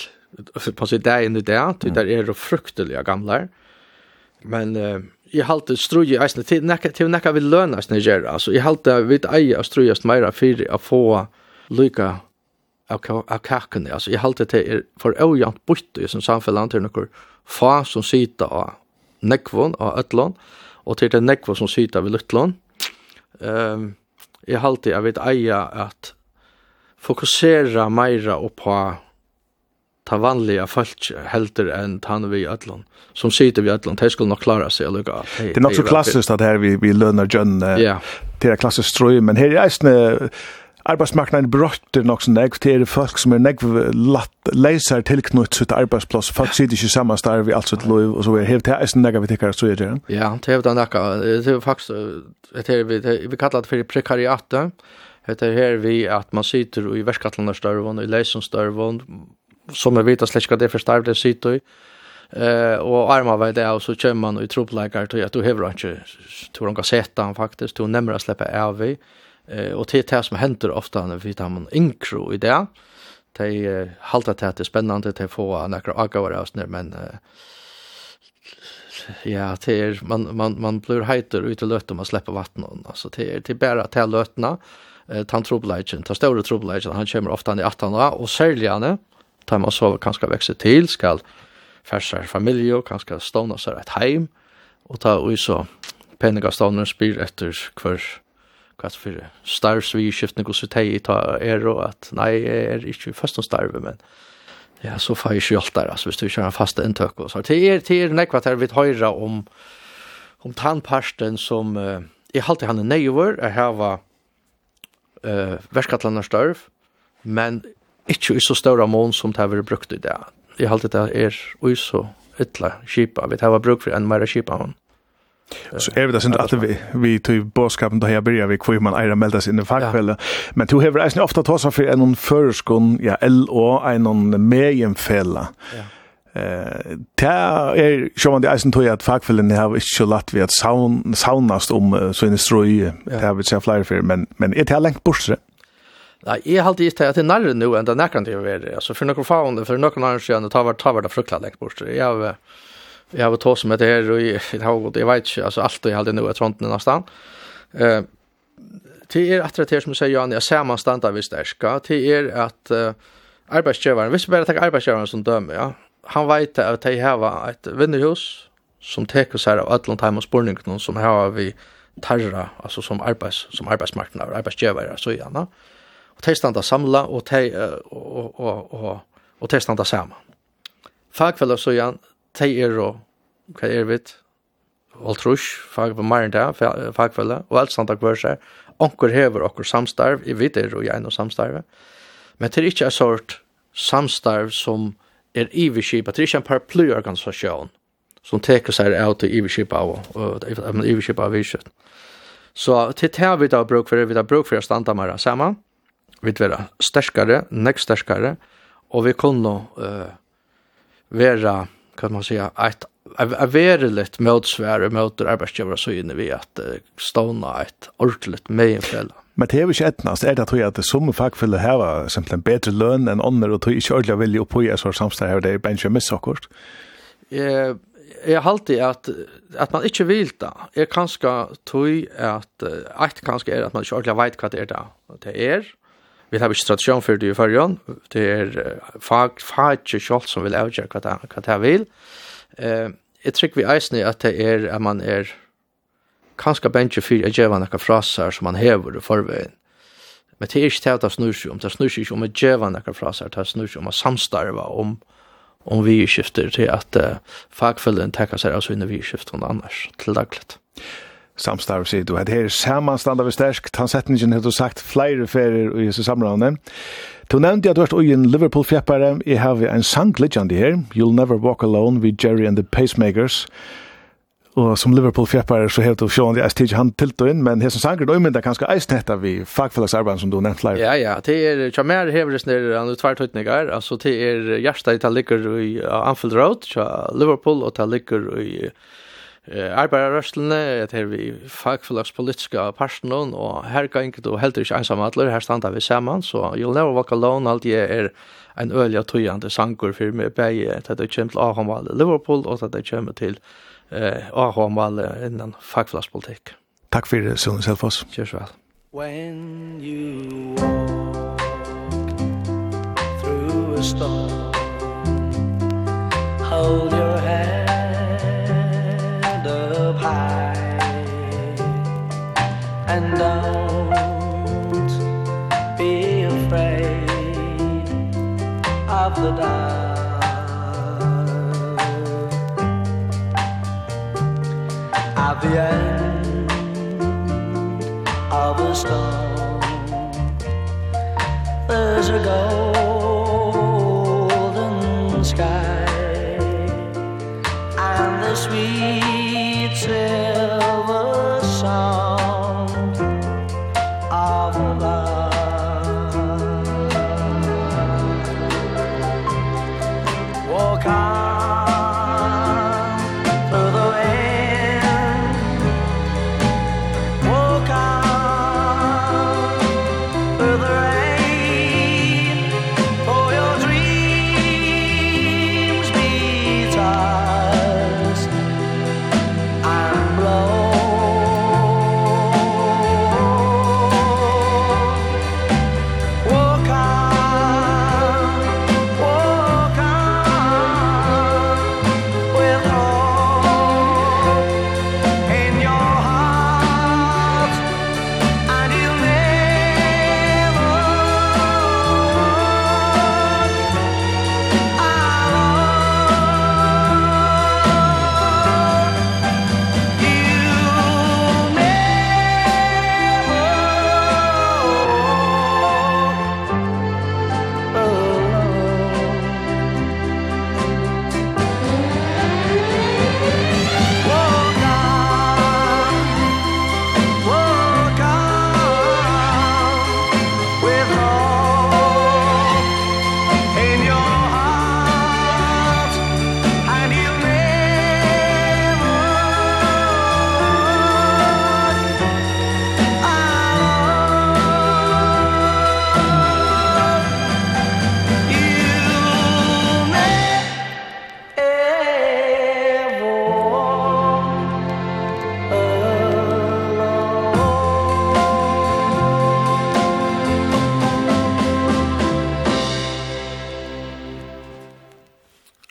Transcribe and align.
på 0.76 0.88
sitt 0.88 1.04
dag 1.04 1.26
inn 1.26 1.36
i 1.36 1.44
det, 1.44 1.60
til 1.82 1.94
der 1.96 2.08
er 2.08 2.28
det 2.28 2.36
fruktelige 2.38 3.04
gamle. 3.04 3.48
Men 4.44 4.76
uh, 4.76 5.02
jeg 5.32 5.46
halte 5.48 5.76
struje 5.76 6.18
eisne 6.22 6.44
til 6.46 6.64
nekka 6.66 6.92
til 6.96 7.10
nekka 7.12 7.32
vi 7.36 7.42
løna 7.44 7.80
eisne 7.80 8.00
gjera. 8.00 8.36
Altså 8.36 8.52
jeg 8.54 8.64
halte 8.64 8.94
vit 9.08 9.26
ei 9.32 9.52
av 9.56 9.66
strujast 9.66 10.06
meira 10.08 10.30
fyrir 10.34 10.68
å 10.72 10.80
få 10.80 11.02
lyka 11.68 12.08
av, 12.88 13.00
av 13.20 13.40
kaken. 13.44 13.88
Altså 13.92 14.12
jeg 14.12 14.22
halte 14.22 14.46
til 14.48 14.64
er 14.64 14.84
for 15.00 15.16
ojant 15.22 15.60
bort 15.66 16.00
i 16.00 16.08
som 16.08 16.24
samfellan 16.24 16.72
til 16.72 16.84
nokkur 16.84 17.08
fa 17.48 17.82
som 17.88 18.04
sita 18.04 18.48
av 18.48 18.76
nekvon 19.20 19.74
av 19.80 19.98
ötlån 20.04 20.36
og 20.88 21.00
til 21.00 21.10
det 21.12 21.22
nekvon 21.24 21.58
som 21.58 21.70
sita 21.70 22.00
av 22.00 22.08
luttlån. 22.08 22.54
Um, 23.40 23.90
jeg 24.48 24.62
halte 24.62 24.94
jeg 24.94 25.04
vit 25.04 25.20
eia 25.20 25.64
at 25.86 26.14
fokusera 26.98 27.88
meira 27.92 28.38
oppa 28.40 28.98
ta 30.08 30.16
vanliga 30.16 30.66
folk 30.66 31.10
helter 31.26 31.66
än 31.66 32.00
han 32.04 32.30
vi 32.30 32.46
ödlon 32.46 32.84
som 33.12 33.30
sitter 33.30 33.62
vi 33.62 33.70
ödlon 33.70 33.96
det 33.96 34.10
skulle 34.10 34.28
nog 34.28 34.40
klara 34.40 34.70
sig 34.70 34.86
eller 34.86 35.02
det 35.02 35.56
är 35.56 35.60
nog 35.60 35.74
så 35.74 35.82
klassiskt 35.82 36.30
att 36.30 36.40
här 36.40 36.56
vi 36.56 36.76
vi 36.76 36.92
lönar 36.92 37.28
jön. 37.34 37.60
Ja. 37.78 38.00
Det 38.38 38.48
är 38.48 38.56
klassiskt 38.56 38.88
ström 38.88 39.24
men 39.24 39.36
här 39.36 39.50
är 39.50 39.70
ju 39.84 40.28
arbeidsmarknaden 40.88 41.50
brøtter 41.50 42.04
nok 42.06 42.22
som 42.24 42.34
negv, 42.34 42.56
det 42.64 42.72
er 42.72 42.84
folk 42.88 43.18
som 43.20 43.34
er 43.36 43.42
nek 43.42 43.62
latt, 43.94 44.52
leiser 44.56 45.02
tilknutt 45.04 45.58
sitt 45.58 45.72
arbeidsplass, 45.74 46.30
folk 46.32 46.54
sitter 46.56 46.78
ikke 46.78 46.92
sammen 46.92 47.20
starv 47.20 47.48
vi 47.48 47.56
alt 47.56 47.68
sitt 47.68 47.84
liv, 47.88 48.14
og 48.14 48.24
så 48.24 48.38
er 48.40 48.62
det 48.64 48.76
er 48.76 48.88
sånn 48.88 49.04
negv 49.04 49.20
vi 49.24 49.32
tikkar, 49.34 49.52
så 49.56 49.68
er 49.72 49.80
det. 49.80 49.90
Ja, 50.12 50.32
det 50.44 50.54
er 50.54 50.64
det 50.64 50.76
nekka, 50.78 51.04
det 51.20 51.52
er 51.52 51.60
faktisk, 51.64 51.92
det 52.54 52.68
er 52.72 52.86
vi, 52.88 53.00
vi 53.28 53.40
kallar 53.40 53.66
det 53.66 53.72
for 53.72 53.90
prekariatet, 53.92 54.86
det 55.28 55.44
er 55.44 55.58
her 55.58 55.82
vi 55.82 55.98
at 56.08 56.32
man 56.32 56.46
sitter 56.46 56.88
i 56.96 57.04
verskatlandarstørvån, 57.04 58.00
i 58.00 58.08
leisensstørvån, 58.08 59.02
som 59.72 59.96
vi 59.96 60.02
vet 60.02 60.28
slett 60.28 60.50
hva 60.50 60.56
det 60.56 60.68
er 60.68 60.72
for 60.72 60.82
starv 60.82 61.04
det 61.04 61.16
sitter 61.16 61.58
i. 61.58 61.60
Eh 62.30 62.76
och 62.76 63.12
arma 63.12 63.36
vad 63.36 63.54
det 63.54 63.62
är 63.62 63.78
så 63.78 63.94
kör 63.94 64.14
man 64.14 64.42
i 64.42 64.48
troplikar 64.48 65.06
tror 65.06 65.22
jag 65.22 65.30
du 65.30 65.42
har 65.42 65.70
inte 65.70 66.00
tror 66.52 66.66
de 66.66 66.74
kan 66.74 66.84
sätta 66.84 67.22
han 67.22 67.34
faktiskt 67.34 67.76
tror 67.76 67.88
nämmer 67.88 68.12
att 68.12 68.22
släppa 68.22 68.62
av 68.62 68.78
vi 68.78 68.98
eh 69.46 69.72
och 69.72 69.86
det 69.90 70.10
här 70.10 70.22
som 70.22 70.36
händer 70.36 70.70
ofta 70.70 71.06
när 71.06 71.16
vi 71.16 71.34
tar 71.34 71.48
man 71.48 71.68
inkro 71.72 72.34
i 72.34 72.36
det. 72.36 72.66
De 73.32 73.88
halta 74.00 74.34
det 74.34 74.48
att 74.48 74.56
det 74.56 74.62
är 74.62 74.64
spännande 74.64 75.08
att 75.08 75.30
få 75.30 75.68
några 75.68 75.92
agavare 75.96 76.40
oss 76.40 76.54
när 76.54 76.66
men 76.66 76.94
ja 79.22 79.56
det 79.64 79.80
är 79.80 79.98
man 80.02 80.36
man 80.36 80.60
man 80.60 80.80
blir 80.80 81.00
heiter 81.00 81.42
ut 81.42 81.62
i 81.62 81.66
löt 81.66 81.90
om 81.90 81.96
man 81.96 82.06
släpper 82.06 82.32
vatten 82.32 82.84
alltså 82.86 83.08
det 83.08 83.34
är 83.34 83.40
till 83.40 83.56
bara 83.56 83.86
till 83.86 84.10
lötna 84.10 84.58
eh 85.08 85.24
tant 85.24 85.46
troplikar, 85.46 86.02
ta 86.02 86.14
stora 86.14 86.42
troplikar 86.42 86.92
han 86.92 87.06
kommer 87.06 87.30
ofta 87.30 87.60
i 87.60 87.62
18 87.62 87.94
och 87.94 88.30
säljarna 88.30 88.98
tar 89.48 89.62
man 89.62 89.74
så 89.74 89.96
kanskje 89.96 90.30
vekse 90.30 90.54
til, 90.54 90.88
skal 90.88 91.22
færsar 91.88 92.28
familie 92.28 92.76
og 92.76 92.86
kanskje 92.88 93.20
ståna 93.24 93.58
seg 93.58 93.80
et 93.80 93.94
heim, 93.96 94.28
og 94.88 95.00
ta 95.00 95.18
ui 95.20 95.36
så 95.36 95.64
penninga 96.20 96.50
spyr 96.52 97.20
etter 97.22 97.56
hver 97.80 98.02
kvart 98.78 98.96
för 98.96 99.26
stars 99.44 99.94
vi 99.94 100.12
skiftning 100.12 100.46
hos 100.46 100.62
vi 100.62 100.68
teg 100.68 100.88
i 100.94 100.98
ta 100.98 101.38
er 101.40 101.66
og 101.66 101.82
at 101.88 102.10
nei, 102.12 102.30
jeg 102.44 102.64
er 102.72 102.84
ikke 102.86 103.12
først 103.12 103.38
noen 103.38 103.44
starve, 103.44 103.80
men 103.80 103.98
ja, 104.84 104.98
så 104.98 105.14
får 105.14 105.32
jeg 105.32 105.42
ikke 105.42 105.56
alt 105.58 105.74
der, 105.74 105.90
altså, 105.90 106.08
hvis 106.08 106.16
du 106.16 106.28
kör 106.28 106.46
en 106.46 106.52
faste 106.52 106.84
inntøk 106.84 107.18
og 107.18 107.30
så. 107.30 107.42
Det 107.42 107.58
er, 107.58 107.80
det 107.80 108.02
er 108.02 108.14
nekva 108.14 108.40
der 108.40 108.54
vi 108.54 108.68
höra 108.70 109.10
om 109.10 109.46
om 110.46 110.54
tannparsten 110.54 111.36
som 111.36 111.76
uh, 111.76 111.98
jeg 112.34 112.44
halte 112.46 112.66
han 112.66 112.78
er 112.78 112.86
nøyver, 112.86 113.42
jeg 113.42 113.52
eh 113.56 113.98
uh, 115.24 115.58
verskatlanar 115.74 116.22
starv, 116.22 116.56
men 117.24 117.64
ikke 118.08 118.36
i 118.38 118.42
så 118.44 118.56
større 118.58 118.86
mån 118.88 119.12
som 119.12 119.32
det 119.32 119.42
har 119.42 119.52
vært 119.52 119.68
brukt 119.68 119.92
i 119.92 120.00
det. 120.02 120.16
Jeg 120.58 120.70
alltid 120.72 120.94
det 120.94 121.06
er 121.14 121.38
ui 121.62 121.74
så 121.78 122.06
ytla 122.40 122.78
kipa, 122.86 123.26
vi 123.30 123.38
tar 123.38 123.58
brukt 123.58 123.84
for 123.86 123.94
en 123.94 124.08
mer 124.08 124.26
kipa 124.26 124.58
hon. 124.58 124.74
Så 125.78 125.92
er 125.96 126.08
vi 126.08 126.12
det 126.12 126.20
sånn 126.20 126.36
at 126.36 126.52
vi, 126.60 126.74
vi 127.00 127.14
tog 127.24 127.46
bådskapen 127.56 128.02
da 128.02 128.10
jeg 128.10 128.24
byrja 128.26 128.48
vi 128.50 128.58
hvor 128.60 128.80
man 128.84 128.96
eier 128.98 129.16
meldas 129.16 129.48
inn 129.48 129.60
i 129.60 129.64
fagkveldet. 129.64 130.18
Ja. 130.20 130.56
Men 130.60 130.68
du 130.68 130.76
hever 130.82 131.00
eisen 131.04 131.22
ofta 131.24 131.44
tåsa 131.46 131.72
for 131.72 131.88
en 131.88 132.12
føreskon, 132.20 132.98
ja, 133.04 133.16
LO, 133.24 133.78
en 133.88 134.36
megenfella. 134.44 135.48
Ja. 135.76 135.86
Eh, 136.36 136.98
ta 137.16 137.34
er 137.80 138.10
sjó 138.20 138.34
man 138.34 138.44
det 138.44 138.52
eisen 138.52 138.74
tog 138.74 138.86
at 138.92 139.02
fagfellene 139.02 139.56
har 139.56 139.72
ikke 139.72 139.94
så 139.94 140.06
latt 140.08 140.34
vi 140.36 140.44
at 140.44 140.52
saunast 140.52 141.72
om 141.72 141.96
så 142.12 142.28
en 142.28 142.38
strøy, 142.38 142.92
det 143.08 143.22
har 143.24 143.38
vi 143.38 143.46
ikke 143.46 143.64
flere 143.64 143.88
for, 143.88 144.04
men, 144.04 144.28
men 144.36 144.52
er 144.52 144.68
det 144.68 144.82
lengt 144.84 145.04
bortsett? 145.04 145.40
Nei, 146.26 146.40
jeg 146.42 146.64
halte 146.66 146.82
ikke 146.82 146.98
til 146.98 147.06
at 147.12 147.18
det 147.18 147.22
er 147.22 147.28
nærre 147.28 147.54
nå 147.54 147.68
enn 147.78 147.86
det 147.86 147.94
nærkant 147.94 148.26
til 148.26 148.40
å 148.40 148.42
være. 148.42 148.72
Altså, 148.80 148.94
for 148.98 149.06
noen 149.06 149.26
faen, 149.26 149.60
for 149.68 149.78
noen 149.78 150.02
annen 150.02 150.22
siden, 150.22 150.48
det 150.48 150.50
tar 150.50 150.66
vært 150.66 150.82
det 150.82 151.12
fruktelig 151.12 151.44
lengt 151.44 151.60
bort. 151.62 151.78
Jeg 151.86 152.02
har, 152.02 152.40
jeg 153.14 153.22
har 153.22 153.36
tås 153.38 153.64
med 153.70 153.78
det 153.78 153.86
her, 153.86 154.10
og 154.10 154.22
jeg, 154.22 154.40
jeg, 154.56 154.62
jeg 154.98 155.10
vet 155.12 155.30
ikke, 155.30 155.44
altså, 155.46 155.62
alt 155.62 155.82
det 155.84 155.92
jeg 155.92 155.98
halte 156.00 156.16
nå 156.16 156.26
er 156.26 156.38
tronten 156.38 156.66
i 156.66 156.72
nesten. 156.72 157.06
Eh, 157.78 158.00
til 159.08 159.30
er 159.30 159.46
etter 159.46 159.64
det 159.68 159.80
som 159.84 159.94
du 159.94 159.96
sier, 159.96 160.10
Jan, 160.12 160.34
jeg 160.34 160.44
ser 160.44 160.66
man 160.66 160.80
standa 160.80 161.12
hvis 161.14 161.30
det 161.30 161.38
er 161.38 161.48
ska. 161.48 161.78
Til 161.86 162.02
er 162.12 162.28
at 162.48 162.74
uh, 162.74 162.92
arbeidsgjøveren, 163.48 164.10
hvis 164.12 164.26
vi 164.26 164.34
bare 164.34 164.48
tar 164.48 164.60
arbeidsgjøveren 164.66 165.08
som 165.08 165.22
dømer, 165.24 165.54
ja, 165.54 165.70
han 166.12 166.28
vet 166.28 166.58
at 166.60 166.84
de 166.84 166.98
har 167.00 167.24
et 167.48 167.70
vinnerhus 167.78 168.50
som 168.84 169.06
teker 169.08 169.40
seg 169.40 169.62
av 169.62 169.70
alle 169.72 169.96
time 170.00 170.20
og 170.20 170.26
spurningene 170.26 170.76
som 170.82 171.00
har 171.00 171.32
vi 171.38 171.52
tarra, 172.04 172.50
altså 172.60 172.82
som 172.84 173.00
arbeids, 173.00 173.46
som 173.54 173.70
arbeidsmarknader, 173.70 174.36
arbeidsgjøvere, 174.38 174.98
så 175.00 175.16
gjerne. 175.16 175.46
Ja, 175.48 175.77
og 176.18 176.26
de 176.26 176.34
standa 176.34 176.62
samla, 176.62 177.04
og 177.06 177.26
de, 177.30 177.50
og, 177.94 178.40
og, 178.40 178.72
og, 178.74 179.22
og 179.40 179.50
de 179.50 179.60
standa 179.60 179.84
så 179.86 180.06
Fagfellesøyan, 181.14 181.98
de 182.38 182.48
er 182.62 182.78
og, 182.78 182.98
hva 183.58 183.68
er 183.68 183.86
vi, 183.88 183.98
Altrus 184.98 185.44
fag 185.70 185.94
på 185.94 186.02
mer 186.02 186.26
enn 186.26 186.34
det, 186.34 186.42
fagfelle, 186.94 187.42
og 187.48 187.60
alt 187.60 187.72
standa 187.72 187.94
hver 187.98 188.18
seg, 188.18 188.42
Onkur 188.78 189.10
hever 189.10 189.42
okkur 189.42 189.66
samstarv, 189.66 190.22
i 190.26 190.34
vidder 190.38 190.74
og 190.74 190.84
gjerne 190.86 191.10
samstarv. 191.10 191.62
men 192.38 192.50
det 192.50 192.58
er 192.58 192.66
ikke 192.66 192.84
en 192.84 192.90
sort 192.90 193.40
samstarv 193.74 194.50
som 194.50 194.94
er 195.34 195.48
iverskipa, 195.52 196.12
det 196.12 196.18
er 196.18 196.26
ikke 196.26 196.36
en 196.36 196.42
paraplyorganisasjon, 196.42 197.70
som 198.22 198.40
teker 198.40 198.72
seg 198.72 198.94
av 198.94 199.18
til 199.18 199.34
iverskipa 199.34 199.76
av, 199.76 199.98
og 200.14 200.44
iverskipa 200.84 201.24
av 201.24 201.32
virkjøtt. 201.32 201.68
Så 202.54 202.92
til 202.92 203.10
det 203.10 203.40
vi 203.40 203.48
da 203.48 203.64
bruk 203.64 203.88
for, 203.88 204.04
vi 204.04 204.14
da 204.14 204.22
bruk 204.22 204.46
for 204.46 204.58
å 204.58 204.62
standa 204.62 204.94
mer 204.94 205.16
sammen, 205.16 205.56
vi 206.22 206.34
vera 206.38 206.64
sterskare, 206.82 207.44
nekst 207.50 207.88
sterskare, 207.88 208.36
og 208.90 209.04
vi 209.04 209.14
kunne 209.18 209.54
uh, 209.78 210.14
vera, 211.14 211.66
kan 211.98 212.12
man 212.12 212.22
säga, 212.22 212.50
ett 212.66 212.84
er 213.18 213.46
veriligt 213.46 214.18
motsvär 214.20 214.84
og 214.84 214.92
møter 214.92 215.30
arbeidsgivere 215.32 215.78
så 215.80 215.94
inne 215.96 216.16
vi 216.18 216.28
at 216.34 216.60
uh, 216.60 216.76
stående 217.00 217.54
et 217.64 217.88
ordentligt 217.98 218.50
megenfelle. 218.50 219.14
Men 219.38 219.48
det 219.48 219.58
er 219.58 219.66
jo 219.68 219.74
ikke 219.74 219.86
etnast, 219.92 220.24
er 220.24 220.34
det 220.34 220.48
at 220.48 220.78
at 220.78 220.84
som 220.84 221.12
fagfelle 221.14 221.60
heva 221.62 222.08
simpelthen 222.10 222.42
bedre 222.42 222.72
løn 222.74 223.08
enn 223.08 223.22
ånder, 223.22 223.52
og 223.54 223.62
tog 223.62 223.72
ikke 223.72 223.94
ordentlig 223.94 224.18
vilje 224.18 224.42
å 224.42 224.62
er 224.62 224.76
så 224.76 224.92
samstår 224.92 225.30
her, 225.30 225.40
det 225.40 225.52
er 225.54 225.62
bensje 225.62 225.90
missakkort? 225.94 226.48
Eh, 227.30 227.76
jeg 228.26 228.42
halte 228.42 228.80
at, 228.82 229.08
at 229.54 229.72
man 229.72 229.84
ikke 229.86 230.08
vil 230.08 230.32
da, 230.40 230.50
er 230.74 230.90
kanskje 230.90 231.54
tog 231.64 232.08
at, 232.18 232.50
et 232.66 233.22
kanskje 233.22 233.54
er 233.54 233.68
at 233.68 233.74
man 233.74 233.86
ikke 233.86 233.94
ordentlig 234.00 234.18
vet 234.18 234.40
hva 234.40 234.50
det 234.50 234.60
er 234.60 234.70
da, 234.72 234.82
det 235.22 235.36
er, 235.36 235.70
vi 236.30 236.38
har 236.38 236.52
ikke 236.52 236.66
tradisjon 236.68 237.02
for 237.02 237.16
det 237.16 237.30
i 237.32 237.36
førjen, 237.36 237.78
det 238.12 238.24
er 238.28 238.56
fag, 239.00 239.40
fag 239.40 239.80
ikke 239.80 240.00
selv 240.00 240.28
som 240.28 240.44
vil 240.44 240.56
avgjøre 240.58 240.90
hva 240.92 241.02
det, 241.04 241.14
hva 241.32 241.44
det 241.46 241.60
vil. 241.62 241.86
Eh, 242.58 242.88
jeg 243.24 243.34
tror 243.34 243.54
vi 243.56 243.68
eisner 243.68 244.08
at 244.08 244.22
det 244.22 244.34
er 244.40 244.68
at 244.72 244.82
man 244.82 245.00
er 245.00 245.30
kanskje 246.38 246.70
bensje 246.70 247.02
for 247.02 247.26
å 247.26 247.32
gjøre 247.32 247.58
noen 247.58 247.82
fraser 247.82 248.34
som 248.34 248.46
man 248.48 248.58
hever 248.60 248.96
i 248.96 249.02
forveien. 249.02 249.54
Men 250.38 250.50
det 250.52 250.60
er 250.60 250.70
ikke 250.70 250.84
det 250.84 250.94
at 250.94 251.02
det 251.02 251.12
snur 251.16 251.32
seg 251.34 251.50
om, 251.50 251.58
det 251.58 251.72
snur 251.74 251.90
seg 251.90 252.04
ikke 252.04 252.14
om 252.14 252.26
å 252.26 252.30
gjøre 252.30 252.70
noen 252.70 252.94
fraser, 252.94 253.30
det 253.34 253.46
snur 253.48 253.66
seg 253.66 253.82
om 253.82 253.90
å 253.90 253.96
samstarve 253.96 254.68
om 254.82 254.98
om 255.68 255.82
vi 255.84 256.06
skifter 256.08 256.48
til 256.54 256.70
at 256.72 256.96
uh, 256.96 257.18
fagfølgen 257.52 258.14
tekker 258.16 258.40
seg 258.40 258.54
av 258.56 258.62
sine 258.64 258.86
vi 258.88 259.02
skifter 259.04 259.42
annars 259.44 259.88
til 260.00 260.16
dagligt 260.16 260.56
samstarv 261.38 261.86
sier 261.88 262.04
du, 262.04 262.16
at 262.18 262.28
her 262.28 262.46
er 262.48 262.52
samanstanda 262.52 263.26
vi 263.26 263.32
stersk, 263.34 263.70
han 263.76 264.32
har 264.32 264.40
du 264.44 264.50
sagt 264.50 264.80
flere 264.80 265.26
ferier 265.26 265.74
i 265.76 265.86
disse 265.86 266.04
samrådene. 266.04 266.56
Du 267.32 267.38
nevnte 267.38 267.70
at 267.70 267.76
du 267.76 267.82
er 267.82 268.00
i 268.00 268.12
en 268.12 268.24
Liverpool-fjeppare, 268.24 269.18
jeg 269.26 269.40
har 269.40 269.60
en 269.68 269.82
sang 269.82 270.14
liggende 270.20 270.54
her, 270.54 270.78
You'll 270.96 271.14
Never 271.14 271.36
Walk 271.36 271.62
Alone 271.62 272.00
with 272.00 272.16
Jerry 272.24 272.46
and 272.46 272.56
the 272.56 272.62
Pacemakers, 272.62 273.46
og 274.58 274.78
som 274.78 274.94
Liverpool-fjeppare 274.96 275.68
så 275.70 275.82
har 275.84 275.94
du 275.94 276.08
sjåan 276.10 276.38
jeg 276.40 276.50
stiger 276.50 276.80
han 276.80 276.90
tilt 276.98 277.20
inn, 277.22 277.44
men 277.46 277.60
her 277.62 277.70
sanger 277.70 278.08
du 278.08 278.14
mynda 278.18 278.40
kanskje 278.42 278.66
eisnetta 278.72 279.18
vi 279.20 279.44
fagfellagsarbeid 279.46 280.22
som 280.22 280.32
du 280.32 280.40
nevnt 280.40 280.62
flere. 280.62 280.80
Ja, 280.80 280.96
ja, 280.98 281.18
det 281.24 281.36
er, 281.46 281.66
tja 281.74 281.84
mer 281.86 282.10
heveres 282.10 282.46
nere 282.48 282.74
an 282.80 282.90
utvartøytningar, 282.90 283.70
altså 283.76 284.00
det 284.02 284.16
er 284.18 284.56
hjersta 284.64 284.96
i 284.96 285.02
ta 285.02 285.12
ligger 285.12 285.44
i 285.60 285.76
Anfield 285.84 286.34
Road, 286.38 286.66
tja 286.66 286.88
Liverpool, 287.14 287.62
og 287.62 287.76
ta 287.76 287.86
ligger 287.86 288.32
i 288.40 288.48
uh, 288.72 288.97
arbeiderrørslene, 289.52 290.58
et 290.84 290.92
her 290.92 291.06
vi 291.08 291.30
fagforlagspolitiske 291.48 292.64
personen, 292.78 293.34
og 293.34 293.64
her 293.70 293.86
kan 293.86 294.10
ikke 294.10 294.24
du 294.24 294.36
heller 294.36 294.64
ikke 294.64 294.76
einsam 294.76 295.00
atler, 295.00 295.30
her 295.32 295.40
standa 295.40 295.70
vi 295.72 295.80
saman 295.80 296.22
så 296.22 296.50
You'll 296.52 296.76
Never 296.76 296.92
Walk 296.96 297.12
Alone, 297.12 297.50
alt 297.50 297.64
jeg 297.64 297.88
er 297.88 298.08
en 298.60 298.72
øyelig 298.72 299.06
tøyende 299.06 299.50
sangur 299.50 299.92
for 299.92 300.12
meg, 300.12 300.34
begge 300.36 300.80
til 300.84 300.98
det 300.98 301.10
kommer 301.14 301.32
til 301.32 301.38
Ahomal 301.40 301.90
Liverpool, 301.92 302.46
og 302.46 302.58
til 302.58 302.72
det 302.72 302.84
kommer 302.90 303.12
til 303.12 303.38
eh, 303.90 304.28
Ahomal 304.32 305.00
innan 305.26 305.54
fagforlagspolitikk. 305.60 306.54
Takk 306.92 307.06
for 307.06 307.16
det, 307.16 307.38
Sønne 307.38 307.62
Selfoss. 307.62 308.06
Kjørs 308.12 308.34
vel. 308.34 308.48
When 308.92 309.80
you 309.80 310.54
walk 310.56 311.38
through 313.20 313.78
a 313.78 313.82
storm 313.82 314.48
Hold 316.48 316.92
your 316.92 317.18
head 317.18 317.57
and 322.88 323.18
don't 323.18 323.90
be 325.76 326.22
afraid 326.22 327.08
of 328.88 329.14
the 329.22 329.30
dark. 329.32 329.88
At 335.16 335.40
the 335.42 335.60
end 335.60 336.50
of 338.32 338.58
a 338.58 338.74
storm 338.74 339.60
there's 341.68 342.08
a 342.08 342.18
goal 342.24 342.67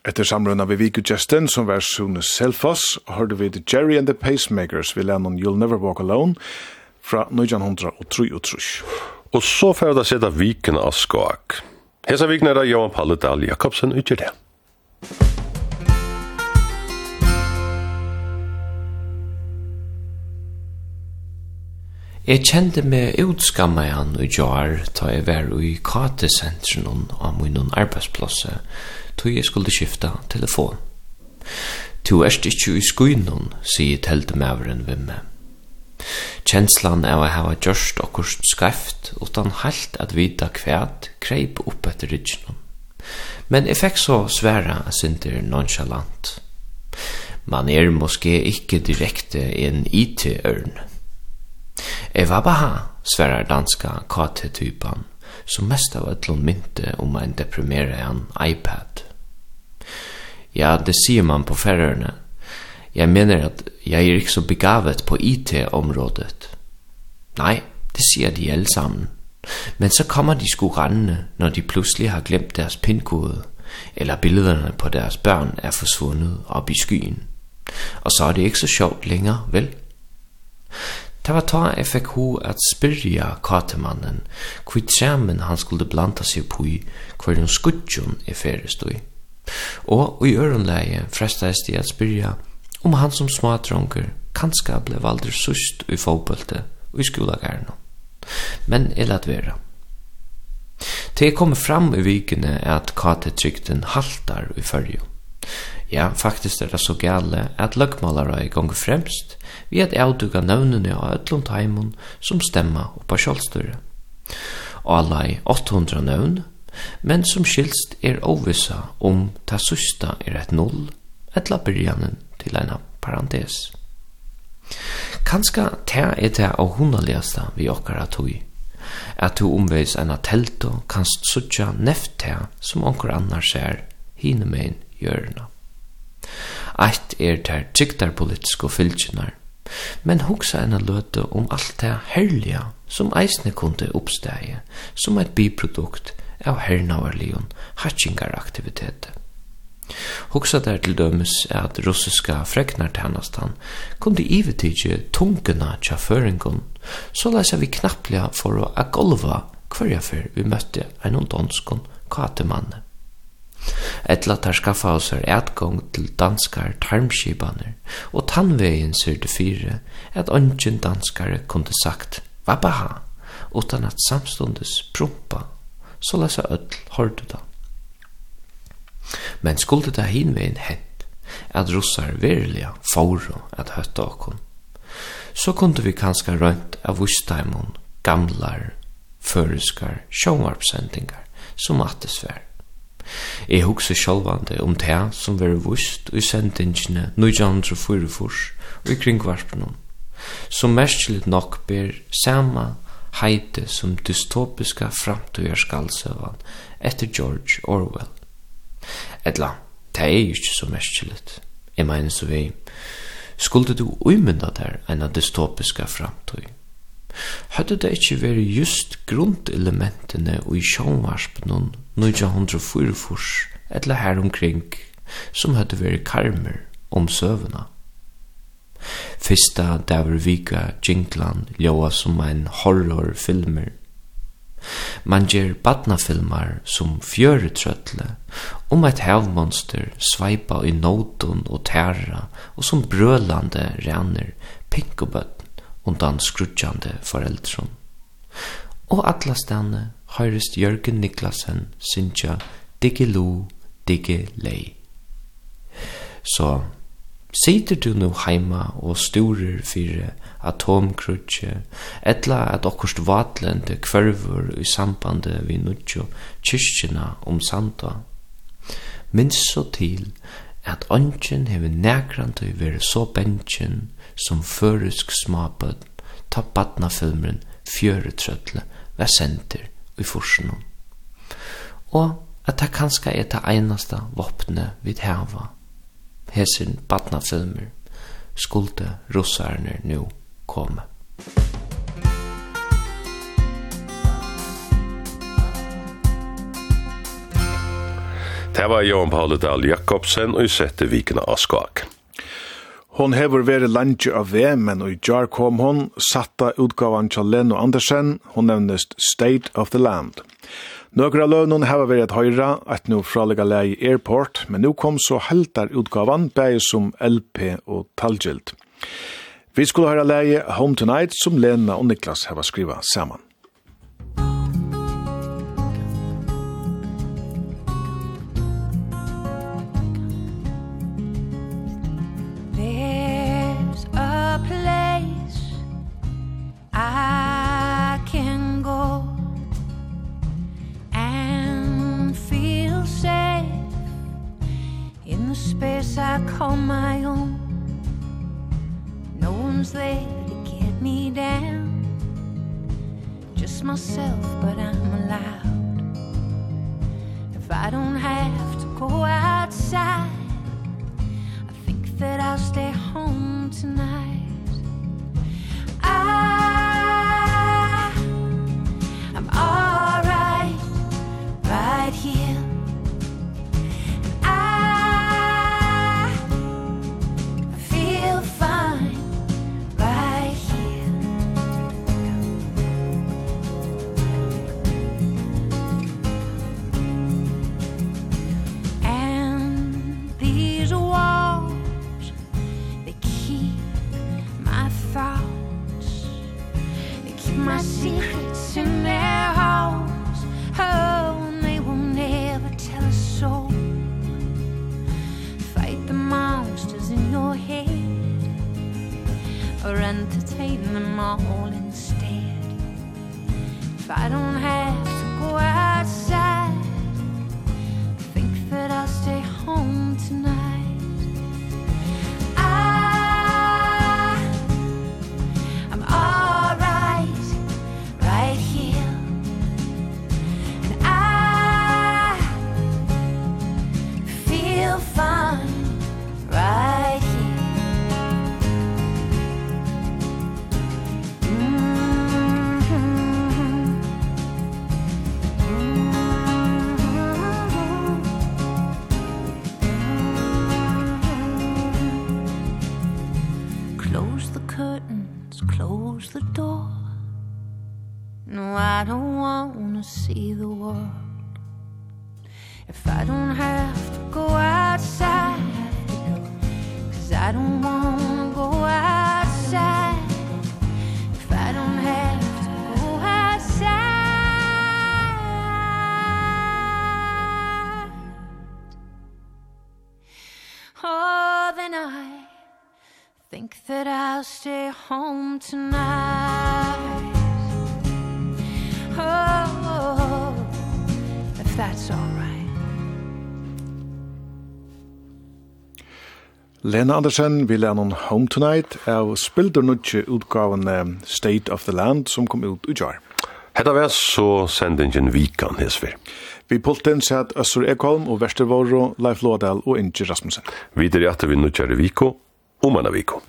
Etter 0.07 0.23
samrunda 0.23 0.65
vi 0.65 0.75
Viku 0.75 1.01
Justin, 1.09 1.47
som 1.47 1.65
var 1.67 1.79
Sune 1.79 2.21
Selfoss, 2.23 2.99
hørte 3.07 3.35
vi 3.35 3.49
The 3.49 3.61
Jerry 3.73 3.97
and 3.97 4.07
the 4.07 4.13
Pacemakers, 4.13 4.97
vi 4.97 5.03
lennom 5.03 5.35
You'll 5.35 5.57
Never 5.59 5.75
Walk 5.75 5.99
Alone, 5.99 6.35
fra 7.01 7.27
1903. 7.31 8.31
Og 9.33 9.43
så 9.43 9.73
fer 9.73 9.91
da 9.91 10.05
sette 10.07 10.29
Viken 10.31 10.79
av 10.79 10.95
skak. 10.95 11.59
Hesa 12.07 12.29
Viken 12.31 12.47
er 12.47 12.55
da 12.55 12.63
Johan 12.63 12.93
Palle 12.95 13.17
Dahl 13.19 13.43
Jakobsen 13.43 13.91
utgjør 13.99 14.21
det. 14.23 14.31
Jeg 22.27 22.43
kjente 22.47 22.81
meg 22.83 23.19
utskamma 23.23 23.89
han 23.91 24.15
og 24.19 24.39
jar 24.39 24.81
ta 24.95 25.11
jeg 25.11 25.27
var 25.27 25.51
i 25.63 25.75
katesentren 25.83 27.09
av 27.19 27.43
min 27.43 27.59
arbeidsplasse, 27.71 28.57
tog 29.17 29.33
jeg 29.33 29.45
skulle 29.45 29.73
skifta 29.73 30.13
telefon. 30.29 30.77
Tu 32.07 32.21
erst 32.23 32.45
ikkje 32.47 32.77
i 32.77 32.85
skuinon, 32.85 33.51
sier 33.67 33.99
teltemaveren 34.03 34.85
meg. 34.87 35.25
Kjenslan 36.47 37.03
av 37.03 37.25
å 37.25 37.31
hava 37.31 37.55
gjørst 37.59 37.99
okkurst 38.05 38.45
skreft, 38.47 39.11
utan 39.19 39.51
halt 39.63 39.97
at 39.99 40.13
vita 40.15 40.47
kvæt 40.53 41.11
kreip 41.23 41.59
opp 41.65 41.89
etter 41.89 42.11
rydgjennom. 42.13 42.55
Men 43.51 43.67
jeg 43.67 43.79
fikk 43.79 43.99
så 43.99 44.17
sværa 44.31 44.77
sinter 44.95 45.41
nonchalant. 45.43 46.37
Man 47.47 47.69
er 47.71 47.89
moske 47.95 48.33
ikke 48.49 48.79
direkte 48.83 49.41
en 49.67 49.85
IT-ørn. 49.91 50.79
Jeg 52.13 52.29
var 52.29 52.43
baha, 52.43 52.71
sværar 53.03 53.47
danska 53.47 54.01
KT-typan, 54.11 55.05
som 55.45 55.69
mest 55.71 55.95
av 55.95 56.09
ætlun 56.11 56.43
mynte 56.43 56.95
om 56.99 57.15
en 57.15 57.35
deprimere 57.37 57.99
en 58.03 58.25
iPad. 58.43 59.06
Ja, 60.57 60.77
det 60.77 60.95
sier 61.05 61.23
man 61.23 61.43
på 61.45 61.53
færøyene. 61.53 62.13
Jeg 62.95 63.09
mener 63.09 63.45
at 63.45 63.63
jeg 63.85 64.07
er 64.07 64.15
ikke 64.15 64.31
så 64.31 64.41
begavet 64.41 65.03
på 65.05 65.17
IT-området. 65.19 66.49
Nei, 67.37 67.59
det 67.93 68.05
sier 68.13 68.33
de 68.33 68.51
alle 68.51 68.65
sammen. 68.73 69.09
Men 69.77 69.89
så 69.89 70.03
kommer 70.03 70.33
de 70.33 70.49
sgu 70.51 70.67
rendende, 70.67 71.25
når 71.37 71.49
de 71.49 71.61
plutselig 71.61 72.09
har 72.11 72.21
glemt 72.21 72.55
deres 72.55 72.77
pindkode, 72.77 73.43
eller 73.95 74.15
billederne 74.15 74.73
på 74.77 74.89
deres 74.89 75.17
børn 75.17 75.59
er 75.63 75.71
forsvundet 75.71 76.39
op 76.47 76.69
i 76.69 76.79
skyen. 76.81 77.23
Og 78.01 78.11
så 78.11 78.25
er 78.25 78.33
det 78.33 78.41
ikke 78.41 78.59
så 78.59 78.67
sjovt 78.77 79.05
længere, 79.05 79.47
vel? 79.51 79.69
Det 81.25 81.35
var 81.35 81.41
ta 81.41 81.61
jeg 81.77 81.87
fikk 81.87 82.07
ho 82.15 82.35
at 82.35 82.55
spyrja 82.73 83.25
katemannen, 83.43 84.21
kvitt 84.65 84.91
skjermen 84.95 85.43
han 85.43 85.57
skulle 85.57 85.85
blanda 85.85 86.23
seg 86.23 86.47
på 86.49 86.65
i, 86.65 86.77
hver 87.23 87.35
hun 87.35 87.51
skudjon 87.51 88.17
er 88.27 88.33
ferdig 88.33 88.95
i. 88.95 88.99
Og 89.87 90.25
i 90.27 90.35
øronleie 90.35 91.05
frestast 91.13 91.67
de 91.67 91.77
at 91.79 91.89
spyrja 91.89 92.35
om 92.83 92.93
han 92.93 93.11
som 93.11 93.29
smadronker 93.29 94.11
kanska 94.37 94.79
ble 94.85 94.99
valdur 95.01 95.33
sust 95.33 95.83
i 95.87 95.97
fotbollte 95.97 96.63
og 96.93 97.01
i 97.01 97.07
skolagærna. 97.07 97.73
Men 98.67 98.91
jeg 98.97 99.07
lad 99.07 99.25
vera. 99.27 99.57
jeg 101.19 101.35
kom 101.35 101.55
fram 101.55 101.93
i 101.95 102.01
vikene 102.01 102.59
at 102.61 102.93
KT-trykten 102.95 103.83
haltar 103.83 104.51
i 104.55 104.61
fyrju. 104.61 105.01
Ja, 105.91 106.09
faktisk 106.13 106.61
er 106.61 106.67
det 106.67 106.79
så 106.83 106.93
gale 106.93 107.49
at 107.57 107.77
løgmalare 107.77 108.43
er 108.43 108.49
gong 108.51 108.73
fremst 108.75 109.37
vi 109.69 109.81
at 109.81 109.95
avduga 109.95 110.41
navnene 110.41 110.95
av 110.95 111.13
ætlund 111.15 111.47
taimun 111.47 111.93
som 112.19 112.41
stemma 112.43 112.89
oppa 112.99 113.17
sjolstyre. 113.17 113.77
Og 114.83 114.93
alla 114.97 115.23
i 115.27 115.37
800 115.45 116.03
navn 116.03 116.41
men 117.01 117.25
som 117.25 117.45
skilst 117.45 117.95
er 118.01 118.21
ovissa 118.23 118.83
om 118.99 119.29
ta 119.45 119.59
susta 119.61 120.15
er 120.25 120.37
et 120.41 120.51
null, 120.51 120.89
etla 121.35 121.59
byrjanen 121.63 122.17
til 122.41 122.57
eina 122.57 122.79
parentes. 123.01 123.71
Kanska 125.27 125.69
ta 125.85 126.11
er 126.17 126.33
ta 126.35 126.51
av 126.59 126.75
hundaligaste 126.77 127.49
vi 127.55 127.69
okkara 127.69 128.05
tog, 128.11 128.31
at 129.17 129.39
du 129.39 129.47
omveis 129.49 129.95
eina 129.99 130.17
telto 130.23 130.81
kanst 130.89 131.27
sutja 131.31 131.71
neft 131.77 132.17
ta 132.23 132.47
som 132.59 132.83
onkur 132.83 133.11
annar 133.13 133.43
ser 133.43 133.83
hinemein 134.15 134.77
hjørna. 134.99 135.47
Eitt 136.77 137.15
er 137.19 137.41
ter 137.43 137.67
trygtarpolitiske 137.73 138.69
fylgjinar, 138.69 139.33
men 140.03 140.23
hugsa 140.27 140.61
eina 140.63 140.79
løte 140.79 141.25
om 141.35 141.47
alt 141.51 141.75
det 141.81 141.95
herlige 142.13 142.63
som 142.87 143.11
eisne 143.19 143.51
kunde 143.51 143.89
oppstegje, 143.97 144.61
som 144.95 145.17
eit 145.19 145.35
biprodukt 145.35 146.13
av 146.47 146.59
hernavarlion 146.65 147.47
hatchingaraktivitet. 147.83 149.09
Hugsa 150.33 150.59
der 150.59 150.81
til 150.83 150.97
dømes 150.99 151.33
at 151.55 151.79
russiska 151.85 152.41
freknartænastan 152.43 153.55
kunde 154.03 154.23
ivetidje 154.23 154.99
tungena 155.15 155.77
tja 155.81 155.95
føringon, 155.95 156.63
så 157.13 157.31
lesa 157.31 157.57
vi 157.57 157.71
knapplega 157.71 158.27
for 158.35 158.59
å 158.59 158.73
agolva 158.75 159.45
hverja 159.71 160.01
fyr 160.03 160.27
vi 160.35 160.43
møtte 160.43 160.87
en 161.07 161.15
ondonskon 161.19 161.85
katemanne. 162.11 162.83
Etla 164.07 164.37
tar 164.39 164.55
skaffa 164.55 164.93
oss 164.95 165.09
er 165.15 165.25
etgång 165.37 165.81
til 165.95 166.11
danskar 166.19 166.75
tarmskibaner, 166.83 167.73
og 168.13 168.27
tannvegin 168.31 168.95
syr 168.95 169.17
det 169.23 169.31
fire 169.31 169.79
at 170.13 170.29
ongen 170.29 170.79
danskare 170.83 171.41
kunde 171.47 171.75
sagt 171.83 172.21
«Vabaha!» 172.47 173.01
utan 173.55 173.87
at 173.87 173.99
samstundes 174.09 174.81
prumpa 174.93 175.45
så 175.99 176.17
lesa 176.21 176.41
öll 176.49 176.67
hårdu 176.89 177.23
da. 177.31 177.39
Men 179.41 179.57
skulle 179.57 179.91
det 179.91 180.09
hinvein 180.11 180.57
hent, 180.57 181.05
at 181.49 181.69
russar 181.69 182.15
verilega 182.21 182.73
fóru 182.93 183.41
at 183.51 183.75
høtta 183.75 184.03
okkon, 184.03 184.39
så 185.33 185.53
kunde 185.53 185.81
vi 185.81 185.93
kanska 185.93 186.35
rönt 186.35 186.77
av 186.83 186.97
vustaimon 186.99 187.77
gamlar, 188.03 188.73
føreskar, 189.19 190.03
sjåvarpsendingar 190.09 191.25
som 191.55 191.81
attesvær. 191.81 192.41
Jeg 193.47 193.63
hugsa 193.63 193.95
sjálvande 193.95 194.59
om 194.63 194.75
det 194.75 194.99
som 195.15 195.39
var 195.39 195.55
vust 195.63 196.09
i 196.13 196.21
sendingene 196.21 197.11
1944 197.15 198.09
og 198.83 198.91
i 198.91 198.97
kringvarpenum, 198.99 199.75
som 200.49 200.75
merskilt 200.75 201.27
nok 201.27 201.61
ber 201.67 201.93
sama 202.23 202.73
heite 203.21 203.67
som 203.67 203.95
dystopiska 204.07 204.89
framtøyarskaldsøvan 205.03 206.37
etter 206.79 207.07
George 207.07 207.63
Orwell. 207.63 208.11
Etla, 209.25 209.55
det 209.95 210.03
er 210.03 210.19
jo 210.19 210.35
ikke 210.37 210.55
så 210.59 210.69
merkelig. 210.71 211.17
Jeg 211.77 211.85
mener 211.85 212.09
så 212.09 212.25
vi, 212.25 212.51
skulle 213.37 213.73
du 213.73 213.97
umynda 214.05 214.49
der 214.57 214.79
enn 214.89 215.05
dystopiska 215.13 215.85
framtøy? 215.85 216.47
Hadde 217.57 217.77
det 217.81 217.95
ikke 217.97 218.21
vært 218.21 218.43
just 218.53 218.99
grundelementene 219.09 220.39
og 220.45 220.57
i 220.57 220.61
sjånvarspenon 220.61 221.71
1944 221.97 223.73
etla 223.77 223.97
her 223.97 224.21
omkring 224.21 224.63
som 225.33 225.55
hadde 225.57 225.79
vært 225.81 226.05
karmer 226.05 226.61
om 226.91 227.07
søvna. 227.07 227.67
Fyrsta 229.19 229.81
daver 229.87 230.19
vika 230.23 230.71
jinglan 230.81 231.47
ljóa 231.57 231.91
som 231.91 232.21
ein 232.21 232.47
horrorfilmer. 232.61 233.71
Man 235.03 235.27
ger 235.27 235.53
badnafilmar 235.63 236.59
som 236.63 236.99
fjöretröttle 237.01 238.15
om 238.67 238.83
eit 238.83 238.99
hevmonster 239.05 239.91
sveipa 239.97 240.63
i 240.65 240.71
noton 240.73 241.45
og 241.47 241.63
terra 241.69 242.25
og 242.55 242.65
som 242.65 242.83
brølande 242.89 243.69
renner 243.85 244.33
pinkobøtten 244.73 245.47
undan 245.87 246.19
skrutjande 246.19 246.97
foreldron. 247.03 247.69
Og 248.91 249.03
alla 249.07 249.35
stane 249.35 249.83
høyrist 250.17 250.57
Jørgen 250.59 251.01
Niklasen 251.01 251.67
synsja 251.79 252.37
Digge 252.81 253.05
Lou, 253.05 253.47
Digge 253.87 254.27
Lei. 254.35 254.75
Så 256.23 256.61
Sitter 257.33 257.75
du 257.75 257.93
nu 257.93 258.13
heima 258.25 258.69
og 258.79 258.97
sturer 258.97 259.59
fyrir 259.63 260.13
atomkrutje, 260.39 261.61
etla 262.07 262.39
at 262.53 262.65
okkurst 262.65 263.01
vatlende 263.07 263.75
kvarvur 263.83 264.53
i 264.57 264.63
sambande 264.63 265.41
vi 265.43 265.57
nudjo 265.57 266.05
kyrkjena 266.41 267.09
om 267.27 267.41
sanda. 267.43 267.97
Minns 269.11 269.41
så 269.51 269.65
til 269.75 270.13
at 270.63 270.85
ongen 270.89 271.47
hever 271.47 271.69
nekrande 271.69 272.53
vere 272.59 272.79
så 272.79 273.05
bensjen 273.05 273.89
som 274.27 274.43
føresk 274.43 275.11
smabød 275.23 275.83
ta 276.31 276.41
badnafilmeren 276.41 277.43
fjøretrøtle 277.67 278.63
vesenter 278.97 279.67
i 279.97 280.03
forsenum. 280.03 280.63
Og 281.91 282.23
at 282.47 282.59
det 282.59 282.71
kanska 282.71 283.11
er 283.11 283.27
det 283.27 283.43
einaste 283.43 283.99
våpne 284.15 284.71
vi 284.81 284.95
heva 285.01 285.51
hesin 286.31 286.79
badnafilmer 286.87 287.71
skulde 288.35 288.97
russarnir 289.07 289.79
nu 289.83 290.05
koma. 290.45 290.81
Det 298.57 298.67
var 298.67 298.81
Johan 298.81 299.09
Paul 299.09 299.37
Dahl 299.39 299.65
Jakobsen 299.65 300.33
og 300.33 300.49
sette 300.49 300.87
vikene 300.89 301.21
av 301.29 301.37
skak. 301.37 301.83
Hon 302.97 303.13
hever 303.13 303.43
veri 303.45 303.67
landje 303.69 304.09
av 304.09 304.31
VM, 304.33 304.71
og 304.81 304.89
i 304.89 304.97
jar 305.05 305.27
kom 305.29 305.59
hon, 305.61 305.83
satta 306.01 306.55
utgavan 306.57 307.11
til 307.13 307.29
Leno 307.29 307.59
Andersen, 307.61 308.15
hon 308.33 308.49
nevnest 308.49 308.95
State 308.97 309.53
of 309.53 309.69
the 309.69 309.77
Land. 309.77 310.23
Nøkra 310.97 311.27
lønnen 311.29 311.67
hava 311.69 311.83
vært 311.91 312.15
høyra, 312.15 312.55
at 312.65 312.87
nu 312.89 313.03
fralega 313.05 313.43
lei 313.45 313.75
airport, 313.85 314.47
men 314.49 314.63
nu 314.65 314.71
kom 314.73 314.95
så 314.97 315.19
heltar 315.21 315.69
utgavan, 315.69 316.31
bæg 316.33 316.57
som 316.63 316.87
LP 316.97 317.59
og 317.67 317.85
talgilt. 318.01 318.55
Vi 319.53 319.67
skulle 319.69 319.91
høyra 319.91 320.07
lei 320.07 320.39
Home 320.57 320.79
Tonight, 320.79 321.13
som 321.21 321.37
Lena 321.37 321.77
og 321.77 321.91
Niklas 321.91 322.25
hava 322.31 322.41
skriva 322.41 322.79
saman. 322.81 323.26
space 345.57 345.97
I 345.97 346.23
call 346.27 346.55
my 346.55 347.03
own 347.03 347.29
No 349.19 349.31
one's 349.31 349.71
there 349.71 350.05
to 350.29 350.35
get 350.51 350.73
me 350.81 351.09
down. 351.09 351.63
Just 353.35 353.63
myself 353.63 354.21
but 354.41 354.55
I'm 354.59 354.93
allowed. 354.99 355.97
If 357.39 357.51
I 357.51 357.71
don't 357.71 357.95
have 357.95 358.51
to 358.61 358.67
go 358.81 358.89
outside 359.03 360.11
I 361.49 361.53
think 361.65 361.97
that 361.97 362.19
I'll 362.19 362.43
stay 362.51 362.71
home 362.71 363.49
tonight. 363.49 364.25
I 365.81 365.97
I'm 369.15 369.27
all 369.45 369.99
right 370.13 370.57
right 371.45 371.93
here. 371.93 372.16
entertain 409.87 410.61
them 410.73 410.99
all 410.99 411.45
instead. 411.45 412.35
If 413.79 413.89
I 413.89 414.09
don't 414.09 414.35
have 414.35 414.83
to 414.83 415.05
go 415.21 415.37
outside 415.37 416.51
I 417.97 418.03
think 418.13 418.33
that 418.49 418.69
I'll 418.69 418.87
stay 418.87 419.21
home. 419.21 419.86
home 484.89 485.39
tonight 485.39 486.77
Oh, 488.99 490.33
if 491.39 491.57
that's 491.57 491.91
all 491.91 492.11
right 492.15 492.47
Lena 496.61 496.93
Andersen 496.93 497.49
vil 497.49 497.59
lærne 497.59 497.81
noen 497.81 497.91
Home 498.07 498.27
Tonight 498.27 498.77
av 498.87 499.15
spilder 499.19 499.61
nutje 499.61 500.05
utgaven 500.07 500.65
State 501.03 501.51
of 501.51 501.67
the 501.67 501.75
Land 501.75 502.07
som 502.07 502.27
kom 502.27 502.43
ut 502.43 502.65
i 502.67 502.73
jar. 502.73 502.99
Hetta 503.53 503.73
var 503.73 503.87
så 503.91 504.47
sendingen 504.47 505.11
vikan 505.13 505.55
hesver. 505.59 505.95
Vi 506.47 506.59
pulten 506.59 507.01
sett 507.01 507.35
Øssur 507.35 507.67
Ekholm 507.67 508.07
og 508.07 508.21
Vestervåro, 508.21 508.95
Leif 508.97 509.21
Lådal 509.23 509.61
og 509.65 509.79
Inge 509.79 510.07
Rasmussen. 510.09 510.43
Videre 510.73 511.11
at 511.11 511.23
vi 511.29 511.35
nutjar 511.35 511.71
i 511.71 511.75
viko, 511.75 512.13
om 512.63 512.77
anna 512.77 512.91
viko. 512.91 513.21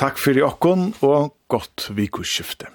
Takk 0.00 0.16
fyrir 0.16 0.46
okkon 0.46 0.94
og 1.04 1.34
godt 1.52 1.90
vikuskifte. 1.92 2.70